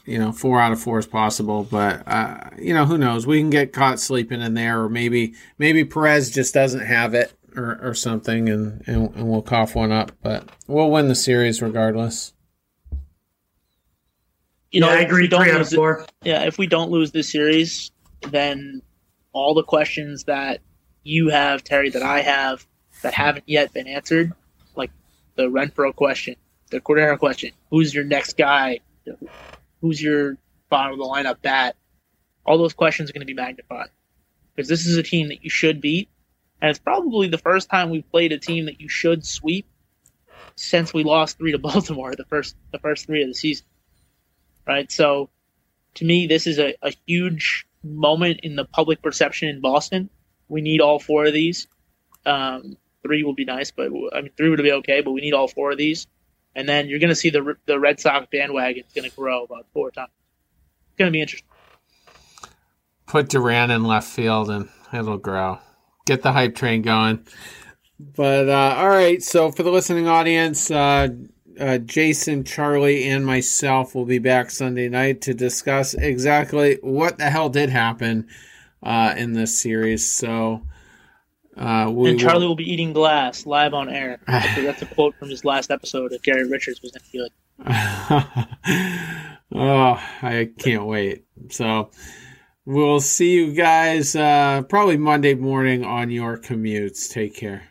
you 0.06 0.20
know, 0.20 0.32
four 0.32 0.60
out 0.60 0.72
of 0.72 0.82
four 0.82 1.00
is 1.00 1.08
possible, 1.08 1.64
but 1.64 2.06
uh, 2.08 2.50
you 2.58 2.74
know, 2.74 2.86
who 2.86 2.98
knows? 2.98 3.26
We 3.26 3.40
can 3.40 3.50
get 3.50 3.74
caught 3.74 4.00
sleeping 4.00 4.42
in 4.42 4.54
there, 4.54 4.82
or 4.82 4.90
maybe 4.90 5.36
maybe 5.58 5.86
Perez 5.86 6.32
just 6.32 6.54
doesn't 6.54 6.82
have 6.82 7.14
it, 7.14 7.34
or, 7.56 7.80
or 7.82 7.94
something, 7.94 8.50
and, 8.50 8.84
and 8.88 9.16
and 9.16 9.30
we'll 9.30 9.42
cough 9.42 9.76
one 9.76 9.92
up. 9.92 10.12
But 10.22 10.50
we'll 10.68 10.92
win 10.92 11.08
the 11.08 11.16
series 11.16 11.62
regardless. 11.62 12.34
You 14.72 14.82
know, 14.82 14.90
yeah, 14.90 15.00
I 15.00 15.02
agree. 15.02 15.28
Three 15.28 15.52
out 15.52 15.62
of 15.62 15.70
four. 15.70 16.06
yeah, 16.24 16.44
if 16.44 16.58
we 16.58 16.68
don't 16.68 16.92
lose 16.92 17.12
this 17.12 17.32
series, 17.32 17.92
then 18.30 18.82
all 19.34 19.54
the 19.54 19.64
questions 19.64 20.26
that 20.26 20.62
you 21.04 21.30
have, 21.30 21.64
Terry, 21.64 21.90
that 21.90 22.04
I 22.04 22.22
have, 22.22 22.68
that 23.02 23.14
haven't 23.14 23.46
yet 23.48 23.74
been 23.74 23.88
answered, 23.88 24.34
like 24.76 24.92
the 25.36 25.44
Renfroe 25.44 25.96
question, 25.96 26.36
the 26.70 26.82
Cordero 26.82 27.18
question, 27.18 27.52
who's 27.72 27.94
your 27.94 28.04
next 28.04 28.38
guy? 28.38 28.80
Who's 29.82 30.02
your 30.02 30.38
bottom 30.70 30.94
of 30.94 31.00
the 31.00 31.06
lineup 31.06 31.42
bat, 31.42 31.76
all 32.46 32.58
those 32.58 32.74
questions 32.74 33.10
are 33.10 33.14
going 33.14 33.22
to 33.22 33.26
be 33.26 33.34
magnified 33.34 33.90
because 34.56 34.68
this 34.68 34.86
is 34.86 34.98
a 34.98 35.04
team 35.04 35.30
that 35.30 35.44
you 35.44 35.50
should 35.50 35.82
beat, 35.82 36.10
and 36.62 36.70
it's 36.70 36.80
probably 36.80 37.28
the 37.28 37.38
first 37.38 37.70
time 37.70 37.90
we've 37.90 38.10
played 38.12 38.32
a 38.32 38.38
team 38.38 38.66
that 38.66 38.82
you 38.82 38.90
should 38.90 39.26
sweep 39.26 39.68
since 40.56 40.94
we 40.94 41.04
lost 41.04 41.38
three 41.38 41.52
to 41.52 41.58
Baltimore 41.60 42.16
the 42.16 42.26
first 42.26 42.56
the 42.72 42.80
first 42.80 43.06
three 43.06 43.24
of 43.24 43.30
the 43.30 43.36
season. 43.36 43.66
Right, 44.68 44.92
so 44.92 45.30
to 45.96 46.06
me, 46.06 46.28
this 46.28 46.46
is 46.46 46.60
a, 46.60 46.76
a 46.82 46.92
huge 47.08 47.66
moment 47.84 48.42
in 48.44 48.56
the 48.56 48.66
public 48.66 49.02
perception 49.02 49.50
in 49.50 49.62
Boston. 49.62 50.10
We 50.48 50.62
need 50.62 50.82
all 50.82 51.00
four 51.00 51.26
of 51.26 51.34
these. 51.34 51.68
Um, 52.26 52.78
three 53.02 53.24
will 53.24 53.34
be 53.34 53.46
nice, 53.46 53.72
but 53.72 53.88
I 54.14 54.22
mean, 54.22 54.32
three 54.38 54.50
would 54.50 54.62
be 54.62 54.72
okay, 54.74 55.02
but 55.02 55.12
we 55.12 55.22
need 55.22 55.34
all 55.34 55.48
four 55.48 55.72
of 55.72 55.78
these 55.78 56.08
and 56.60 56.68
then 56.68 56.90
you're 56.90 57.00
going 57.00 57.10
to 57.10 57.16
see 57.16 57.30
the 57.30 57.56
the 57.66 57.80
Red 57.80 58.02
Sox 58.02 58.28
bandwagon 58.30 58.84
is 58.86 58.94
going 58.94 59.10
to 59.10 59.16
grow 59.16 59.46
about 59.46 59.66
four 59.74 59.92
times. 59.92 60.12
It's 60.90 60.98
going 60.98 61.08
to 61.08 61.12
be 61.14 61.22
interesting. 61.22 61.48
Put 63.08 63.30
Duran 63.30 63.72
in 63.72 63.86
left 63.86 64.10
field, 64.10 64.50
and 64.50 64.68
it'll 64.94 65.18
grow. 65.18 65.60
Get 66.06 66.22
the 66.22 66.34
hype 66.34 66.56
train 66.56 66.82
going. 66.82 67.26
But 67.98 68.50
uh, 68.50 68.76
all 68.78 68.90
right, 68.90 69.24
so 69.24 69.52
for 69.52 69.64
the 69.64 69.72
listening 69.72 70.10
audience, 70.10 70.70
uh, 70.70 71.08
uh, 71.58 71.78
Jason, 71.78 72.44
Charlie, 72.44 73.06
and 73.06 73.26
myself 73.26 73.96
will 73.96 74.06
be 74.06 74.20
back 74.20 74.52
Sunday 74.52 74.90
night 74.90 75.22
to 75.22 75.34
discuss 75.34 75.94
exactly 75.94 76.78
what 76.82 77.18
the 77.18 77.30
hell 77.30 77.50
did 77.50 77.70
happen 77.70 78.28
uh, 78.84 79.14
in 79.16 79.32
this 79.32 79.58
series. 79.58 80.06
So 80.12 80.62
uh, 81.58 81.90
we, 81.92 82.12
and 82.12 82.20
Charlie 82.20 82.48
will 82.48 82.56
be 82.56 82.72
eating 82.72 82.94
glass 82.94 83.46
live 83.46 83.74
on 83.74 83.90
air. 83.90 84.20
That's 84.28 84.82
a 84.82 84.86
quote 84.86 85.16
from 85.16 85.30
his 85.30 85.44
last 85.44 85.72
episode 85.72 86.14
of 86.14 86.22
Gary 86.24 86.48
Richards 86.48 86.82
was 86.82 86.96
any 86.96 87.20
good. 87.20 87.32
oh, 89.56 90.02
I 90.22 90.50
can't 90.58 90.86
wait. 90.86 91.26
So 91.50 91.92
we'll 92.66 93.02
see 93.02 93.34
you 93.34 93.54
guys 93.54 94.16
uh, 94.16 94.64
probably 94.70 94.98
Monday 94.98 95.34
morning 95.34 95.84
on 95.84 96.12
your 96.12 96.38
commutes. 96.38 97.10
Take 97.10 97.36
care. 97.36 97.69